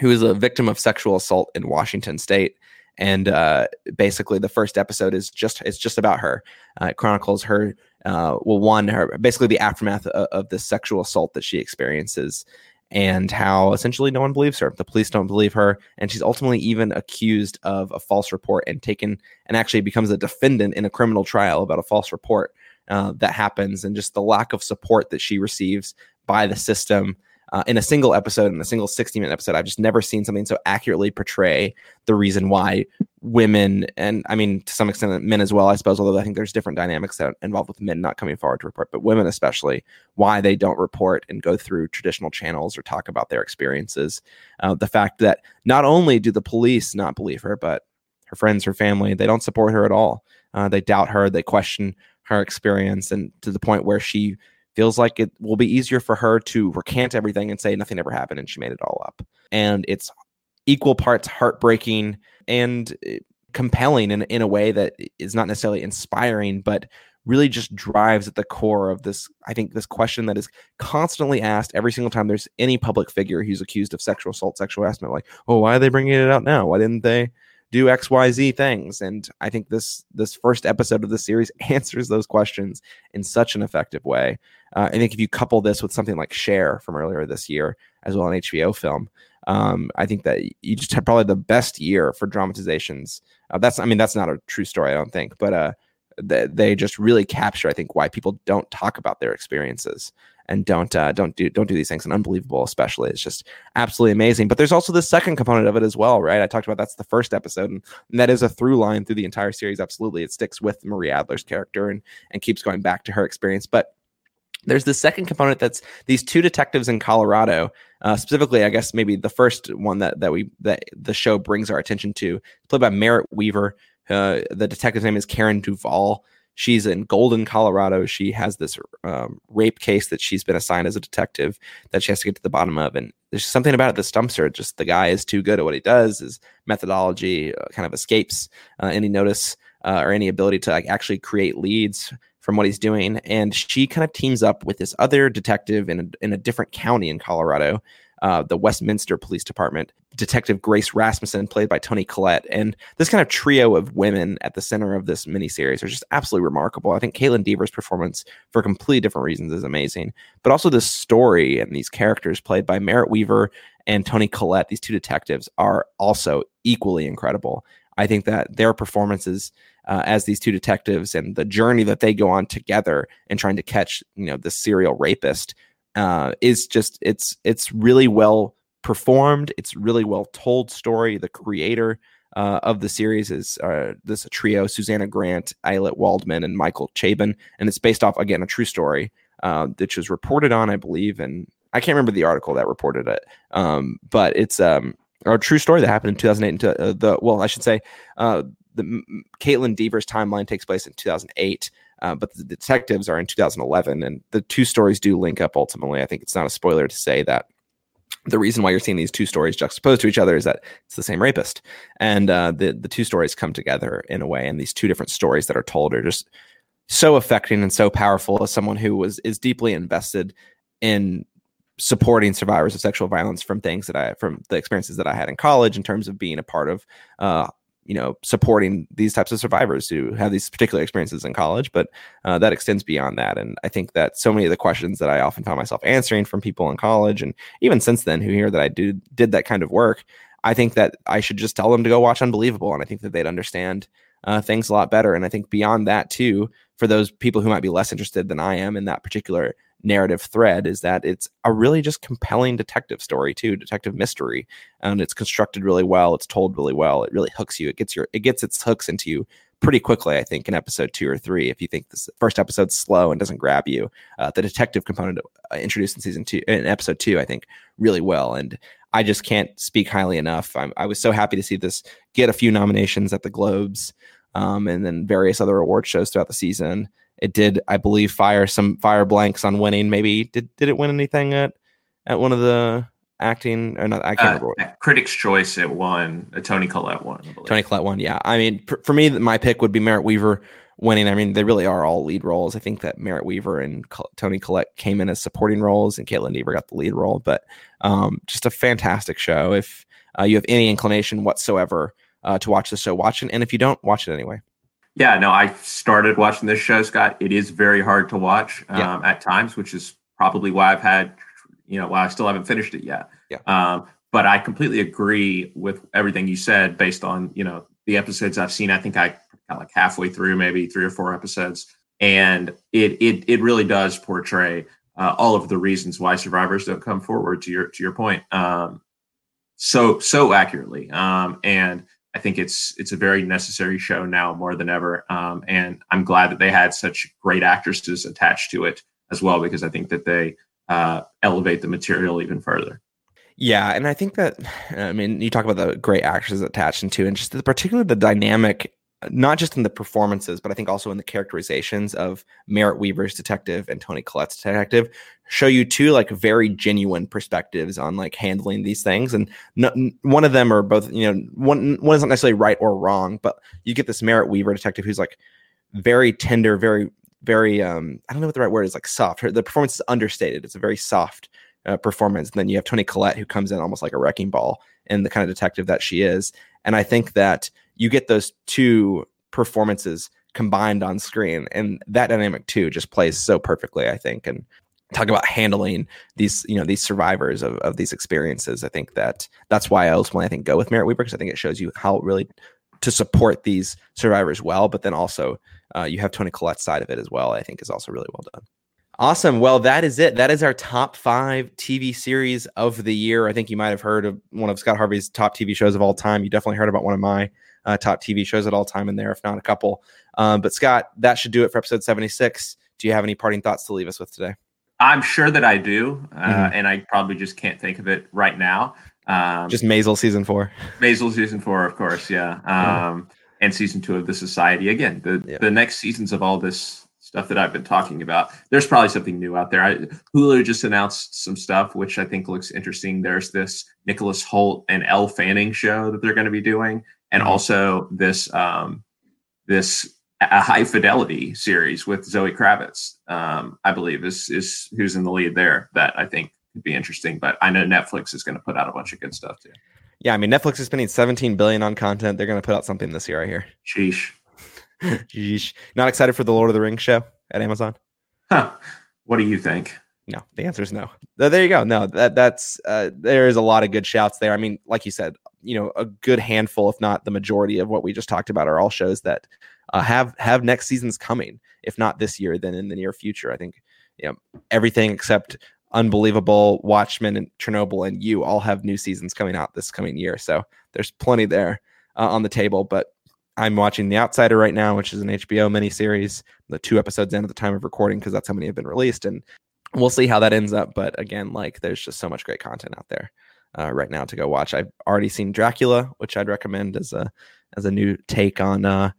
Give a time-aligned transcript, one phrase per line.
[0.00, 2.54] who is a victim of sexual assault in Washington State.
[2.98, 6.42] And uh, basically, the first episode is just it's just about her.
[6.80, 7.74] Uh, it chronicles her
[8.04, 12.44] uh, well, one, her basically the aftermath of, of the sexual assault that she experiences,
[12.90, 14.72] and how essentially no one believes her.
[14.76, 18.82] The police don't believe her, and she's ultimately even accused of a false report and
[18.82, 22.52] taken and actually becomes a defendant in a criminal trial about a false report
[22.88, 25.94] uh, that happens, and just the lack of support that she receives
[26.26, 27.16] by the system
[27.52, 29.54] uh, in a single episode, in a single 60 minute episode.
[29.54, 31.74] I've just never seen something so accurately portray
[32.06, 32.86] the reason why
[33.20, 36.36] women, and I mean, to some extent, men as well, I suppose, although I think
[36.36, 39.84] there's different dynamics that involved with men not coming forward to report, but women especially,
[40.14, 44.20] why they don't report and go through traditional channels or talk about their experiences.
[44.60, 47.86] Uh, the fact that not only do the police not believe her, but
[48.26, 50.24] her friends, her family, they don't support her at all.
[50.54, 54.36] Uh, they doubt her, they question her experience, and to the point where she
[54.78, 58.12] feels like it will be easier for her to recant everything and say nothing ever
[58.12, 59.26] happened and she made it all up.
[59.50, 60.08] And it's
[60.66, 63.18] equal parts heartbreaking and eh,
[63.52, 66.86] compelling in, in a way that is not necessarily inspiring, but
[67.26, 70.48] really just drives at the core of this i think this question that is
[70.78, 74.82] constantly asked every single time there's any public figure who's accused of sexual assault sexual
[74.82, 77.28] harassment like oh why are they bringing it out now why didn't they
[77.70, 79.00] do xyz things.
[79.00, 82.82] And i think this this first episode of the series answers those questions
[83.12, 84.38] in such an effective way.
[84.76, 87.76] Uh, i think if you couple this with something like share from earlier this year
[88.04, 89.08] as well an hbo film
[89.46, 93.22] um, i think that you just had probably the best year for dramatizations.
[93.50, 95.72] Uh, that's i mean that's not a true story i don't think but uh,
[96.22, 100.12] they, they just really capture i think why people don't talk about their experiences
[100.48, 102.04] and don't uh, don't do don't do these things.
[102.04, 103.46] And unbelievable especially it's just
[103.76, 104.48] absolutely amazing.
[104.48, 106.42] But there's also the second component of it as well right?
[106.42, 109.16] I talked about that's the first episode and, and, that is a through line through
[109.16, 110.22] the entire series absolutely.
[110.22, 113.66] It sticks with marie adler's character and and keeps going back to her experience.
[113.66, 113.94] But
[114.64, 117.70] there's the second component that's these two detectives in colorado
[118.02, 121.70] uh, specifically i guess maybe the first one that that we that the show brings
[121.70, 123.76] our attention to played by merritt wever
[124.10, 126.24] uh, the detective's name is karen duvall
[126.58, 128.04] She's in Golden, Colorado.
[128.04, 131.56] She has this um, rape case that she's been assigned as a detective
[131.92, 132.96] that she has to get to the bottom of.
[132.96, 134.50] And there's something about it that stumps her.
[134.50, 136.18] Just the guy is too good at what he does.
[136.18, 138.48] His methodology uh, kind of escapes
[138.82, 142.80] uh, any notice uh, or any ability to like, actually create leads from what he's
[142.80, 143.18] doing.
[143.18, 146.72] And she kind of teams up with this other detective in a, in a different
[146.72, 147.80] county in Colorado
[148.22, 152.46] uh, the Westminster Police Department, Detective Grace Rasmussen, played by Toni Collette.
[152.50, 156.04] And this kind of trio of women at the center of this miniseries are just
[156.10, 156.92] absolutely remarkable.
[156.92, 160.12] I think Kaitlyn Dever's performance, for completely different reasons, is amazing.
[160.42, 163.50] But also this story and these characters played by Merritt Wever
[163.86, 167.64] and Toni Collette, these two detectives, are also equally incredible.
[167.96, 169.52] I think that their performances
[169.88, 173.56] uh, as these two detectives and the journey that they go on together in trying
[173.56, 175.54] to catch, you know, the serial rapist
[175.98, 179.52] uh, is just it's it's really well performed.
[179.58, 181.18] It's really well told story.
[181.18, 181.98] The creator
[182.36, 187.34] uh, of the series is uh, this trio: Susanna Grant, Ayelet Waldman, and Michael Chabon,
[187.58, 189.10] and it's based off again a true story,
[189.42, 193.08] uh, which was reported on, I believe, and I can't remember the article that reported
[193.08, 194.94] it, um, but it's um,
[195.26, 196.64] a true story that happened in 2008.
[196.64, 197.80] uh, the well, I should say,
[198.18, 198.44] uh,
[198.76, 199.02] the
[199.40, 201.72] Kaitlyn Dever's timeline takes place in 2008.
[202.02, 206.02] Uh, but the detectives are in 2011, and the two stories do link up ultimately.
[206.02, 207.46] I think it's not a spoiler to say that
[208.26, 210.96] the reason why you're seeing these two stories juxtaposed to each other is that it's
[210.96, 211.62] the same rapist,
[212.00, 215.10] and uh, the the two stories come together in a way, and these two different
[215.10, 216.28] stories that are told are just
[216.88, 220.34] so affecting and so powerful as someone who was is deeply invested
[220.80, 221.24] in
[221.78, 225.28] supporting survivors of sexual violence from things that I from the experiences that I had
[225.28, 226.84] in college in terms of being a part of
[227.18, 227.48] uh,
[227.88, 231.88] you know supporting these types of survivors who have these particular experiences in college but
[232.24, 233.36] uh, that extends beyond that.
[233.36, 236.24] And i think that so many of the questions that i often found myself answering
[236.24, 239.46] from people in college and even since then who hear that i do did that
[239.46, 240.04] kind of work
[240.44, 243.00] i think that i should just tell them to go watch unbelievable and i think
[243.00, 243.88] that they'd understand
[244.24, 245.14] uh, things a lot better.
[245.14, 248.40] And i think beyond that too for those people who might be less interested than
[248.40, 253.00] i am in that particular narrative thread is that it's a really just compelling detective
[253.00, 254.46] story too, detective mystery,
[254.80, 256.14] and it's constructed really well.
[256.14, 257.04] It's told really well.
[257.04, 257.68] It really hooks you.
[257.68, 259.26] It gets your it gets its hooks into you
[259.60, 260.16] pretty quickly.
[260.16, 263.18] I think in episode two or three, if you think this first episode's slow and
[263.18, 265.18] doesn't grab you, uh, the detective component
[265.52, 267.46] uh, introduced in season two in episode two, I think
[267.78, 268.58] really well and.
[268.94, 270.56] I just can't speak highly enough.
[270.56, 271.82] I'm, i was so happy to see this
[272.14, 273.92] get a few nominations at the Globes
[274.34, 276.88] um, and then various other award shows throughout the season.
[277.18, 279.90] It did, I believe, fire some fire blanks on winning.
[279.90, 281.54] Maybe did did it win anything at
[282.06, 282.86] at one of the
[283.20, 284.04] acting or not?
[284.04, 284.76] I can't uh, remember.
[284.80, 286.30] Critics' Choice it won.
[286.34, 287.22] Uh, Toni Collette won.
[287.46, 287.98] Toni Collette won.
[287.98, 290.42] Yeah, I mean, pr- for me, my pick would be Merritt Wever
[290.78, 291.08] winning.
[291.08, 292.54] I mean, they really are all lead roles.
[292.54, 293.84] I think that Merritt Wever and
[294.16, 297.18] Toni Collette came in as supporting roles, and Kaitlyn Dever got the lead role.
[297.18, 297.44] But
[297.80, 299.52] um, just a fantastic show.
[299.52, 299.84] If
[300.18, 303.30] uh, you have any inclination whatsoever uh, to watch the show, watch it.
[303.32, 304.40] And if you don't, watch it anyway.
[304.98, 307.16] Yeah, no, I started watching this show, Scott.
[307.20, 309.00] It is very hard to watch um, yeah.
[309.04, 311.14] at times, which is probably why I've had,
[311.68, 313.08] you know, why I still haven't finished it yet.
[313.30, 313.38] Yeah.
[313.46, 318.38] Um, but I completely agree with everything you said based on, you know, the episodes
[318.38, 318.72] I've seen.
[318.72, 319.14] I think I
[319.48, 323.98] got like halfway through, maybe three or four episodes, and it it it really does
[323.98, 324.66] portray
[324.96, 327.42] uh, all of the reasons why survivors don't come forward.
[327.42, 328.80] To your to your point, um,
[329.56, 334.54] so so accurately, um, and I think it's it's a very necessary show now more
[334.54, 335.04] than ever.
[335.10, 339.40] Um, and I'm glad that they had such great actresses attached to it as well,
[339.40, 340.36] because I think that they
[340.68, 342.80] uh, elevate the material even further.
[343.36, 344.36] Yeah, and I think that
[344.76, 347.96] I mean you talk about the great actresses attached into, and just the, particularly the
[347.96, 348.72] dynamic
[349.10, 353.14] not just in the performances, but I think also in the characterizations of Merritt Wever's
[353.14, 354.88] detective and Toni Collette's detective
[355.28, 359.14] show you two like very genuine perspectives on like handling these things.
[359.14, 359.30] And
[360.02, 363.38] one of them are both, you know, one one isn't necessarily right or wrong, but
[363.64, 365.18] you get this Merritt Wever detective who's like
[365.74, 366.90] very tender, very
[367.22, 369.20] very um I don't know what the right word is, like soft.
[369.20, 370.44] Her, the performance is understated.
[370.44, 371.28] It's a very soft
[371.66, 372.30] uh, performance.
[372.30, 375.04] And then you have Tony Collette who comes in almost like a wrecking ball and
[375.04, 376.32] the kind of detective that she is.
[376.68, 382.46] And I think that you get those two performances combined on screen and that dynamic
[382.46, 384.26] too just plays so perfectly i think.
[384.26, 384.44] And
[384.92, 385.86] talk about handling
[386.16, 388.64] these you know these survivors of, of these experiences.
[388.64, 391.16] I think that that's why i ultimately i think go with merritt wever because i
[391.16, 392.28] think it shows you how really
[392.82, 395.40] to support these survivors well but then also
[395.74, 398.08] uh, you have Toni collette's side of it as well i think is also really
[398.12, 398.42] well done
[399.00, 399.38] Awesome.
[399.38, 400.16] Well, that is it.
[400.16, 403.28] That is our top five TV series of the year.
[403.28, 405.82] I think you might have heard of one of Scott Harvey's top TV shows of
[405.82, 406.24] all time.
[406.24, 407.30] You definitely heard about one of my
[407.64, 409.84] uh, top TV shows at all time in there, if not a couple.
[410.16, 412.56] Um, but Scott, that should do it for episode 76.
[412.78, 414.34] Do you have any parting thoughts to leave us with today?
[414.80, 416.52] I'm sure that I do, uh, mm-hmm.
[416.54, 418.74] and I probably just can't think of it right now.
[419.06, 420.50] Um, just Maisel season four.
[420.80, 422.40] Maisel season four, of course, yeah.
[422.44, 423.08] Um,
[423.40, 424.70] And season two of the Society.
[424.70, 425.38] Again, the yeah.
[425.40, 428.30] the next seasons of all this stuff that I've been talking about.
[428.50, 429.62] There's probably something new out there.
[429.62, 429.76] I,
[430.14, 433.00] Hulu just announced some stuff which I think looks interesting.
[433.00, 437.22] There's this Nicholas Hoult and Elle Fanning show that they're going to be doing and
[437.22, 437.30] mm-hmm.
[437.30, 438.84] also this um,
[439.46, 442.96] this a high fidelity series with Zoe Kravitz.
[443.08, 445.70] Um, I believe is is who's in the lead there.
[445.72, 447.18] That I think could be interesting.
[447.18, 449.52] But I know Netflix is going to put out a bunch of good stuff too.
[450.00, 452.18] Yeah, I mean Netflix is spending 17 billion on content.
[452.18, 453.46] They're going to put out something this year, I hear.
[453.66, 454.10] Sheesh.
[455.74, 457.74] Not excited for the Lord of the Rings show at Amazon?
[458.30, 458.52] Huh.
[459.04, 459.74] What do you think?
[460.06, 460.90] No, the answer is no.
[461.16, 461.64] There you go.
[461.64, 464.32] No, that that's uh, there is a lot of good shouts there.
[464.32, 467.68] I mean, like you said, you know, a good handful, if not the majority of
[467.68, 469.26] what we just talked about, are all shows that
[469.74, 471.40] uh, have have next seasons coming.
[471.62, 473.32] If not this year, then in the near future.
[473.32, 473.62] I think
[473.98, 474.16] you know
[474.50, 475.36] everything except
[475.72, 480.16] Unbelievable, Watchmen, and Chernobyl, and you all have new seasons coming out this coming year.
[480.16, 480.42] So
[480.72, 481.60] there's plenty there
[481.96, 482.64] uh, on the table.
[482.64, 482.94] But
[483.38, 486.22] I'm watching The Outsider right now, which is an HBO miniseries.
[486.48, 488.66] The two episodes in at the time of recording because that's how many have been
[488.66, 489.22] released, and
[489.74, 490.74] we'll see how that ends up.
[490.74, 493.12] But again, like there's just so much great content out there
[493.56, 494.54] uh, right now to go watch.
[494.54, 497.10] I've already seen Dracula, which I'd recommend as a
[497.56, 498.90] as a new take on uh,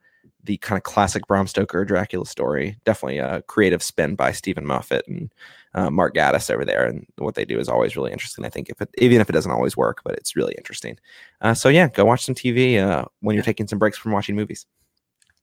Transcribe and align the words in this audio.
the 0.43 0.57
kind 0.57 0.77
of 0.77 0.83
classic 0.83 1.27
Bram 1.27 1.47
Stoker 1.47 1.85
Dracula 1.85 2.25
story. 2.25 2.77
Definitely 2.85 3.19
a 3.19 3.41
creative 3.43 3.83
spin 3.83 4.15
by 4.15 4.31
Steven 4.31 4.65
Moffat 4.65 5.07
and 5.07 5.33
uh, 5.73 5.89
Mark 5.89 6.15
Gatiss 6.15 6.49
over 6.49 6.65
there, 6.65 6.85
and 6.85 7.05
what 7.17 7.35
they 7.35 7.45
do 7.45 7.59
is 7.59 7.69
always 7.69 7.95
really 7.95 8.11
interesting. 8.11 8.45
I 8.45 8.49
think 8.49 8.69
if 8.69 8.81
it, 8.81 8.89
even 8.97 9.21
if 9.21 9.29
it 9.29 9.33
doesn't 9.33 9.51
always 9.51 9.77
work, 9.77 10.01
but 10.03 10.15
it's 10.15 10.35
really 10.35 10.55
interesting. 10.57 10.97
Uh, 11.41 11.53
so 11.53 11.69
yeah, 11.69 11.87
go 11.89 12.05
watch 12.05 12.25
some 12.25 12.35
TV 12.35 12.81
uh, 12.81 13.05
when 13.19 13.35
you're 13.35 13.43
taking 13.43 13.67
some 13.67 13.79
breaks 13.79 13.97
from 13.97 14.11
watching 14.11 14.35
movies. 14.35 14.65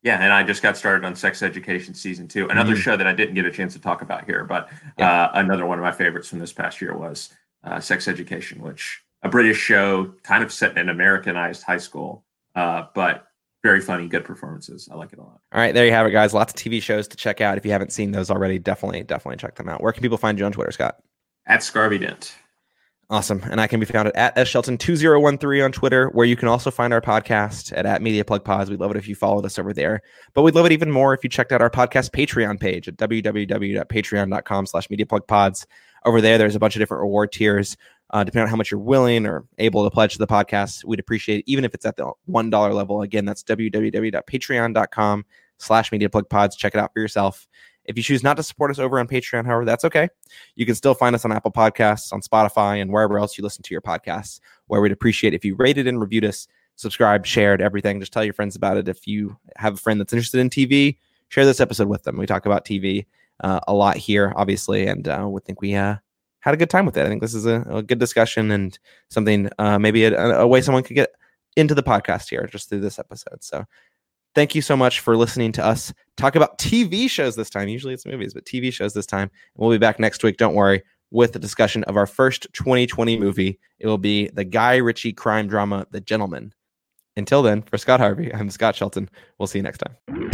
Yeah, 0.03 0.23
and 0.23 0.33
I 0.33 0.43
just 0.43 0.63
got 0.63 0.77
started 0.77 1.05
on 1.05 1.17
Sex 1.17 1.43
Education 1.43 1.95
season 1.95 2.29
two. 2.29 2.49
Another 2.49 2.73
mm-hmm. 2.73 2.81
show 2.81 2.97
that 2.97 3.07
I 3.07 3.13
didn't 3.13 3.35
get 3.35 3.45
a 3.45 3.51
chance 3.51 3.73
to 3.75 3.81
talk 3.81 4.03
about 4.03 4.25
here, 4.25 4.45
but 4.45 4.69
yeah. 4.99 5.25
uh, 5.25 5.31
another 5.35 5.67
one 5.67 5.79
of 5.79 5.83
my 5.83 5.93
favorites 5.93 6.29
from 6.29 6.39
this 6.39 6.53
past 6.53 6.81
year 6.81 6.97
was 6.97 7.31
uh, 7.65 7.81
Sex 7.81 8.07
Education, 8.07 8.63
which 8.63 9.03
a 9.23 9.29
British 9.29 9.59
show, 9.59 10.13
kind 10.23 10.45
of 10.45 10.53
set 10.53 10.73
in 10.73 10.79
an 10.79 10.89
Americanized 10.91 11.63
high 11.65 11.79
school, 11.79 12.25
uh, 12.55 12.85
but 12.95 13.27
very 13.67 13.81
funny, 13.81 14.07
good 14.07 14.25
performances. 14.25 14.89
I 14.91 14.95
like 14.95 15.13
it 15.13 15.19
a 15.19 15.23
lot. 15.23 15.41
All 15.53 15.61
right, 15.61 15.75
there 15.75 15.85
you 15.85 15.93
have 15.93 16.07
it, 16.07 16.13
guys. 16.13 16.33
Lots 16.33 16.53
of 16.53 16.59
TV 16.59 16.81
shows 16.81 17.09
to 17.09 17.17
check 17.17 17.41
out. 17.41 17.59
If 17.59 17.65
you 17.65 17.73
haven't 17.73 17.93
seen 17.93 18.13
those 18.13 18.31
already, 18.31 18.59
definitely, 18.61 19.03
definitely 19.03 19.39
check 19.39 19.57
them 19.57 19.69
out. 19.69 19.83
Where 19.83 19.93
can 19.93 20.03
people 20.03 20.19
find 20.19 20.39
you 20.39 20.45
on 20.45 20.53
Twitter, 20.53 20.71
Scott? 20.71 20.97
At 21.47 21.61
Scarby 21.61 22.01
Dent. 22.01 22.35
Awesome. 23.09 23.41
And 23.49 23.61
I 23.61 23.67
can 23.69 23.79
be 23.79 23.87
found 23.87 24.09
at, 24.09 24.37
at 24.37 24.47
shelton2013 24.47 25.65
on 25.65 25.73
Twitter, 25.73 26.09
where 26.09 26.27
you 26.27 26.35
can 26.37 26.49
also 26.49 26.73
find 26.73 26.93
our 26.93 27.01
podcast 27.01 27.73
at, 27.77 27.87
at 27.87 28.03
Media 28.03 28.25
Plug 28.25 28.45
Pods. 28.45 28.69
We'd 28.69 28.81
love 28.81 28.91
it 28.91 28.97
if 28.97 29.07
you 29.07 29.15
followed 29.15 29.45
us 29.45 29.59
over 29.59 29.73
there. 29.73 30.03
But 30.35 30.43
we'd 30.43 30.57
love 30.57 30.67
it 30.67 30.73
even 30.73 30.91
more 30.91 31.15
if 31.15 31.23
you 31.23 31.31
checked 31.31 31.53
out 31.53 31.63
our 31.63 31.71
podcast 31.71 32.11
Patreon 32.11 32.59
page 32.59 32.89
at 32.89 32.97
www.patreon.com 32.97 34.67
slash 34.67 34.91
Media 34.91 35.07
Plug 35.07 35.27
Pods. 35.27 35.67
Over 36.05 36.21
there, 36.21 36.39
there's 36.39 36.55
a 36.55 36.61
bunch 36.61 36.77
of 36.77 36.81
different 36.81 37.01
reward 37.01 37.33
tiers. 37.33 37.77
Uh, 38.11 38.23
depending 38.23 38.45
on 38.45 38.49
how 38.49 38.57
much 38.57 38.71
you're 38.71 38.79
willing 38.79 39.27
or 39.27 39.45
able 39.59 39.83
to 39.83 39.91
pledge 39.91 40.13
to 40.13 40.19
the 40.19 40.27
podcast, 40.27 40.85
we'd 40.85 41.01
appreciate 41.01 41.41
it, 41.41 41.45
even 41.51 41.65
if 41.65 41.75
it's 41.75 41.85
at 41.85 41.97
the 41.97 42.13
$1 42.29 42.75
level. 42.75 43.03
Again, 43.03 43.25
that's 43.25 43.43
www.patreon.com 43.43 45.25
slash 45.59 45.93
Media 45.93 46.09
Plug 46.09 46.29
Pods. 46.29 46.57
Check 46.57 46.75
it 46.75 46.79
out 46.79 46.93
for 46.93 47.01
yourself. 47.01 47.49
If 47.85 47.97
you 47.97 48.03
choose 48.03 48.23
not 48.23 48.37
to 48.37 48.43
support 48.43 48.71
us 48.71 48.79
over 48.79 48.99
on 48.99 49.07
Patreon, 49.07 49.47
however, 49.47 49.65
that's 49.65 49.85
okay. 49.85 50.09
You 50.57 50.67
can 50.67 50.75
still 50.75 50.95
find 50.95 51.15
us 51.15 51.25
on 51.25 51.33
Apple 51.33 51.53
Podcasts, 51.53 52.13
on 52.13 52.21
Spotify, 52.21 52.81
and 52.81 52.93
wherever 52.93 53.19
else 53.19 53.39
you 53.39 53.45
listen 53.45 53.63
to 53.63 53.75
your 53.75 53.81
podcasts, 53.81 54.41
where 54.67 54.81
we'd 54.81 54.93
appreciate 54.93 55.35
if 55.35 55.45
you 55.45 55.55
rated 55.55 55.87
and 55.87 56.01
reviewed 56.01 56.25
us, 56.25 56.49
subscribed, 56.75 57.27
shared, 57.27 57.61
everything. 57.61 58.01
Just 58.01 58.13
tell 58.13 58.25
your 58.25 58.35
friends 58.35 58.57
about 58.57 58.77
it. 58.77 58.89
If 58.89 59.07
you 59.07 59.37
have 59.57 59.75
a 59.75 59.79
friend 59.79 60.01
that's 60.01 60.13
interested 60.13 60.41
in 60.41 60.51
TV, 60.51 60.99
share 61.29 61.45
this 61.45 61.61
episode 61.61 61.89
with 61.89 62.03
them. 62.03 62.17
We 62.17 62.27
talk 62.27 62.47
about 62.47 62.65
TV 62.65 63.07
uh, 63.41 63.61
a 63.69 63.73
lot 63.73 63.97
here, 63.97 64.33
obviously, 64.37 64.87
and 64.87 65.07
uh, 65.09 65.27
we 65.29 65.41
think 65.41 65.61
we 65.61 65.75
uh, 65.75 65.97
had 66.41 66.55
a 66.55 66.57
good 66.57 66.71
time 66.71 66.87
with 66.87 66.97
it. 66.97 67.05
I 67.05 67.09
think 67.09 67.21
this 67.21 67.35
is 67.35 67.47
a, 67.47 67.63
a 67.69 67.83
good 67.83 67.99
discussion 67.99 68.51
and 68.51 68.79
something, 69.11 69.51
uh, 69.59 69.79
maybe 69.79 70.05
a, 70.05 70.41
a 70.41 70.47
way 70.47 70.61
someone 70.61 70.83
could 70.83 70.95
get 70.95 71.11
into 71.57 71.75
the 71.75 71.83
podcast 71.83 72.29
here 72.29 72.47
just 72.47 72.69
through 72.69 72.81
this 72.81 72.99
episode. 72.99 73.43
So 73.43 73.65
thank 74.35 74.55
you 74.55 74.63
so 74.63 74.77
much 74.77 75.01
for 75.01 75.17
listening 75.17 75.53
to 75.53 75.65
us 75.65 75.93
talk 76.17 76.37
about 76.37 76.59
TV 76.59 77.09
shows 77.11 77.37
this 77.37 77.51
time. 77.51 77.69
Usually 77.69 77.95
it's 77.95 78.07
movies, 78.07 78.35
but 78.35 78.45
TV 78.45 78.73
shows 78.73 78.95
this 78.95 79.07
time. 79.07 79.31
We'll 79.57 79.71
be 79.71 79.79
back 79.79 79.99
next 79.99 80.23
week. 80.23 80.37
Don't 80.37 80.55
worry 80.55 80.83
with 81.11 81.33
the 81.33 81.39
discussion 81.39 81.85
of 81.85 81.97
our 81.97 82.07
first 82.07 82.47
2020 82.53 83.19
movie. 83.19 83.59
It 83.79 83.87
will 83.87 83.99
be 83.99 84.29
the 84.29 84.45
Guy 84.45 84.77
Ritchie 84.77 85.13
crime 85.13 85.49
drama, 85.49 85.87
The 85.91 86.01
Gentlemen. 86.01 86.53
Until 87.17 87.43
then, 87.43 87.63
for 87.63 87.79
Scott 87.79 88.01
Harvey, 88.01 88.33
I'm 88.35 88.51
Scott 88.51 88.77
Shelton. 88.77 89.09
We'll 89.39 89.47
see 89.47 89.59
you 89.59 89.63
next 89.63 89.79
time. 89.79 90.26